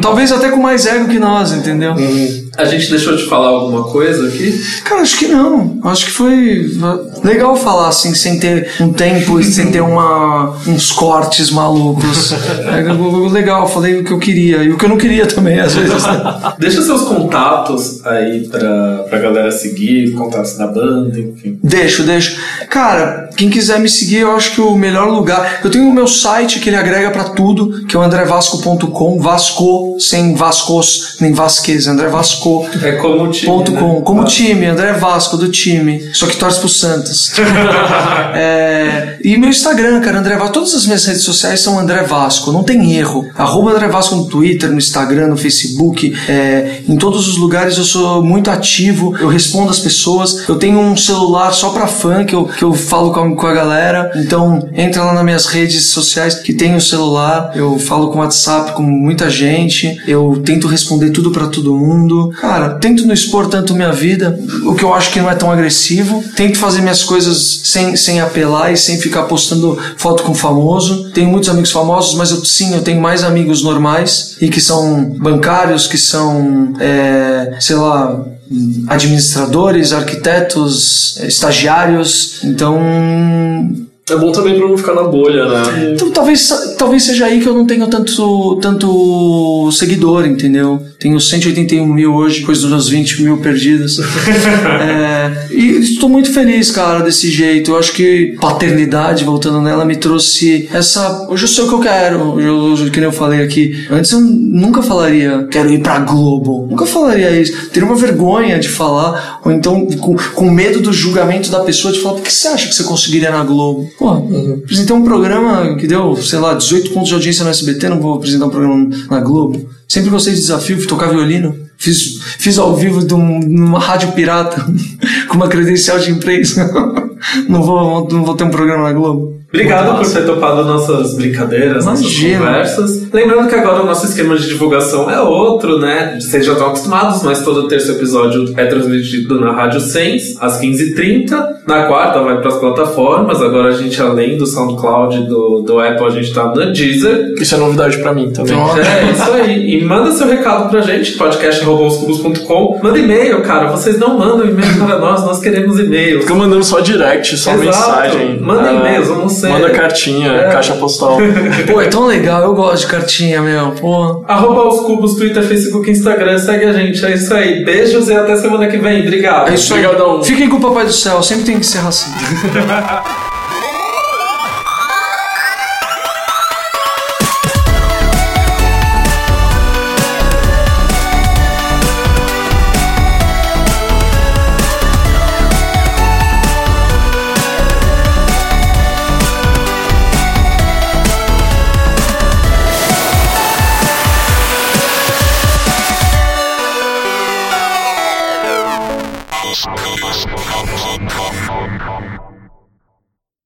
Talvez 0.01 0.33
até 0.33 0.51
com 0.51 0.61
mais 0.61 0.87
ego 0.87 1.09
que 1.09 1.19
nós, 1.19 1.53
entendeu? 1.53 1.95
A 2.57 2.65
gente 2.65 2.91
deixou 2.91 3.17
de 3.17 3.25
falar 3.27 3.49
alguma 3.49 3.85
coisa 3.85 4.29
aqui? 4.29 4.53
Cara, 4.85 5.03
acho 5.03 5.19
que 5.19 5.29
não. 5.29 5.79
Acho 5.85 6.07
que 6.07 6.11
foi 6.11 6.71
legal 7.23 7.57
falar 7.57 7.89
assim, 7.89 8.15
sem 8.15 8.39
ter 8.39 8.71
um 8.81 8.93
tempo 8.93 9.39
e 9.39 9.45
sem 9.45 9.71
ter 9.71 9.81
uma, 9.81 10.57
uns 10.67 10.91
cortes 10.93 11.51
malucos. 11.51 12.35
É 12.67 13.29
legal, 13.33 13.69
falei 13.69 14.01
o 14.01 14.05
que 14.05 14.13
eu 14.13 14.19
queria 14.19 14.63
e 14.63 14.71
o 14.71 14.77
que 14.77 14.85
eu 14.85 14.89
não 14.89 14.97
queria 14.97 15.27
também, 15.27 15.59
às 15.61 15.75
vezes. 15.75 16.03
né? 16.03 16.55
Deixa 16.59 16.83
seus 16.83 17.03
contatos 17.03 18.05
aí 18.05 18.49
pra, 18.49 19.05
pra 19.09 19.19
galera 19.19 19.51
seguir, 19.51 20.13
contatos 20.13 20.57
da 20.57 20.67
banda, 20.67 21.19
enfim. 21.19 21.59
Deixo, 21.63 22.03
deixo. 22.03 22.39
Cara, 22.69 23.31
quem 23.37 23.49
quiser 23.49 23.79
me 23.81 23.89
seguir, 23.89 24.21
eu 24.21 24.35
acho 24.35 24.53
que 24.53 24.61
o 24.61 24.75
melhor 24.77 25.09
lugar. 25.09 25.61
Eu 25.65 25.71
tenho 25.71 25.89
o 25.89 25.93
meu 25.93 26.07
site 26.07 26.61
que 26.61 26.69
ele 26.69 26.77
agrega 26.77 27.11
pra 27.11 27.25
tudo, 27.25 27.87
que 27.87 27.97
é 27.97 27.99
o 27.99 28.03
andrevasco.com, 28.03 29.21
Vasco, 29.21 29.97
sem 30.01 30.35
Vascos, 30.35 31.17
nem 31.21 31.33
Vasquez, 31.33 31.87
André 31.87 32.09
Vasco. 32.09 32.46
É 32.83 32.93
como 32.93 33.25
o 33.25 33.31
time. 33.31 33.47
Ponto 33.47 33.73
né? 33.73 33.81
com, 33.81 34.01
como 34.03 34.23
Ah. 34.23 34.25
time, 34.25 34.67
André 34.67 34.93
Vasco 34.93 35.37
do 35.37 35.49
time, 35.51 36.11
só 36.13 36.27
que 36.27 36.37
torce 36.37 36.59
pro 36.61 36.69
Santos. 36.69 37.33
É, 38.39 39.17
e 39.25 39.37
meu 39.39 39.49
Instagram, 39.49 40.01
cara, 40.01 40.19
André 40.19 40.37
Vasco, 40.37 40.53
todas 40.53 40.75
as 40.75 40.85
minhas 40.85 41.05
redes 41.05 41.23
sociais 41.23 41.61
são 41.61 41.79
André 41.79 42.03
Vasco, 42.03 42.53
não 42.53 42.63
tem 42.63 42.95
erro. 42.95 43.27
Arroba 43.35 43.71
André 43.71 43.89
Vasco 43.89 44.15
no 44.15 44.27
Twitter, 44.27 44.71
no 44.71 44.77
Instagram, 44.79 45.29
no 45.29 45.37
Facebook, 45.37 46.15
é, 46.29 46.83
em 46.87 46.97
todos 46.97 47.29
os 47.29 47.39
lugares 47.39 47.79
eu 47.79 47.85
sou 47.85 48.23
muito 48.23 48.51
ativo, 48.51 49.17
eu 49.19 49.29
respondo 49.29 49.71
as 49.71 49.79
pessoas, 49.79 50.47
eu 50.49 50.57
tenho 50.57 50.79
um 50.79 50.97
celular 50.97 51.53
só 51.53 51.71
pra 51.71 51.87
fã 51.87 52.25
que 52.25 52.35
eu, 52.35 52.45
que 52.45 52.63
eu 52.63 52.73
falo 52.75 53.11
com 53.13 53.21
a, 53.21 53.37
com 53.37 53.47
a 53.47 53.55
galera, 53.55 54.11
então 54.17 54.69
entra 54.75 55.03
lá 55.05 55.15
nas 55.15 55.25
minhas 55.25 55.47
redes 55.47 55.87
sociais 55.87 56.35
que 56.35 56.53
tem 56.53 56.77
o 56.77 56.81
celular, 56.81 57.53
eu 57.55 57.79
falo 57.79 58.09
com 58.09 58.19
WhatsApp 58.19 58.73
com 58.73 58.83
muita 58.83 59.31
gente, 59.31 59.99
eu 60.07 60.43
tento 60.45 60.67
responder 60.69 61.11
tudo 61.11 61.31
pra 61.31 61.47
todo 61.47 61.75
mundo. 61.75 62.31
Cara, 62.41 62.71
tento 62.75 63.07
não 63.07 63.15
expor 63.15 63.49
tanto 63.49 63.75
minha 63.75 63.93
vida, 63.93 64.39
o 64.65 64.75
que 64.75 64.85
eu 64.85 64.93
acho 64.93 65.11
que 65.11 65.21
não 65.21 65.31
é 65.31 65.35
tão 65.35 65.51
agressivo. 65.51 66.23
Tento 66.37 66.59
fazer 66.59 66.81
minhas 66.83 67.03
coisas 67.03 67.63
sem, 67.65 67.97
sem 67.97 68.21
apelar 68.21 68.73
e 68.73 68.77
sem 68.77 68.99
ficar 68.99 69.23
postando 69.23 69.79
foto 69.97 70.23
com 70.23 70.35
famoso. 70.35 71.11
Tenho 71.11 71.31
muitos 71.31 71.49
amigos 71.49 71.71
famosos, 71.71 72.15
mas 72.15 72.31
eu 72.31 72.45
sim, 72.45 72.75
eu 72.75 72.83
tenho 72.83 73.01
mais 73.01 73.25
amigos 73.25 73.63
normais 73.63 74.37
e 74.41 74.49
que 74.49 74.61
são 74.61 75.17
bancários, 75.19 75.87
que 75.87 75.97
são, 75.97 76.75
é, 76.79 77.57
sei 77.59 77.77
lá, 77.77 78.23
administradores, 78.89 79.93
arquitetos, 79.93 81.19
estagiários. 81.23 82.41
Então, 82.45 82.79
É 84.09 84.15
bom 84.15 84.31
também 84.31 84.57
pra 84.57 84.69
não 84.69 84.79
ficar 84.79 84.95
na 84.95 85.03
bolha, 85.03 85.47
né? 85.47 85.93
então 85.93 86.13
talvez, 86.13 86.49
talvez 86.79 87.03
seja 87.03 87.27
aí 87.27 87.41
que 87.41 87.49
eu 87.49 87.55
não 87.55 87.67
tenho 87.67 87.89
tanto, 87.89 88.57
tanto 88.63 89.69
seguidor, 89.73 90.25
entendeu? 90.25 90.81
Tenho 91.01 91.21
181 91.21 91.85
mil 91.85 92.15
hoje, 92.15 92.39
depois 92.39 92.61
dos 92.61 92.71
meus 92.71 92.89
20 92.89 93.23
mil 93.23 93.39
perdidos. 93.39 94.01
É, 94.87 95.49
e 95.51 95.79
estou 95.79 96.09
muito 96.09 96.33
feliz, 96.33 96.71
cara, 96.71 97.01
desse 97.01 97.31
jeito. 97.31 97.71
Eu 97.71 97.79
acho 97.79 97.93
que 97.93 98.37
paternidade, 98.41 99.25
voltando 99.25 99.61
nela, 99.61 99.85
me 99.85 99.97
trouxe 99.97 100.69
essa. 100.73 101.27
Hoje 101.29 101.45
eu 101.45 101.49
sei 101.49 101.65
o 101.65 101.69
que 101.69 101.75
eu 101.75 101.81
quero. 101.81 102.41
Eu, 102.41 102.91
que 102.91 103.01
nem 103.01 103.09
eu 103.09 103.13
falei 103.13 103.43
aqui. 103.43 103.87
Antes 103.91 104.13
eu 104.13 104.21
nunca 104.21 104.83
falaria, 104.83 105.47
quero 105.51 105.71
ir 105.71 105.81
pra 105.81 106.01
Globo. 106.01 106.67
Nunca 106.71 106.87
falaria 106.87 107.31
isso. 107.41 107.69
Teria 107.71 107.89
uma 107.89 107.97
vergonha 107.97 108.59
de 108.59 108.69
falar, 108.69 109.41
ou 109.45 109.51
então 109.51 109.87
com, 109.99 110.15
com 110.17 110.51
medo 110.51 110.81
do 110.81 110.93
julgamento 110.93 111.51
da 111.51 111.61
pessoa 111.61 111.93
de 111.93 112.01
falar, 112.01 112.17
por 112.17 112.23
que 112.23 112.33
você 112.33 112.49
acha 112.49 112.69
que 112.69 112.75
você 112.75 112.85
conseguiria 112.85 113.31
na 113.31 113.43
Globo? 113.43 113.89
Pô, 113.99 114.11
apresentei 114.11 114.95
um 114.95 115.05
programa 115.05 115.75
que 115.77 115.87
deu, 115.87 116.15
sei 116.17 116.39
lá, 116.39 116.55
18 116.55 116.91
pontos 116.91 117.09
de 117.09 117.15
audiência 117.15 117.45
no 117.45 117.51
SBT, 117.51 117.89
não 117.89 118.01
vou 118.01 118.15
apresentar 118.15 118.47
um 118.47 118.51
programa 118.51 118.89
na 119.11 119.21
Globo. 119.21 119.69
Sempre 119.89 120.11
gostei 120.11 120.35
de 120.35 120.41
desafio, 120.41 120.77
fui 120.77 120.87
tocar 120.87 121.09
violino. 121.09 121.66
Fiz, 121.79 122.21
fiz 122.39 122.59
ao 122.59 122.75
vivo 122.75 123.05
de 123.07 123.15
um- 123.15 123.41
numa 123.41 123.79
rádio 123.79 124.13
pirata, 124.13 124.65
com 125.29 125.35
uma 125.37 125.49
credencial 125.49 125.99
de 125.99 126.11
imprensa. 126.11 126.71
Não 127.49 127.63
vou, 127.63 128.07
não 128.11 128.25
vou 128.25 128.37
ter 128.37 128.45
um 128.45 128.51
programa 128.51 128.85
na 128.85 128.93
Globo. 128.93 129.35
Obrigado 129.49 129.97
por 129.99 130.07
ter 130.13 130.27
topado 130.27 130.65
nossas 130.65 131.15
brincadeiras, 131.15 131.85
Imagina. 131.85 132.39
nossas 132.39 132.77
conversas. 132.87 133.13
Lembrando 133.13 133.49
que 133.49 133.55
agora 133.55 133.83
o 133.83 133.87
nosso 133.87 134.07
esquema 134.07 134.37
de 134.37 134.47
divulgação 134.49 135.11
é 135.11 135.19
outro, 135.21 135.79
né? 135.79 136.19
Vocês 136.21 136.45
já 136.45 136.53
estão 136.53 136.69
acostumados, 136.69 137.23
mas 137.23 137.43
todo 137.43 137.67
terceiro 137.67 137.99
episódio 137.99 138.53
é 138.57 138.67
transmitido 138.67 139.41
na 139.41 139.53
Rádio 139.53 139.81
Sens, 139.81 140.37
às 140.41 140.61
15h30. 140.61 141.31
Na 141.67 141.85
quarta 141.87 142.21
vai 142.23 142.39
para 142.39 142.49
as 142.49 142.59
plataformas. 142.59 143.41
Agora 143.41 143.69
a 143.71 143.73
gente, 143.77 144.01
além 144.01 144.37
do 144.37 144.47
SoundCloud 144.47 145.17
e 145.17 145.27
do, 145.27 145.63
do 145.63 145.81
Apple, 145.81 146.07
a 146.07 146.11
gente 146.11 146.35
tá 146.35 146.55
na 146.55 146.67
Deezer. 146.67 147.35
Isso 147.41 147.55
é 147.55 147.59
novidade 147.59 147.97
pra 147.99 148.13
mim 148.13 148.31
também. 148.31 148.53
Então, 148.55 148.77
É 148.79 149.11
isso 149.11 149.33
aí. 149.33 149.75
E 149.81 149.85
manda 149.85 150.13
seu 150.13 150.29
recado 150.29 150.69
pra 150.71 150.81
gente, 150.83 151.13
podcast.com. 151.67 152.79
Manda 152.83 152.99
e-mail, 152.99 153.43
cara. 153.43 153.71
Vocês 153.71 153.99
não 153.99 154.19
mandam 154.19 154.47
e-mail 154.47 154.77
para 154.79 154.99
nós, 154.99 155.23
nós 155.25 155.41
queremos 155.41 155.79
e-mails. 155.79 156.23
Fica 156.25 156.35
mandando 156.35 156.65
só 156.65 156.81
direct, 156.81 157.37
só 157.37 157.53
Exato. 157.53 157.65
mensagem. 157.67 158.41
Manda 158.41 158.71
Ah, 158.71 158.73
e-mails, 158.75 159.09
vamos 159.09 159.33
ser- 159.33 159.49
Manda 159.49 159.71
cartinha, 159.71 160.31
É. 160.33 160.49
caixa 160.51 160.75
postal. 160.75 161.19
Pô, 161.71 161.81
é 161.81 161.87
tão 161.87 162.07
legal, 162.07 162.43
eu 162.43 162.55
gosto 162.55 162.83
de 162.83 162.87
cartinha, 162.93 163.41
meu. 163.43 163.73
Pô. 163.73 164.23
Arroba 164.27 164.69
os 164.69 164.81
cubos, 164.81 165.15
Twitter, 165.17 165.43
Facebook, 165.43 165.91
Instagram. 165.91 166.39
Segue 166.39 166.65
a 166.67 166.73
gente. 166.73 167.05
É 167.05 167.15
isso 167.15 167.33
aí. 167.35 167.65
Beijos 167.65 168.09
e 168.09 168.15
até 168.15 168.37
semana 168.37 168.67
que 168.69 168.77
vem. 168.79 169.03
Obrigado. 169.03 169.51
É 169.51 169.55
isso 169.55 169.75
aí. 169.75 169.85
Obrigadão. 169.87 170.23
Fiquem 170.23 170.49
com 170.49 170.57
o 170.57 170.61
Papai 170.61 170.85
do 170.87 170.93
Céu, 170.93 171.23
sempre 171.23 171.45
tem 171.45 171.59
que 171.59 171.67
ser 171.67 171.79
racista. 171.79 172.17